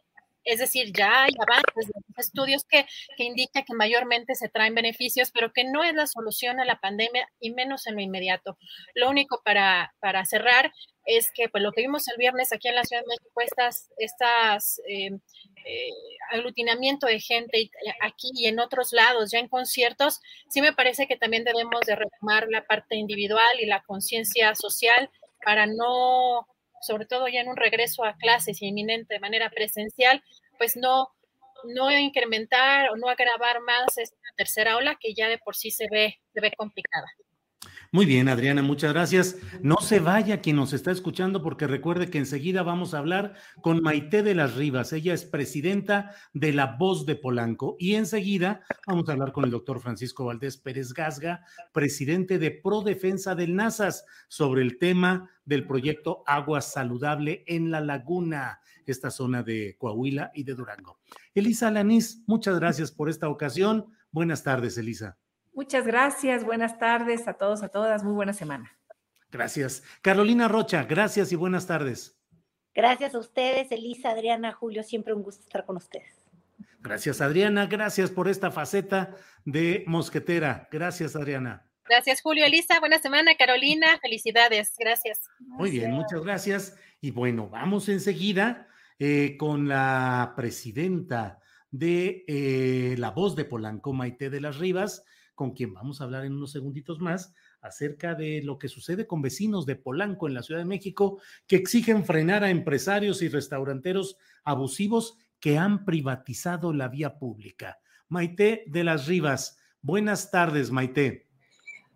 Es 0.44 0.58
decir, 0.58 0.92
ya 0.92 1.24
hay 1.24 1.32
avances 1.40 1.92
estudios 2.18 2.64
que, 2.64 2.86
que 3.16 3.24
indican 3.24 3.64
que 3.64 3.74
mayormente 3.74 4.34
se 4.34 4.48
traen 4.48 4.74
beneficios, 4.74 5.30
pero 5.30 5.52
que 5.52 5.64
no 5.64 5.82
es 5.84 5.94
la 5.94 6.06
solución 6.06 6.60
a 6.60 6.64
la 6.64 6.80
pandemia 6.80 7.28
y 7.40 7.50
menos 7.50 7.86
en 7.86 7.94
lo 7.94 8.00
inmediato. 8.00 8.56
Lo 8.94 9.10
único 9.10 9.42
para, 9.44 9.94
para 10.00 10.24
cerrar 10.24 10.72
es 11.04 11.30
que 11.34 11.48
pues, 11.48 11.62
lo 11.62 11.72
que 11.72 11.82
vimos 11.82 12.06
el 12.08 12.16
viernes 12.16 12.52
aquí 12.52 12.68
en 12.68 12.76
la 12.76 12.84
Ciudad 12.84 13.02
de 13.02 13.08
México, 13.08 13.40
estas, 13.40 13.90
estas 13.98 14.80
eh, 14.88 15.10
eh, 15.64 15.90
aglutinamiento 16.30 17.06
de 17.06 17.20
gente 17.20 17.60
eh, 17.60 17.70
aquí 18.00 18.30
y 18.34 18.46
en 18.46 18.60
otros 18.60 18.92
lados, 18.92 19.30
ya 19.30 19.38
en 19.38 19.48
conciertos, 19.48 20.20
sí 20.48 20.60
me 20.60 20.72
parece 20.72 21.06
que 21.06 21.16
también 21.16 21.44
debemos 21.44 21.80
de 21.86 21.96
retomar 21.96 22.46
la 22.48 22.64
parte 22.64 22.96
individual 22.96 23.60
y 23.60 23.66
la 23.66 23.82
conciencia 23.82 24.54
social 24.54 25.10
para 25.44 25.66
no, 25.66 26.46
sobre 26.82 27.06
todo 27.06 27.28
ya 27.28 27.40
en 27.40 27.48
un 27.48 27.56
regreso 27.56 28.04
a 28.04 28.16
clases 28.16 28.60
inminente 28.62 29.14
de 29.14 29.20
manera 29.20 29.50
presencial, 29.50 30.22
pues 30.58 30.76
no, 30.76 31.08
no 31.64 31.90
incrementar 31.90 32.90
o 32.90 32.96
no 32.96 33.08
agravar 33.08 33.60
más 33.60 33.96
esta 33.96 34.16
tercera 34.36 34.76
ola 34.76 34.96
que 35.00 35.14
ya 35.14 35.28
de 35.28 35.38
por 35.38 35.56
sí 35.56 35.70
se 35.70 35.86
ve, 35.90 36.20
se 36.34 36.40
ve 36.40 36.52
complicada. 36.56 37.06
Muy 37.94 38.06
bien, 38.06 38.30
Adriana, 38.30 38.62
muchas 38.62 38.94
gracias. 38.94 39.36
No 39.60 39.76
se 39.82 40.00
vaya 40.00 40.40
quien 40.40 40.56
nos 40.56 40.72
está 40.72 40.90
escuchando 40.90 41.42
porque 41.42 41.66
recuerde 41.66 42.08
que 42.08 42.16
enseguida 42.16 42.62
vamos 42.62 42.94
a 42.94 42.98
hablar 42.98 43.34
con 43.60 43.82
Maite 43.82 44.22
de 44.22 44.34
las 44.34 44.56
Rivas. 44.56 44.94
Ella 44.94 45.12
es 45.12 45.26
presidenta 45.26 46.14
de 46.32 46.54
La 46.54 46.76
Voz 46.78 47.04
de 47.04 47.16
Polanco. 47.16 47.76
Y 47.78 47.96
enseguida 47.96 48.62
vamos 48.86 49.06
a 49.06 49.12
hablar 49.12 49.32
con 49.32 49.44
el 49.44 49.50
doctor 49.50 49.78
Francisco 49.78 50.24
Valdés 50.24 50.56
Pérez 50.56 50.94
Gasga, 50.94 51.44
presidente 51.74 52.38
de 52.38 52.50
Pro 52.50 52.80
Defensa 52.80 53.34
del 53.34 53.54
NASAS, 53.54 54.06
sobre 54.26 54.62
el 54.62 54.78
tema 54.78 55.28
del 55.44 55.66
proyecto 55.66 56.24
Agua 56.26 56.62
Saludable 56.62 57.44
en 57.46 57.70
la 57.70 57.80
Laguna, 57.80 58.60
esta 58.86 59.10
zona 59.10 59.42
de 59.42 59.76
Coahuila 59.76 60.30
y 60.34 60.44
de 60.44 60.54
Durango. 60.54 60.98
Elisa 61.34 61.70
Lanís, 61.70 62.22
muchas 62.26 62.58
gracias 62.58 62.90
por 62.90 63.10
esta 63.10 63.28
ocasión. 63.28 63.84
Buenas 64.10 64.42
tardes, 64.42 64.78
Elisa. 64.78 65.18
Muchas 65.52 65.86
gracias, 65.86 66.44
buenas 66.44 66.78
tardes 66.78 67.28
a 67.28 67.34
todos, 67.34 67.62
a 67.62 67.68
todas, 67.68 68.02
muy 68.04 68.14
buena 68.14 68.32
semana. 68.32 68.76
Gracias. 69.30 69.82
Carolina 70.02 70.48
Rocha, 70.48 70.84
gracias 70.84 71.32
y 71.32 71.36
buenas 71.36 71.66
tardes. 71.66 72.18
Gracias 72.74 73.14
a 73.14 73.18
ustedes, 73.18 73.70
Elisa, 73.70 74.10
Adriana, 74.10 74.52
Julio, 74.52 74.82
siempre 74.82 75.12
un 75.12 75.22
gusto 75.22 75.42
estar 75.42 75.66
con 75.66 75.76
ustedes. 75.76 76.22
Gracias, 76.80 77.20
Adriana, 77.20 77.66
gracias 77.66 78.10
por 78.10 78.28
esta 78.28 78.50
faceta 78.50 79.14
de 79.44 79.84
mosquetera. 79.86 80.68
Gracias, 80.70 81.14
Adriana. 81.16 81.68
Gracias, 81.84 82.22
Julio, 82.22 82.44
Elisa, 82.44 82.80
buena 82.80 82.98
semana, 82.98 83.36
Carolina, 83.36 83.98
felicidades, 84.00 84.74
gracias. 84.78 85.20
Muy 85.40 85.70
bien, 85.70 85.92
muchas 85.92 86.22
gracias. 86.22 86.76
Y 87.00 87.10
bueno, 87.10 87.48
vamos 87.48 87.88
enseguida 87.88 88.68
eh, 88.98 89.36
con 89.36 89.68
la 89.68 90.32
presidenta 90.36 91.40
de 91.70 92.24
eh, 92.26 92.94
La 92.98 93.10
Voz 93.10 93.36
de 93.36 93.44
Polanco, 93.44 93.92
Maite 93.92 94.30
de 94.30 94.40
las 94.40 94.58
Rivas, 94.58 95.04
con 95.34 95.52
quien 95.52 95.74
vamos 95.74 96.00
a 96.00 96.04
hablar 96.04 96.24
en 96.24 96.34
unos 96.34 96.52
segunditos 96.52 97.00
más 97.00 97.34
acerca 97.60 98.14
de 98.14 98.42
lo 98.42 98.58
que 98.58 98.68
sucede 98.68 99.06
con 99.06 99.22
vecinos 99.22 99.66
de 99.66 99.76
Polanco 99.76 100.28
en 100.28 100.34
la 100.34 100.42
Ciudad 100.42 100.60
de 100.60 100.66
México 100.66 101.20
que 101.46 101.56
exigen 101.56 102.04
frenar 102.04 102.44
a 102.44 102.50
empresarios 102.50 103.22
y 103.22 103.28
restauranteros 103.28 104.16
abusivos 104.44 105.18
que 105.40 105.58
han 105.58 105.84
privatizado 105.84 106.72
la 106.72 106.88
vía 106.88 107.18
pública. 107.18 107.78
Maite 108.08 108.64
de 108.66 108.84
las 108.84 109.06
Rivas, 109.06 109.58
buenas 109.80 110.30
tardes, 110.30 110.70
Maite. 110.70 111.28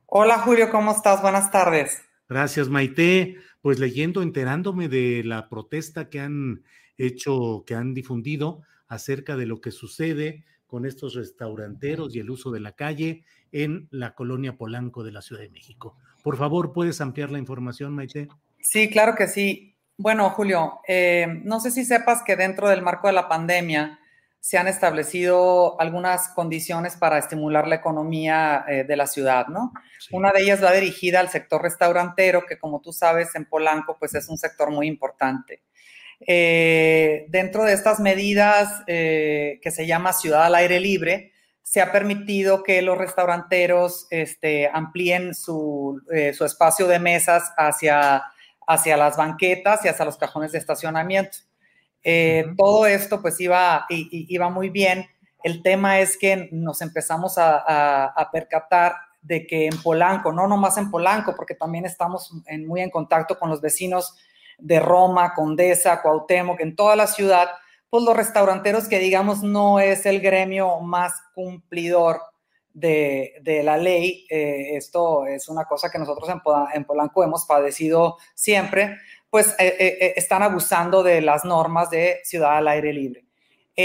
Hola 0.07 0.39
Julio, 0.39 0.71
¿cómo 0.71 0.93
estás? 0.93 1.21
Buenas 1.21 1.51
tardes. 1.51 2.03
Gracias, 2.29 2.69
Maite. 2.69 3.37
Pues 3.61 3.79
leyendo, 3.79 4.23
enterándome 4.23 4.89
de 4.89 5.23
la 5.25 5.49
protesta 5.49 6.09
que 6.09 6.21
han 6.21 6.65
hecho, 6.97 7.65
que 7.67 7.75
han 7.75 7.95
difundido 7.95 8.63
acerca 8.89 9.37
de 9.37 9.47
lo 9.47 9.61
que 9.61 9.71
sucede 9.71 10.45
con 10.67 10.87
estos 10.87 11.15
restauranteros 11.15 12.15
y 12.15 12.21
el 12.21 12.31
uso 12.31 12.51
de 12.51 12.61
la 12.61 12.73
calle 12.73 13.25
en 13.53 13.89
la 13.91 14.15
colonia 14.15 14.57
Polanco 14.57 15.05
de 15.05 15.13
la 15.13 15.23
Ciudad 15.23 15.43
de 15.43 15.51
México. 15.51 15.97
Por 16.23 16.37
favor, 16.37 16.73
¿puedes 16.73 17.01
ampliar 17.01 17.31
la 17.31 17.39
información, 17.39 17.95
Maite? 17.95 18.29
Sí, 18.61 18.91
claro 18.91 19.15
que 19.15 19.29
sí. 19.29 19.77
Bueno, 19.97 20.29
Julio, 20.31 20.81
eh, 20.87 21.27
no 21.45 21.61
sé 21.61 21.71
si 21.71 21.85
sepas 21.85 22.23
que 22.23 22.37
dentro 22.37 22.69
del 22.69 22.83
marco 22.83 23.07
de 23.07 23.15
la 23.15 23.29
pandemia 23.29 23.99
se 24.41 24.59
han 24.59 24.69
establecido 24.69 25.81
algunas 25.81 26.29
condiciones 26.29 26.97
para 26.97 27.19
estimular 27.19 27.67
la 27.67 27.77
economía 27.77 28.65
eh, 28.69 28.85
de 28.85 28.97
la 28.97 29.07
ciudad, 29.07 29.49
¿no? 29.49 29.73
Una 30.13 30.31
de 30.31 30.43
ellas 30.43 30.63
va 30.63 30.73
dirigida 30.73 31.19
al 31.19 31.31
sector 31.31 31.63
restaurantero, 31.63 32.45
que 32.47 32.57
como 32.57 32.81
tú 32.81 32.93
sabes, 32.93 33.35
en 33.35 33.47
Polanco, 33.47 33.97
pues 33.99 34.15
es 34.15 34.29
un 34.29 34.39
sector 34.39 34.71
muy 34.71 34.87
importante. 34.87 35.63
Eh, 36.21 37.27
dentro 37.29 37.65
de 37.65 37.75
estas 37.75 38.01
medidas 38.01 38.83
eh, 38.87 39.59
que 39.63 39.71
se 39.71 39.87
llama 39.87 40.13
Ciudad 40.13 40.45
al 40.45 40.55
Aire 40.55 40.81
Libre, 40.81 41.33
se 41.63 41.81
ha 41.81 41.93
permitido 41.93 42.63
que 42.63 42.81
los 42.81 42.97
restauranteros 42.97 44.07
este, 44.11 44.71
amplíen 44.73 45.35
su, 45.35 46.01
eh, 46.13 46.33
su, 46.33 46.45
espacio 46.45 46.87
de 46.87 47.01
mesas 47.01 47.53
hacia, 47.57 48.23
hacia 48.67 48.97
las 48.97 49.17
banquetas 49.17 49.85
y 49.85 49.89
hacia 49.89 50.05
los 50.05 50.17
cajones 50.17 50.53
de 50.53 50.59
estacionamiento. 50.59 51.39
Todo 52.57 52.87
esto 52.87 53.21
pues 53.21 53.41
iba, 53.41 53.85
iba 53.89 54.49
muy 54.49 54.71
bien. 54.71 55.07
El 55.43 55.61
tema 55.65 55.99
es 55.99 56.17
que 56.17 56.49
nos 56.53 56.81
empezamos 56.81 57.37
a, 57.37 58.07
a, 58.07 58.31
percatar 58.31 58.95
de 59.23 59.45
que 59.45 59.67
en 59.67 59.83
Polanco, 59.83 60.33
no 60.33 60.47
nomás 60.47 60.79
en 60.79 60.89
Polanco, 60.89 61.35
porque 61.35 61.57
también 61.57 61.85
estamos 61.85 62.33
en, 62.47 62.65
muy 62.65 62.81
en 62.81 62.91
contacto 62.91 63.37
con 63.37 63.51
los 63.51 63.61
vecinos 63.61 64.15
de 64.59 64.81
Roma, 64.81 65.35
Condesa, 65.35 66.03
Cuauhtémoc, 66.03 66.61
en 66.61 66.77
toda 66.77 66.97
la 66.97 67.07
ciudad, 67.07 67.49
pues 67.91 68.05
los 68.05 68.17
restauranteros 68.17 68.89
que 68.89 68.99
digamos 68.99 69.43
no 69.43 69.81
es 69.81 70.07
el 70.07 70.21
gremio 70.21 70.81
más 70.81 71.15
cumplidor 71.35 72.21
de, 72.77 73.63
la 73.65 73.77
ley. 73.77 74.27
Eh, 74.29 74.77
esto 74.77 75.27
es 75.27 75.49
una 75.49 75.65
cosa 75.65 75.91
que 75.91 75.99
nosotros 75.99 76.29
en, 76.75 76.85
Polanco 76.85 77.25
hemos 77.25 77.47
padecido 77.47 78.19
siempre, 78.35 78.99
pues 79.31 79.55
eh, 79.59 79.77
eh, 79.79 80.15
están 80.17 80.43
abusando 80.43 81.03
de 81.03 81.21
las 81.21 81.45
normas 81.45 81.91
de 81.91 82.21
ciudad 82.25 82.57
al 82.59 82.69
aire 82.69 82.93
libre. 82.93 83.25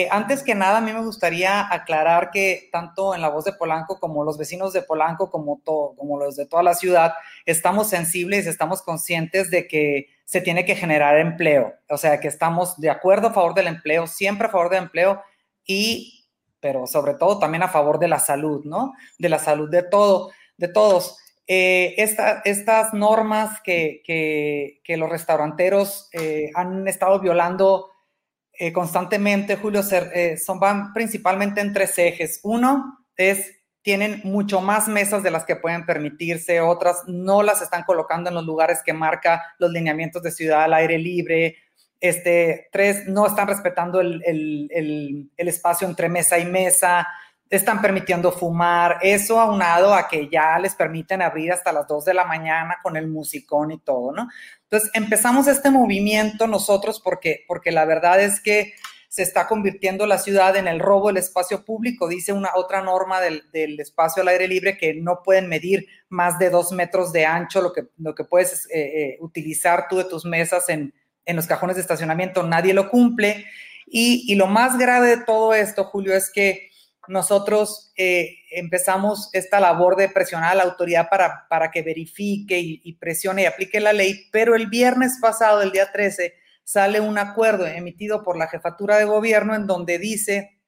antes 0.09 0.43
que 0.43 0.55
nada, 0.55 0.77
a 0.77 0.81
mí 0.81 0.93
me 0.93 1.03
gustaría 1.03 1.73
aclarar 1.73 2.31
que 2.31 2.69
tanto 2.71 3.13
en 3.13 3.21
la 3.21 3.29
voz 3.29 3.45
de 3.45 3.53
Polanco 3.53 3.99
como 3.99 4.23
los 4.23 4.37
vecinos 4.37 4.73
de 4.73 4.81
Polanco, 4.81 5.29
como, 5.29 5.61
como 5.63 6.19
los 6.19 6.35
de 6.35 6.45
toda 6.45 6.63
la 6.63 6.73
ciudad, 6.73 7.13
estamos 7.45 7.89
sensibles, 7.89 8.47
estamos 8.47 8.81
conscientes 8.81 9.51
de 9.51 9.67
que 9.67 10.07
se 10.31 10.39
tiene 10.39 10.63
que 10.63 10.77
generar 10.77 11.19
empleo. 11.19 11.73
O 11.89 11.97
sea, 11.97 12.21
que 12.21 12.29
estamos 12.29 12.79
de 12.79 12.89
acuerdo 12.89 13.27
a 13.27 13.33
favor 13.33 13.53
del 13.53 13.67
empleo, 13.67 14.07
siempre 14.07 14.47
a 14.47 14.49
favor 14.49 14.69
del 14.69 14.83
empleo 14.83 15.21
y, 15.65 16.25
pero 16.61 16.87
sobre 16.87 17.15
todo 17.15 17.37
también 17.37 17.63
a 17.63 17.67
favor 17.67 17.99
de 17.99 18.07
la 18.07 18.17
salud, 18.17 18.63
¿no? 18.63 18.93
De 19.19 19.27
la 19.27 19.39
salud 19.39 19.69
de 19.69 19.83
todo, 19.83 20.31
de 20.55 20.69
todos. 20.69 21.17
Eh, 21.47 21.95
estas 21.97 22.93
normas 22.93 23.59
que, 23.61 24.79
los 24.87 25.09
restauranteros 25.09 26.07
eh, 26.13 26.49
han 26.55 26.87
estado 26.87 27.19
violando 27.19 27.89
eh, 28.53 28.71
constantemente, 28.71 29.57
Julio, 29.57 29.83
son, 29.83 30.61
van 30.61 30.93
principalmente 30.93 31.59
en 31.59 31.73
tres 31.73 31.97
ejes. 31.97 32.39
Uno 32.43 33.05
es 33.17 33.60
tienen 33.81 34.21
mucho 34.23 34.61
más 34.61 34.87
mesas 34.87 35.23
de 35.23 35.31
las 35.31 35.45
que 35.45 35.55
pueden 35.55 35.85
permitirse, 35.85 36.61
otras 36.61 37.03
no 37.07 37.43
las 37.43 37.61
están 37.61 37.83
colocando 37.83 38.29
en 38.29 38.35
los 38.35 38.45
lugares 38.45 38.81
que 38.85 38.93
marca 38.93 39.41
los 39.57 39.71
lineamientos 39.71 40.21
de 40.21 40.31
ciudad 40.31 40.63
al 40.63 40.73
aire 40.73 40.97
libre. 40.97 41.57
Este, 41.99 42.69
tres, 42.71 43.07
no 43.07 43.27
están 43.27 43.47
respetando 43.47 44.01
el, 44.01 44.21
el 44.23 45.47
espacio 45.47 45.87
entre 45.87 46.09
mesa 46.09 46.39
y 46.39 46.45
mesa, 46.45 47.07
están 47.51 47.81
permitiendo 47.81 48.31
fumar, 48.31 48.97
eso 49.01 49.39
aunado 49.39 49.93
a 49.93 50.07
que 50.07 50.29
ya 50.29 50.57
les 50.57 50.73
permiten 50.73 51.21
abrir 51.21 51.51
hasta 51.51 51.73
las 51.73 51.85
2 51.85 52.05
de 52.05 52.13
la 52.13 52.23
mañana 52.23 52.77
con 52.81 52.95
el 52.95 53.09
musicón 53.09 53.71
y 53.71 53.79
todo, 53.79 54.13
¿no? 54.13 54.29
Entonces 54.63 54.89
empezamos 54.93 55.47
este 55.47 55.69
movimiento 55.69 56.47
nosotros 56.47 57.01
porque, 57.03 57.43
porque 57.49 57.71
la 57.71 57.83
verdad 57.83 58.21
es 58.21 58.39
que 58.39 58.73
se 59.11 59.23
está 59.23 59.45
convirtiendo 59.45 60.07
la 60.07 60.17
ciudad 60.17 60.55
en 60.55 60.69
el 60.69 60.79
robo 60.79 61.07
del 61.07 61.17
espacio 61.17 61.65
público. 61.65 62.07
Dice 62.07 62.31
una 62.31 62.51
otra 62.55 62.81
norma 62.81 63.19
del, 63.19 63.43
espacio 63.77 64.21
al 64.21 64.29
aire 64.29 64.47
libre 64.47 64.77
que 64.77 64.93
no 64.93 65.21
pueden 65.21 65.49
medir 65.49 65.85
más 66.07 66.39
de 66.39 66.49
dos 66.49 66.71
metros 66.71 67.11
de 67.11 67.25
ancho 67.25 67.61
lo 67.61 67.73
que, 67.73 67.87
lo 67.97 68.15
que 68.15 68.23
puedes 68.23 68.67
eh, 68.67 68.79
eh, 68.79 69.17
utilizar 69.19 69.87
tú 69.89 69.97
de 69.97 70.05
tus 70.05 70.23
mesas 70.23 70.69
en, 70.69 70.93
en, 71.25 71.35
los 71.35 71.45
cajones 71.45 71.75
de 71.75 71.81
estacionamiento. 71.81 72.43
Nadie 72.43 72.73
lo 72.73 72.89
cumple. 72.89 73.45
Y, 73.85 74.31
y, 74.31 74.35
lo 74.35 74.47
más 74.47 74.77
grave 74.77 75.17
de 75.17 75.25
todo 75.25 75.53
esto, 75.53 75.83
Julio, 75.83 76.15
es 76.15 76.31
que 76.31 76.69
nosotros 77.09 77.91
eh, 77.97 78.37
empezamos 78.49 79.29
esta 79.33 79.59
labor 79.59 79.97
de 79.97 80.07
presionar 80.07 80.53
a 80.53 80.55
la 80.55 80.63
autoridad 80.63 81.09
para, 81.09 81.47
para 81.49 81.69
que 81.69 81.81
verifique 81.81 82.57
y, 82.61 82.79
y 82.81 82.93
presione 82.93 83.41
y 83.41 83.45
aplique 83.45 83.81
la 83.81 83.91
ley, 83.91 84.29
pero 84.31 84.55
el 84.55 84.67
viernes 84.67 85.17
pasado, 85.19 85.61
el 85.61 85.73
día 85.73 85.91
13, 85.91 86.33
sale 86.63 86.99
un 86.99 87.17
acuerdo 87.17 87.65
emitido 87.65 88.23
por 88.23 88.37
la 88.37 88.47
jefatura 88.47 88.97
de 88.97 89.05
gobierno 89.05 89.55
en 89.55 89.67
donde 89.67 89.99
dice, 89.99 90.61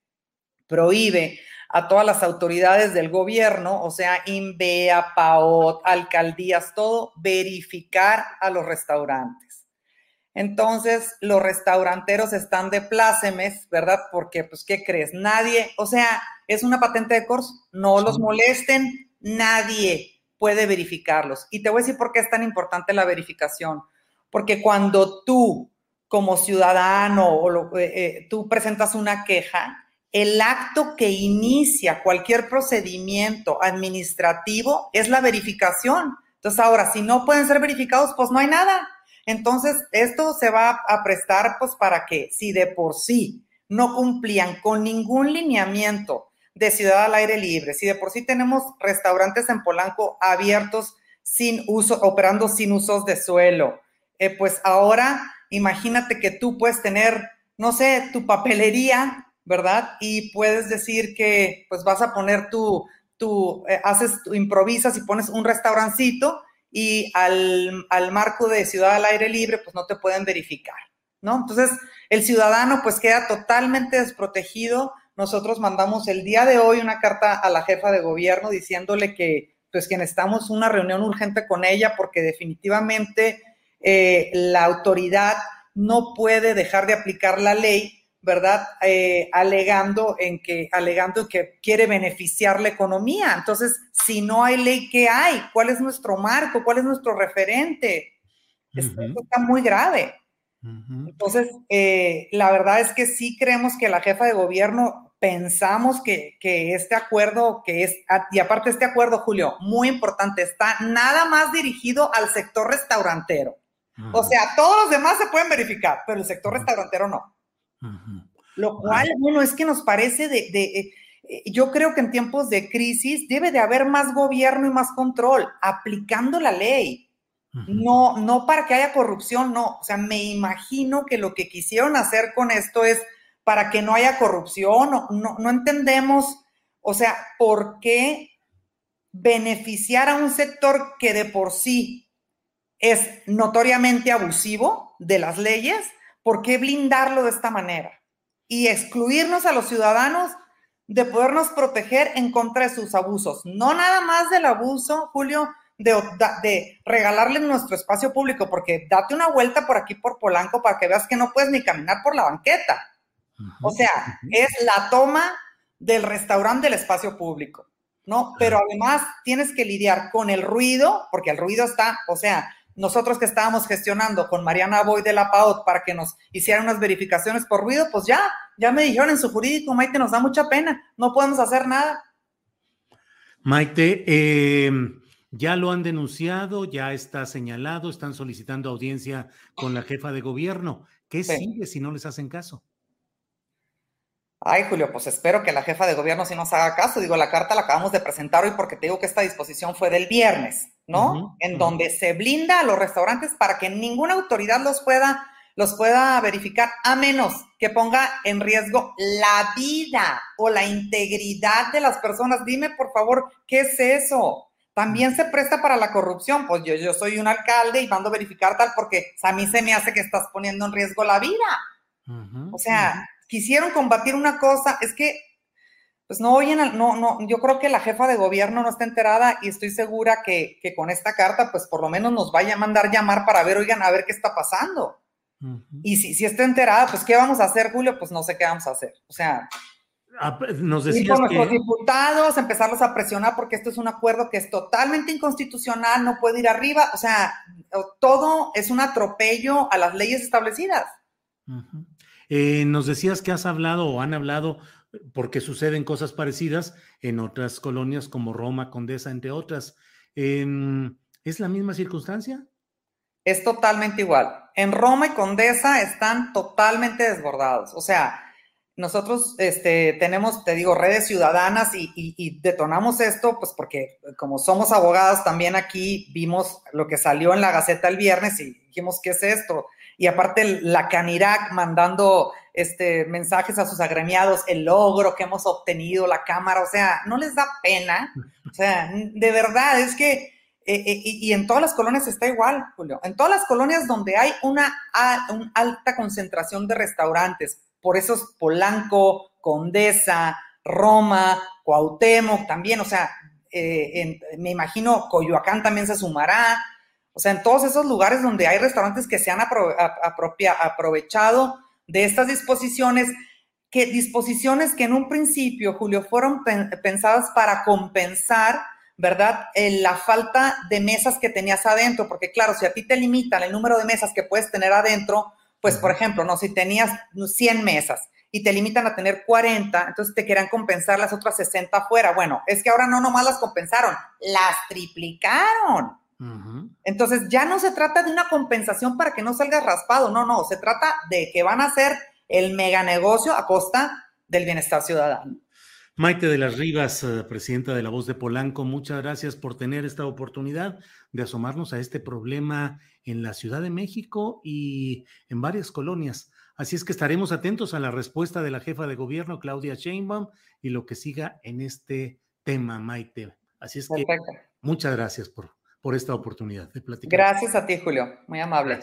prohíbe 0.68 1.40
a 1.70 1.88
todas 1.88 2.06
las 2.06 2.22
autoridades 2.22 2.94
del 2.94 3.10
gobierno, 3.10 3.82
o 3.82 3.90
sea, 3.90 4.22
INVEA, 4.28 5.14
PAOT, 5.16 5.82
alcaldías, 5.86 6.74
todo, 6.76 7.14
verificar 7.18 8.24
a 8.40 8.52
los 8.52 8.64
restaurantes. 8.64 9.66
Entonces, 10.36 11.16
los 11.20 11.42
restauranteros 11.42 12.32
están 12.32 12.70
de 12.70 12.82
plácemes, 12.82 13.68
¿verdad? 13.70 14.02
Porque, 14.12 14.44
pues, 14.44 14.64
¿qué 14.64 14.84
crees? 14.84 15.12
Nadie, 15.14 15.72
o 15.78 15.88
sea, 15.88 16.22
es 16.48 16.62
una 16.62 16.80
patente 16.80 17.16
de 17.16 17.26
corso, 17.26 17.52
no 17.72 18.02
los 18.02 18.20
molesten, 18.20 19.12
nadie 19.20 20.22
puede 20.38 20.68
verificarlos. 20.68 21.48
Y 21.50 21.64
te 21.64 21.70
voy 21.70 21.82
a 21.82 21.86
decir 21.86 21.98
por 21.98 22.12
qué 22.12 22.20
es 22.20 22.30
tan 22.30 22.44
importante 22.44 22.94
la 22.94 23.06
verificación. 23.06 23.82
Porque 24.30 24.62
cuando 24.62 25.24
tú 25.24 25.73
como 26.14 26.38
ciudadano 26.38 27.28
o 27.28 27.76
eh, 27.80 27.92
eh, 27.96 28.28
tú 28.30 28.48
presentas 28.48 28.94
una 28.94 29.24
queja, 29.24 29.84
el 30.12 30.40
acto 30.42 30.96
que 30.96 31.10
inicia 31.10 32.04
cualquier 32.04 32.50
procedimiento 32.50 33.58
administrativo 33.64 34.92
es 34.94 35.10
la 35.10 35.22
verificación. 35.22 36.16
Entonces, 36.36 36.60
ahora, 36.60 36.92
si 36.92 37.02
no 37.02 37.26
pueden 37.26 37.48
ser 37.48 37.60
verificados, 37.60 38.14
pues 38.16 38.30
no 38.30 38.38
hay 38.38 38.46
nada. 38.46 38.88
Entonces, 39.26 39.76
esto 39.92 40.36
se 40.36 40.52
va 40.52 40.82
a 40.88 41.04
prestar, 41.04 41.56
pues, 41.58 41.72
para 41.80 42.06
que 42.06 42.30
si 42.32 42.52
de 42.52 42.68
por 42.68 42.94
sí 42.94 43.44
no 43.68 43.96
cumplían 43.96 44.62
con 44.62 44.84
ningún 44.84 45.34
lineamiento 45.34 46.28
de 46.54 46.70
ciudad 46.70 47.06
al 47.06 47.16
aire 47.16 47.40
libre, 47.40 47.74
si 47.74 47.88
de 47.88 47.96
por 47.96 48.12
sí 48.12 48.22
tenemos 48.22 48.62
restaurantes 48.80 49.50
en 49.50 49.64
Polanco 49.64 50.20
abiertos 50.22 50.96
sin 51.24 51.64
uso, 51.66 52.00
operando 52.04 52.50
sin 52.50 52.72
usos 52.72 53.04
de 53.04 53.16
suelo, 53.16 53.82
eh, 54.20 54.30
pues 54.30 54.62
ahora 54.64 55.34
imagínate 55.54 56.20
que 56.20 56.32
tú 56.32 56.58
puedes 56.58 56.82
tener, 56.82 57.30
no 57.58 57.72
sé, 57.72 58.10
tu 58.12 58.26
papelería, 58.26 59.32
¿verdad? 59.46 59.92
Y 60.02 60.32
puedes 60.32 60.68
decir 60.70 61.14
que 61.16 61.66
pues 61.70 61.84
vas 61.84 62.02
a 62.02 62.14
poner 62.14 62.50
tu, 62.50 62.86
tu 63.18 63.64
eh, 63.68 63.80
haces, 63.84 64.24
tu, 64.24 64.34
improvisas 64.34 64.98
y 64.98 65.02
pones 65.02 65.30
un 65.30 65.44
restaurancito 65.46 66.42
y 66.72 67.12
al, 67.14 67.86
al, 67.90 68.12
marco 68.12 68.48
de 68.48 68.66
ciudad 68.66 68.96
al 68.96 69.06
aire 69.06 69.30
libre 69.30 69.60
pues 69.60 69.76
no 69.76 69.86
te 69.86 69.96
pueden 69.96 70.26
verificar, 70.26 70.76
¿no? 71.22 71.36
Entonces 71.36 71.70
el 72.10 72.24
ciudadano 72.24 72.80
pues 72.82 73.00
queda 73.00 73.28
totalmente 73.28 74.00
desprotegido. 74.00 74.94
Nosotros 75.16 75.60
mandamos 75.60 76.08
el 76.08 76.24
día 76.24 76.46
de 76.46 76.58
hoy 76.58 76.80
una 76.80 77.00
carta 77.00 77.34
a 77.34 77.50
la 77.52 77.64
jefa 77.64 77.92
de 77.92 78.02
gobierno 78.02 78.50
diciéndole 78.50 79.14
que 79.14 79.54
pues 79.72 79.88
que 79.88 79.98
necesitamos 79.98 80.50
una 80.50 80.70
reunión 80.70 81.02
urgente 81.02 81.48
con 81.48 81.66
ella 81.66 81.94
porque 81.96 82.22
definitivamente 82.22 83.42
eh, 83.84 84.32
la 84.34 84.64
autoridad 84.64 85.36
no 85.76 86.14
puede 86.16 86.54
dejar 86.54 86.88
de 86.88 86.94
aplicar 86.94 87.42
la 87.42 87.54
ley, 87.54 88.06
¿verdad? 88.22 88.66
Eh, 88.82 89.30
alegando 89.34 90.16
en 90.18 90.42
que, 90.42 90.70
alegando 90.72 91.28
que 91.28 91.60
quiere 91.62 91.86
beneficiar 91.88 92.62
la 92.62 92.70
economía. 92.70 93.36
Entonces, 93.38 93.78
si 93.92 94.22
no 94.22 94.44
hay 94.44 94.58
ley, 94.58 94.90
¿qué 94.90 95.10
hay? 95.10 95.44
¿Cuál 95.52 95.70
es 95.70 95.82
nuestro 95.82 96.18
marco? 96.18 96.64
¿Cuál 96.64 96.78
es 96.78 96.84
nuestro 96.86 97.16
referente? 97.16 98.14
Esto 98.74 99.02
está 99.02 99.40
muy 99.40 99.62
grave. 99.62 100.16
Entonces, 101.06 101.50
eh, 101.68 102.30
la 102.32 102.50
verdad 102.50 102.80
es 102.80 102.94
que 102.94 103.06
sí 103.06 103.38
creemos 103.38 103.74
que 103.78 103.90
la 103.90 104.00
jefa 104.00 104.26
de 104.26 104.32
gobierno 104.32 105.14
pensamos 105.20 106.02
que, 106.02 106.38
que, 106.40 106.74
este 106.74 106.96
acuerdo, 106.96 107.64
que 107.66 107.84
es, 107.84 107.98
y 108.32 108.40
aparte 108.40 108.70
este 108.70 108.86
acuerdo, 108.86 109.20
Julio, 109.20 109.56
muy 109.60 109.90
importante, 109.90 110.42
está 110.42 110.78
nada 110.80 111.26
más 111.26 111.52
dirigido 111.52 112.14
al 112.14 112.30
sector 112.30 112.70
restaurantero. 112.70 113.58
O 114.12 114.24
sea, 114.24 114.50
todos 114.56 114.84
los 114.84 114.90
demás 114.90 115.18
se 115.18 115.28
pueden 115.28 115.50
verificar, 115.50 116.00
pero 116.08 116.20
el 116.20 116.26
sector 116.26 116.54
restaurantero 116.54 117.08
no. 117.08 117.36
Lo 118.56 118.78
cual, 118.78 119.10
bueno, 119.20 119.42
es 119.42 119.54
que 119.54 119.66
nos 119.66 119.82
parece 119.82 120.28
de, 120.28 120.50
de 120.52 120.94
eh, 121.24 121.44
yo 121.46 121.72
creo 121.72 121.94
que 121.94 122.02
en 122.02 122.12
tiempos 122.12 122.50
de 122.50 122.70
crisis 122.70 123.28
debe 123.28 123.52
de 123.52 123.60
haber 123.60 123.86
más 123.86 124.14
gobierno 124.14 124.68
y 124.68 124.72
más 124.72 124.92
control, 124.92 125.48
aplicando 125.62 126.40
la 126.40 126.52
ley. 126.52 127.10
No, 127.68 128.18
no 128.18 128.48
para 128.48 128.66
que 128.66 128.74
haya 128.74 128.94
corrupción, 128.94 129.54
no. 129.54 129.78
O 129.80 129.84
sea, 129.84 129.96
me 129.96 130.24
imagino 130.24 131.06
que 131.06 131.20
lo 131.20 131.36
que 131.36 131.50
quisieron 131.50 131.96
hacer 131.96 132.34
con 132.34 132.50
esto 132.50 132.84
es 132.84 133.00
para 133.44 133.70
que 133.70 133.84
no 133.84 133.94
haya 133.94 134.18
corrupción. 134.18 134.90
No, 134.90 135.08
no, 135.12 135.36
no 135.38 135.50
entendemos, 135.52 136.44
o 136.82 136.96
sea, 136.96 137.16
por 137.38 137.80
qué 137.80 138.32
beneficiar 139.12 140.10
a 140.10 140.16
un 140.16 140.32
sector 140.32 140.96
que 140.98 141.14
de 141.14 141.26
por 141.26 141.52
sí 141.52 142.10
es 142.84 143.22
notoriamente 143.28 144.12
abusivo 144.12 144.94
de 145.00 145.18
las 145.18 145.38
leyes, 145.38 145.90
¿por 146.22 146.42
qué 146.42 146.58
blindarlo 146.58 147.24
de 147.24 147.30
esta 147.30 147.50
manera? 147.50 148.02
Y 148.50 148.68
excluirnos 148.68 149.46
a 149.46 149.54
los 149.54 149.70
ciudadanos 149.70 150.34
de 150.88 151.06
podernos 151.06 151.48
proteger 151.50 152.12
en 152.16 152.30
contra 152.30 152.68
de 152.68 152.76
sus 152.76 152.94
abusos. 152.94 153.42
No 153.46 153.74
nada 153.74 154.02
más 154.02 154.30
del 154.30 154.44
abuso, 154.44 155.10
Julio, 155.14 155.50
de, 155.78 155.94
de 156.44 156.82
regalarle 156.84 157.40
nuestro 157.40 157.78
espacio 157.78 158.12
público, 158.12 158.50
porque 158.50 158.86
date 158.90 159.16
una 159.16 159.30
vuelta 159.30 159.66
por 159.66 159.78
aquí 159.78 159.96
por 159.96 160.20
Polanco 160.20 160.62
para 160.62 160.78
que 160.78 160.90
veas 160.90 161.08
que 161.08 161.16
no 161.16 161.32
puedes 161.32 161.52
ni 161.52 161.64
caminar 161.64 162.00
por 162.04 162.16
la 162.16 162.24
banqueta. 162.24 162.86
O 163.62 163.72
sea, 163.72 164.20
es 164.30 164.50
la 164.62 164.90
toma 164.90 165.24
del 165.80 166.04
restaurante 166.04 166.68
del 166.70 166.78
espacio 166.78 167.18
público, 167.18 167.70
¿no? 168.06 168.34
Pero 168.38 168.60
además 168.60 169.04
tienes 169.24 169.56
que 169.56 169.64
lidiar 169.64 170.12
con 170.12 170.30
el 170.30 170.42
ruido, 170.42 171.08
porque 171.12 171.30
el 171.30 171.38
ruido 171.38 171.64
está, 171.64 172.00
o 172.10 172.18
sea, 172.18 172.54
nosotros 172.76 173.20
que 173.20 173.26
estábamos 173.26 173.68
gestionando 173.68 174.28
con 174.30 174.44
Mariana 174.44 174.84
Boy 174.84 175.02
de 175.02 175.14
la 175.14 175.30
PAOT 175.30 175.66
para 175.66 175.84
que 175.84 175.94
nos 175.94 176.16
hicieran 176.32 176.64
unas 176.64 176.80
verificaciones 176.80 177.46
por 177.46 177.62
ruido, 177.62 177.88
pues 177.92 178.06
ya, 178.06 178.20
ya 178.58 178.72
me 178.72 178.84
dijeron 178.84 179.10
en 179.10 179.18
su 179.18 179.30
jurídico, 179.30 179.74
Maite, 179.74 180.00
nos 180.00 180.12
da 180.12 180.20
mucha 180.20 180.50
pena, 180.50 180.82
no 180.98 181.14
podemos 181.14 181.40
hacer 181.40 181.68
nada. 181.68 182.04
Maite, 183.42 184.66
em, 184.68 185.02
ya 185.32 185.56
lo 185.56 185.72
han 185.72 185.84
denunciado, 185.84 186.66
ya 186.66 186.94
está 186.94 187.26
señalado, 187.26 187.90
están 187.90 188.14
solicitando 188.14 188.70
audiencia 188.70 189.28
con 189.56 189.74
la 189.74 189.82
jefa 189.82 190.12
de 190.12 190.22
gobierno. 190.22 190.86
¿Qué 191.10 191.24
sigue 191.24 191.66
si 191.66 191.80
no 191.80 191.92
les 191.92 192.06
hacen 192.06 192.30
caso? 192.30 192.64
Ay, 194.46 194.66
Julio, 194.70 194.92
pues 194.92 195.08
espero 195.08 195.42
que 195.42 195.54
la 195.54 195.64
jefa 195.64 195.88
de 195.88 195.94
gobierno 195.94 196.26
sí 196.26 196.36
nos 196.36 196.52
haga 196.52 196.76
caso. 196.76 197.00
Digo, 197.00 197.16
la 197.16 197.32
carta 197.32 197.56
la 197.56 197.62
acabamos 197.62 197.94
de 197.94 198.02
presentar 198.02 198.44
hoy 198.44 198.52
porque 198.58 198.76
te 198.76 198.88
digo 198.88 199.00
que 199.00 199.06
esta 199.06 199.22
disposición 199.22 199.74
fue 199.74 199.90
del 199.90 200.08
viernes. 200.08 200.73
¿No? 200.88 201.36
En 201.40 201.58
donde 201.58 201.90
se 201.90 202.14
blinda 202.14 202.60
a 202.60 202.64
los 202.64 202.78
restaurantes 202.78 203.32
para 203.38 203.58
que 203.58 203.70
ninguna 203.70 204.16
autoridad 204.16 204.62
los 204.62 204.82
pueda, 204.82 205.26
los 205.56 205.76
pueda 205.76 206.20
verificar, 206.22 206.72
a 206.84 206.96
menos 206.96 207.34
que 207.60 207.70
ponga 207.70 208.10
en 208.24 208.42
riesgo 208.42 208.94
la 208.98 209.54
vida 209.56 210.22
o 210.38 210.50
la 210.50 210.66
integridad 210.66 211.72
de 211.72 211.80
las 211.80 211.98
personas. 212.00 212.44
Dime, 212.46 212.72
por 212.72 212.92
favor, 212.92 213.32
¿qué 213.48 213.62
es 213.62 213.80
eso? 213.80 214.50
También 214.74 215.16
se 215.16 215.26
presta 215.26 215.62
para 215.62 215.78
la 215.78 215.92
corrupción. 215.92 216.48
Pues 216.48 216.64
yo, 216.64 216.76
yo 216.76 216.94
soy 216.94 217.20
un 217.20 217.28
alcalde 217.28 217.82
y 217.82 217.88
mando 217.88 218.10
a 218.10 218.14
verificar 218.14 218.58
tal 218.58 218.72
porque 218.76 219.14
a 219.22 219.32
mí 219.32 219.48
se 219.48 219.62
me 219.62 219.74
hace 219.74 219.94
que 219.94 220.00
estás 220.00 220.28
poniendo 220.34 220.66
en 220.66 220.74
riesgo 220.74 221.04
la 221.04 221.20
vida. 221.20 221.60
O 222.52 222.58
sea, 222.58 223.08
quisieron 223.28 223.72
combatir 223.72 224.14
una 224.14 224.40
cosa, 224.40 224.78
es 224.82 224.94
que 224.94 225.18
pues 226.14 226.22
no 226.22 226.36
oyen, 226.36 226.60
no, 226.78 226.96
no, 226.96 227.18
yo 227.28 227.40
creo 227.40 227.58
que 227.58 227.70
la 227.70 227.80
jefa 227.80 228.08
de 228.08 228.18
gobierno 228.18 228.62
no 228.62 228.70
está 228.70 228.84
enterada 228.84 229.40
y 229.42 229.48
estoy 229.48 229.72
segura 229.72 230.20
que, 230.24 230.60
con 230.76 230.92
esta 230.92 231.16
carta, 231.16 231.50
pues 231.52 231.66
por 231.66 231.82
lo 231.82 231.90
menos 231.90 232.12
nos 232.12 232.32
vaya 232.32 232.54
a 232.54 232.58
mandar 232.58 232.92
llamar 232.92 233.26
para 233.26 233.42
ver, 233.42 233.58
oigan, 233.58 233.82
a 233.82 233.90
ver 233.90 234.06
qué 234.06 234.12
está 234.12 234.36
pasando. 234.36 235.02
Y 235.82 235.98
si, 235.98 236.14
si 236.14 236.24
está 236.26 236.44
enterada, 236.44 236.86
pues 236.86 237.04
¿qué 237.04 237.16
vamos 237.16 237.40
a 237.40 237.46
hacer, 237.46 237.72
Julio? 237.72 237.98
Pues 237.98 238.12
no 238.12 238.22
sé 238.22 238.38
qué 238.38 238.44
vamos 238.44 238.68
a 238.68 238.74
hacer. 238.74 238.94
O 239.08 239.12
sea, 239.12 239.50
ah, 240.20 240.38
nos 240.58 240.84
decías 240.86 241.04
y 241.04 241.08
con 241.08 241.22
nuestros 241.22 241.50
diputados, 241.50 242.38
empezarlos 242.38 242.84
a 242.84 242.94
presionar 242.94 243.36
porque 243.36 243.56
esto 243.56 243.72
es 243.72 243.80
un 243.80 243.88
acuerdo 243.88 244.30
que 244.30 244.38
es 244.38 244.52
totalmente 244.52 245.14
inconstitucional, 245.14 246.06
no 246.06 246.20
puede 246.22 246.42
ir 246.42 246.48
arriba. 246.48 246.92
O 246.94 246.98
sea, 246.98 247.34
todo 248.00 248.52
es 248.54 248.70
un 248.70 248.82
atropello 248.82 249.68
a 249.74 249.80
las 249.80 249.96
leyes 249.96 250.22
establecidas. 250.22 250.86
Eh, 252.30 252.66
nos 252.68 252.86
decías 252.86 253.24
que 253.24 253.32
has 253.32 253.48
hablado 253.48 253.88
o 253.88 254.00
han 254.00 254.14
hablado 254.14 254.60
porque 255.14 255.42
suceden 255.42 255.84
cosas 255.84 256.14
parecidas 256.14 256.76
en 257.02 257.20
otras 257.20 257.60
colonias 257.60 258.08
como 258.08 258.34
Roma, 258.34 258.70
Condesa, 258.70 259.12
entre 259.12 259.32
otras. 259.32 259.76
Em, 260.16 260.98
¿Es 261.24 261.40
la 261.40 261.48
misma 261.48 261.74
circunstancia? 261.74 262.46
Es 263.24 263.44
totalmente 263.44 264.02
igual. 264.02 264.50
En 264.56 264.72
Roma 264.72 265.08
y 265.08 265.10
Condesa 265.12 265.82
están 265.82 266.34
totalmente 266.34 267.10
desbordados. 267.10 267.74
O 267.74 267.82
sea, 267.82 268.20
nosotros 268.76 269.36
este, 269.38 269.94
tenemos, 269.94 270.44
te 270.44 270.56
digo, 270.56 270.74
redes 270.74 271.08
ciudadanas 271.08 271.72
y, 271.76 272.40
detonamos 272.42 273.00
esto, 273.02 273.38
pues 273.40 273.54
porque 273.56 274.00
como 274.18 274.40
somos 274.40 274.72
abogados 274.72 275.24
también 275.24 275.56
aquí 275.56 276.10
vimos 276.12 276.62
lo 276.72 276.88
que 276.88 276.98
salió 276.98 277.34
en 277.34 277.42
la 277.42 277.52
Gaceta 277.52 277.88
el 277.88 277.98
viernes 277.98 278.40
y 278.40 278.54
dijimos, 278.66 279.00
¿qué 279.04 279.12
es 279.12 279.22
esto? 279.22 279.68
Y 279.96 280.08
aparte 280.08 280.60
la 280.62 280.90
Canirac 280.90 281.52
mandando 281.52 282.34
este, 282.54 283.06
mensajes 283.06 283.58
a 283.58 283.66
sus 283.66 283.80
agremiados, 283.80 284.44
el 284.48 284.66
logro 284.66 285.16
que 285.16 285.24
hemos 285.24 285.46
obtenido, 285.48 286.06
la 286.06 286.24
Cámara, 286.24 286.62
o 286.62 286.68
sea, 286.68 287.02
no 287.08 287.18
les 287.18 287.34
da 287.36 287.48
pena. 287.64 288.14
O 288.50 288.54
sea, 288.54 288.92
de 288.94 289.32
verdad, 289.32 289.80
es 289.80 289.96
que, 289.96 290.32
eh, 290.66 290.84
eh, 290.86 291.02
y, 291.04 291.34
en 291.34 291.48
todas 291.48 291.62
las 291.62 291.74
colonias 291.74 292.08
está 292.08 292.28
igual, 292.28 292.64
Julio, 292.76 293.00
en 293.04 293.16
todas 293.16 293.38
las 293.38 293.46
colonias 293.46 293.88
donde 293.88 294.16
hay 294.16 294.32
una, 294.44 294.74
alta 294.94 295.96
concentración 295.96 296.68
de 296.68 296.76
restaurantes, 296.76 297.60
por 297.82 297.98
eso 297.98 298.14
es 298.14 298.22
Polanco, 298.40 299.32
Condesa, 299.42 300.40
Roma, 300.64 301.42
Cuauhtémoc 301.64 302.48
también, 302.48 302.80
o 302.80 302.86
sea, 302.86 303.10
eh, 303.52 304.20
me 304.38 304.52
imagino 304.52 305.08
Coyoacán 305.10 305.64
también 305.64 305.86
se 305.86 305.96
sumará, 305.96 306.64
o 307.14 307.20
sea, 307.20 307.32
en 307.32 307.44
todos 307.44 307.66
esos 307.66 307.86
lugares 307.86 308.24
donde 308.24 308.48
hay 308.48 308.58
restaurantes 308.58 309.08
que 309.08 309.20
se 309.20 309.32
han 309.32 309.40
aprovechado 309.42 311.60
de 311.88 312.04
estas 312.06 312.28
disposiciones, 312.28 313.10
que 313.70 313.88
disposiciones 313.88 314.74
que 314.76 314.84
en 314.84 314.94
un 314.94 315.10
principio, 315.10 315.74
Julio, 315.74 316.04
fueron 316.04 316.44
pensadas 316.84 317.32
para 317.34 317.64
compensar, 317.64 318.62
¿verdad? 318.98 319.48
la 319.56 319.96
falta 319.96 320.56
de 320.70 320.80
mesas 320.80 321.18
que 321.18 321.30
tenías 321.30 321.66
adentro, 321.66 322.08
porque 322.08 322.32
claro, 322.32 322.54
si 322.54 322.66
a 322.66 322.74
ti 322.74 322.88
te 322.88 322.96
limitan 322.96 323.44
el 323.44 323.52
número 323.52 323.78
de 323.78 323.86
mesas 323.86 324.12
que 324.14 324.24
puedes 324.24 324.52
tener 324.52 324.72
adentro, 324.72 325.34
pues 325.60 325.78
por 325.78 325.92
ejemplo, 325.92 326.24
no, 326.24 326.38
si 326.38 326.54
tenías 326.54 326.92
100 327.14 327.64
mesas 327.64 328.10
y 328.32 328.44
te 328.44 328.52
limitan 328.52 328.86
a 328.86 328.96
tener 328.96 329.24
40, 329.26 329.86
entonces 329.88 330.14
te 330.14 330.26
quieran 330.26 330.50
compensar 330.50 331.00
las 331.00 331.14
otras 331.14 331.38
60 331.38 331.78
afuera. 331.78 332.14
Bueno, 332.14 332.42
es 332.48 332.62
que 332.62 332.70
ahora 332.70 332.86
no 332.86 333.00
nomás 333.00 333.24
las 333.24 333.38
compensaron, 333.38 333.96
las 334.20 334.56
triplicaron. 334.68 336.03
Entonces 336.84 337.28
ya 337.30 337.46
no 337.46 337.60
se 337.60 337.72
trata 337.72 338.04
de 338.04 338.12
una 338.12 338.30
compensación 338.30 338.98
para 338.98 339.14
que 339.14 339.22
no 339.22 339.34
salgas 339.34 339.66
raspado, 339.66 340.12
no, 340.12 340.26
no, 340.26 340.44
se 340.44 340.58
trata 340.58 340.94
de 341.10 341.30
que 341.34 341.44
van 341.44 341.62
a 341.62 341.66
hacer 341.66 341.98
el 342.28 342.54
mega 342.54 342.84
negocio 342.84 343.34
a 343.34 343.46
costa 343.46 344.06
del 344.28 344.46
bienestar 344.46 344.82
ciudadano. 344.82 345.38
Maite 345.96 346.28
de 346.28 346.40
las 346.40 346.58
Rivas, 346.58 347.04
eh, 347.04 347.24
presidenta 347.30 347.76
de 347.76 347.84
La 347.84 347.90
Voz 347.90 348.08
de 348.08 348.16
Polanco, 348.16 348.66
muchas 348.66 349.04
gracias 349.04 349.36
por 349.36 349.56
tener 349.56 349.86
esta 349.86 350.08
oportunidad 350.08 350.80
de 351.12 351.22
asomarnos 351.22 351.72
a 351.72 351.80
este 351.80 352.00
problema 352.00 352.80
en 353.04 353.22
la 353.22 353.34
Ciudad 353.34 353.62
de 353.62 353.70
México 353.70 354.42
y 354.44 355.06
en 355.30 355.42
varias 355.42 355.72
colonias. 355.72 356.32
Así 356.56 356.76
es 356.76 356.84
que 356.84 356.92
estaremos 356.92 357.32
atentos 357.32 357.76
a 357.76 357.80
la 357.80 357.92
respuesta 357.92 358.42
de 358.42 358.50
la 358.50 358.60
jefa 358.60 358.88
de 358.88 358.96
gobierno, 358.96 359.40
Claudia 359.40 359.76
Sheinbaum, 359.76 360.30
y 360.64 360.70
lo 360.70 360.88
que 360.88 360.96
siga 360.96 361.40
en 361.44 361.62
este 361.62 362.20
tema, 362.44 362.80
Maite. 362.80 363.36
Así 363.60 363.78
es 363.78 363.88
que 363.88 364.04
muchas 364.62 364.96
gracias 364.96 365.30
por, 365.30 365.52
por 365.84 365.96
esta 365.96 366.16
oportunidad 366.16 366.72
de 366.72 366.80
platicar. 366.80 367.20
Gracias 367.20 367.56
a 367.56 367.66
ti, 367.66 367.78
Julio. 367.78 368.22
Muy 368.28 368.40
amable. 368.40 368.80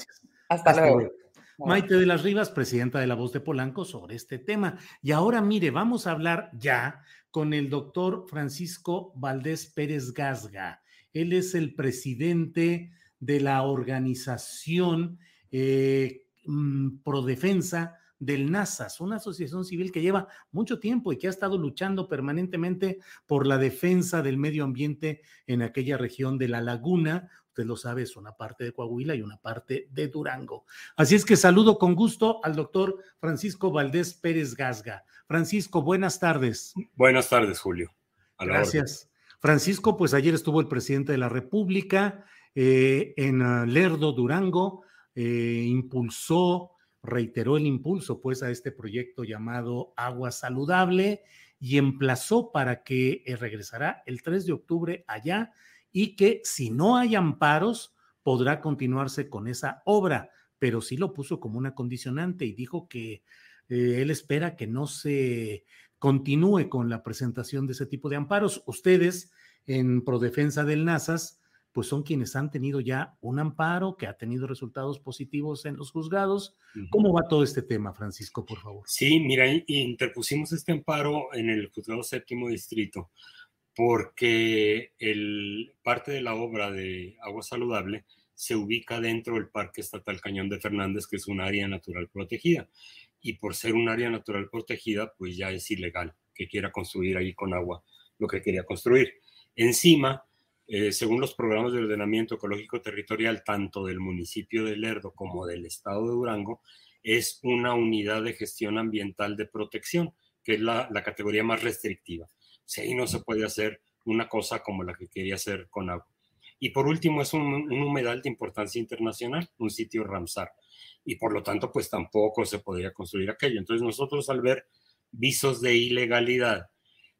Hasta, 0.51 0.77
luego. 0.78 1.10
Maite 1.56 1.94
de 1.94 2.05
las 2.05 2.22
Rivas, 2.22 2.51
presidenta 2.51 3.01
de 3.01 3.06
La 3.06 3.14
Voz 3.14 3.32
de 3.32 3.40
Polanco, 3.40 3.87
sobre 3.87 4.16
este 4.16 4.38
tema. 4.38 4.77
Y 5.01 5.12
ahora, 5.12 5.40
mire, 5.40 5.70
vamos 5.70 6.06
a 6.06 6.11
hablar 6.11 6.51
ya 6.53 7.03
con 7.30 7.54
el 7.54 7.70
doctor 7.70 8.27
Francisco 8.29 9.14
Valdés 9.16 9.72
Pérez 9.74 10.12
Gasga. 10.12 10.82
Él 11.14 11.32
es 11.32 11.54
el 11.54 11.74
presidente 11.74 12.93
de 13.19 13.40
la 13.40 13.62
organización 13.62 15.19
eh, 15.51 16.27
mm, 16.45 16.98
Prodefensa 17.03 17.98
del 18.21 18.53
NASAS, 18.53 19.01
una 19.01 19.16
asociación 19.16 19.65
civil 19.65 19.90
que 19.90 20.03
lleva 20.03 20.29
mucho 20.53 20.79
tiempo 20.79 21.13
y 21.13 21.19
que 21.19 21.27
ha 21.27 21.31
estado 21.31 21.59
luchando 21.59 22.07
permanentemente 22.07 23.01
por 23.27 23.47
la 23.47 23.59
defensa 23.59 24.23
del 24.23 24.37
medio 24.37 24.63
ambiente 24.63 25.23
en 25.47 25.63
aquella 25.63 25.97
región 25.97 26.39
de 26.39 26.49
la 26.49 26.61
laguna. 26.61 27.31
Usted 27.49 27.65
lo 27.65 27.77
sabe, 27.77 28.03
es 28.03 28.16
una 28.16 28.37
parte 28.37 28.63
de 28.63 28.73
Coahuila 28.73 29.15
y 29.16 29.23
una 29.23 29.39
parte 29.39 29.89
de 29.90 30.07
Durango. 30.07 30.66
Así 30.97 31.16
es 31.16 31.24
que 31.24 31.37
saludo 31.37 31.79
con 31.79 31.95
gusto 31.95 32.45
al 32.45 32.55
doctor 32.55 33.03
Francisco 33.19 33.73
Valdés 33.73 34.15
Pérez 34.15 34.55
Gasga. 34.55 35.05
Francisco, 35.27 35.82
buenas 35.82 36.21
tardes. 36.21 36.74
Buenas 36.95 37.29
tardes, 37.29 37.59
Julio. 37.59 37.90
Gracias. 38.39 39.11
Francisco, 39.40 39.97
pues 39.97 40.13
ayer 40.13 40.35
estuvo 40.35 40.61
el 40.61 40.69
presidente 40.69 41.13
de 41.13 41.19
la 41.19 41.31
República 41.31 42.24
eh, 42.55 43.15
en 43.16 43.40
ah, 43.43 43.65
Lerdo, 43.65 44.13
Durango, 44.13 44.82
eh, 45.15 45.65
impulsó 45.66 46.73
reiteró 47.03 47.56
el 47.56 47.66
impulso 47.66 48.20
pues 48.20 48.43
a 48.43 48.51
este 48.51 48.72
proyecto 48.72 49.24
llamado 49.24 49.93
Agua 49.96 50.30
Saludable 50.30 51.22
y 51.59 51.79
emplazó 51.79 52.53
para 52.53 52.82
que 52.82 53.22
eh, 53.27 53.37
regresará 53.37 54.03
el 54.06 54.22
3 54.22 54.46
de 54.46 54.53
octubre 54.53 55.04
allá 55.06 55.53
y 55.93 56.16
que 56.16 56.40
si 56.45 56.70
no 56.70 56.96
hay 56.96 57.14
amparos 57.14 57.95
podrá 58.22 58.61
continuarse 58.61 59.29
con 59.29 59.48
esa 59.48 59.82
obra, 59.85 60.30
pero 60.59 60.80
sí 60.80 60.96
lo 60.96 61.12
puso 61.12 61.40
como 61.40 61.59
una 61.59 61.74
condicionante 61.74 62.45
y 62.45 62.53
dijo 62.53 62.88
que 62.88 63.22
eh, 63.69 64.03
él 64.03 64.11
espera 64.11 64.56
que 64.56 64.66
no 64.66 64.87
se 64.87 65.64
continúe 65.98 66.69
con 66.69 66.88
la 66.88 67.03
presentación 67.03 67.66
de 67.66 67.72
ese 67.72 67.87
tipo 67.87 68.09
de 68.09 68.16
amparos. 68.16 68.62
Ustedes 68.66 69.32
en 69.66 70.03
Prodefensa 70.04 70.64
del 70.64 70.85
NASAS 70.85 71.39
pues 71.73 71.87
son 71.87 72.03
quienes 72.03 72.35
han 72.37 72.51
tenido 72.51 72.81
ya 72.81 73.16
un 73.21 73.39
amparo 73.39 73.97
que 73.97 74.07
ha 74.07 74.16
tenido 74.16 74.47
resultados 74.47 74.99
positivos 74.99 75.65
en 75.66 75.77
los 75.77 75.93
juzgados. 75.93 76.57
¿Cómo 76.90 77.13
va 77.13 77.29
todo 77.29 77.45
este 77.45 77.63
tema, 77.63 77.93
Francisco, 77.93 78.45
por 78.45 78.59
favor? 78.59 78.82
Sí, 78.87 79.21
mira, 79.21 79.45
interpusimos 79.66 80.53
este 80.53 80.73
amparo 80.73 81.32
en 81.32 81.51
el 81.51 81.71
juzgado 81.71 82.03
séptimo 82.03 82.49
distrito 82.49 83.11
porque 83.74 84.93
el, 84.99 85.74
parte 85.82 86.13
de 86.13 86.23
la 86.23 86.35
obra 86.35 86.71
de 86.71 87.16
Agua 87.23 87.43
Saludable 87.43 88.05
se 88.35 88.57
ubica 88.57 89.01
dentro 89.01 89.35
del 89.35 89.49
Parque 89.49 89.81
Estatal 89.81 90.21
Cañón 90.21 90.49
de 90.49 90.61
Fernández, 90.61 91.07
que 91.07 91.16
es 91.16 91.29
un 91.29 91.40
área 91.40 91.69
natural 91.69 92.09
protegida. 92.09 92.69
Y 93.21 93.35
por 93.35 93.55
ser 93.55 93.74
un 93.74 93.89
área 93.89 94.11
natural 94.11 94.49
protegida, 94.51 95.15
pues 95.16 95.37
ya 95.37 95.51
es 95.51 95.71
ilegal 95.71 96.15
que 96.35 96.49
quiera 96.49 96.73
construir 96.73 97.16
ahí 97.16 97.35
con 97.35 97.55
agua 97.55 97.85
lo 98.19 98.27
que 98.29 98.43
quería 98.43 98.65
construir. 98.65 99.15
Encima, 99.55 100.24
eh, 100.73 100.93
según 100.93 101.21
los 101.21 101.35
programas 101.35 101.73
de 101.73 101.81
ordenamiento 101.81 102.37
ecológico 102.37 102.81
territorial, 102.81 103.43
tanto 103.43 103.85
del 103.85 103.99
municipio 103.99 104.65
de 104.65 104.77
Lerdo 104.77 105.11
como 105.11 105.45
del 105.45 105.66
estado 105.66 106.07
de 106.07 106.13
Durango, 106.13 106.61
es 107.03 107.40
una 107.43 107.74
unidad 107.74 108.23
de 108.23 108.35
gestión 108.35 108.79
ambiental 108.79 109.37
de 109.37 109.47
protección, 109.47 110.15
que 110.45 110.55
es 110.55 110.61
la, 110.61 110.89
categoría 111.05 111.43
más 111.43 111.65
restrictiva. 111.65 112.27
O 112.29 112.81
ahí 112.81 112.95
no 112.95 113.09
se 113.09 113.19
puede 113.19 113.45
hacer 113.45 113.81
una 114.05 114.29
cosa 114.29 114.63
como 114.63 114.85
la 114.85 114.95
que 114.95 115.09
quería 115.09 115.35
hacer 115.35 115.66
con 115.71 115.90
agua. 115.90 116.07
Y 116.61 116.71
por 116.71 116.87
último, 116.87 117.21
es 117.21 117.32
un, 117.32 117.43
un 117.43 117.82
humedal 117.82 118.23
de 118.23 118.29
importancia 118.29 118.79
internacional, 118.79 119.51
un 119.59 119.71
sitio 119.71 120.05
Ramsar. 120.05 120.53
Y 121.05 121.16
por 121.16 121.32
lo 121.32 121.43
tanto, 121.43 121.73
pues 121.73 121.90
tampoco 121.90 122.47
se 122.47 122.61
podría 122.61 122.93
construir 122.93 123.29
aquello. 123.29 123.59
Entonces 123.59 123.82
nosotros 123.82 124.31
al 124.31 124.40
ver 124.40 124.66
visos 125.11 125.61
de 125.61 125.74
ilegalidad 125.74 126.71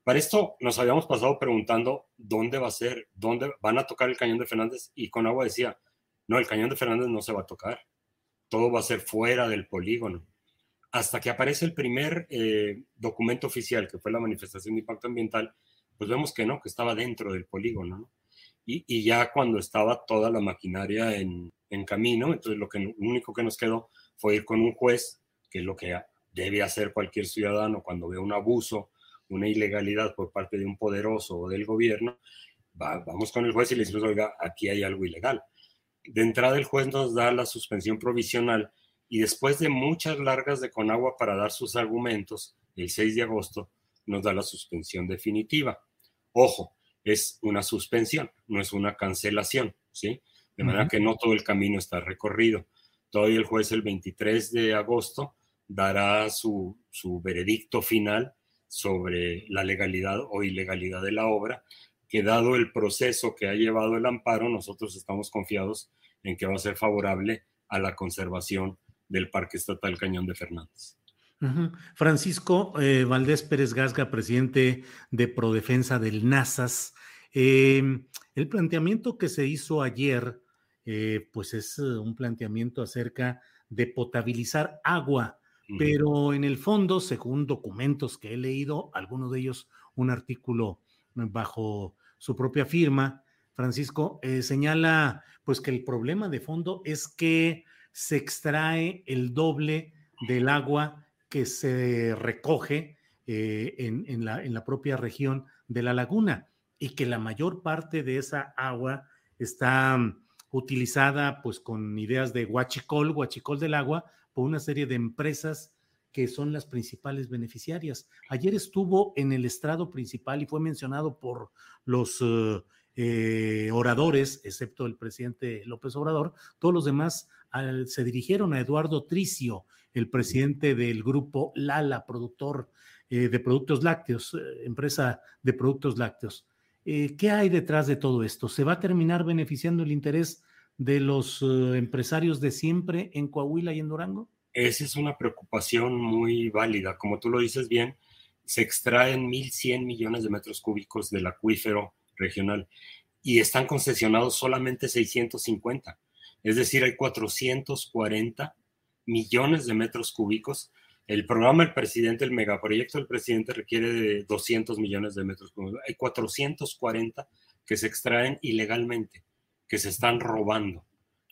Para 0.03 0.19
esto 0.19 0.57
nos 0.61 0.79
habíamos 0.79 1.07
pasado 1.07 1.39
preguntando 1.39 2.07
dónde 2.17 2.59
va 2.59 2.69
a 2.69 2.73
ser, 2.73 3.09
dónde 3.13 3.53
van 3.61 3.79
a 3.79 3.87
tocar 3.87 4.09
el 4.09 4.17
cañón 4.17 4.39
de 4.39 4.47
Fernández 4.47 4.91
y 4.95 5.11
con 5.11 5.27
agua 5.27 5.45
decía, 5.45 5.79
no, 6.27 6.39
el 6.39 6.47
cañón 6.47 6.71
de 6.71 6.77
Fernández 6.77 7.09
no 7.09 7.21
se 7.23 7.33
va 7.33 7.43
a 7.43 7.47
tocar, 7.47 7.81
todo 8.49 8.71
va 8.71 8.81
a 8.81 8.85
ser 8.85 9.01
fuera 9.01 9.49
del 9.49 9.67
polígono. 9.67 10.27
Hasta 10.93 11.21
que 11.21 11.31
aparece 11.31 11.65
el 11.65 11.75
primer 11.75 12.27
eh, 12.31 12.83
documento 12.97 13.47
oficial, 13.47 13.87
que 13.89 13.99
fue 13.99 14.11
la 14.11 14.21
manifestación 14.21 14.75
de 14.75 14.81
impacto 14.81 15.07
ambiental, 15.07 15.55
pues 15.97 16.09
vemos 16.09 16.33
que 16.33 16.47
no, 16.47 16.61
que 16.61 16.69
estaba 16.69 16.95
dentro 16.95 17.33
del 17.33 17.47
polígono. 17.47 17.99
¿no? 17.99 18.11
Y, 18.65 18.85
y, 18.87 19.05
ya 19.05 19.31
cuando 19.31 19.59
estaba 19.59 20.05
toda 20.07 20.31
la 20.31 20.41
maquinaria 20.41 21.17
en, 21.17 21.53
en 21.69 21.85
camino, 21.85 22.33
entonces 22.33 22.59
lo, 22.59 22.69
que, 22.69 22.79
lo 22.81 22.95
único 22.99 23.33
que 23.33 23.43
nos 23.43 23.57
quedó 23.57 23.91
fue 24.17 24.37
ir 24.37 24.45
con 24.45 24.61
un 24.61 24.73
juez, 24.73 25.23
que 25.51 25.61
es 25.61 25.65
lo 25.65 25.77
que 25.77 25.97
debe 26.33 26.63
hacer 26.63 26.93
cualquier 26.93 27.27
ciudadano 27.27 27.83
cuando 27.83 28.09
ve 28.09 28.19
un 28.19 28.33
abuso, 28.33 28.91
una 29.31 29.49
ilegalidad 29.49 30.15
por 30.15 30.31
parte 30.31 30.59
de 30.59 30.67
un 30.67 30.77
poderoso 30.77 31.39
o 31.39 31.49
del 31.49 31.65
gobierno, 31.65 32.19
va, 32.81 32.99
vamos 33.07 33.33
con 33.33 33.47
el 33.47 33.53
juez 33.53 33.73
y 33.73 33.77
le 33.77 33.81
decimos, 33.81 34.03
oiga, 34.03 34.35
aquí 34.39 34.69
hay 34.69 34.83
algo 34.83 35.05
ilegal. 35.05 35.43
De 36.05 36.23
entrada 36.23 36.57
el 36.57 36.65
juez 36.65 36.89
nos 36.89 37.15
da 37.15 37.33
la 37.33 37.47
suspensión 37.47 37.99
provisional 37.99 38.73
y 39.09 39.19
después 39.19 39.59
de 39.59 39.69
muchas 39.69 40.19
largas 40.19 40.61
de 40.61 40.71
Conagua 40.71 41.17
para 41.19 41.37
dar 41.37 41.51
sus 41.51 41.77
argumentos, 41.77 42.57
el 42.77 42.91
6 42.91 43.17
de 43.17 43.23
agosto 43.23 43.71
nos 44.07 44.23
da 44.23 44.33
la 44.33 44.43
suspensión 44.43 45.07
definitiva. 45.09 45.79
Ojo, 46.33 46.77
es 47.05 47.39
una 47.43 47.63
suspensión, 47.63 48.31
no 48.47 48.61
es 48.61 48.73
una 48.73 48.97
cancelación, 48.97 49.75
¿sí? 49.91 50.23
De 50.57 50.65
manera 50.65 50.85
uh 50.85 50.87
-huh. 50.87 50.91
que 50.91 51.01
no 51.01 51.17
todo 51.17 51.33
el 51.33 51.43
camino 51.43 51.79
está 51.79 52.01
recorrido. 52.01 52.67
Todavía 53.11 53.39
el 53.39 53.45
juez 53.45 53.73
el 53.73 53.83
23 53.83 54.53
de 54.53 54.75
agosto 54.75 55.37
dará 55.67 56.29
su, 56.31 56.79
su 56.91 57.21
veredicto 57.21 57.83
final 57.83 58.35
sobre 58.71 59.47
la 59.49 59.65
legalidad 59.65 60.21
o 60.31 60.45
ilegalidad 60.45 61.03
de 61.03 61.11
la 61.11 61.27
obra, 61.27 61.65
que 62.09 62.23
dado 62.23 62.55
el 62.55 62.71
proceso 62.71 63.35
que 63.35 63.49
ha 63.49 63.55
llevado 63.55 63.97
el 63.97 64.07
amparo, 64.07 64.49
nosotros 64.49 64.95
estamos 64.97 65.29
confiados 65.29 65.91
en 66.23 66.37
que 66.37 66.47
va 66.47 66.55
a 66.55 66.59
ser 66.59 66.77
favorable 66.77 67.43
a 67.69 67.81
la 67.81 67.97
conservación 67.97 68.79
del 69.09 69.29
Parque 69.29 69.57
Estatal 69.57 69.99
Cañón 69.99 70.25
de 70.25 70.37
Fernández. 70.37 70.97
Francisco 71.95 72.75
eh, 72.81 73.05
Valdés 73.05 73.43
Pérez 73.43 73.75
Gasga, 73.75 74.11
presidente 74.11 74.85
de 75.11 75.27
Prodefensa 75.27 75.99
del 75.99 76.29
NASAS. 76.29 76.95
Eh, 77.35 77.83
el 78.37 78.49
planteamiento 78.49 79.19
que 79.19 79.29
se 79.29 79.47
hizo 79.47 79.83
ayer, 79.83 80.43
eh, 80.85 81.29
pues 81.33 81.55
es 81.55 81.79
un 81.79 82.15
planteamiento 82.15 82.83
acerca 82.83 83.41
de 83.69 83.89
potabilizar 83.89 84.81
agua 84.85 85.40
pero 85.79 86.33
en 86.33 86.45
el 86.45 86.57
fondo, 86.57 87.01
según 87.01 87.47
documentos 87.47 88.19
que 88.19 88.35
he 88.35 88.37
leído, 88.37 88.91
algunos 88.95 89.31
de 89.31 89.41
ellos 89.41 89.69
un 89.95 90.11
artículo 90.11 90.81
bajo 91.15 91.95
su 92.19 92.37
propia 92.37 92.67
firma, 92.67 93.23
Francisco, 93.55 94.21
eh, 94.23 94.43
señala 94.43 95.25
pues 95.45 95.61
que 95.61 95.71
el 95.71 95.85
problema 95.85 96.29
de 96.29 96.41
fondo 96.41 96.83
es 96.85 97.09
que 97.09 97.65
se 97.93 98.17
extrae 98.17 99.03
el 99.07 99.35
doble 99.35 99.93
del 100.29 100.49
agua 100.49 101.05
que 101.29 101.47
se 101.47 102.15
recoge 102.15 102.97
eh, 103.27 103.75
en, 103.79 104.25
la, 104.25 104.65
propia 104.65 104.97
región 104.97 105.47
de 105.69 105.83
la 105.83 105.95
laguna 105.95 106.49
y 106.79 106.91
que 106.91 107.07
la 107.07 107.19
mayor 107.19 107.63
parte 107.63 108.03
de 108.03 108.19
esa 108.19 108.55
agua 108.57 109.05
está 109.39 109.99
utilizada 110.51 111.41
pues 111.43 111.61
con 111.61 111.99
ideas 111.99 112.33
de 112.33 112.45
huachicol, 112.45 113.11
huachicol 113.11 113.61
del 113.61 113.75
agua, 113.75 114.05
por 114.33 114.45
una 114.45 114.61
serie 114.61 114.87
de 114.87 114.95
empresas 114.95 115.73
que 116.13 116.27
son 116.27 116.53
las 116.53 116.67
principales 116.67 117.29
beneficiarias. 117.29 118.09
Ayer 118.29 118.55
estuvo 118.55 119.13
en 119.17 119.33
el 119.33 119.45
estrado 119.45 119.91
principal 119.91 120.43
y 120.43 120.47
fue 120.47 120.61
mencionado 120.61 121.19
por 121.19 121.51
los 121.85 122.21
uh, 122.21 122.65
eh, 122.97 123.71
oradores, 123.73 124.41
excepto 124.45 124.87
el 124.87 124.97
presidente 124.97 125.63
López 125.67 125.95
Obrador, 125.95 126.35
todos 126.59 126.75
los 126.75 126.85
demás 126.85 127.29
se 127.87 128.05
dirigieron 128.05 128.55
a 128.55 128.61
Eduardo 128.61 129.05
Tricio, 129.05 129.65
el 129.93 130.09
presidente 130.09 130.75
del 130.75 131.03
grupo 131.03 131.53
Lala, 131.55 132.07
productor 132.07 132.71
eh, 133.09 133.29
de 133.29 133.41
productos 133.41 133.83
lácteos, 133.83 134.35
eh, 134.35 134.65
empresa 134.65 135.21
de 135.43 135.53
productos 135.53 135.99
lácteos. 135.99 136.47
Eh, 136.85 137.17
¿Qué 137.17 137.31
hay 137.31 137.49
detrás 137.49 137.87
de 137.89 137.97
todo 137.97 138.23
esto? 138.23 138.49
¿Se 138.49 138.63
va 138.63 138.75
a 138.75 138.81
terminar 138.81 139.25
beneficiando 139.25 139.83
el 139.83 139.93
interés 139.93 140.43
de 140.81 140.99
los 140.99 141.43
uh, 141.43 141.75
empresarios 141.75 142.41
de 142.41 142.51
siempre 142.51 143.11
en 143.13 143.29
Coahuila 143.29 143.75
y 143.75 143.81
en 143.81 143.91
Durango? 143.91 144.31
Esa 144.55 144.83
es 144.85 144.97
una 144.97 145.19
preocupación 145.19 146.01
muy 146.01 146.49
válida. 146.49 146.97
Como 146.97 147.21
tú 147.21 147.29
lo 147.29 147.39
dices 147.39 147.69
bien, 147.69 147.99
se 148.47 148.63
extraen 148.63 149.31
1.100 149.31 149.85
millones 149.85 150.25
de 150.25 150.31
metros 150.31 150.63
cúbicos 150.63 151.11
del 151.11 151.27
acuífero 151.27 151.93
regional 152.17 152.67
y 153.23 153.41
están 153.41 153.67
concesionados 153.67 154.37
solamente 154.37 154.89
650. 154.89 155.99
Es 156.43 156.57
decir, 156.57 156.83
hay 156.83 156.97
440 156.97 158.57
millones 159.05 159.67
de 159.67 159.75
metros 159.75 160.13
cúbicos. 160.13 160.73
El 161.07 161.27
programa 161.27 161.63
del 161.63 161.75
presidente, 161.75 162.25
el 162.25 162.33
megaproyecto 162.33 162.97
del 162.97 163.07
presidente 163.07 163.53
requiere 163.53 163.93
de 163.93 164.25
200 164.25 164.79
millones 164.79 165.15
de 165.15 165.25
metros 165.25 165.53
cúbicos. 165.53 165.79
Hay 165.87 165.95
440 165.95 167.29
que 167.67 167.77
se 167.77 167.87
extraen 167.87 168.39
ilegalmente 168.41 169.25
que 169.71 169.79
se 169.79 169.89
están 169.89 170.19
robando, 170.19 170.85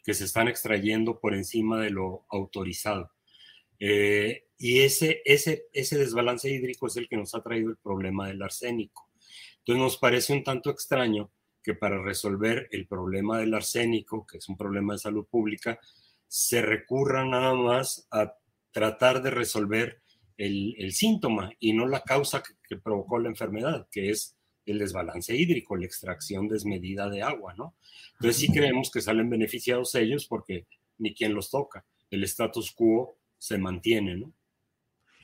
que 0.04 0.14
se 0.14 0.24
están 0.24 0.46
extrayendo 0.46 1.18
por 1.18 1.34
encima 1.34 1.80
de 1.80 1.90
lo 1.90 2.24
autorizado. 2.30 3.10
Eh, 3.80 4.44
y 4.56 4.78
ese, 4.78 5.22
ese, 5.24 5.64
ese 5.72 5.98
desbalance 5.98 6.48
hídrico 6.48 6.86
es 6.86 6.96
el 6.96 7.08
que 7.08 7.16
nos 7.16 7.34
ha 7.34 7.42
traído 7.42 7.70
el 7.70 7.76
problema 7.78 8.28
del 8.28 8.40
arsénico. 8.40 9.10
Entonces 9.58 9.82
nos 9.82 9.96
parece 9.96 10.32
un 10.32 10.44
tanto 10.44 10.70
extraño 10.70 11.32
que 11.64 11.74
para 11.74 12.00
resolver 12.00 12.68
el 12.70 12.86
problema 12.86 13.38
del 13.38 13.54
arsénico, 13.54 14.24
que 14.24 14.38
es 14.38 14.48
un 14.48 14.56
problema 14.56 14.92
de 14.92 15.00
salud 15.00 15.26
pública, 15.26 15.80
se 16.28 16.62
recurra 16.62 17.24
nada 17.24 17.54
más 17.54 18.06
a 18.12 18.36
tratar 18.70 19.20
de 19.20 19.30
resolver 19.30 20.00
el, 20.36 20.76
el 20.78 20.92
síntoma 20.92 21.50
y 21.58 21.72
no 21.72 21.88
la 21.88 22.04
causa 22.04 22.40
que, 22.40 22.52
que 22.68 22.80
provocó 22.80 23.18
la 23.18 23.30
enfermedad, 23.30 23.88
que 23.90 24.10
es 24.10 24.37
el 24.72 24.78
desbalance 24.78 25.34
hídrico, 25.36 25.76
la 25.76 25.86
extracción 25.86 26.48
desmedida 26.48 27.08
de 27.08 27.22
agua, 27.22 27.54
¿no? 27.56 27.76
Entonces 28.14 28.36
sí 28.36 28.52
creemos 28.52 28.90
que 28.90 29.00
salen 29.00 29.30
beneficiados 29.30 29.94
ellos 29.94 30.26
porque 30.26 30.66
ni 30.98 31.14
quien 31.14 31.34
los 31.34 31.50
toca. 31.50 31.84
El 32.10 32.24
status 32.24 32.72
quo 32.72 33.18
se 33.36 33.58
mantiene, 33.58 34.16
¿no? 34.16 34.32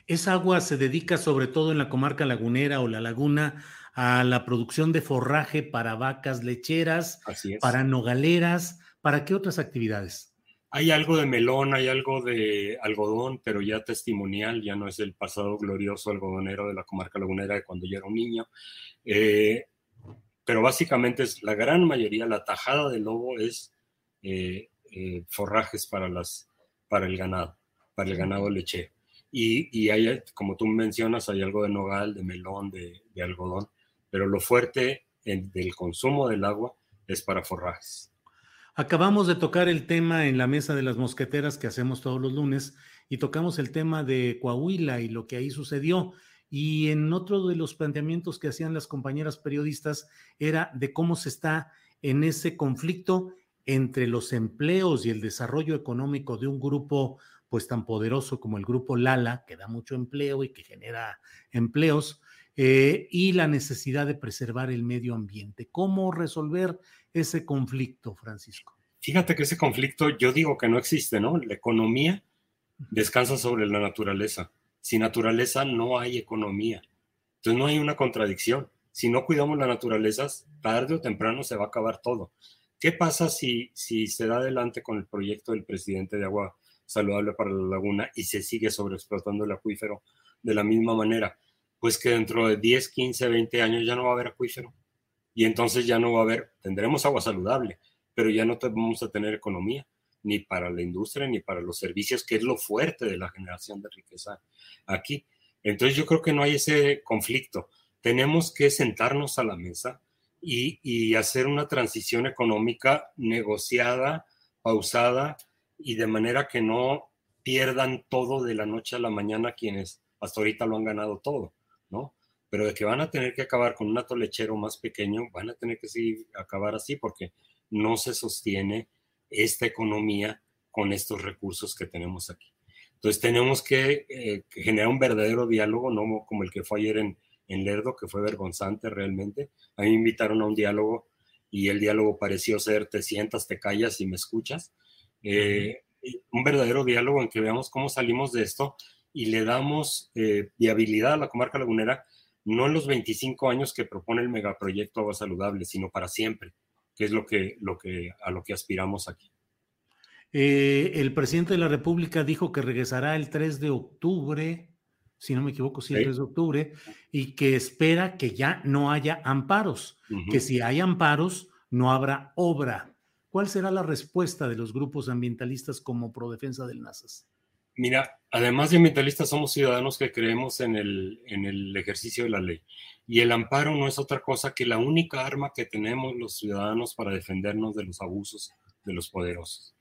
Esa 0.07 0.33
agua 0.33 0.61
se 0.61 0.77
dedica 0.77 1.17
sobre 1.17 1.47
todo 1.47 1.71
en 1.71 1.79
la 1.79 1.89
comarca 1.89 2.25
lagunera 2.25 2.79
o 2.79 2.87
la 2.87 3.01
laguna 3.01 3.65
a 3.93 4.23
la 4.23 4.45
producción 4.45 4.91
de 4.91 5.01
forraje 5.01 5.63
para 5.63 5.95
vacas 5.95 6.43
lecheras, 6.43 7.21
para 7.59 7.83
nogaleras, 7.83 8.79
¿para 9.01 9.25
qué 9.25 9.33
otras 9.33 9.57
actividades? 9.57 10.34
Hay 10.75 10.91
algo 10.91 11.15
de 11.15 11.25
melón, 11.25 11.73
hay 11.73 11.87
algo 11.87 12.21
de 12.21 12.77
algodón, 12.81 13.39
pero 13.41 13.61
ya 13.61 13.85
testimonial, 13.85 14.61
ya 14.61 14.75
no 14.75 14.89
es 14.89 14.99
el 14.99 15.13
pasado 15.13 15.57
glorioso 15.57 16.11
algodonero 16.11 16.67
de 16.67 16.73
la 16.73 16.83
comarca 16.83 17.17
lagunera 17.17 17.55
de 17.55 17.63
cuando 17.63 17.87
yo 17.87 17.97
era 17.97 18.05
un 18.05 18.13
niño. 18.13 18.49
Eh, 19.05 19.67
pero 20.43 20.61
básicamente 20.61 21.23
es 21.23 21.41
la 21.43 21.55
gran 21.55 21.87
mayoría, 21.87 22.25
la 22.25 22.43
tajada 22.43 22.89
del 22.89 23.03
lobo 23.03 23.39
es 23.39 23.73
eh, 24.21 24.67
eh, 24.91 25.23
forrajes 25.29 25.87
para, 25.87 26.09
las, 26.09 26.49
para 26.89 27.05
el 27.05 27.15
ganado, 27.15 27.57
para 27.95 28.09
el 28.09 28.17
ganado 28.17 28.49
lechero. 28.49 28.91
Y, 29.31 29.69
y, 29.71 29.91
hay, 29.91 30.23
como 30.33 30.57
tú 30.57 30.67
mencionas, 30.67 31.29
hay 31.29 31.41
algo 31.41 31.63
de 31.63 31.69
nogal, 31.69 32.13
de 32.13 32.23
melón, 32.23 32.69
de, 32.69 33.01
de 33.13 33.23
algodón, 33.23 33.69
pero 34.09 34.27
lo 34.27 34.41
fuerte 34.41 35.05
del 35.23 35.73
consumo 35.73 36.27
del 36.27 36.43
agua 36.43 36.75
es 37.07 37.21
para 37.21 37.45
forrajes. 37.45 38.11
Acabamos 38.77 39.25
de 39.25 39.35
tocar 39.35 39.69
el 39.69 39.87
tema 39.87 40.27
en 40.27 40.37
la 40.37 40.47
mesa 40.47 40.75
de 40.75 40.81
las 40.81 40.97
mosqueteras 40.97 41.57
que 41.57 41.67
hacemos 41.67 42.01
todos 42.01 42.19
los 42.19 42.33
lunes 42.33 42.75
y 43.07 43.19
tocamos 43.19 43.57
el 43.57 43.71
tema 43.71 44.03
de 44.03 44.37
Coahuila 44.41 44.99
y 44.99 45.07
lo 45.07 45.27
que 45.27 45.37
ahí 45.37 45.49
sucedió. 45.49 46.11
Y 46.49 46.89
en 46.89 47.13
otro 47.13 47.47
de 47.47 47.55
los 47.55 47.73
planteamientos 47.73 48.37
que 48.37 48.49
hacían 48.49 48.73
las 48.73 48.87
compañeras 48.87 49.37
periodistas 49.37 50.09
era 50.39 50.71
de 50.73 50.91
cómo 50.91 51.15
se 51.15 51.29
está 51.29 51.71
en 52.01 52.25
ese 52.25 52.57
conflicto 52.57 53.31
entre 53.65 54.07
los 54.07 54.33
empleos 54.33 55.05
y 55.05 55.09
el 55.09 55.21
desarrollo 55.21 55.73
económico 55.73 56.35
de 56.35 56.47
un 56.47 56.59
grupo 56.59 57.17
pues 57.47 57.69
tan 57.69 57.85
poderoso 57.85 58.41
como 58.41 58.57
el 58.57 58.65
grupo 58.65 58.97
Lala, 58.97 59.45
que 59.47 59.55
da 59.55 59.69
mucho 59.69 59.95
empleo 59.95 60.43
y 60.43 60.51
que 60.51 60.65
genera 60.65 61.21
empleos, 61.51 62.21
eh, 62.57 63.07
y 63.09 63.31
la 63.31 63.47
necesidad 63.47 64.05
de 64.05 64.15
preservar 64.15 64.69
el 64.69 64.83
medio 64.83 65.15
ambiente. 65.15 65.69
¿Cómo 65.71 66.11
resolver 66.11 66.79
ese 67.19 67.45
conflicto, 67.45 68.15
Francisco? 68.15 68.77
Fíjate 68.99 69.35
que 69.35 69.43
ese 69.43 69.57
conflicto 69.57 70.09
yo 70.17 70.33
digo 70.33 70.57
que 70.57 70.67
no 70.67 70.77
existe, 70.77 71.19
¿no? 71.19 71.37
La 71.37 71.53
economía 71.53 72.23
descansa 72.77 73.37
sobre 73.37 73.67
la 73.67 73.79
naturaleza 73.79 74.51
sin 74.85 75.01
naturaleza 75.01 75.65
no 75.65 75.97
hay 75.97 76.19
economía. 76.19 76.79
Entonces 77.37 77.57
no 77.57 77.65
hay 77.65 77.79
una 77.79 77.95
contradicción. 77.95 78.69
Si 78.91 79.09
no 79.09 79.25
cuidamos 79.25 79.57
la 79.57 79.65
naturaleza, 79.65 80.27
tarde 80.61 80.93
o 80.93 81.01
temprano 81.01 81.41
se 81.41 81.55
va 81.55 81.63
a 81.63 81.67
acabar 81.69 82.03
todo. 82.03 82.33
¿Qué 82.79 82.91
pasa 82.91 83.29
si, 83.29 83.71
si 83.73 84.05
se 84.05 84.27
da 84.27 84.37
adelante 84.37 84.83
con 84.83 84.99
el 84.99 85.07
proyecto 85.07 85.53
del 85.53 85.63
presidente 85.63 86.17
de 86.17 86.25
agua 86.25 86.55
saludable 86.85 87.33
para 87.33 87.49
la 87.49 87.63
laguna 87.63 88.11
y 88.13 88.25
se 88.25 88.43
sigue 88.43 88.69
sobreexplotando 88.69 89.45
el 89.45 89.53
acuífero 89.53 90.03
de 90.43 90.53
la 90.53 90.63
misma 90.63 90.93
manera? 90.93 91.35
pues 91.79 91.97
que 91.99 92.09
dentro 92.09 92.47
de 92.47 92.57
10, 92.57 92.89
15, 92.89 93.27
20 93.27 93.61
años 93.61 93.85
ya 93.85 93.95
no 93.95 94.05
va 94.05 94.09
a 94.09 94.13
haber 94.13 94.27
acuífero. 94.27 94.73
Y 95.35 95.45
entonces 95.45 95.85
ya 95.85 95.99
no 95.99 96.13
va 96.13 96.21
a 96.21 96.23
haber, 96.23 96.53
tendremos 96.61 97.05
agua 97.05 97.21
saludable, 97.21 97.77
pero 98.15 98.31
ya 98.31 98.45
no 98.45 98.57
vamos 98.59 99.03
a 99.03 99.11
tener 99.11 99.33
economía, 99.35 99.85
ni 100.23 100.39
para 100.39 100.71
la 100.71 100.81
industria, 100.81 101.27
ni 101.27 101.41
para 101.41 101.61
los 101.61 101.77
servicios, 101.77 102.25
que 102.25 102.37
es 102.37 102.41
lo 102.41 102.57
fuerte 102.57 103.05
de 103.05 103.17
la 103.17 103.29
generación 103.29 103.81
de 103.81 103.89
riqueza 103.93 104.41
aquí. 104.87 105.27
Entonces 105.61 105.95
yo 105.95 106.05
creo 106.05 106.21
que 106.21 106.33
no 106.33 106.41
hay 106.41 106.55
ese 106.55 107.03
conflicto. 107.03 107.69
Tenemos 108.01 108.53
que 108.53 108.71
sentarnos 108.71 109.37
a 109.37 109.43
la 109.43 109.55
mesa 109.55 110.01
y, 110.41 110.79
y 110.81 111.15
hacer 111.15 111.47
una 111.47 111.67
transición 111.67 112.25
económica 112.25 113.11
negociada, 113.17 114.25
pausada 114.61 115.37
y 115.77 115.95
de 115.95 116.07
manera 116.07 116.47
que 116.47 116.61
no 116.61 117.11
pierdan 117.43 118.05
todo 118.09 118.43
de 118.43 118.55
la 118.55 118.65
noche 118.65 118.95
a 118.95 118.99
la 118.99 119.09
mañana 119.09 119.51
quienes 119.51 120.01
hasta 120.19 120.41
ahorita 120.41 120.65
lo 120.65 120.77
han 120.77 120.85
ganado 120.85 121.19
todo. 121.19 121.53
Pero 122.55 122.67
de 122.67 122.73
que 122.73 122.85
van 122.85 123.01
a 123.01 123.11
tener 123.11 123.33
que 123.33 123.41
acabar 123.41 123.75
con 123.75 123.89
un 123.89 123.97
atolechero 123.97 124.55
más 124.55 124.77
pequeño, 124.77 125.29
van 125.33 125.49
a 125.49 125.55
tener 125.55 125.77
que 125.77 125.89
seguir, 125.89 126.25
acabar 126.39 126.73
así 126.73 126.95
porque 126.95 127.33
no 127.69 127.97
se 127.97 128.13
sostiene 128.13 128.87
esta 129.29 129.65
economía 129.65 130.41
con 130.71 130.93
estos 130.93 131.21
recursos 131.21 131.75
que 131.75 131.85
tenemos 131.85 132.29
aquí. 132.29 132.47
Entonces 132.93 133.21
tenemos 133.21 133.61
que, 133.61 134.05
eh, 134.07 134.43
generar 134.51 134.87
un 134.87 134.99
verdadero 134.99 135.47
diálogo, 135.47 135.91
no 135.91 136.25
como 136.25 136.43
el 136.43 136.49
que 136.49 136.63
fue 136.63 136.79
ayer 136.79 136.99
en, 136.99 137.17
en 137.49 137.65
Lerdo, 137.65 137.93
que 137.93 138.07
fue 138.07 138.21
vergonzante 138.21 138.89
realmente. 138.89 139.51
A 139.75 139.81
mí 139.81 139.89
me 139.89 139.95
invitaron 139.95 140.41
a 140.41 140.45
un 140.45 140.55
diálogo 140.55 141.09
y 141.51 141.67
el 141.67 141.81
diálogo 141.81 142.17
pareció 142.17 142.57
ser 142.57 142.85
te 142.85 143.01
sientas, 143.01 143.47
te 143.47 143.59
callas 143.59 143.99
y 143.99 144.07
me 144.07 144.15
escuchas. 144.15 144.73
Eh, 145.23 145.81
un 146.31 146.45
verdadero 146.45 146.85
diálogo 146.85 147.21
en 147.21 147.27
que 147.27 147.41
veamos 147.41 147.69
cómo 147.69 147.89
salimos 147.89 148.31
de 148.31 148.43
esto 148.43 148.77
y 149.11 149.25
le 149.25 149.43
damos 149.43 150.09
eh, 150.15 150.51
viabilidad 150.57 151.15
a 151.15 151.17
la 151.17 151.29
comarca 151.29 151.57
lagunera, 151.57 152.05
no 152.45 152.67
en 152.67 152.73
los 152.73 152.87
25 152.87 153.49
años 153.49 153.73
que 153.73 153.85
propone 153.85 154.21
el 154.21 154.29
megaproyecto 154.29 155.01
Agua 155.01 155.13
Saludable, 155.13 155.65
sino 155.65 155.89
para 155.89 156.07
siempre, 156.07 156.53
que 156.95 157.05
es 157.05 157.11
lo 157.11 157.25
que, 157.25 157.57
lo 157.59 157.77
que, 157.77 158.11
a 158.23 158.31
lo 158.31 158.43
que 158.43 158.53
aspiramos 158.53 159.09
aquí. 159.09 159.31
Eh, 160.31 160.93
el 160.95 161.13
presidente 161.13 161.53
de 161.53 161.59
la 161.59 161.67
República 161.67 162.23
dijo 162.23 162.51
que 162.51 162.61
regresará 162.61 163.15
el 163.15 163.29
3 163.29 163.59
de 163.59 163.69
octubre, 163.71 164.69
si 165.17 165.33
no 165.33 165.41
me 165.41 165.51
equivoco, 165.51 165.81
sí, 165.81 165.95
el 165.95 166.03
3 166.03 166.17
de 166.17 166.21
octubre, 166.21 166.73
y 167.11 167.35
que 167.35 167.55
espera 167.55 168.17
que 168.17 168.31
ya 168.31 168.61
no 168.63 168.91
haya 168.91 169.21
amparos, 169.23 169.97
que 170.29 170.39
si 170.39 170.61
hay 170.61 170.81
amparos, 170.81 171.49
no 171.71 171.91
habrá 171.91 172.33
obra. 172.35 172.95
¿Cuál 173.29 173.47
será 173.49 173.71
la 173.71 173.83
respuesta 173.83 174.47
de 174.47 174.55
los 174.55 174.71
grupos 174.71 175.09
ambientalistas 175.09 175.81
como 175.81 176.11
Prodefensa 176.11 176.67
del 176.67 176.81
NASAS? 176.81 177.27
Mira, 177.77 178.19
además 178.35 178.69
de 178.69 178.77
ambientalistas, 178.77 179.29
somos 179.29 179.53
ciudadanos 179.53 179.97
que 179.97 180.11
creemos 180.11 180.59
en 180.59 180.75
el, 180.75 181.21
en 181.25 181.45
el 181.45 181.75
ejercicio 181.77 182.25
de 182.25 182.31
la 182.31 182.41
ley. 182.41 182.61
Y 183.07 183.21
el 183.21 183.31
amparo 183.31 183.73
no 183.73 183.87
es 183.87 183.97
otra 183.97 184.19
cosa 184.19 184.53
que 184.53 184.65
la 184.65 184.77
única 184.77 185.25
arma 185.25 185.53
que 185.55 185.65
tenemos 185.65 186.13
los 186.17 186.35
ciudadanos 186.35 186.95
para 186.95 187.13
defendernos 187.13 187.75
de 187.75 187.85
los 187.85 188.01
abusos 188.01 188.51
de 188.83 188.91
los 188.91 189.09
poderosos. 189.09 189.73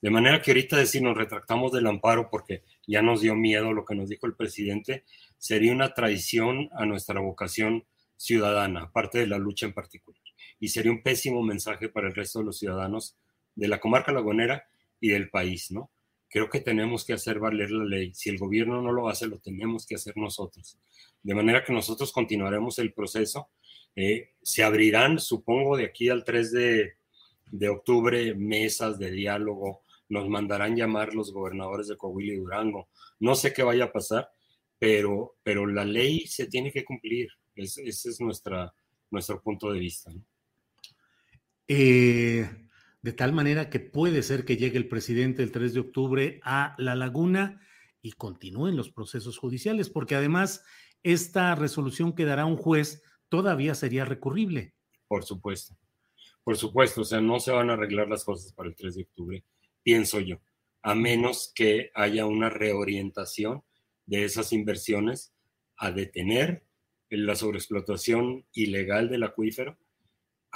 De 0.00 0.10
manera 0.10 0.40
que 0.40 0.52
ahorita 0.52 0.76
decir 0.76 1.02
nos 1.02 1.16
retractamos 1.16 1.72
del 1.72 1.88
amparo 1.88 2.30
porque 2.30 2.62
ya 2.86 3.02
nos 3.02 3.22
dio 3.22 3.34
miedo 3.34 3.72
lo 3.72 3.84
que 3.84 3.96
nos 3.96 4.08
dijo 4.08 4.26
el 4.26 4.36
presidente, 4.36 5.04
sería 5.36 5.72
una 5.72 5.92
traición 5.92 6.70
a 6.74 6.86
nuestra 6.86 7.18
vocación 7.18 7.86
ciudadana, 8.16 8.82
aparte 8.82 9.18
de 9.18 9.26
la 9.26 9.38
lucha 9.38 9.66
en 9.66 9.72
particular. 9.72 10.22
Y 10.60 10.68
sería 10.68 10.92
un 10.92 11.02
pésimo 11.02 11.42
mensaje 11.42 11.88
para 11.88 12.06
el 12.06 12.14
resto 12.14 12.38
de 12.38 12.44
los 12.44 12.58
ciudadanos 12.58 13.16
de 13.56 13.66
la 13.66 13.80
comarca 13.80 14.12
lagunera 14.12 14.68
y 15.00 15.08
del 15.08 15.28
país, 15.28 15.72
¿no? 15.72 15.90
Creo 16.36 16.50
que 16.50 16.60
tenemos 16.60 17.06
que 17.06 17.14
hacer 17.14 17.38
valer 17.38 17.70
la 17.70 17.86
ley. 17.86 18.12
Si 18.12 18.28
el 18.28 18.36
gobierno 18.36 18.82
no 18.82 18.92
lo 18.92 19.08
hace, 19.08 19.26
lo 19.26 19.38
tenemos 19.38 19.86
que 19.86 19.94
hacer 19.94 20.18
nosotros. 20.18 20.78
De 21.22 21.34
manera 21.34 21.64
que 21.64 21.72
nosotros 21.72 22.12
continuaremos 22.12 22.78
el 22.78 22.92
proceso. 22.92 23.48
Eh, 23.94 24.34
se 24.42 24.62
abrirán, 24.62 25.18
supongo, 25.18 25.78
de 25.78 25.86
aquí 25.86 26.10
al 26.10 26.24
3 26.24 26.52
de, 26.52 26.92
de, 27.52 27.68
octubre 27.70 28.34
mesas 28.34 28.98
de 28.98 29.12
diálogo. 29.12 29.80
Nos 30.10 30.28
mandarán 30.28 30.76
llamar 30.76 31.14
los 31.14 31.32
gobernadores 31.32 31.88
de 31.88 31.96
Coahuila 31.96 32.34
y 32.34 32.36
Durango. 32.36 32.90
No 33.18 33.34
sé 33.34 33.54
qué 33.54 33.62
vaya 33.62 33.84
a 33.84 33.92
pasar, 33.92 34.28
pero, 34.78 35.36
pero 35.42 35.66
la 35.66 35.86
ley 35.86 36.26
se 36.26 36.48
tiene 36.48 36.70
que 36.70 36.84
cumplir. 36.84 37.30
ese 37.54 37.88
es 37.88 38.20
nuestra, 38.20 38.74
nuestro 39.10 39.40
punto 39.40 39.72
de 39.72 39.80
vista. 39.80 40.12
¿no? 40.12 40.22
Eh, 41.66 42.46
de 43.06 43.12
tal 43.12 43.32
manera 43.32 43.70
que 43.70 43.78
puede 43.78 44.20
ser 44.24 44.44
que 44.44 44.56
llegue 44.56 44.78
el 44.78 44.88
presidente 44.88 45.44
el 45.44 45.52
3 45.52 45.74
de 45.74 45.78
octubre 45.78 46.40
a 46.42 46.74
La 46.76 46.96
Laguna 46.96 47.60
y 48.02 48.10
continúen 48.10 48.76
los 48.76 48.90
procesos 48.90 49.38
judiciales, 49.38 49.88
porque 49.88 50.16
además 50.16 50.64
esta 51.04 51.54
resolución 51.54 52.16
que 52.16 52.24
dará 52.24 52.46
un 52.46 52.56
juez 52.56 53.04
todavía 53.28 53.76
sería 53.76 54.04
recurrible. 54.04 54.74
Por 55.06 55.22
supuesto, 55.22 55.76
por 56.42 56.56
supuesto, 56.56 57.02
o 57.02 57.04
sea, 57.04 57.20
no 57.20 57.38
se 57.38 57.52
van 57.52 57.70
a 57.70 57.74
arreglar 57.74 58.08
las 58.08 58.24
cosas 58.24 58.52
para 58.52 58.70
el 58.70 58.74
3 58.74 58.96
de 58.96 59.02
octubre, 59.02 59.44
pienso 59.84 60.18
yo, 60.18 60.40
a 60.82 60.96
menos 60.96 61.52
que 61.54 61.92
haya 61.94 62.26
una 62.26 62.50
reorientación 62.50 63.62
de 64.04 64.24
esas 64.24 64.52
inversiones 64.52 65.32
a 65.76 65.92
detener 65.92 66.64
la 67.08 67.36
sobreexplotación 67.36 68.46
ilegal 68.52 69.08
del 69.08 69.22
acuífero 69.22 69.78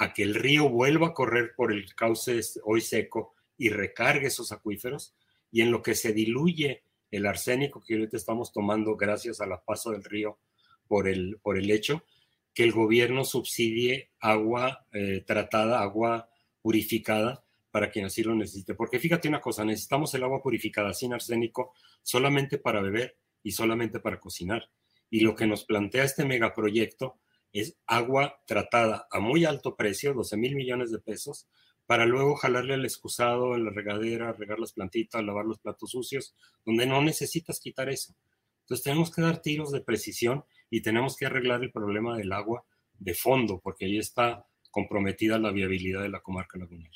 a 0.01 0.13
que 0.13 0.23
el 0.23 0.33
río 0.33 0.67
vuelva 0.67 1.09
a 1.09 1.13
correr 1.13 1.53
por 1.55 1.71
el 1.71 1.93
cauce 1.93 2.39
hoy 2.63 2.81
seco 2.81 3.35
y 3.55 3.69
recargue 3.69 4.27
esos 4.29 4.51
acuíferos, 4.51 5.13
y 5.51 5.61
en 5.61 5.69
lo 5.69 5.83
que 5.83 5.93
se 5.93 6.11
diluye 6.11 6.81
el 7.11 7.27
arsénico 7.27 7.83
que 7.83 7.93
ahorita 7.93 8.17
estamos 8.17 8.51
tomando 8.51 8.95
gracias 8.95 9.41
al 9.41 9.51
paso 9.63 9.91
del 9.91 10.03
río 10.03 10.39
por 10.87 11.07
el, 11.07 11.37
por 11.43 11.55
el 11.55 11.69
hecho, 11.69 12.03
que 12.51 12.63
el 12.63 12.71
gobierno 12.71 13.23
subsidie 13.23 14.09
agua 14.19 14.87
eh, 14.91 15.23
tratada, 15.23 15.81
agua 15.83 16.31
purificada 16.63 17.45
para 17.69 17.91
quien 17.91 18.05
así 18.05 18.23
lo 18.23 18.33
necesite. 18.33 18.73
Porque 18.73 18.97
fíjate 18.97 19.27
una 19.27 19.39
cosa, 19.39 19.63
necesitamos 19.63 20.11
el 20.15 20.23
agua 20.23 20.41
purificada 20.41 20.95
sin 20.95 21.13
arsénico 21.13 21.75
solamente 22.01 22.57
para 22.57 22.81
beber 22.81 23.19
y 23.43 23.51
solamente 23.51 23.99
para 23.99 24.19
cocinar. 24.19 24.67
Y 25.11 25.19
lo 25.19 25.35
que 25.35 25.45
nos 25.45 25.63
plantea 25.63 26.05
este 26.05 26.25
megaproyecto 26.25 27.19
es 27.53 27.77
agua 27.85 28.41
tratada 28.45 29.07
a 29.11 29.19
muy 29.19 29.45
alto 29.45 29.75
precio, 29.75 30.13
12 30.13 30.37
mil 30.37 30.55
millones 30.55 30.91
de 30.91 30.99
pesos, 30.99 31.47
para 31.85 32.05
luego 32.05 32.35
jalarle 32.35 32.75
al 32.75 32.85
excusado 32.85 33.55
en 33.55 33.65
la 33.65 33.71
regadera, 33.71 34.31
regar 34.33 34.59
las 34.59 34.73
plantitas, 34.73 35.23
lavar 35.23 35.45
los 35.45 35.59
platos 35.59 35.91
sucios, 35.91 36.35
donde 36.65 36.85
no 36.85 37.01
necesitas 37.01 37.59
quitar 37.59 37.89
eso. 37.89 38.15
Entonces 38.61 38.83
tenemos 38.83 39.13
que 39.13 39.21
dar 39.21 39.41
tiros 39.41 39.71
de 39.71 39.81
precisión 39.81 40.45
y 40.69 40.81
tenemos 40.81 41.17
que 41.17 41.25
arreglar 41.25 41.63
el 41.63 41.71
problema 41.71 42.17
del 42.17 42.31
agua 42.31 42.63
de 42.93 43.13
fondo, 43.13 43.59
porque 43.59 43.85
ahí 43.85 43.97
está 43.97 44.45
comprometida 44.69 45.37
la 45.37 45.51
viabilidad 45.51 46.01
de 46.01 46.09
la 46.09 46.21
comarca 46.21 46.57
lagunera. 46.57 46.95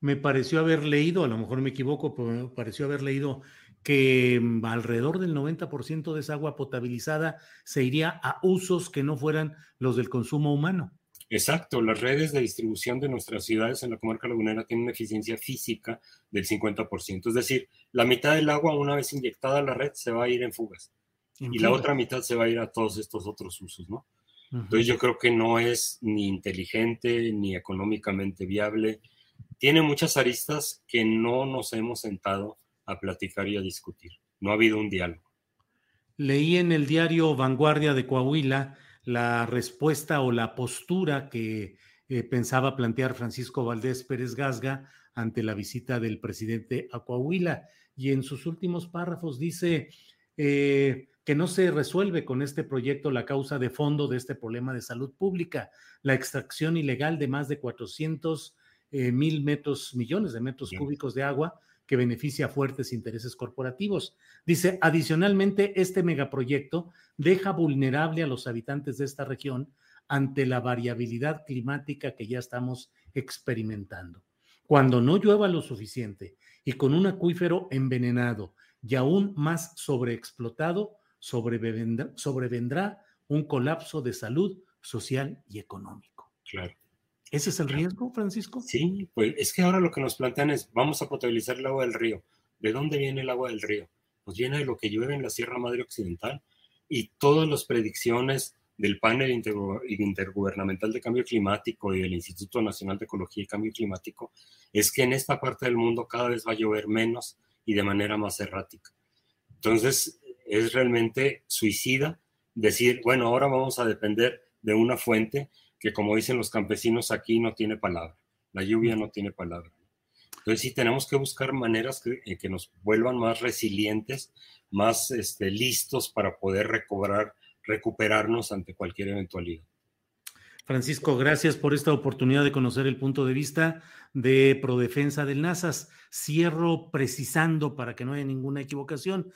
Me 0.00 0.16
pareció 0.16 0.60
haber 0.60 0.84
leído, 0.84 1.24
a 1.24 1.28
lo 1.28 1.38
mejor 1.38 1.60
me 1.60 1.70
equivoco, 1.70 2.14
pero 2.14 2.28
me 2.28 2.48
pareció 2.48 2.86
haber 2.86 3.02
leído 3.02 3.42
que 3.82 4.38
mm, 4.40 4.64
alrededor 4.64 5.18
del 5.18 5.34
90% 5.34 6.14
de 6.14 6.20
esa 6.20 6.34
agua 6.34 6.56
potabilizada 6.56 7.38
se 7.64 7.82
iría 7.82 8.08
a 8.22 8.38
usos 8.42 8.90
que 8.90 9.02
no 9.02 9.16
fueran 9.16 9.54
los 9.78 9.96
del 9.96 10.08
consumo 10.08 10.52
humano. 10.52 10.92
Exacto, 11.32 11.80
las 11.80 12.00
redes 12.00 12.32
de 12.32 12.40
distribución 12.40 12.98
de 12.98 13.08
nuestras 13.08 13.44
ciudades 13.44 13.84
en 13.84 13.90
la 13.90 13.98
comarca 13.98 14.26
lagunera 14.26 14.64
tienen 14.64 14.82
una 14.82 14.92
eficiencia 14.92 15.38
física 15.38 16.00
del 16.28 16.44
50%, 16.44 17.28
es 17.28 17.34
decir, 17.34 17.68
la 17.92 18.04
mitad 18.04 18.34
del 18.34 18.50
agua 18.50 18.76
una 18.76 18.96
vez 18.96 19.12
inyectada 19.12 19.60
a 19.60 19.62
la 19.62 19.74
red 19.74 19.92
se 19.94 20.10
va 20.10 20.24
a 20.24 20.28
ir 20.28 20.42
en 20.42 20.52
fugas 20.52 20.92
y 21.38 21.58
la 21.58 21.70
otra 21.70 21.94
mitad 21.94 22.20
se 22.20 22.34
va 22.34 22.44
a 22.44 22.48
ir 22.48 22.58
a 22.58 22.70
todos 22.70 22.98
estos 22.98 23.26
otros 23.26 23.60
usos, 23.60 23.88
¿no? 23.88 24.06
Entonces 24.52 24.86
yo 24.86 24.98
creo 24.98 25.16
que 25.16 25.30
no 25.30 25.60
es 25.60 25.98
ni 26.00 26.26
inteligente 26.26 27.32
ni 27.32 27.54
económicamente 27.54 28.46
viable. 28.46 29.00
Tiene 29.58 29.80
muchas 29.80 30.16
aristas 30.16 30.82
que 30.88 31.04
no 31.04 31.46
nos 31.46 31.72
hemos 31.72 32.00
sentado 32.00 32.58
a 32.90 32.98
platicar 32.98 33.48
y 33.48 33.56
a 33.56 33.60
discutir. 33.60 34.12
No 34.40 34.50
ha 34.50 34.54
habido 34.54 34.78
un 34.78 34.90
diálogo. 34.90 35.22
Leí 36.16 36.56
en 36.56 36.72
el 36.72 36.86
diario 36.86 37.34
Vanguardia 37.34 37.94
de 37.94 38.06
Coahuila 38.06 38.76
la 39.04 39.46
respuesta 39.46 40.20
o 40.20 40.32
la 40.32 40.54
postura 40.54 41.30
que 41.30 41.76
eh, 42.08 42.22
pensaba 42.24 42.76
plantear 42.76 43.14
Francisco 43.14 43.64
Valdés 43.64 44.04
Pérez 44.04 44.34
Gasga 44.34 44.90
ante 45.14 45.42
la 45.42 45.54
visita 45.54 46.00
del 46.00 46.20
presidente 46.20 46.88
a 46.92 47.00
Coahuila. 47.00 47.68
Y 47.96 48.12
en 48.12 48.22
sus 48.22 48.46
últimos 48.46 48.86
párrafos 48.86 49.38
dice 49.38 49.88
eh, 50.36 51.08
que 51.24 51.34
no 51.34 51.46
se 51.46 51.70
resuelve 51.70 52.24
con 52.24 52.42
este 52.42 52.64
proyecto 52.64 53.10
la 53.10 53.24
causa 53.24 53.58
de 53.58 53.70
fondo 53.70 54.08
de 54.08 54.16
este 54.16 54.34
problema 54.34 54.72
de 54.72 54.82
salud 54.82 55.14
pública, 55.16 55.70
la 56.02 56.14
extracción 56.14 56.76
ilegal 56.76 57.18
de 57.18 57.28
más 57.28 57.48
de 57.48 57.60
400 57.60 58.56
eh, 58.92 59.12
mil 59.12 59.42
metros, 59.44 59.94
millones 59.94 60.32
de 60.32 60.40
metros 60.40 60.70
cúbicos 60.76 61.14
de 61.14 61.22
agua 61.22 61.60
que 61.90 61.96
beneficia 61.96 62.46
a 62.46 62.48
fuertes 62.48 62.92
intereses 62.92 63.34
corporativos. 63.34 64.14
Dice, 64.46 64.78
adicionalmente, 64.80 65.72
este 65.80 66.04
megaproyecto 66.04 66.92
deja 67.16 67.50
vulnerable 67.50 68.22
a 68.22 68.28
los 68.28 68.46
habitantes 68.46 68.96
de 68.98 69.06
esta 69.06 69.24
región 69.24 69.74
ante 70.06 70.46
la 70.46 70.60
variabilidad 70.60 71.42
climática 71.44 72.14
que 72.14 72.28
ya 72.28 72.38
estamos 72.38 72.92
experimentando. 73.12 74.22
Cuando 74.68 75.00
no 75.00 75.16
llueva 75.16 75.48
lo 75.48 75.62
suficiente 75.62 76.36
y 76.64 76.74
con 76.74 76.94
un 76.94 77.08
acuífero 77.08 77.66
envenenado 77.72 78.54
y 78.80 78.94
aún 78.94 79.32
más 79.34 79.72
sobreexplotado, 79.74 80.94
sobrevendrá, 81.18 83.02
un 83.26 83.48
colapso 83.48 84.00
de 84.00 84.12
salud 84.12 84.62
social 84.80 85.42
y 85.48 85.58
económico. 85.58 86.30
Claro. 86.48 86.72
¿Ese 87.30 87.50
es 87.50 87.60
el 87.60 87.68
riesgo, 87.68 88.12
Francisco? 88.12 88.60
Sí, 88.60 89.08
pues 89.14 89.34
es 89.38 89.52
que 89.52 89.62
ahora 89.62 89.78
lo 89.78 89.90
que 89.90 90.00
nos 90.00 90.16
plantean 90.16 90.50
es, 90.50 90.70
vamos 90.72 91.00
a 91.00 91.08
potabilizar 91.08 91.58
el 91.58 91.66
agua 91.66 91.84
del 91.84 91.94
río. 91.94 92.24
¿De 92.58 92.72
dónde 92.72 92.98
viene 92.98 93.20
el 93.20 93.30
agua 93.30 93.50
del 93.50 93.62
río? 93.62 93.88
Pues 94.24 94.36
viene 94.36 94.58
de 94.58 94.64
lo 94.64 94.76
que 94.76 94.90
llueve 94.90 95.14
en 95.14 95.22
la 95.22 95.30
Sierra 95.30 95.58
Madre 95.58 95.82
Occidental 95.82 96.42
y 96.88 97.12
todas 97.18 97.48
las 97.48 97.64
predicciones 97.64 98.54
del 98.76 98.98
panel 98.98 99.30
intergubernamental 99.30 100.92
de 100.92 101.00
cambio 101.00 101.22
climático 101.22 101.94
y 101.94 102.00
del 102.00 102.14
Instituto 102.14 102.62
Nacional 102.62 102.98
de 102.98 103.04
Ecología 103.04 103.44
y 103.44 103.46
Cambio 103.46 103.72
Climático 103.72 104.32
es 104.72 104.90
que 104.90 105.02
en 105.02 105.12
esta 105.12 105.38
parte 105.38 105.66
del 105.66 105.76
mundo 105.76 106.08
cada 106.08 106.30
vez 106.30 106.44
va 106.46 106.52
a 106.52 106.56
llover 106.56 106.88
menos 106.88 107.38
y 107.66 107.74
de 107.74 107.82
manera 107.82 108.16
más 108.16 108.40
errática. 108.40 108.90
Entonces, 109.54 110.18
es 110.46 110.72
realmente 110.72 111.44
suicida 111.46 112.18
decir, 112.54 113.02
bueno, 113.04 113.26
ahora 113.26 113.46
vamos 113.46 113.78
a 113.78 113.84
depender 113.84 114.42
de 114.62 114.74
una 114.74 114.96
fuente 114.96 115.50
que, 115.80 115.92
como 115.92 116.14
dicen 116.14 116.36
los 116.36 116.50
campesinos 116.50 117.10
aquí, 117.10 117.40
no 117.40 117.54
tiene 117.54 117.76
palabra. 117.76 118.16
La 118.52 118.62
lluvia 118.62 118.94
no 118.94 119.10
tiene 119.10 119.32
palabra. 119.32 119.72
Entonces, 120.38 120.60
sí 120.60 120.74
tenemos 120.74 121.08
que 121.08 121.16
buscar 121.16 121.52
maneras 121.52 122.00
que, 122.00 122.20
eh, 122.24 122.38
que 122.38 122.48
nos 122.48 122.70
vuelvan 122.82 123.16
más 123.16 123.40
resilientes, 123.40 124.32
más 124.70 125.10
este, 125.10 125.50
listos 125.50 126.08
para 126.10 126.38
poder 126.38 126.68
recobrar 126.68 127.34
recuperarnos 127.64 128.52
ante 128.52 128.74
cualquier 128.74 129.08
eventualidad. 129.08 129.64
Francisco, 130.64 131.16
gracias 131.16 131.56
por 131.56 131.74
esta 131.74 131.92
oportunidad 131.92 132.44
de 132.44 132.52
conocer 132.52 132.86
el 132.86 132.96
punto 132.96 133.26
de 133.26 133.34
vista 133.34 133.82
de 134.12 134.58
Prodefensa 134.60 135.24
del 135.24 135.42
NASAS. 135.42 135.88
Cierro 136.12 136.90
precisando 136.90 137.74
para 137.74 137.94
que 137.96 138.04
no 138.04 138.12
haya 138.12 138.24
ninguna 138.24 138.60
equivocación. 138.60 139.32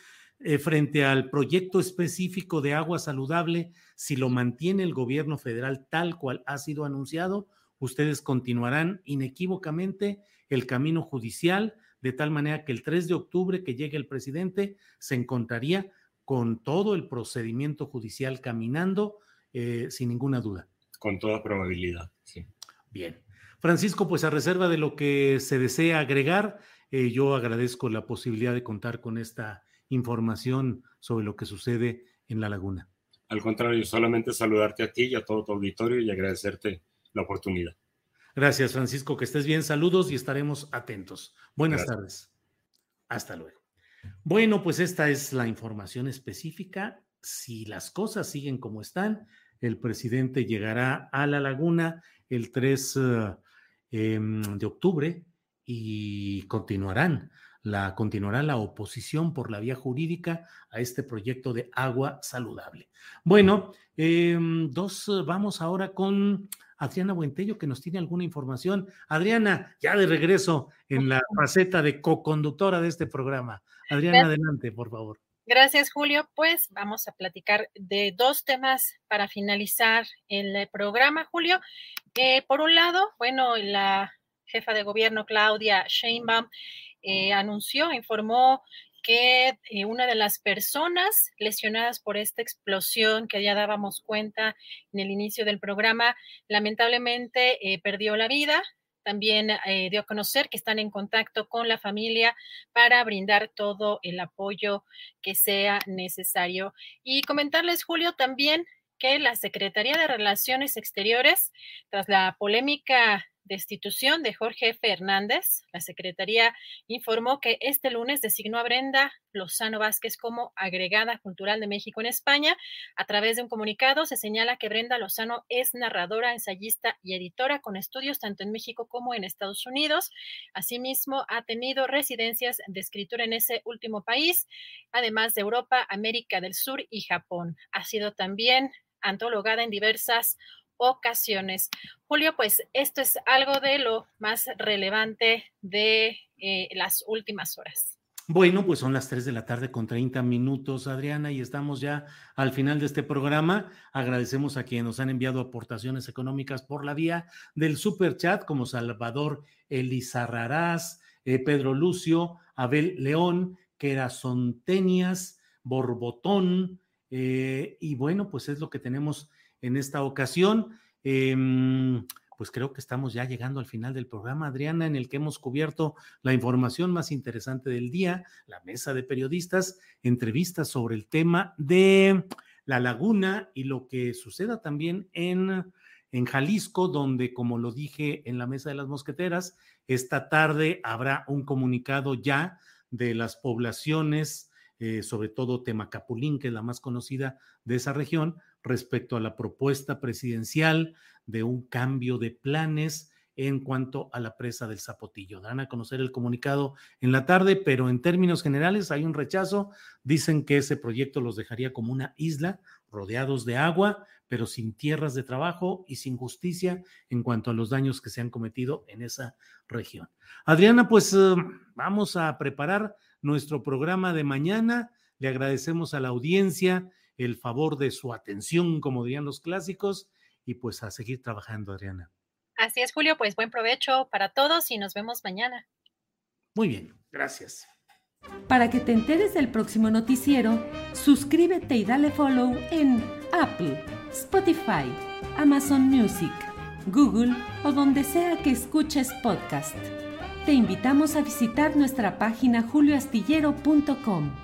Eh, 0.47 0.59
frente 0.59 1.07
al 1.07 1.31
proyecto 1.31 1.81
específico 1.81 2.61
de 2.61 2.75
agua 2.75 2.99
saludable, 2.99 3.73
si 3.95 4.15
lo 4.15 4.29
mantiene 4.29 4.83
el 4.83 4.93
gobierno 4.93 5.39
federal 5.39 5.87
tal 5.89 6.19
cual 6.19 6.43
ha 6.45 6.59
sido 6.59 6.85
anunciado, 6.85 7.49
ustedes 7.79 8.21
continuarán 8.21 9.01
inequívocamente 9.07 10.21
el 10.51 10.67
camino 10.67 11.01
judicial, 11.01 11.77
de 12.03 12.13
tal 12.13 12.31
manera 12.31 12.67
que 12.67 12.73
el 12.73 12.83
3 12.83 13.09
de 13.09 13.15
octubre 13.15 13.65
que 13.65 13.75
llegue 13.75 13.97
el 13.97 14.07
presidente 14.07 14.77
se 14.99 15.15
encontraría 15.15 15.91
con 16.27 16.63
todo 16.63 16.95
el 16.95 17.09
procedimiento 17.09 17.87
judicial 17.87 18.43
caminando 18.43 19.21
eh, 19.55 19.87
sin 19.89 20.11
ninguna 20.11 20.43
duda. 20.43 20.69
Con 20.99 21.19
toda 21.19 21.43
probabilidad, 21.43 22.13
sí. 22.23 22.45
Bien. 22.91 23.19
Francisco, 23.61 24.07
pues 24.07 24.25
a 24.25 24.31
reserva 24.31 24.69
de 24.69 24.77
lo 24.77 24.95
que 24.95 25.41
se 25.41 25.59
desea 25.59 26.01
agregar, 26.01 26.59
eh, 26.91 27.11
yo 27.11 27.35
agradezco 27.35 27.89
la 27.89 28.05
posibilidad 28.05 28.53
de 28.53 28.63
contar 28.63 29.01
con 29.01 29.17
esta 29.17 29.63
información 29.95 30.85
sobre 31.01 31.25
lo 31.25 31.37
que 31.37 31.47
sucede 31.47 32.05
en 32.29 32.41
la 32.41 32.49
laguna. 32.49 32.89
Al 33.29 33.41
contrario, 33.41 33.85
solamente 33.85 34.33
saludarte 34.33 34.83
a 34.83 34.93
ti 34.93 35.05
y 35.05 35.15
a 35.15 35.25
todo 35.25 35.45
tu 35.45 35.53
auditorio 35.53 36.01
y 36.01 36.11
agradecerte 36.11 36.83
la 37.13 37.23
oportunidad. 37.23 37.75
Gracias, 38.37 38.73
Francisco, 38.73 39.17
que 39.17 39.25
estés 39.25 39.47
bien. 39.47 39.63
Saludos 39.63 40.11
y 40.11 40.15
estaremos 40.15 40.69
atentos. 40.73 41.35
Buenas 41.55 41.87
tardes. 41.87 42.33
Hasta 43.09 43.37
luego. 43.37 43.61
Bueno, 44.25 44.63
pues 44.63 44.81
esta 44.81 45.09
es 45.09 45.33
la 45.33 45.47
información 45.47 46.09
específica. 46.09 47.03
Si 47.23 47.65
las 47.65 47.91
cosas 47.91 48.29
siguen 48.29 48.59
como 48.59 48.81
están, 48.81 49.27
el 49.61 49.79
presidente 49.79 50.45
llegará 50.45 51.09
a 51.13 51.27
la 51.27 51.41
laguna 51.41 52.03
el 52.29 52.51
3 52.51 52.97
eh, 52.97 53.37
em, 53.93 54.43
de 54.59 54.67
octubre 54.67 55.25
y 55.65 56.43
continuarán 56.43 57.31
la, 57.65 57.95
continuará 57.95 58.43
la 58.43 58.57
oposición 58.57 59.33
por 59.33 59.51
la 59.51 59.59
vía 59.59 59.75
jurídica 59.75 60.47
a 60.71 60.81
este 60.81 61.03
proyecto 61.03 61.53
de 61.53 61.71
agua 61.73 62.21
saludable. 62.23 62.91
Bueno, 63.25 63.73
em, 63.97 64.71
dos, 64.71 65.11
vamos 65.27 65.61
ahora 65.61 65.93
con 65.93 66.49
Adriana 66.77 67.15
Buentello, 67.15 67.59
que 67.59 67.67
nos 67.67 67.81
tiene 67.81 67.99
alguna 67.99 68.23
información. 68.23 68.89
Adriana, 69.09 69.77
ya 69.81 69.97
de 69.97 70.07
regreso 70.07 70.69
en 70.89 71.09
la 71.09 71.23
faceta 71.35 71.81
de 71.81 72.01
co-conductora 72.03 72.81
de 72.81 72.89
este 72.89 73.07
programa. 73.07 73.63
Adriana, 73.91 74.27
adelante, 74.27 74.71
por 74.71 74.91
favor. 74.91 75.19
Gracias, 75.47 75.91
Julio. 75.91 76.29
Pues 76.35 76.69
vamos 76.71 77.09
a 77.09 77.13
platicar 77.13 77.71
de 77.75 78.15
dos 78.17 78.45
temas 78.45 78.95
para 79.09 79.27
finalizar 79.27 80.07
el 80.29 80.69
programa, 80.69 81.27
Julio. 81.31 81.61
Eh, 82.15 82.43
por 82.47 82.61
un 82.61 82.75
lado, 82.75 83.11
bueno, 83.19 83.57
la 83.57 84.13
jefa 84.45 84.73
de 84.73 84.83
gobierno, 84.83 85.27
Claudia 85.27 85.85
Sheinbaum, 85.89 86.49
eh, 87.05 87.33
anunció, 87.33 87.93
informó 87.93 88.63
que 89.03 89.59
eh, 89.71 89.85
una 89.85 90.07
de 90.07 90.15
las 90.15 90.39
personas 90.39 91.31
lesionadas 91.39 92.01
por 92.01 92.17
esta 92.17 92.41
explosión 92.41 93.29
que 93.29 93.43
ya 93.43 93.55
dábamos 93.55 94.01
cuenta 94.01 94.57
en 94.93 95.01
el 95.01 95.11
inicio 95.11 95.45
del 95.45 95.61
programa, 95.61 96.17
lamentablemente 96.49 97.73
eh, 97.73 97.81
perdió 97.83 98.17
la 98.17 98.29
vida. 98.29 98.63
También 99.03 99.51
dio 99.91 100.01
a 100.01 100.07
conocer 100.07 100.49
que 100.49 100.57
están 100.57 100.79
en 100.79 100.91
contacto 100.91 101.47
con 101.47 101.69
la 101.69 101.77
familia 101.77 102.35
para 102.73 103.05
brindar 103.05 103.51
todo 103.55 103.99
el 104.03 104.19
apoyo 104.19 104.83
que 105.21 105.35
sea 105.35 105.79
necesario. 105.85 106.73
Y 107.03 107.21
comentarles, 107.21 107.85
Julio, 107.85 108.15
también 108.15 108.65
que 108.99 109.19
la 109.19 109.35
Secretaría 109.37 109.99
de 109.99 110.07
Relaciones 110.07 110.79
Exteriores, 110.79 111.53
tras 111.91 112.09
la 112.09 112.37
polémica 112.39 113.27
destitución 113.45 114.23
de 114.23 114.35
Jorge 114.35 114.75
Fernández, 114.75 115.63
la 115.73 115.81
Secretaría 115.81 116.55
informó 116.87 117.41
que 117.41 117.59
este 117.61 117.91
lunes 117.91 118.21
designó 118.21 118.59
a 118.59 118.63
Brenda 118.63 119.13
Lozano 119.33 119.79
Vázquez 119.79 120.17
como 120.17 120.53
agregada 120.57 121.19
cultural 121.19 121.61
de 121.61 121.67
México 121.67 122.01
en 122.01 122.07
España. 122.07 122.57
A 122.97 123.05
través 123.05 123.37
de 123.37 123.43
un 123.43 123.49
comunicado 123.49 124.07
se 124.07 124.17
señala 124.17 124.57
que 124.57 124.69
Brenda 124.69 124.99
Lozano 124.99 125.45
es 125.49 125.75
narradora, 125.75 126.33
ensayista 126.33 126.99
y 127.03 127.15
editora 127.15 127.61
con 127.61 127.77
estudios 127.77 128.19
tanto 128.19 128.43
en 128.43 128.53
México 128.53 128.87
como 128.89 129.15
en 129.15 129.25
Estados 129.25 129.67
Unidos. 129.67 130.11
Asimismo, 130.55 131.25
ha 131.29 131.43
tenido 131.43 131.87
residencias 131.87 132.59
de 132.67 132.81
escritura 132.81 133.25
en 133.25 133.33
ese 133.33 133.63
último 133.65 134.03
país, 134.03 134.49
además 134.93 135.35
de 135.35 135.43
Europa, 135.43 135.87
América 135.89 136.41
del 136.41 136.55
Sur 136.55 136.87
y 136.91 137.03
Japón. 137.03 137.57
Ha 137.73 137.85
sido 137.85 138.13
también 138.13 138.71
antologada 139.05 139.63
en 139.63 139.71
diversas 139.71 140.39
ocasiones. 140.77 141.71
Julio, 142.07 142.35
pues 142.37 142.63
esto 142.73 143.01
es 143.01 143.19
algo 143.27 143.61
de 143.61 143.79
lo 143.79 144.07
más 144.19 144.47
relevante 144.59 145.45
de 145.61 146.19
eh, 146.39 146.69
las 146.75 147.05
últimas 147.07 147.59
horas. 147.59 147.99
Bueno, 148.27 148.65
pues 148.65 148.79
son 148.79 148.95
las 148.95 149.11
3 149.11 149.27
de 149.27 149.33
la 149.33 149.45
tarde 149.45 149.71
con 149.71 149.87
30 149.87 150.23
minutos, 150.23 150.87
Adriana, 150.87 151.31
y 151.31 151.43
estamos 151.43 151.83
ya 151.83 152.07
al 152.37 152.53
final 152.53 152.81
de 152.81 152.87
este 152.87 153.03
programa. 153.03 153.71
Agradecemos 153.93 154.57
a 154.57 154.65
quienes 154.65 154.85
nos 154.87 155.01
han 155.01 155.11
enviado 155.11 155.41
aportaciones 155.41 156.09
económicas 156.09 156.63
por 156.63 156.87
la 156.87 156.95
vía 156.95 157.27
del 157.55 157.77
super 157.77 158.17
chat, 158.17 158.47
como 158.47 158.65
Salvador 158.65 159.43
Elizarrarás, 159.69 161.03
eh, 161.27 161.39
Pedro 161.39 161.75
Lucio, 161.75 162.39
Abel 162.57 162.97
León, 162.99 163.59
Kera 163.77 164.09
Sontenias, 164.09 165.39
Borbotón, 165.63 166.81
eh, 167.11 167.77
y 167.79 167.95
bueno, 167.95 168.31
pues 168.31 168.49
es 168.49 168.59
lo 168.59 168.71
que 168.71 168.79
tenemos 168.79 169.31
en 169.65 169.77
esta 169.79 170.03
ocasión. 170.03 170.79
Em, 171.03 172.07
pues 172.37 172.51
creo 172.51 172.73
que 172.73 172.81
estamos 172.81 173.15
ya 173.15 173.25
llegando 173.25 173.61
al 173.61 173.67
final 173.67 173.95
del 173.95 174.07
programa, 174.07 174.49
Adriana, 174.49 174.87
en 174.87 174.97
el 174.97 175.09
que 175.09 175.17
hemos 175.17 175.39
cubierto 175.39 175.95
la 176.23 176.35
información 176.35 176.91
más 176.91 177.13
interesante 177.13 177.71
del 177.71 177.91
día, 177.91 178.25
la 178.47 178.61
mesa 178.65 178.93
de 178.93 179.05
periodistas, 179.05 179.79
entrevistas 180.03 180.69
sobre 180.69 180.97
el 180.97 181.07
tema 181.07 181.55
de 181.57 182.25
la 182.67 182.81
laguna 182.81 183.51
y 183.55 183.65
lo 183.65 183.87
que 183.87 184.13
suceda 184.15 184.61
también 184.61 185.09
en, 185.13 185.73
en 186.13 186.25
Jalisco, 186.27 186.89
donde, 186.89 187.33
como 187.33 187.57
lo 187.57 187.73
dije 187.73 188.29
en 188.29 188.37
la 188.37 188.47
mesa 188.47 188.69
de 188.69 188.77
las 188.77 188.89
mosqueteras, 188.89 189.57
esta 189.87 190.29
tarde 190.29 190.81
habrá 190.83 191.25
un 191.29 191.45
comunicado 191.45 192.15
ya 192.15 192.59
de 192.91 193.15
las 193.15 193.37
poblaciones, 193.37 194.51
eh, 194.79 195.03
sobre 195.03 195.29
todo 195.29 195.63
Temacapulín, 195.63 196.39
que 196.39 196.49
es 196.49 196.53
la 196.53 196.63
más 196.63 196.81
conocida 196.81 197.39
de 197.65 197.77
esa 197.77 197.93
región, 197.93 198.37
respecto 198.65 199.17
a 199.17 199.21
la 199.21 199.37
propuesta 199.37 200.01
presidencial 200.01 200.95
de 201.27 201.45
un 201.45 201.67
cambio 201.67 202.19
de 202.19 202.33
planes 202.33 203.11
en 203.37 203.61
cuanto 203.61 204.11
a 204.13 204.21
la 204.21 204.37
presa 204.37 204.67
del 204.67 204.79
Zapotillo. 204.79 205.41
Dan 205.41 205.61
a 205.61 205.69
conocer 205.69 206.01
el 206.01 206.13
comunicado 206.13 206.75
en 207.01 207.13
la 207.13 207.27
tarde, 207.27 207.57
pero 207.57 207.89
en 207.89 208.01
términos 208.01 208.43
generales 208.43 208.91
hay 208.91 209.05
un 209.05 209.15
rechazo. 209.15 209.71
Dicen 210.03 210.45
que 210.45 210.59
ese 210.59 210.77
proyecto 210.77 211.21
los 211.21 211.37
dejaría 211.37 211.73
como 211.73 211.93
una 211.93 212.15
isla, 212.17 212.61
rodeados 212.91 213.45
de 213.45 213.57
agua, 213.57 214.07
pero 214.29 214.47
sin 214.47 214.75
tierras 214.75 215.15
de 215.15 215.25
trabajo 215.25 215.85
y 215.89 215.97
sin 215.97 216.17
justicia 216.17 216.83
en 217.11 217.23
cuanto 217.23 217.51
a 217.51 217.55
los 217.55 217.71
daños 217.71 218.01
que 218.01 218.11
se 218.11 218.21
han 218.21 218.31
cometido 218.31 218.85
en 218.89 219.03
esa 219.03 219.37
región. 219.69 220.09
Adriana, 220.45 220.89
pues 220.89 221.13
eh, 221.13 221.35
vamos 221.75 222.17
a 222.17 222.39
preparar 222.39 222.97
nuestro 223.21 223.63
programa 223.63 224.13
de 224.13 224.25
mañana. 224.25 224.93
Le 225.19 225.29
agradecemos 225.29 225.93
a 225.95 226.01
la 226.01 226.09
audiencia 226.09 226.89
el 227.17 227.37
favor 227.37 227.77
de 227.77 227.91
su 227.91 228.13
atención, 228.13 228.81
como 228.81 229.05
dirían 229.05 229.25
los 229.25 229.41
clásicos, 229.41 230.09
y 230.45 230.55
pues 230.55 230.83
a 230.83 230.91
seguir 230.91 231.23
trabajando, 231.23 231.73
Adriana. 231.73 232.11
Así 232.57 232.81
es, 232.81 232.93
Julio, 232.93 233.17
pues 233.17 233.35
buen 233.35 233.51
provecho 233.51 234.09
para 234.11 234.29
todos 234.31 234.71
y 234.71 234.79
nos 234.79 234.95
vemos 234.95 235.25
mañana. 235.25 235.67
Muy 236.55 236.69
bien, 236.69 236.97
gracias. 237.11 237.67
Para 238.49 238.71
que 238.71 238.81
te 238.81 238.93
enteres 238.93 239.35
del 239.35 239.51
próximo 239.51 239.91
noticiero, 239.91 240.65
suscríbete 240.93 241.77
y 241.77 241.85
dale 241.85 242.11
follow 242.11 242.57
en 242.71 243.05
Apple, 243.33 243.85
Spotify, 244.11 244.85
Amazon 245.37 245.83
Music, 245.83 246.33
Google 246.87 247.35
o 247.65 247.73
donde 247.73 248.05
sea 248.05 248.39
que 248.43 248.51
escuches 248.51 249.13
podcast. 249.23 249.77
Te 250.47 250.53
invitamos 250.53 251.17
a 251.17 251.23
visitar 251.23 251.77
nuestra 251.77 252.19
página 252.19 252.63
julioastillero.com. 252.63 254.44